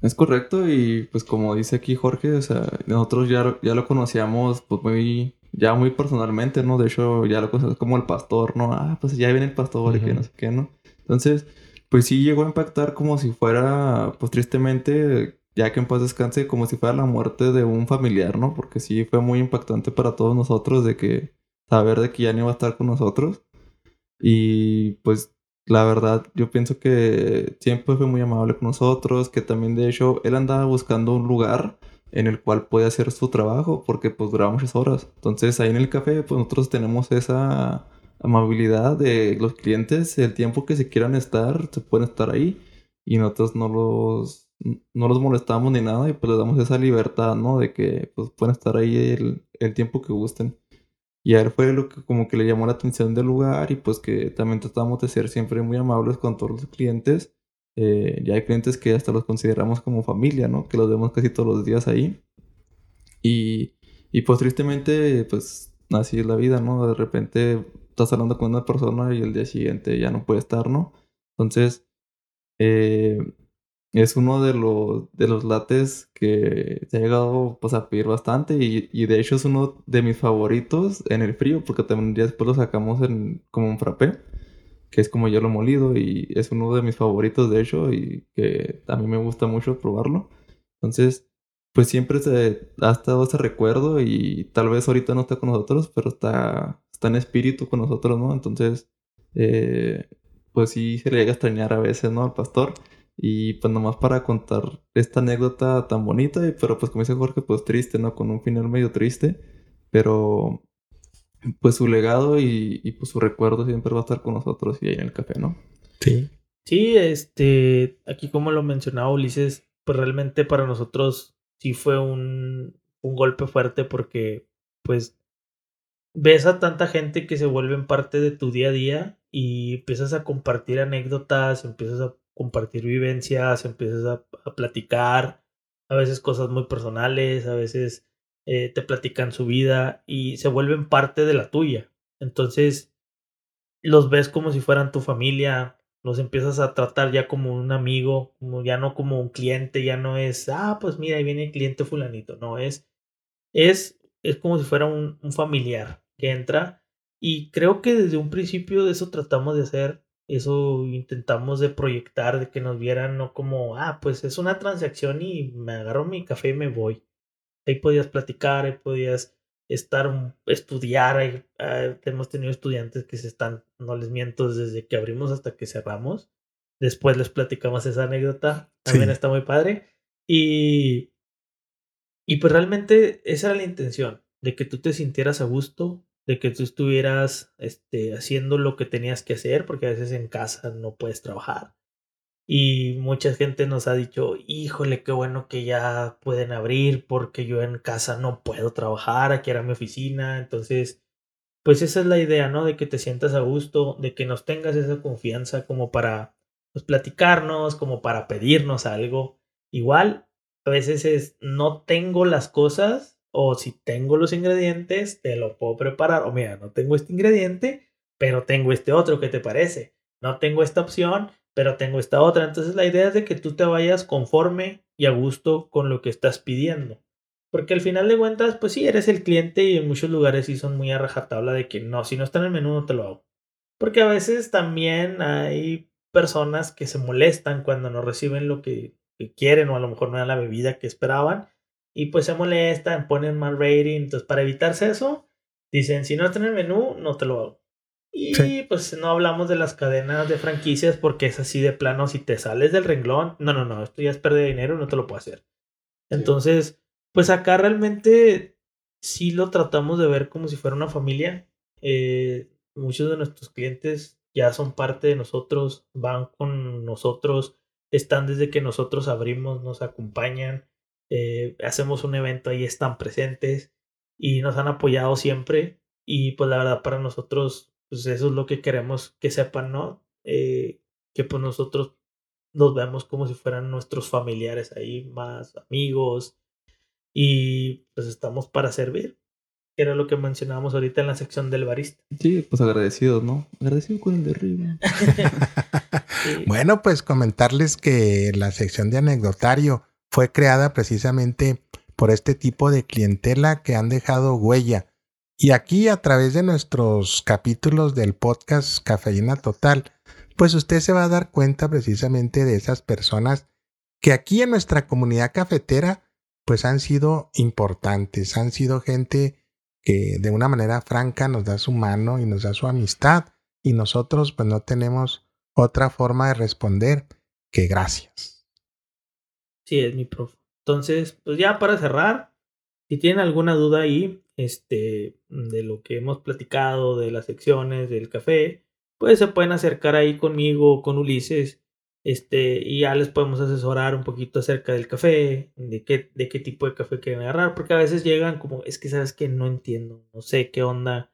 Es 0.00 0.14
correcto 0.14 0.68
y 0.68 1.08
pues 1.10 1.24
como 1.24 1.54
dice 1.54 1.76
aquí 1.76 1.96
Jorge, 1.96 2.32
o 2.32 2.42
sea, 2.42 2.68
nosotros 2.86 3.28
ya, 3.28 3.58
ya 3.62 3.74
lo 3.74 3.86
conocíamos 3.86 4.60
pues 4.62 4.82
muy, 4.82 5.34
ya 5.52 5.74
muy 5.74 5.90
personalmente, 5.90 6.62
¿no? 6.62 6.78
De 6.78 6.86
hecho 6.86 7.26
ya 7.26 7.40
lo 7.40 7.50
conocemos 7.50 7.76
como 7.76 7.96
el 7.96 8.04
pastor, 8.04 8.56
¿no? 8.56 8.72
Ah, 8.72 8.98
pues 9.00 9.16
ya 9.16 9.28
viene 9.32 9.46
el 9.46 9.54
pastor 9.54 9.96
y 9.96 10.00
que 10.00 10.14
no 10.14 10.22
sé 10.22 10.30
qué, 10.36 10.50
¿no? 10.50 10.70
Entonces, 11.00 11.46
pues 11.88 12.06
sí 12.06 12.22
llegó 12.22 12.42
a 12.44 12.46
impactar 12.46 12.94
como 12.94 13.18
si 13.18 13.32
fuera, 13.32 14.12
pues 14.20 14.30
tristemente, 14.30 15.40
ya 15.56 15.72
que 15.72 15.80
en 15.80 15.86
paz 15.86 16.02
descanse, 16.02 16.46
como 16.46 16.66
si 16.66 16.76
fuera 16.76 16.94
la 16.94 17.06
muerte 17.06 17.50
de 17.52 17.64
un 17.64 17.88
familiar, 17.88 18.38
¿no? 18.38 18.54
Porque 18.54 18.78
sí 18.78 19.04
fue 19.04 19.20
muy 19.20 19.40
impactante 19.40 19.90
para 19.90 20.14
todos 20.14 20.36
nosotros 20.36 20.84
de 20.84 20.96
que 20.96 21.34
saber 21.68 22.00
de 22.00 22.12
que 22.12 22.24
ya 22.24 22.32
no 22.32 22.40
iba 22.40 22.48
a 22.50 22.52
estar 22.52 22.76
con 22.76 22.86
nosotros. 22.86 23.42
Y 24.20 24.92
pues 25.02 25.34
la 25.68 25.84
verdad, 25.84 26.26
yo 26.34 26.50
pienso 26.50 26.78
que 26.78 27.56
siempre 27.60 27.96
fue 27.96 28.06
muy 28.06 28.20
amable 28.20 28.56
con 28.56 28.68
nosotros, 28.68 29.28
que 29.28 29.42
también 29.42 29.74
de 29.74 29.88
hecho 29.88 30.20
él 30.24 30.34
andaba 30.34 30.64
buscando 30.64 31.14
un 31.14 31.28
lugar 31.28 31.78
en 32.10 32.26
el 32.26 32.40
cual 32.40 32.66
puede 32.68 32.86
hacer 32.86 33.10
su 33.10 33.28
trabajo, 33.28 33.84
porque 33.86 34.10
pues 34.10 34.30
duraba 34.30 34.52
muchas 34.52 34.74
horas. 34.74 35.08
Entonces 35.16 35.60
ahí 35.60 35.70
en 35.70 35.76
el 35.76 35.90
café, 35.90 36.22
pues 36.22 36.38
nosotros 36.38 36.70
tenemos 36.70 37.12
esa 37.12 37.86
amabilidad 38.20 38.96
de 38.96 39.36
los 39.38 39.54
clientes, 39.54 40.18
el 40.18 40.34
tiempo 40.34 40.64
que 40.66 40.76
se 40.76 40.88
quieran 40.88 41.14
estar, 41.14 41.68
se 41.70 41.80
pueden 41.80 42.08
estar 42.08 42.30
ahí 42.30 42.60
y 43.04 43.18
nosotros 43.18 43.54
no 43.54 43.68
los, 43.68 44.50
no 44.94 45.08
los 45.08 45.20
molestamos 45.20 45.72
ni 45.72 45.80
nada 45.80 46.08
y 46.08 46.14
pues 46.14 46.30
les 46.30 46.38
damos 46.38 46.58
esa 46.58 46.78
libertad, 46.78 47.36
¿no? 47.36 47.58
De 47.58 47.72
que 47.72 48.10
pues 48.14 48.30
pueden 48.36 48.52
estar 48.52 48.76
ahí 48.76 48.96
el, 48.96 49.46
el 49.60 49.74
tiempo 49.74 50.02
que 50.02 50.12
gusten. 50.12 50.56
Y 51.28 51.34
a 51.34 51.42
él 51.42 51.50
fue 51.50 51.74
lo 51.74 51.90
que 51.90 52.02
como 52.04 52.26
que 52.26 52.38
le 52.38 52.46
llamó 52.46 52.64
la 52.64 52.72
atención 52.72 53.14
del 53.14 53.26
lugar 53.26 53.70
y 53.70 53.76
pues 53.76 53.98
que 53.98 54.30
también 54.30 54.60
tratamos 54.60 54.98
de 55.00 55.08
ser 55.08 55.28
siempre 55.28 55.60
muy 55.60 55.76
amables 55.76 56.16
con 56.16 56.38
todos 56.38 56.52
los 56.52 56.66
clientes. 56.68 57.36
Eh, 57.76 58.22
ya 58.24 58.32
hay 58.32 58.46
clientes 58.46 58.78
que 58.78 58.94
hasta 58.94 59.12
los 59.12 59.26
consideramos 59.26 59.82
como 59.82 60.02
familia, 60.02 60.48
¿no? 60.48 60.66
Que 60.66 60.78
los 60.78 60.88
vemos 60.88 61.12
casi 61.12 61.28
todos 61.28 61.54
los 61.54 61.66
días 61.66 61.86
ahí. 61.86 62.24
Y, 63.22 63.74
y 64.10 64.22
pues 64.22 64.38
tristemente, 64.38 65.22
pues 65.24 65.76
así 65.90 66.18
es 66.18 66.24
la 66.24 66.34
vida, 66.34 66.62
¿no? 66.62 66.86
De 66.86 66.94
repente 66.94 67.62
estás 67.90 68.10
hablando 68.14 68.38
con 68.38 68.54
una 68.54 68.64
persona 68.64 69.14
y 69.14 69.20
el 69.20 69.34
día 69.34 69.44
siguiente 69.44 69.98
ya 69.98 70.10
no 70.10 70.24
puede 70.24 70.40
estar, 70.40 70.70
¿no? 70.70 70.94
Entonces, 71.36 71.86
eh, 72.58 73.18
es 73.92 74.16
uno 74.16 74.42
de 74.42 74.54
los, 74.54 75.10
de 75.12 75.28
los 75.28 75.44
lates 75.44 76.10
que 76.14 76.86
se 76.90 76.96
ha 76.96 77.00
llegado 77.00 77.58
pues, 77.60 77.74
a 77.74 77.88
pedir 77.88 78.06
bastante 78.06 78.54
y, 78.54 78.90
y, 78.92 79.06
de 79.06 79.20
hecho 79.20 79.36
es 79.36 79.44
uno 79.44 79.82
de 79.86 80.02
mis 80.02 80.16
favoritos 80.18 81.02
en 81.08 81.22
el 81.22 81.34
frío 81.34 81.64
porque 81.64 81.82
también 81.82 82.14
después 82.14 82.46
lo 82.46 82.54
sacamos 82.54 83.02
en, 83.02 83.44
como 83.50 83.68
un 83.68 83.78
frappé 83.78 84.18
que 84.90 85.00
es 85.00 85.08
como 85.08 85.28
yo 85.28 85.40
lo 85.40 85.48
molido 85.48 85.96
y 85.96 86.28
es 86.34 86.50
uno 86.52 86.74
de 86.74 86.82
mis 86.82 86.96
favoritos 86.96 87.50
de 87.50 87.60
hecho 87.60 87.92
y 87.92 88.26
que 88.34 88.82
a 88.86 88.96
mí 88.96 89.06
me 89.06 89.16
gusta 89.18 89.46
mucho 89.46 89.78
probarlo 89.78 90.30
entonces 90.80 91.28
pues 91.72 91.88
siempre 91.88 92.20
se 92.20 92.72
ha 92.80 92.90
estado 92.90 93.24
ese 93.24 93.38
recuerdo 93.38 94.00
y 94.00 94.50
tal 94.52 94.68
vez 94.68 94.88
ahorita 94.88 95.14
no 95.14 95.22
está 95.22 95.36
con 95.36 95.50
nosotros 95.50 95.92
pero 95.94 96.08
está, 96.10 96.82
está 96.92 97.08
en 97.08 97.16
espíritu 97.16 97.68
con 97.68 97.80
nosotros 97.80 98.18
¿no? 98.18 98.32
entonces 98.32 98.90
eh, 99.34 100.08
pues 100.52 100.70
sí 100.70 100.98
se 100.98 101.10
le 101.10 101.18
llega 101.18 101.30
a 101.30 101.34
extrañar 101.34 101.72
a 101.72 101.80
veces 101.80 102.10
¿no? 102.10 102.24
al 102.24 102.34
pastor 102.34 102.74
y 103.20 103.54
pues 103.54 103.74
nomás 103.74 103.96
para 103.96 104.22
contar 104.22 104.80
esta 104.94 105.18
anécdota 105.18 105.88
tan 105.88 106.06
bonita, 106.06 106.40
pero 106.60 106.78
pues 106.78 106.90
como 106.90 107.02
dice 107.02 107.14
Jorge, 107.14 107.42
pues 107.42 107.64
triste, 107.64 107.98
¿no? 107.98 108.14
Con 108.14 108.30
un 108.30 108.42
final 108.42 108.68
medio 108.68 108.92
triste, 108.92 109.40
pero 109.90 110.62
pues 111.60 111.74
su 111.74 111.88
legado 111.88 112.38
y, 112.38 112.80
y 112.84 112.92
pues 112.92 113.10
su 113.10 113.18
recuerdo 113.18 113.66
siempre 113.66 113.92
va 113.92 114.00
a 114.00 114.02
estar 114.02 114.22
con 114.22 114.34
nosotros 114.34 114.78
y 114.80 114.88
ahí 114.88 114.94
en 114.94 115.00
el 115.00 115.12
café, 115.12 115.34
¿no? 115.38 115.56
Sí. 116.00 116.30
Sí, 116.64 116.96
este, 116.96 117.98
aquí 118.06 118.30
como 118.30 118.52
lo 118.52 118.62
mencionaba 118.62 119.10
Ulises, 119.10 119.68
pues 119.84 119.98
realmente 119.98 120.44
para 120.44 120.66
nosotros 120.66 121.36
sí 121.58 121.72
fue 121.72 121.98
un, 121.98 122.78
un 123.00 123.16
golpe 123.16 123.48
fuerte 123.48 123.84
porque 123.84 124.46
pues 124.82 125.18
ves 126.14 126.46
a 126.46 126.60
tanta 126.60 126.86
gente 126.86 127.26
que 127.26 127.36
se 127.36 127.46
vuelven 127.46 127.86
parte 127.86 128.20
de 128.20 128.30
tu 128.30 128.52
día 128.52 128.68
a 128.68 128.72
día 128.72 129.18
y 129.32 129.76
empiezas 129.76 130.12
a 130.12 130.22
compartir 130.22 130.78
anécdotas, 130.78 131.64
empiezas 131.64 132.00
a 132.00 132.14
compartir 132.38 132.84
vivencias, 132.84 133.64
empiezas 133.64 134.06
a, 134.06 134.54
platicar, 134.54 135.42
a 135.88 135.96
veces 135.96 136.20
cosas 136.20 136.50
muy 136.50 136.68
personales, 136.68 137.48
a 137.48 137.56
veces 137.56 138.06
eh, 138.46 138.68
te 138.72 138.82
platican 138.82 139.32
su 139.32 139.44
vida 139.44 140.04
y 140.06 140.36
se 140.36 140.46
vuelven 140.46 140.88
parte 140.88 141.26
de 141.26 141.34
la 141.34 141.50
tuya. 141.50 141.90
Entonces, 142.20 142.94
los 143.82 144.08
ves 144.08 144.28
como 144.28 144.52
si 144.52 144.60
fueran 144.60 144.92
tu 144.92 145.00
familia, 145.00 145.80
los 146.04 146.20
empiezas 146.20 146.60
a 146.60 146.74
tratar 146.74 147.10
ya 147.10 147.26
como 147.26 147.52
un 147.52 147.72
amigo, 147.72 148.36
ya 148.64 148.78
no 148.78 148.94
como 148.94 149.20
un 149.20 149.30
cliente, 149.30 149.82
ya 149.82 149.96
no 149.96 150.16
es, 150.16 150.48
ah, 150.48 150.78
pues 150.80 150.96
mira, 151.00 151.16
ahí 151.16 151.24
viene 151.24 151.46
el 151.46 151.50
cliente 151.50 151.84
fulanito, 151.84 152.36
no, 152.36 152.56
es, 152.56 152.88
es, 153.52 154.00
es 154.22 154.36
como 154.36 154.58
si 154.58 154.64
fuera 154.64 154.86
un, 154.86 155.18
un 155.22 155.32
familiar 155.32 156.04
que 156.16 156.30
entra 156.30 156.84
y 157.20 157.50
creo 157.50 157.82
que 157.82 157.94
desde 157.94 158.16
un 158.16 158.30
principio 158.30 158.84
de 158.84 158.92
eso 158.92 159.10
tratamos 159.10 159.56
de 159.56 159.64
hacer 159.64 160.04
eso 160.28 160.84
intentamos 160.86 161.58
de 161.58 161.70
proyectar, 161.70 162.38
de 162.38 162.50
que 162.50 162.60
nos 162.60 162.78
vieran 162.78 163.16
no 163.16 163.32
como, 163.32 163.76
ah, 163.76 163.98
pues 164.00 164.24
es 164.24 164.36
una 164.36 164.58
transacción 164.58 165.22
y 165.22 165.52
me 165.52 165.72
agarro 165.72 166.04
mi 166.04 166.24
café 166.24 166.50
y 166.50 166.54
me 166.54 166.68
voy. 166.68 167.02
Ahí 167.66 167.76
podías 167.76 168.06
platicar, 168.08 168.66
ahí 168.66 168.72
podías 168.72 169.38
estar, 169.68 170.36
estudiar. 170.46 171.16
Ahí, 171.16 171.44
ah, 171.58 171.96
hemos 172.04 172.28
tenido 172.28 172.50
estudiantes 172.50 173.04
que 173.04 173.16
se 173.16 173.28
están, 173.28 173.64
no 173.78 173.96
les 173.96 174.10
miento, 174.10 174.52
desde 174.52 174.86
que 174.86 174.96
abrimos 174.96 175.32
hasta 175.32 175.56
que 175.56 175.66
cerramos. 175.66 176.30
Después 176.80 177.16
les 177.16 177.30
platicamos 177.30 177.86
esa 177.86 178.04
anécdota. 178.04 178.70
También 178.82 179.10
está 179.10 179.28
muy 179.28 179.42
padre. 179.42 179.88
Y, 180.28 181.14
y 182.26 182.36
pues 182.36 182.52
realmente 182.52 183.22
esa 183.24 183.48
era 183.48 183.56
la 183.56 183.64
intención, 183.64 184.22
de 184.42 184.54
que 184.54 184.66
tú 184.66 184.78
te 184.78 184.92
sintieras 184.92 185.40
a 185.40 185.44
gusto, 185.44 186.04
de 186.28 186.38
que 186.38 186.50
tú 186.50 186.62
estuvieras 186.62 187.54
este, 187.56 188.12
haciendo 188.14 188.58
lo 188.58 188.76
que 188.76 188.84
tenías 188.84 189.22
que 189.22 189.32
hacer, 189.32 189.64
porque 189.64 189.86
a 189.86 189.90
veces 189.90 190.12
en 190.12 190.28
casa 190.28 190.70
no 190.70 190.94
puedes 190.94 191.22
trabajar. 191.22 191.74
Y 192.46 192.98
mucha 193.00 193.34
gente 193.34 193.66
nos 193.66 193.88
ha 193.88 193.94
dicho, 193.94 194.34
híjole, 194.46 195.02
qué 195.02 195.12
bueno 195.12 195.48
que 195.48 195.64
ya 195.64 196.18
pueden 196.20 196.52
abrir, 196.52 197.06
porque 197.06 197.46
yo 197.46 197.62
en 197.62 197.78
casa 197.78 198.18
no 198.18 198.42
puedo 198.42 198.74
trabajar, 198.74 199.32
aquí 199.32 199.50
era 199.50 199.62
mi 199.62 199.72
oficina. 199.72 200.38
Entonces, 200.38 201.02
pues 201.64 201.80
esa 201.80 202.00
es 202.00 202.06
la 202.06 202.18
idea, 202.18 202.48
¿no? 202.48 202.66
De 202.66 202.76
que 202.76 202.86
te 202.86 202.98
sientas 202.98 203.32
a 203.32 203.40
gusto, 203.40 203.96
de 203.98 204.14
que 204.14 204.26
nos 204.26 204.44
tengas 204.44 204.76
esa 204.76 205.00
confianza 205.00 205.66
como 205.66 205.90
para 205.90 206.36
pues, 206.74 206.84
platicarnos, 206.84 207.74
como 207.74 208.02
para 208.02 208.28
pedirnos 208.28 208.84
algo. 208.84 209.40
Igual, 209.72 210.28
a 210.66 210.70
veces 210.70 211.06
es, 211.06 211.38
no 211.40 211.82
tengo 211.84 212.26
las 212.26 212.48
cosas, 212.48 213.17
o 213.32 213.54
si 213.54 213.72
tengo 213.84 214.16
los 214.16 214.32
ingredientes, 214.32 215.20
te 215.22 215.36
lo 215.36 215.58
puedo 215.58 215.76
preparar. 215.76 216.22
O 216.22 216.32
mira, 216.32 216.56
no 216.56 216.70
tengo 216.70 216.96
este 216.96 217.12
ingrediente, 217.12 217.88
pero 218.18 218.44
tengo 218.44 218.72
este 218.72 218.92
otro, 218.92 219.20
¿qué 219.20 219.28
te 219.28 219.40
parece? 219.40 219.94
No 220.20 220.38
tengo 220.38 220.62
esta 220.62 220.80
opción, 220.80 221.30
pero 221.54 221.76
tengo 221.76 221.98
esta 221.98 222.22
otra. 222.22 222.44
Entonces 222.44 222.74
la 222.74 222.84
idea 222.84 223.08
es 223.08 223.14
de 223.14 223.24
que 223.24 223.34
tú 223.34 223.54
te 223.54 223.64
vayas 223.64 224.04
conforme 224.04 224.84
y 224.96 225.06
a 225.06 225.10
gusto 225.10 225.68
con 225.70 225.88
lo 225.88 226.02
que 226.02 226.10
estás 226.10 226.38
pidiendo. 226.38 227.02
Porque 227.50 227.74
al 227.74 227.80
final 227.80 228.08
de 228.08 228.18
cuentas, 228.18 228.56
pues 228.56 228.72
sí, 228.72 228.86
eres 228.86 229.08
el 229.08 229.22
cliente 229.22 229.64
y 229.64 229.78
en 229.78 229.88
muchos 229.88 230.10
lugares 230.10 230.46
sí 230.46 230.56
son 230.56 230.76
muy 230.76 230.90
a 230.90 230.98
rajatabla 230.98 231.52
de 231.52 231.68
que 231.68 231.80
no, 231.80 232.04
si 232.04 232.16
no 232.16 232.24
está 232.24 232.40
en 232.40 232.46
el 232.46 232.50
menú 232.50 232.74
no 232.74 232.84
te 232.84 232.94
lo 232.94 233.04
hago. 233.04 233.24
Porque 233.78 234.02
a 234.02 234.06
veces 234.06 234.50
también 234.50 235.22
hay 235.22 235.90
personas 236.12 236.72
que 236.72 236.86
se 236.86 236.98
molestan 236.98 237.62
cuando 237.62 237.90
no 237.90 238.02
reciben 238.02 238.48
lo 238.48 238.60
que, 238.60 238.96
quieren 239.36 239.68
o 239.68 239.74
a 239.74 239.80
lo 239.80 239.88
mejor 239.88 240.10
no 240.10 240.16
era 240.16 240.26
la 240.26 240.36
bebida 240.36 240.78
que 240.78 240.86
esperaban 240.86 241.48
y 241.94 242.06
pues 242.06 242.26
se 242.26 242.34
molestan, 242.34 243.08
ponen 243.08 243.36
mal 243.36 243.58
rating. 243.58 244.02
Entonces, 244.02 244.26
para 244.26 244.42
evitarse 244.42 244.88
eso, 244.90 245.28
dicen, 245.72 246.04
si 246.04 246.16
no 246.16 246.26
está 246.26 246.38
en 246.38 246.46
el 246.46 246.54
menú, 246.54 246.96
no 246.98 247.16
te 247.16 247.26
lo 247.26 247.40
hago. 247.40 247.62
Y 248.10 248.62
pues 248.64 248.96
no 248.98 249.08
hablamos 249.08 249.48
de 249.48 249.56
las 249.56 249.74
cadenas 249.74 250.28
de 250.28 250.38
franquicias 250.38 250.96
porque 250.96 251.26
es 251.26 251.38
así 251.38 251.60
de 251.60 251.72
plano, 251.72 252.08
si 252.08 252.18
te 252.18 252.38
sales 252.38 252.72
del 252.72 252.84
renglón, 252.84 253.36
no, 253.38 253.52
no, 253.52 253.64
no, 253.64 253.82
esto 253.82 254.02
ya 254.02 254.10
es 254.10 254.18
pérdida 254.18 254.42
de 254.42 254.48
dinero, 254.48 254.76
no 254.76 254.88
te 254.88 254.96
lo 254.96 255.06
puedo 255.06 255.18
hacer. 255.18 255.44
Entonces, 256.10 256.82
pues 257.12 257.30
acá 257.30 257.58
realmente 257.58 258.58
sí 259.00 259.30
lo 259.30 259.50
tratamos 259.50 259.98
de 259.98 260.08
ver 260.08 260.28
como 260.28 260.48
si 260.48 260.56
fuera 260.56 260.76
una 260.76 260.88
familia. 260.88 261.48
Eh, 261.80 262.50
muchos 262.74 263.10
de 263.10 263.16
nuestros 263.16 263.50
clientes 263.50 264.20
ya 264.34 264.52
son 264.52 264.72
parte 264.72 265.08
de 265.08 265.16
nosotros, 265.16 265.86
van 265.92 266.26
con 266.26 266.84
nosotros, 266.84 267.56
están 267.90 268.26
desde 268.26 268.50
que 268.50 268.60
nosotros 268.60 269.08
abrimos, 269.08 269.62
nos 269.62 269.82
acompañan, 269.82 270.67
eh, 271.10 271.56
hacemos 271.64 272.04
un 272.04 272.14
evento 272.14 272.50
ahí, 272.50 272.64
están 272.64 272.98
presentes 272.98 273.72
y 274.18 274.40
nos 274.40 274.56
han 274.56 274.68
apoyado 274.68 275.16
siempre. 275.16 275.80
Y 276.06 276.32
pues 276.32 276.48
la 276.48 276.58
verdad 276.58 276.82
para 276.82 276.98
nosotros, 276.98 277.72
pues 277.88 278.06
eso 278.06 278.26
es 278.28 278.32
lo 278.32 278.46
que 278.46 278.60
queremos 278.60 279.16
que 279.20 279.30
sepan, 279.30 279.72
¿no? 279.72 280.02
Eh, 280.24 280.80
que 281.14 281.24
pues 281.24 281.42
nosotros 281.42 281.94
nos 282.52 282.74
vemos 282.74 283.04
como 283.04 283.26
si 283.26 283.34
fueran 283.34 283.70
nuestros 283.70 284.08
familiares 284.08 284.72
ahí, 284.76 285.04
más 285.04 285.54
amigos. 285.56 286.36
Y 287.14 287.86
pues 287.94 288.06
estamos 288.06 288.48
para 288.48 288.72
servir. 288.72 289.18
Era 289.76 289.94
lo 289.94 290.08
que 290.08 290.16
mencionábamos 290.16 290.74
ahorita 290.74 291.02
en 291.02 291.06
la 291.06 291.14
sección 291.14 291.50
del 291.50 291.64
barista. 291.64 292.02
Sí, 292.18 292.42
pues 292.42 292.60
agradecidos, 292.60 293.22
¿no? 293.22 293.46
Agradecido 293.60 294.00
con 294.00 294.14
el 294.14 294.24
de 294.24 294.30
arriba. 294.30 294.78
Bueno, 296.46 296.82
pues 296.82 297.02
comentarles 297.02 297.76
que 297.76 298.32
la 298.34 298.50
sección 298.50 298.90
de 298.90 298.98
anecdotario 298.98 299.84
fue 300.10 300.32
creada 300.32 300.72
precisamente 300.72 301.62
por 301.96 302.10
este 302.10 302.34
tipo 302.34 302.70
de 302.70 302.84
clientela 302.84 303.62
que 303.62 303.74
han 303.74 303.88
dejado 303.88 304.34
huella. 304.34 304.86
Y 305.36 305.52
aquí 305.52 305.88
a 305.88 305.98
través 305.98 306.34
de 306.34 306.42
nuestros 306.42 307.22
capítulos 307.22 307.94
del 307.94 308.14
podcast 308.14 308.82
Cafeína 308.84 309.36
Total, 309.36 309.92
pues 310.36 310.54
usted 310.54 310.80
se 310.80 310.92
va 310.92 311.04
a 311.04 311.08
dar 311.08 311.30
cuenta 311.30 311.68
precisamente 311.68 312.44
de 312.44 312.56
esas 312.56 312.82
personas 312.82 313.46
que 314.00 314.12
aquí 314.12 314.42
en 314.42 314.50
nuestra 314.50 314.86
comunidad 314.86 315.32
cafetera 315.32 316.04
pues 316.44 316.64
han 316.64 316.80
sido 316.80 317.30
importantes, 317.34 318.36
han 318.36 318.52
sido 318.52 318.80
gente 318.80 319.44
que 319.82 320.16
de 320.20 320.30
una 320.30 320.48
manera 320.48 320.80
franca 320.80 321.28
nos 321.28 321.44
da 321.44 321.58
su 321.58 321.72
mano 321.72 322.18
y 322.18 322.26
nos 322.26 322.42
da 322.42 322.54
su 322.54 322.66
amistad 322.66 323.26
y 323.62 323.74
nosotros 323.74 324.32
pues 324.32 324.48
no 324.48 324.60
tenemos 324.60 325.26
otra 325.54 325.90
forma 325.90 326.28
de 326.28 326.34
responder 326.34 327.06
que 327.50 327.66
gracias. 327.66 328.37
Sí, 329.68 329.80
es 329.80 329.94
mi 329.94 330.06
profe. 330.06 330.38
Entonces, 330.64 331.20
pues 331.24 331.36
ya 331.36 331.58
para 331.58 331.76
cerrar, 331.76 332.32
si 332.88 332.96
tienen 332.96 333.20
alguna 333.20 333.54
duda 333.54 333.82
ahí, 333.82 334.22
este, 334.38 335.18
de 335.28 335.62
lo 335.62 335.82
que 335.82 335.98
hemos 335.98 336.20
platicado, 336.20 336.98
de 336.98 337.10
las 337.10 337.26
secciones, 337.26 337.90
del 337.90 338.08
café, 338.08 338.64
pues 338.96 339.18
se 339.18 339.28
pueden 339.28 339.52
acercar 339.52 339.94
ahí 339.94 340.16
conmigo, 340.16 340.80
con 340.80 340.96
Ulises, 340.96 341.60
este, 342.02 342.62
y 342.66 342.80
ya 342.80 342.94
les 342.94 343.10
podemos 343.10 343.40
asesorar 343.40 343.94
un 343.94 344.04
poquito 344.04 344.38
acerca 344.38 344.72
del 344.72 344.88
café, 344.88 345.52
de 345.56 345.84
qué, 345.84 346.10
de 346.14 346.30
qué 346.30 346.40
tipo 346.40 346.64
de 346.64 346.74
café 346.74 346.98
quieren 346.98 347.20
agarrar, 347.20 347.54
porque 347.54 347.74
a 347.74 347.76
veces 347.78 348.04
llegan 348.04 348.38
como, 348.38 348.64
es 348.64 348.78
que 348.78 348.88
sabes 348.88 349.12
que 349.12 349.28
no 349.28 349.46
entiendo, 349.46 350.08
no 350.14 350.22
sé 350.22 350.50
qué 350.50 350.62
onda, 350.62 351.12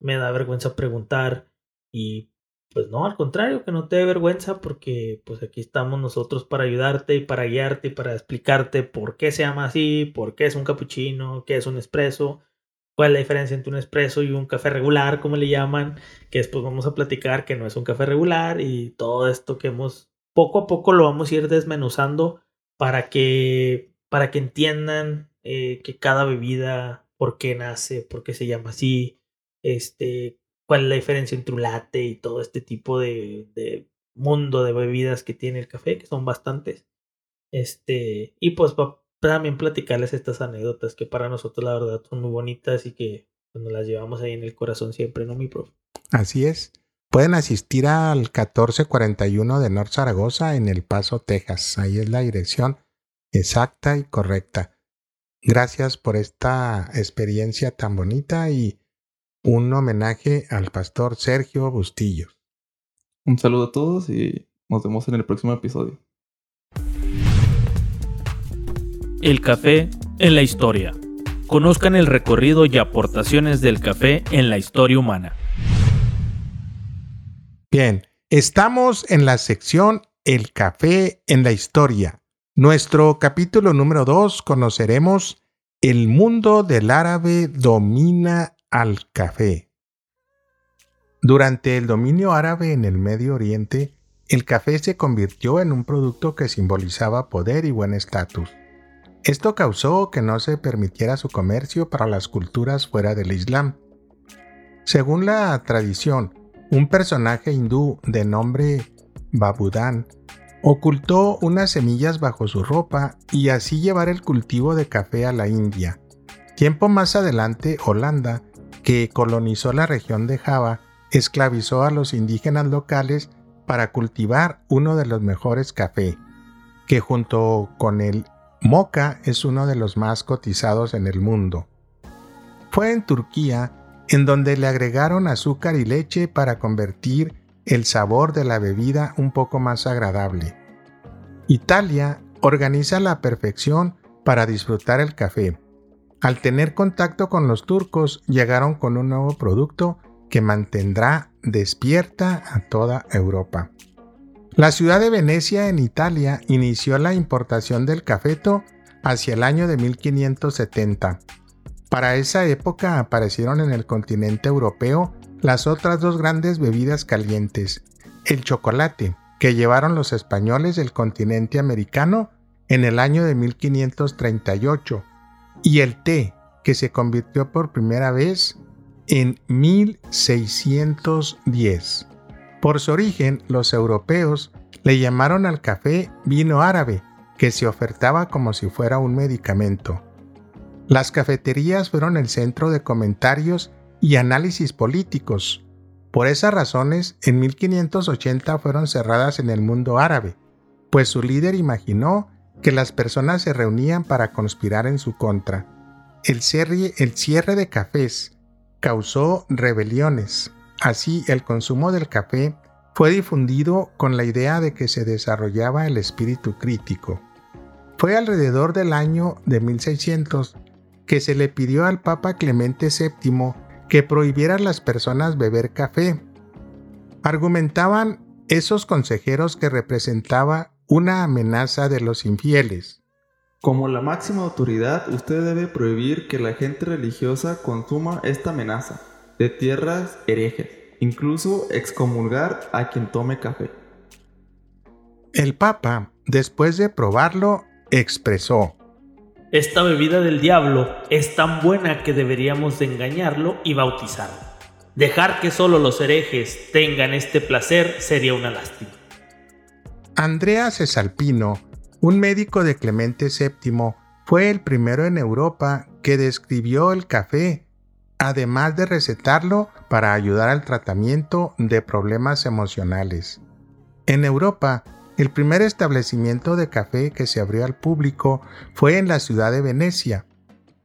me 0.00 0.16
da 0.16 0.32
vergüenza 0.32 0.74
preguntar, 0.74 1.52
y 1.92 2.31
pues 2.72 2.88
no, 2.88 3.04
al 3.06 3.16
contrario, 3.16 3.64
que 3.64 3.72
no 3.72 3.88
te 3.88 3.96
dé 3.96 4.04
vergüenza 4.04 4.60
porque 4.60 5.22
pues 5.24 5.42
aquí 5.42 5.60
estamos 5.60 6.00
nosotros 6.00 6.44
para 6.44 6.64
ayudarte 6.64 7.14
y 7.14 7.20
para 7.24 7.44
guiarte 7.44 7.88
y 7.88 7.90
para 7.92 8.12
explicarte 8.12 8.82
por 8.82 9.16
qué 9.16 9.32
se 9.32 9.42
llama 9.42 9.64
así, 9.66 10.06
por 10.14 10.34
qué 10.34 10.46
es 10.46 10.56
un 10.56 10.64
cappuccino, 10.64 11.44
qué 11.44 11.56
es 11.56 11.66
un 11.66 11.76
espresso, 11.78 12.40
cuál 12.96 13.10
es 13.10 13.12
la 13.14 13.18
diferencia 13.20 13.54
entre 13.56 13.72
un 13.72 13.78
espresso 13.78 14.22
y 14.22 14.32
un 14.32 14.46
café 14.46 14.70
regular, 14.70 15.20
como 15.20 15.36
le 15.36 15.48
llaman, 15.48 15.96
que 16.30 16.38
después 16.38 16.64
vamos 16.64 16.86
a 16.86 16.94
platicar 16.94 17.44
que 17.44 17.56
no 17.56 17.66
es 17.66 17.76
un 17.76 17.84
café 17.84 18.06
regular 18.06 18.60
y 18.60 18.90
todo 18.90 19.28
esto 19.28 19.58
que 19.58 19.68
hemos 19.68 20.10
poco 20.34 20.60
a 20.60 20.66
poco 20.66 20.92
lo 20.92 21.04
vamos 21.04 21.30
a 21.30 21.34
ir 21.34 21.48
desmenuzando 21.48 22.40
para 22.78 23.10
que 23.10 23.92
para 24.08 24.30
que 24.30 24.38
entiendan 24.38 25.30
eh, 25.42 25.80
que 25.82 25.98
cada 25.98 26.24
bebida 26.24 27.08
por 27.16 27.38
qué 27.38 27.54
nace, 27.54 28.02
por 28.02 28.22
qué 28.22 28.34
se 28.34 28.46
llama 28.46 28.70
así, 28.70 29.20
este, 29.62 30.38
cuál 30.72 30.84
es 30.84 30.88
la 30.88 30.94
diferencia 30.94 31.36
entre 31.36 31.54
un 31.54 31.60
latte 31.60 32.02
y 32.02 32.14
todo 32.14 32.40
este 32.40 32.62
tipo 32.62 32.98
de, 32.98 33.46
de 33.54 33.92
mundo 34.14 34.64
de 34.64 34.72
bebidas 34.72 35.22
que 35.22 35.34
tiene 35.34 35.58
el 35.58 35.68
café, 35.68 35.98
que 35.98 36.06
son 36.06 36.24
bastantes. 36.24 36.86
Este, 37.52 38.34
y 38.40 38.52
pues 38.52 38.72
también 39.20 39.58
platicarles 39.58 40.14
estas 40.14 40.40
anécdotas 40.40 40.94
que 40.94 41.04
para 41.04 41.28
nosotros 41.28 41.62
la 41.62 41.74
verdad 41.74 42.02
son 42.08 42.22
muy 42.22 42.30
bonitas 42.30 42.86
y 42.86 42.92
que 42.92 43.28
pues, 43.52 43.62
nos 43.62 43.70
las 43.70 43.86
llevamos 43.86 44.22
ahí 44.22 44.32
en 44.32 44.44
el 44.44 44.54
corazón 44.54 44.94
siempre, 44.94 45.26
¿no, 45.26 45.34
mi 45.34 45.46
profe? 45.46 45.74
Así 46.10 46.46
es. 46.46 46.72
Pueden 47.10 47.34
asistir 47.34 47.86
al 47.86 48.20
1441 48.20 49.60
de 49.60 49.68
North 49.68 49.92
Zaragoza 49.92 50.56
en 50.56 50.68
El 50.68 50.84
Paso, 50.84 51.18
Texas. 51.18 51.76
Ahí 51.76 51.98
es 51.98 52.08
la 52.08 52.20
dirección 52.20 52.78
exacta 53.30 53.98
y 53.98 54.04
correcta. 54.04 54.78
Gracias 55.42 55.98
por 55.98 56.16
esta 56.16 56.90
experiencia 56.94 57.72
tan 57.72 57.94
bonita 57.94 58.48
y 58.48 58.78
un 59.44 59.72
homenaje 59.72 60.46
al 60.50 60.70
pastor 60.70 61.16
Sergio 61.16 61.70
Bustillo. 61.70 62.28
Un 63.24 63.38
saludo 63.38 63.64
a 63.64 63.72
todos 63.72 64.08
y 64.08 64.48
nos 64.68 64.82
vemos 64.82 65.08
en 65.08 65.14
el 65.14 65.24
próximo 65.24 65.52
episodio. 65.52 65.98
El 69.20 69.40
café 69.40 69.90
en 70.18 70.34
la 70.34 70.42
historia. 70.42 70.92
Conozcan 71.46 71.96
el 71.96 72.06
recorrido 72.06 72.66
y 72.66 72.78
aportaciones 72.78 73.60
del 73.60 73.80
café 73.80 74.24
en 74.30 74.48
la 74.48 74.58
historia 74.58 74.98
humana. 74.98 75.36
Bien, 77.70 78.06
estamos 78.30 79.10
en 79.10 79.24
la 79.24 79.38
sección 79.38 80.02
El 80.24 80.52
café 80.52 81.22
en 81.26 81.42
la 81.42 81.52
historia. 81.52 82.22
Nuestro 82.54 83.18
capítulo 83.18 83.72
número 83.72 84.04
2 84.04 84.42
conoceremos 84.42 85.42
El 85.80 86.08
mundo 86.08 86.62
del 86.62 86.90
árabe 86.90 87.48
domina 87.48 88.54
al 88.72 89.00
café. 89.12 89.70
Durante 91.20 91.76
el 91.76 91.86
dominio 91.86 92.32
árabe 92.32 92.72
en 92.72 92.86
el 92.86 92.96
Medio 92.96 93.34
Oriente, 93.34 93.94
el 94.28 94.46
café 94.46 94.78
se 94.78 94.96
convirtió 94.96 95.60
en 95.60 95.72
un 95.72 95.84
producto 95.84 96.34
que 96.34 96.48
simbolizaba 96.48 97.28
poder 97.28 97.66
y 97.66 97.70
buen 97.70 97.92
estatus. 97.92 98.50
Esto 99.24 99.54
causó 99.54 100.10
que 100.10 100.22
no 100.22 100.40
se 100.40 100.56
permitiera 100.56 101.18
su 101.18 101.28
comercio 101.28 101.90
para 101.90 102.06
las 102.06 102.28
culturas 102.28 102.88
fuera 102.88 103.14
del 103.14 103.30
Islam. 103.32 103.76
Según 104.84 105.26
la 105.26 105.62
tradición, 105.64 106.34
un 106.70 106.88
personaje 106.88 107.52
hindú 107.52 108.00
de 108.04 108.24
nombre 108.24 108.86
Babudán 109.32 110.06
ocultó 110.62 111.38
unas 111.42 111.70
semillas 111.70 112.20
bajo 112.20 112.48
su 112.48 112.64
ropa 112.64 113.18
y 113.30 113.50
así 113.50 113.82
llevar 113.82 114.08
el 114.08 114.22
cultivo 114.22 114.74
de 114.74 114.88
café 114.88 115.26
a 115.26 115.32
la 115.32 115.46
India. 115.46 116.00
Tiempo 116.56 116.88
más 116.88 117.16
adelante, 117.16 117.76
Holanda 117.84 118.42
que 118.82 119.08
colonizó 119.08 119.72
la 119.72 119.86
región 119.86 120.26
de 120.26 120.38
Java, 120.38 120.80
esclavizó 121.10 121.82
a 121.82 121.90
los 121.90 122.14
indígenas 122.14 122.66
locales 122.66 123.30
para 123.66 123.92
cultivar 123.92 124.62
uno 124.68 124.96
de 124.96 125.06
los 125.06 125.20
mejores 125.20 125.72
café, 125.72 126.18
que 126.86 127.00
junto 127.00 127.70
con 127.78 128.00
el 128.00 128.24
moca 128.60 129.20
es 129.24 129.44
uno 129.44 129.66
de 129.66 129.76
los 129.76 129.96
más 129.96 130.24
cotizados 130.24 130.94
en 130.94 131.06
el 131.06 131.20
mundo. 131.20 131.66
Fue 132.70 132.92
en 132.92 133.04
Turquía 133.04 133.72
en 134.08 134.26
donde 134.26 134.56
le 134.56 134.66
agregaron 134.66 135.26
azúcar 135.26 135.76
y 135.76 135.84
leche 135.84 136.28
para 136.28 136.58
convertir 136.58 137.34
el 137.64 137.84
sabor 137.84 138.32
de 138.32 138.44
la 138.44 138.58
bebida 138.58 139.14
un 139.16 139.32
poco 139.32 139.58
más 139.58 139.86
agradable. 139.86 140.56
Italia 141.48 142.20
organiza 142.40 142.98
la 143.00 143.20
perfección 143.20 143.94
para 144.24 144.46
disfrutar 144.46 145.00
el 145.00 145.14
café, 145.14 145.58
al 146.22 146.40
tener 146.40 146.72
contacto 146.72 147.28
con 147.28 147.48
los 147.48 147.66
turcos, 147.66 148.22
llegaron 148.28 148.76
con 148.76 148.96
un 148.96 149.08
nuevo 149.08 149.36
producto 149.36 149.98
que 150.30 150.40
mantendrá 150.40 151.32
despierta 151.42 152.44
a 152.46 152.60
toda 152.60 153.04
Europa. 153.10 153.72
La 154.52 154.70
ciudad 154.70 155.00
de 155.00 155.10
Venecia 155.10 155.68
en 155.68 155.80
Italia 155.80 156.40
inició 156.46 156.96
la 156.98 157.12
importación 157.12 157.86
del 157.86 158.04
cafeto 158.04 158.62
hacia 159.02 159.34
el 159.34 159.42
año 159.42 159.66
de 159.66 159.76
1570. 159.76 161.18
Para 161.88 162.14
esa 162.14 162.46
época 162.46 163.00
aparecieron 163.00 163.60
en 163.60 163.72
el 163.72 163.84
continente 163.84 164.48
europeo 164.48 165.12
las 165.40 165.66
otras 165.66 166.00
dos 166.00 166.18
grandes 166.18 166.60
bebidas 166.60 167.04
calientes, 167.04 167.82
el 168.24 168.44
chocolate, 168.44 169.16
que 169.40 169.56
llevaron 169.56 169.96
los 169.96 170.12
españoles 170.12 170.76
del 170.76 170.92
continente 170.92 171.58
americano 171.58 172.30
en 172.68 172.84
el 172.84 173.00
año 173.00 173.24
de 173.24 173.34
1538, 173.34 175.02
y 175.62 175.80
el 175.80 176.02
té, 176.02 176.34
que 176.64 176.74
se 176.74 176.92
convirtió 176.92 177.52
por 177.52 177.72
primera 177.72 178.10
vez 178.10 178.58
en 179.06 179.38
1610. 179.48 182.06
Por 182.60 182.80
su 182.80 182.92
origen, 182.92 183.42
los 183.48 183.72
europeos 183.72 184.52
le 184.84 184.98
llamaron 184.98 185.46
al 185.46 185.60
café 185.60 186.10
vino 186.24 186.62
árabe, 186.62 187.02
que 187.36 187.50
se 187.50 187.66
ofertaba 187.66 188.28
como 188.28 188.52
si 188.52 188.68
fuera 188.68 188.98
un 188.98 189.14
medicamento. 189.14 190.02
Las 190.88 191.12
cafeterías 191.12 191.90
fueron 191.90 192.16
el 192.16 192.28
centro 192.28 192.70
de 192.70 192.82
comentarios 192.82 193.72
y 194.00 194.16
análisis 194.16 194.72
políticos. 194.72 195.64
Por 196.10 196.26
esas 196.26 196.52
razones, 196.52 197.16
en 197.22 197.40
1580 197.40 198.58
fueron 198.58 198.86
cerradas 198.86 199.38
en 199.38 199.50
el 199.50 199.60
mundo 199.60 199.98
árabe, 199.98 200.36
pues 200.90 201.08
su 201.08 201.22
líder 201.22 201.54
imaginó 201.54 202.28
que 202.62 202.72
las 202.72 202.92
personas 202.92 203.42
se 203.42 203.52
reunían 203.52 204.04
para 204.04 204.32
conspirar 204.32 204.86
en 204.86 204.98
su 204.98 205.16
contra. 205.16 205.66
El 206.24 206.40
cierre, 206.42 206.94
el 206.98 207.16
cierre 207.16 207.56
de 207.56 207.68
cafés 207.68 208.38
causó 208.80 209.46
rebeliones. 209.48 210.52
Así, 210.80 211.24
el 211.28 211.42
consumo 211.44 211.92
del 211.92 212.08
café 212.08 212.56
fue 212.94 213.10
difundido 213.10 213.90
con 213.96 214.16
la 214.16 214.24
idea 214.24 214.60
de 214.60 214.74
que 214.74 214.88
se 214.88 215.04
desarrollaba 215.04 215.86
el 215.86 215.96
espíritu 215.96 216.58
crítico. 216.58 217.20
Fue 217.98 218.16
alrededor 218.16 218.72
del 218.72 218.92
año 218.92 219.36
de 219.46 219.60
1600 219.60 220.56
que 221.06 221.20
se 221.20 221.34
le 221.34 221.48
pidió 221.48 221.86
al 221.86 222.00
Papa 222.00 222.34
Clemente 222.34 222.88
VII 222.88 223.54
que 223.88 224.02
prohibiera 224.02 224.56
a 224.56 224.58
las 224.58 224.80
personas 224.80 225.36
beber 225.36 225.72
café. 225.72 226.20
Argumentaban 227.22 228.24
esos 228.48 228.86
consejeros 228.86 229.56
que 229.56 229.68
representaba 229.68 230.71
una 230.92 231.24
amenaza 231.24 231.88
de 231.88 232.00
los 232.00 232.26
infieles. 232.26 233.02
Como 233.62 233.88
la 233.88 234.02
máxima 234.02 234.42
autoridad, 234.42 235.08
usted 235.08 235.42
debe 235.42 235.66
prohibir 235.66 236.28
que 236.28 236.38
la 236.38 236.52
gente 236.52 236.84
religiosa 236.84 237.62
consuma 237.62 238.20
esta 238.24 238.50
amenaza 238.50 239.00
de 239.38 239.48
tierras 239.48 240.18
herejes, 240.26 240.68
incluso 241.00 241.66
excomulgar 241.70 242.68
a 242.74 242.90
quien 242.90 243.10
tome 243.10 243.38
café. 243.38 243.70
El 245.32 245.54
Papa, 245.54 246.12
después 246.26 246.76
de 246.76 246.90
probarlo, 246.90 247.64
expresó, 247.90 248.76
Esta 249.50 249.82
bebida 249.82 250.20
del 250.20 250.42
diablo 250.42 250.94
es 251.08 251.34
tan 251.34 251.60
buena 251.62 252.02
que 252.02 252.12
deberíamos 252.12 252.78
de 252.78 252.84
engañarlo 252.84 253.56
y 253.64 253.72
bautizarlo. 253.72 254.36
Dejar 254.94 255.40
que 255.40 255.50
solo 255.50 255.78
los 255.78 256.02
herejes 256.02 256.70
tengan 256.70 257.14
este 257.14 257.40
placer 257.40 257.96
sería 258.00 258.34
una 258.34 258.50
lástima. 258.50 258.90
Andrea 260.14 260.70
Cesalpino, 260.70 261.58
un 262.00 262.20
médico 262.20 262.64
de 262.64 262.76
Clemente 262.76 263.28
VII, 263.28 263.94
fue 264.26 264.50
el 264.50 264.60
primero 264.60 265.06
en 265.06 265.16
Europa 265.16 265.88
que 266.02 266.18
describió 266.18 266.92
el 266.92 267.06
café, 267.06 267.66
además 268.18 268.76
de 268.76 268.84
recetarlo 268.84 269.70
para 269.88 270.12
ayudar 270.12 270.50
al 270.50 270.64
tratamiento 270.64 271.54
de 271.56 271.80
problemas 271.80 272.44
emocionales. 272.44 273.40
En 274.04 274.26
Europa, 274.26 274.84
el 275.16 275.30
primer 275.30 275.62
establecimiento 275.62 276.56
de 276.56 276.68
café 276.68 277.10
que 277.10 277.26
se 277.26 277.40
abrió 277.40 277.64
al 277.64 277.74
público 277.74 278.42
fue 278.74 278.98
en 278.98 279.08
la 279.08 279.18
ciudad 279.18 279.50
de 279.50 279.62
Venecia, 279.62 280.26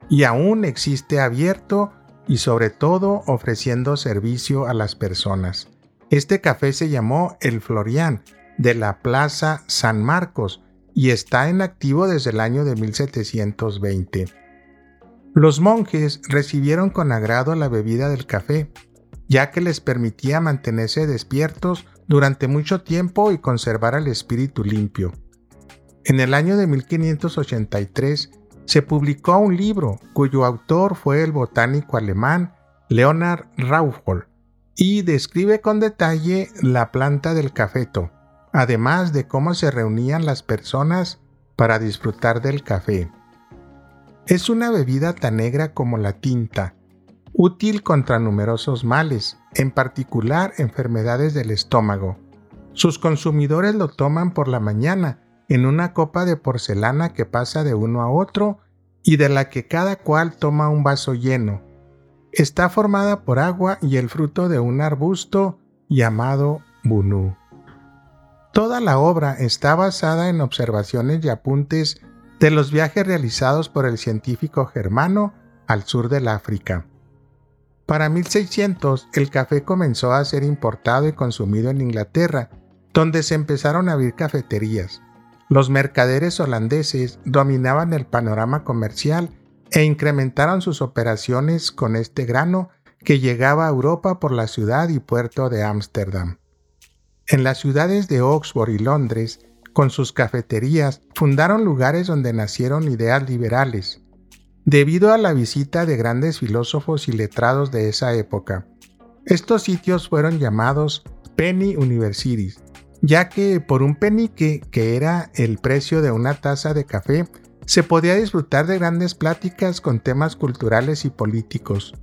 y 0.09 0.23
aún 0.23 0.63
existe 0.63 1.19
abierto 1.19 1.91
y 2.29 2.37
sobre 2.37 2.69
todo 2.69 3.23
ofreciendo 3.27 3.97
servicio 3.97 4.67
a 4.67 4.73
las 4.73 4.95
personas. 4.95 5.67
Este 6.09 6.39
café 6.39 6.71
se 6.71 6.87
llamó 6.87 7.37
El 7.41 7.59
Florian 7.59 8.23
de 8.57 8.75
la 8.75 8.99
Plaza 8.99 9.63
San 9.67 10.03
Marcos 10.03 10.63
y 10.93 11.11
está 11.11 11.49
en 11.49 11.61
activo 11.61 12.07
desde 12.07 12.31
el 12.31 12.39
año 12.39 12.65
de 12.65 12.75
1720. 12.75 14.25
Los 15.33 15.59
monjes 15.59 16.21
recibieron 16.27 16.89
con 16.89 17.11
agrado 17.11 17.53
la 17.55 17.69
bebida 17.69 18.09
del 18.09 18.25
café, 18.25 18.71
ya 19.27 19.51
que 19.51 19.61
les 19.61 19.79
permitía 19.79 20.41
mantenerse 20.41 21.05
despiertos 21.05 21.85
durante 22.07 22.47
mucho 22.47 22.81
tiempo 22.81 23.31
y 23.31 23.37
conservar 23.37 23.93
el 23.95 24.07
espíritu 24.07 24.63
limpio. 24.63 25.11
En 26.05 26.19
el 26.19 26.33
año 26.33 26.57
de 26.57 26.65
1583 26.65 28.31
se 28.65 28.81
publicó 28.81 29.37
un 29.37 29.55
libro 29.55 29.99
cuyo 30.13 30.45
autor 30.45 30.95
fue 30.95 31.23
el 31.23 31.31
botánico 31.31 31.97
alemán 31.97 32.53
Leonard 32.89 33.45
Raucholl 33.57 34.27
y 34.75 35.01
describe 35.01 35.59
con 35.59 35.79
detalle 35.79 36.49
la 36.61 36.91
planta 36.91 37.33
del 37.33 37.51
cafeto, 37.51 38.11
además 38.57 39.13
de 39.13 39.27
cómo 39.27 39.53
se 39.53 39.69
reunían 39.69 40.25
las 40.25 40.41
personas 40.41 41.19
para 41.55 41.77
disfrutar 41.77 42.41
del 42.41 42.63
café. 42.63 43.11
Es 44.25 44.49
una 44.49 44.71
bebida 44.71 45.13
tan 45.13 45.35
negra 45.35 45.75
como 45.75 45.99
la 45.99 46.13
tinta, 46.13 46.73
útil 47.33 47.83
contra 47.83 48.17
numerosos 48.17 48.83
males, 48.83 49.37
en 49.53 49.69
particular 49.69 50.53
enfermedades 50.57 51.35
del 51.35 51.51
estómago. 51.51 52.17
Sus 52.73 52.97
consumidores 52.97 53.75
lo 53.75 53.89
toman 53.89 54.33
por 54.33 54.47
la 54.47 54.59
mañana 54.59 55.19
en 55.49 55.67
una 55.67 55.93
copa 55.93 56.25
de 56.25 56.35
porcelana 56.35 57.13
que 57.13 57.25
pasa 57.25 57.63
de 57.63 57.75
uno 57.75 58.01
a 58.01 58.09
otro 58.09 58.57
y 59.03 59.17
de 59.17 59.29
la 59.29 59.51
que 59.51 59.67
cada 59.67 59.97
cual 59.97 60.35
toma 60.35 60.67
un 60.69 60.81
vaso 60.81 61.13
lleno. 61.13 61.61
Está 62.31 62.69
formada 62.69 63.21
por 63.21 63.37
agua 63.37 63.77
y 63.83 63.97
el 63.97 64.09
fruto 64.09 64.49
de 64.49 64.57
un 64.57 64.81
arbusto 64.81 65.59
llamado 65.89 66.61
bunú. 66.83 67.35
Toda 68.53 68.79
la 68.79 68.97
obra 68.97 69.35
está 69.39 69.75
basada 69.75 70.29
en 70.29 70.41
observaciones 70.41 71.23
y 71.23 71.29
apuntes 71.29 72.01
de 72.39 72.51
los 72.51 72.71
viajes 72.71 73.05
realizados 73.05 73.69
por 73.69 73.85
el 73.85 73.97
científico 73.97 74.65
germano 74.65 75.33
al 75.67 75.83
sur 75.83 76.09
del 76.09 76.27
África. 76.27 76.85
Para 77.85 78.09
1600 78.09 79.07
el 79.13 79.29
café 79.29 79.63
comenzó 79.63 80.11
a 80.11 80.25
ser 80.25 80.43
importado 80.43 81.07
y 81.07 81.13
consumido 81.13 81.69
en 81.69 81.81
Inglaterra, 81.81 82.49
donde 82.93 83.23
se 83.23 83.35
empezaron 83.35 83.89
a 83.89 83.93
abrir 83.93 84.13
cafeterías. 84.13 85.01
Los 85.49 85.69
mercaderes 85.69 86.39
holandeses 86.39 87.19
dominaban 87.23 87.93
el 87.93 88.05
panorama 88.05 88.63
comercial 88.63 89.29
e 89.71 89.83
incrementaron 89.83 90.61
sus 90.61 90.81
operaciones 90.81 91.71
con 91.71 91.95
este 91.95 92.25
grano 92.25 92.69
que 92.99 93.19
llegaba 93.19 93.65
a 93.65 93.69
Europa 93.69 94.19
por 94.19 94.31
la 94.31 94.47
ciudad 94.47 94.89
y 94.89 94.99
puerto 94.99 95.49
de 95.49 95.63
Ámsterdam. 95.63 96.39
En 97.29 97.43
las 97.43 97.57
ciudades 97.57 98.07
de 98.07 98.21
Oxford 98.21 98.69
y 98.69 98.77
Londres, 98.77 99.41
con 99.73 99.89
sus 99.89 100.13
cafeterías, 100.13 101.01
fundaron 101.13 101.65
lugares 101.65 102.07
donde 102.07 102.31
nacieron 102.31 102.89
ideas 102.89 103.29
liberales, 103.29 104.01
debido 104.63 105.11
a 105.11 105.17
la 105.17 105.33
visita 105.33 105.85
de 105.85 105.97
grandes 105.97 106.39
filósofos 106.39 107.09
y 107.09 107.11
letrados 107.11 107.69
de 107.69 107.89
esa 107.89 108.13
época. 108.13 108.65
Estos 109.25 109.63
sitios 109.63 110.07
fueron 110.07 110.39
llamados 110.39 111.03
Penny 111.35 111.75
Universities, 111.75 112.61
ya 113.01 113.27
que 113.27 113.59
por 113.59 113.83
un 113.83 113.95
penique, 113.95 114.61
que 114.71 114.95
era 114.95 115.29
el 115.35 115.57
precio 115.57 116.01
de 116.01 116.11
una 116.11 116.35
taza 116.35 116.73
de 116.73 116.85
café, 116.85 117.27
se 117.65 117.83
podía 117.83 118.15
disfrutar 118.15 118.67
de 118.67 118.79
grandes 118.79 119.15
pláticas 119.15 119.81
con 119.81 119.99
temas 119.99 120.37
culturales 120.37 121.03
y 121.03 121.09
políticos. 121.09 121.93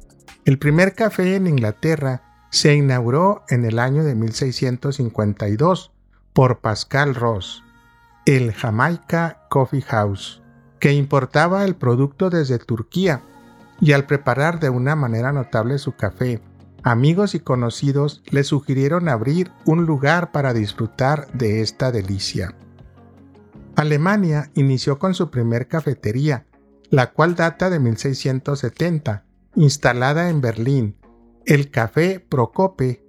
El 0.45 0.59
primer 0.59 0.95
café 0.95 1.35
en 1.37 1.47
Inglaterra 1.47 2.34
se 2.55 2.77
inauguró 2.77 3.43
en 3.49 3.65
el 3.65 3.81
año 3.81 4.05
de 4.05 4.15
1652 4.15 5.91
por 6.33 6.61
Pascal 6.61 7.17
Ross, 7.17 7.65
el 8.27 8.53
Jamaica 8.53 9.41
Coffee 9.51 9.83
House, 9.83 10.41
que 10.79 10.93
importaba 10.93 11.65
el 11.65 11.75
producto 11.75 12.31
desde 12.31 12.61
Turquía 12.61 13.23
y 13.81 13.91
al 13.91 14.07
preparar 14.07 14.61
de 14.61 14.71
una 14.71 14.95
manera 14.95 15.33
notable 15.33 15.79
su 15.79 15.97
café, 15.97 16.41
amigos 16.85 17.35
y 17.35 17.41
conocidos 17.41 18.23
le 18.31 18.45
sugirieron 18.45 19.09
abrir 19.09 19.51
un 19.65 19.85
lugar 19.85 20.31
para 20.31 20.55
disfrutar 20.55 21.27
de 21.33 21.61
esta 21.61 21.91
delicia. 21.91 22.55
Alemania 23.75 24.53
inició 24.55 25.01
con 25.01 25.15
su 25.15 25.29
primer 25.29 25.67
cafetería, 25.67 26.47
la 26.89 27.11
cual 27.11 27.35
data 27.35 27.69
de 27.69 27.81
1670, 27.81 29.25
instalada 29.57 30.31
en 30.31 30.41
Berlín, 30.41 30.97
el 31.47 31.71
Café 31.71 32.21
Procope, 32.21 33.05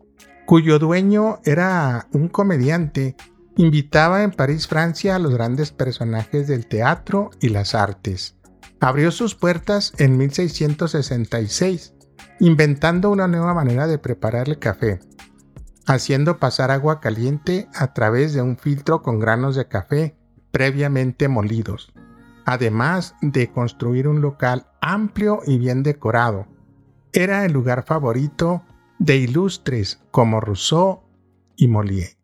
cuyo 0.45 0.79
dueño 0.79 1.39
era 1.45 2.07
un 2.11 2.27
comediante, 2.27 3.15
invitaba 3.55 4.23
en 4.23 4.31
París, 4.31 4.67
Francia 4.67 5.15
a 5.15 5.19
los 5.19 5.33
grandes 5.33 5.71
personajes 5.71 6.47
del 6.47 6.67
teatro 6.67 7.31
y 7.39 7.49
las 7.49 7.75
artes. 7.75 8.35
Abrió 8.81 9.11
sus 9.11 9.35
puertas 9.35 9.93
en 9.97 10.17
1666, 10.17 11.93
inventando 12.39 13.09
una 13.09 13.27
nueva 13.27 13.53
manera 13.53 13.87
de 13.87 13.97
preparar 13.97 14.49
el 14.49 14.59
café, 14.59 14.99
haciendo 15.87 16.37
pasar 16.37 16.71
agua 16.71 16.99
caliente 16.99 17.69
a 17.73 17.93
través 17.93 18.33
de 18.33 18.41
un 18.41 18.57
filtro 18.57 19.01
con 19.01 19.19
granos 19.19 19.55
de 19.55 19.67
café 19.67 20.17
previamente 20.51 21.27
molidos, 21.27 21.93
además 22.45 23.15
de 23.21 23.51
construir 23.51 24.07
un 24.07 24.21
local 24.21 24.67
amplio 24.81 25.39
y 25.45 25.57
bien 25.57 25.83
decorado, 25.83 26.47
era 27.15 27.45
el 27.45 27.53
lugar 27.53 27.85
favorito 27.85 28.63
de 28.99 29.15
ilustres 29.15 30.01
como 30.11 30.41
Rousseau 30.41 31.01
y 31.55 31.67
Molière. 31.67 32.17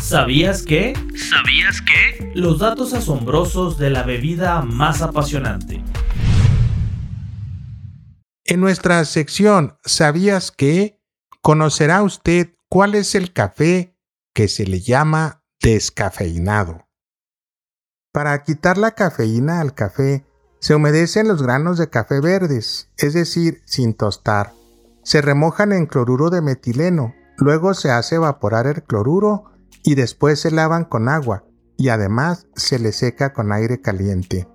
¿Sabías 0.00 0.62
que? 0.62 0.94
¿Sabías 1.14 1.82
que? 1.82 2.32
Los 2.34 2.60
datos 2.60 2.94
asombrosos 2.94 3.76
de 3.78 3.90
la 3.90 4.04
bebida 4.04 4.62
más 4.62 5.02
apasionante. 5.02 5.82
En 8.44 8.60
nuestra 8.60 9.04
sección 9.04 9.76
¿Sabías 9.84 10.52
que? 10.52 10.98
conocerá 11.42 12.02
usted 12.02 12.54
cuál 12.68 12.94
es 12.94 13.14
el 13.14 13.32
café 13.32 13.96
que 14.34 14.48
se 14.48 14.66
le 14.66 14.80
llama 14.80 15.44
descafeinado. 15.60 16.88
Para 18.12 18.42
quitar 18.42 18.78
la 18.78 18.92
cafeína 18.92 19.60
al 19.60 19.74
café, 19.74 20.25
se 20.60 20.74
humedecen 20.74 21.28
los 21.28 21.42
granos 21.42 21.78
de 21.78 21.90
café 21.90 22.20
verdes, 22.20 22.88
es 22.96 23.14
decir, 23.14 23.62
sin 23.66 23.94
tostar. 23.94 24.52
Se 25.02 25.20
remojan 25.22 25.72
en 25.72 25.86
cloruro 25.86 26.30
de 26.30 26.40
metileno, 26.40 27.14
luego 27.38 27.74
se 27.74 27.90
hace 27.90 28.16
evaporar 28.16 28.66
el 28.66 28.82
cloruro 28.82 29.44
y 29.84 29.94
después 29.94 30.40
se 30.40 30.50
lavan 30.50 30.84
con 30.84 31.08
agua 31.08 31.44
y 31.76 31.90
además 31.90 32.46
se 32.56 32.78
le 32.78 32.92
seca 32.92 33.32
con 33.32 33.52
aire 33.52 33.80
caliente. 33.80 34.48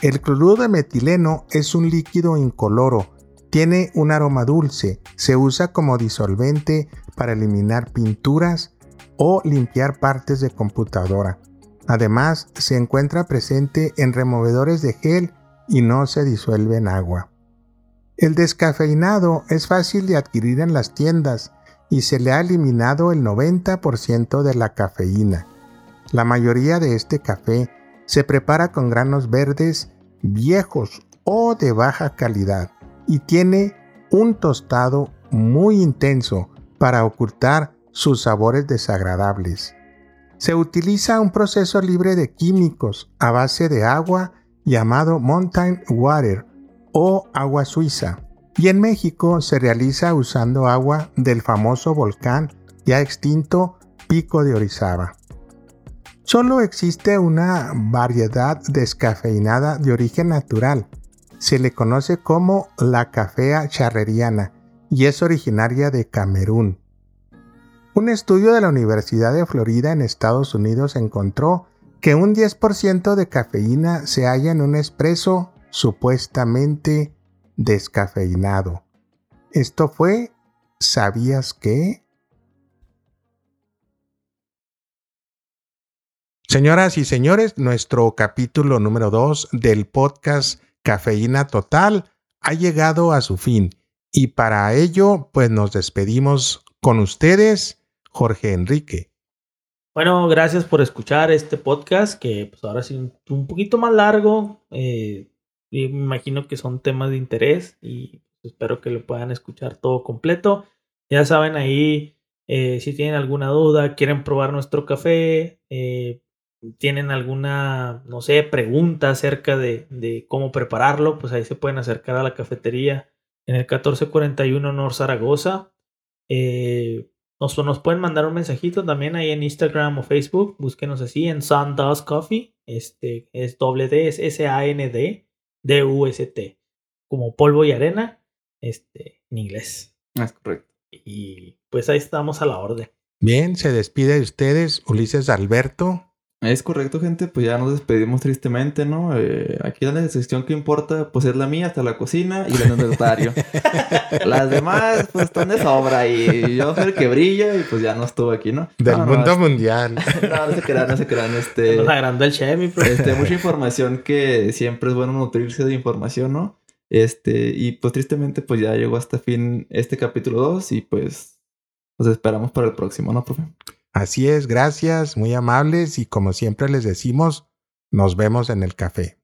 El 0.00 0.20
cloruro 0.20 0.62
de 0.62 0.68
metileno 0.68 1.46
es 1.50 1.74
un 1.74 1.90
líquido 1.90 2.36
incoloro 2.36 3.10
Tiene 3.50 3.90
un 3.94 4.12
aroma 4.12 4.44
dulce, 4.44 5.00
se 5.16 5.36
usa 5.36 5.72
como 5.72 5.98
disolvente 5.98 6.88
para 7.16 7.32
eliminar 7.32 7.92
pinturas 7.92 8.74
o 9.16 9.42
limpiar 9.44 9.98
partes 9.98 10.40
de 10.40 10.50
computadora. 10.50 11.40
Además, 11.90 12.46
se 12.54 12.76
encuentra 12.76 13.24
presente 13.24 13.92
en 13.96 14.12
removedores 14.12 14.80
de 14.80 14.92
gel 14.92 15.34
y 15.66 15.82
no 15.82 16.06
se 16.06 16.22
disuelve 16.22 16.76
en 16.76 16.86
agua. 16.86 17.32
El 18.16 18.36
descafeinado 18.36 19.42
es 19.48 19.66
fácil 19.66 20.06
de 20.06 20.16
adquirir 20.16 20.60
en 20.60 20.72
las 20.72 20.94
tiendas 20.94 21.50
y 21.88 22.02
se 22.02 22.20
le 22.20 22.30
ha 22.30 22.42
eliminado 22.42 23.10
el 23.10 23.24
90% 23.24 24.42
de 24.44 24.54
la 24.54 24.72
cafeína. 24.74 25.48
La 26.12 26.24
mayoría 26.24 26.78
de 26.78 26.94
este 26.94 27.18
café 27.18 27.68
se 28.06 28.22
prepara 28.22 28.70
con 28.70 28.88
granos 28.88 29.28
verdes 29.28 29.90
viejos 30.22 31.02
o 31.24 31.56
de 31.56 31.72
baja 31.72 32.14
calidad 32.14 32.70
y 33.08 33.18
tiene 33.18 33.74
un 34.12 34.36
tostado 34.36 35.10
muy 35.32 35.82
intenso 35.82 36.50
para 36.78 37.04
ocultar 37.04 37.72
sus 37.90 38.22
sabores 38.22 38.68
desagradables. 38.68 39.74
Se 40.40 40.54
utiliza 40.54 41.20
un 41.20 41.32
proceso 41.32 41.82
libre 41.82 42.16
de 42.16 42.32
químicos 42.32 43.12
a 43.18 43.30
base 43.30 43.68
de 43.68 43.84
agua 43.84 44.32
llamado 44.64 45.20
Mountain 45.20 45.82
Water 45.90 46.46
o 46.94 47.28
agua 47.34 47.66
suiza 47.66 48.20
y 48.56 48.68
en 48.68 48.80
México 48.80 49.42
se 49.42 49.58
realiza 49.58 50.14
usando 50.14 50.66
agua 50.66 51.10
del 51.14 51.42
famoso 51.42 51.94
volcán 51.94 52.50
ya 52.86 53.02
extinto 53.02 53.78
Pico 54.08 54.42
de 54.42 54.54
Orizaba. 54.54 55.12
Solo 56.22 56.62
existe 56.62 57.18
una 57.18 57.72
variedad 57.74 58.62
descafeinada 58.66 59.76
de 59.76 59.92
origen 59.92 60.28
natural. 60.28 60.88
Se 61.36 61.58
le 61.58 61.72
conoce 61.72 62.16
como 62.16 62.68
la 62.78 63.10
cafea 63.10 63.68
charreriana 63.68 64.54
y 64.88 65.04
es 65.04 65.20
originaria 65.20 65.90
de 65.90 66.08
Camerún. 66.08 66.79
Un 67.92 68.08
estudio 68.08 68.52
de 68.52 68.60
la 68.60 68.68
Universidad 68.68 69.34
de 69.34 69.46
Florida 69.46 69.90
en 69.90 70.00
Estados 70.00 70.54
Unidos 70.54 70.94
encontró 70.94 71.66
que 72.00 72.14
un 72.14 72.34
10% 72.34 73.16
de 73.16 73.28
cafeína 73.28 74.06
se 74.06 74.26
halla 74.26 74.52
en 74.52 74.60
un 74.60 74.76
espresso 74.76 75.50
supuestamente 75.70 77.12
descafeinado. 77.56 78.84
Esto 79.50 79.88
fue 79.88 80.32
¿Sabías 80.78 81.52
qué? 81.52 82.06
Señoras 86.48 86.96
y 86.96 87.04
señores, 87.04 87.58
nuestro 87.58 88.14
capítulo 88.14 88.80
número 88.80 89.10
2 89.10 89.48
del 89.52 89.86
podcast 89.86 90.62
Cafeína 90.82 91.48
Total 91.48 92.10
ha 92.40 92.54
llegado 92.54 93.12
a 93.12 93.20
su 93.20 93.36
fin 93.36 93.70
y 94.10 94.28
para 94.28 94.72
ello 94.74 95.28
pues 95.32 95.50
nos 95.50 95.72
despedimos 95.72 96.64
con 96.80 96.98
ustedes, 96.98 97.79
Jorge 98.10 98.52
Enrique. 98.52 99.10
Bueno, 99.94 100.28
gracias 100.28 100.64
por 100.64 100.80
escuchar 100.80 101.30
este 101.30 101.56
podcast 101.56 102.20
que 102.20 102.46
pues 102.46 102.62
ahora 102.62 102.82
sí 102.82 103.10
un 103.28 103.46
poquito 103.46 103.78
más 103.78 103.92
largo. 103.92 104.64
Eh, 104.70 105.30
me 105.70 105.80
imagino 105.80 106.46
que 106.46 106.56
son 106.56 106.80
temas 106.80 107.10
de 107.10 107.16
interés 107.16 107.78
y 107.80 108.22
espero 108.42 108.80
que 108.80 108.90
lo 108.90 109.06
puedan 109.06 109.30
escuchar 109.30 109.76
todo 109.76 110.04
completo. 110.04 110.66
Ya 111.08 111.24
saben 111.24 111.56
ahí 111.56 112.16
eh, 112.52 112.80
si 112.80 112.94
tienen 112.94 113.14
alguna 113.14 113.46
duda, 113.46 113.94
quieren 113.94 114.24
probar 114.24 114.52
nuestro 114.52 114.84
café, 114.84 115.60
eh, 115.70 116.20
tienen 116.78 117.12
alguna, 117.12 118.02
no 118.06 118.22
sé, 118.22 118.42
pregunta 118.42 119.10
acerca 119.10 119.56
de, 119.56 119.86
de, 119.88 120.26
cómo 120.28 120.50
prepararlo, 120.50 121.20
pues 121.20 121.32
ahí 121.32 121.44
se 121.44 121.54
pueden 121.54 121.78
acercar 121.78 122.16
a 122.16 122.24
la 122.24 122.34
cafetería 122.34 123.08
en 123.46 123.54
el 123.54 123.62
1441 123.62 124.72
North 124.72 124.94
Zaragoza. 124.94 125.72
Eh, 126.28 127.08
nos, 127.40 127.56
nos, 127.58 127.78
pueden 127.78 128.00
mandar 128.00 128.26
un 128.26 128.34
mensajito 128.34 128.84
también 128.84 129.16
ahí 129.16 129.30
en 129.30 129.42
Instagram 129.42 129.98
o 129.98 130.02
Facebook. 130.02 130.56
Búsquenos 130.58 131.00
así 131.00 131.26
en 131.26 131.40
Sundust 131.40 132.04
Coffee. 132.06 132.54
Este 132.66 133.30
es 133.32 133.58
doble 133.58 133.88
D, 133.88 134.08
es 134.08 134.18
S-A-N-D, 134.18 135.28
D-U-S-T. 135.62 136.60
Como 137.08 137.34
polvo 137.34 137.64
y 137.64 137.72
arena, 137.72 138.22
este, 138.60 139.22
en 139.30 139.38
inglés. 139.38 139.96
Es 140.14 140.32
correcto. 140.32 140.72
Y 140.92 141.58
pues 141.70 141.88
ahí 141.88 141.98
estamos 141.98 142.42
a 142.42 142.46
la 142.46 142.58
orden. 142.58 142.90
Bien, 143.20 143.56
se 143.56 143.72
despide 143.72 144.14
de 144.14 144.20
ustedes 144.20 144.82
Ulises 144.86 145.28
Alberto. 145.28 146.09
Es 146.42 146.62
correcto, 146.62 147.00
gente, 147.00 147.28
pues 147.28 147.44
ya 147.44 147.58
nos 147.58 147.72
despedimos 147.72 148.22
tristemente, 148.22 148.86
¿no? 148.86 149.10
Eh, 149.14 149.58
aquí 149.62 149.84
la 149.84 150.08
sección 150.08 150.44
que 150.44 150.54
importa, 150.54 151.12
pues 151.12 151.26
es 151.26 151.36
la 151.36 151.46
mía, 151.46 151.66
hasta 151.66 151.82
la 151.82 151.98
cocina 151.98 152.46
y 152.48 152.54
el 152.62 152.78
notario. 152.78 153.34
Las 154.24 154.48
demás, 154.48 155.08
pues 155.12 155.26
están 155.26 155.50
de 155.50 155.58
sobra 155.58 156.08
y 156.08 156.56
yo 156.56 156.74
soy 156.74 156.84
el 156.84 156.94
que 156.94 157.08
brilla 157.08 157.54
y 157.54 157.62
pues 157.64 157.82
ya 157.82 157.94
no 157.94 158.04
estuvo 158.04 158.30
aquí, 158.30 158.52
¿no? 158.52 158.70
Del 158.78 158.96
no, 158.96 159.06
mundo 159.06 159.26
no, 159.26 159.38
mundial. 159.38 159.96
No, 160.30 160.46
no 160.46 160.54
se 160.54 160.62
crean, 160.62 160.88
no 160.88 160.96
se 160.96 161.06
crean, 161.06 161.34
este... 161.34 161.76
Nos 161.76 161.88
agrandó 161.88 162.24
el 162.24 162.32
Chevy, 162.32 162.68
pero... 162.68 162.90
Este, 162.90 163.14
mucha 163.14 163.34
información 163.34 163.98
que 163.98 164.54
siempre 164.54 164.88
es 164.88 164.96
bueno 164.96 165.12
nutrirse 165.12 165.64
de 165.64 165.74
información, 165.74 166.32
¿no? 166.32 166.58
Este, 166.88 167.52
y 167.54 167.72
pues 167.72 167.92
tristemente, 167.92 168.40
pues 168.40 168.60
ya 168.60 168.74
llegó 168.76 168.96
hasta 168.96 169.18
fin 169.18 169.66
este 169.68 169.98
capítulo 169.98 170.40
2 170.40 170.72
y 170.72 170.80
pues 170.80 171.38
nos 171.98 172.08
esperamos 172.08 172.50
para 172.50 172.66
el 172.66 172.74
próximo, 172.74 173.12
¿no, 173.12 173.24
profe? 173.24 173.42
Así 173.92 174.28
es, 174.28 174.46
gracias, 174.46 175.16
muy 175.16 175.34
amables 175.34 175.98
y 175.98 176.06
como 176.06 176.32
siempre 176.32 176.68
les 176.68 176.84
decimos, 176.84 177.48
nos 177.90 178.16
vemos 178.16 178.48
en 178.50 178.62
el 178.62 178.76
café. 178.76 179.19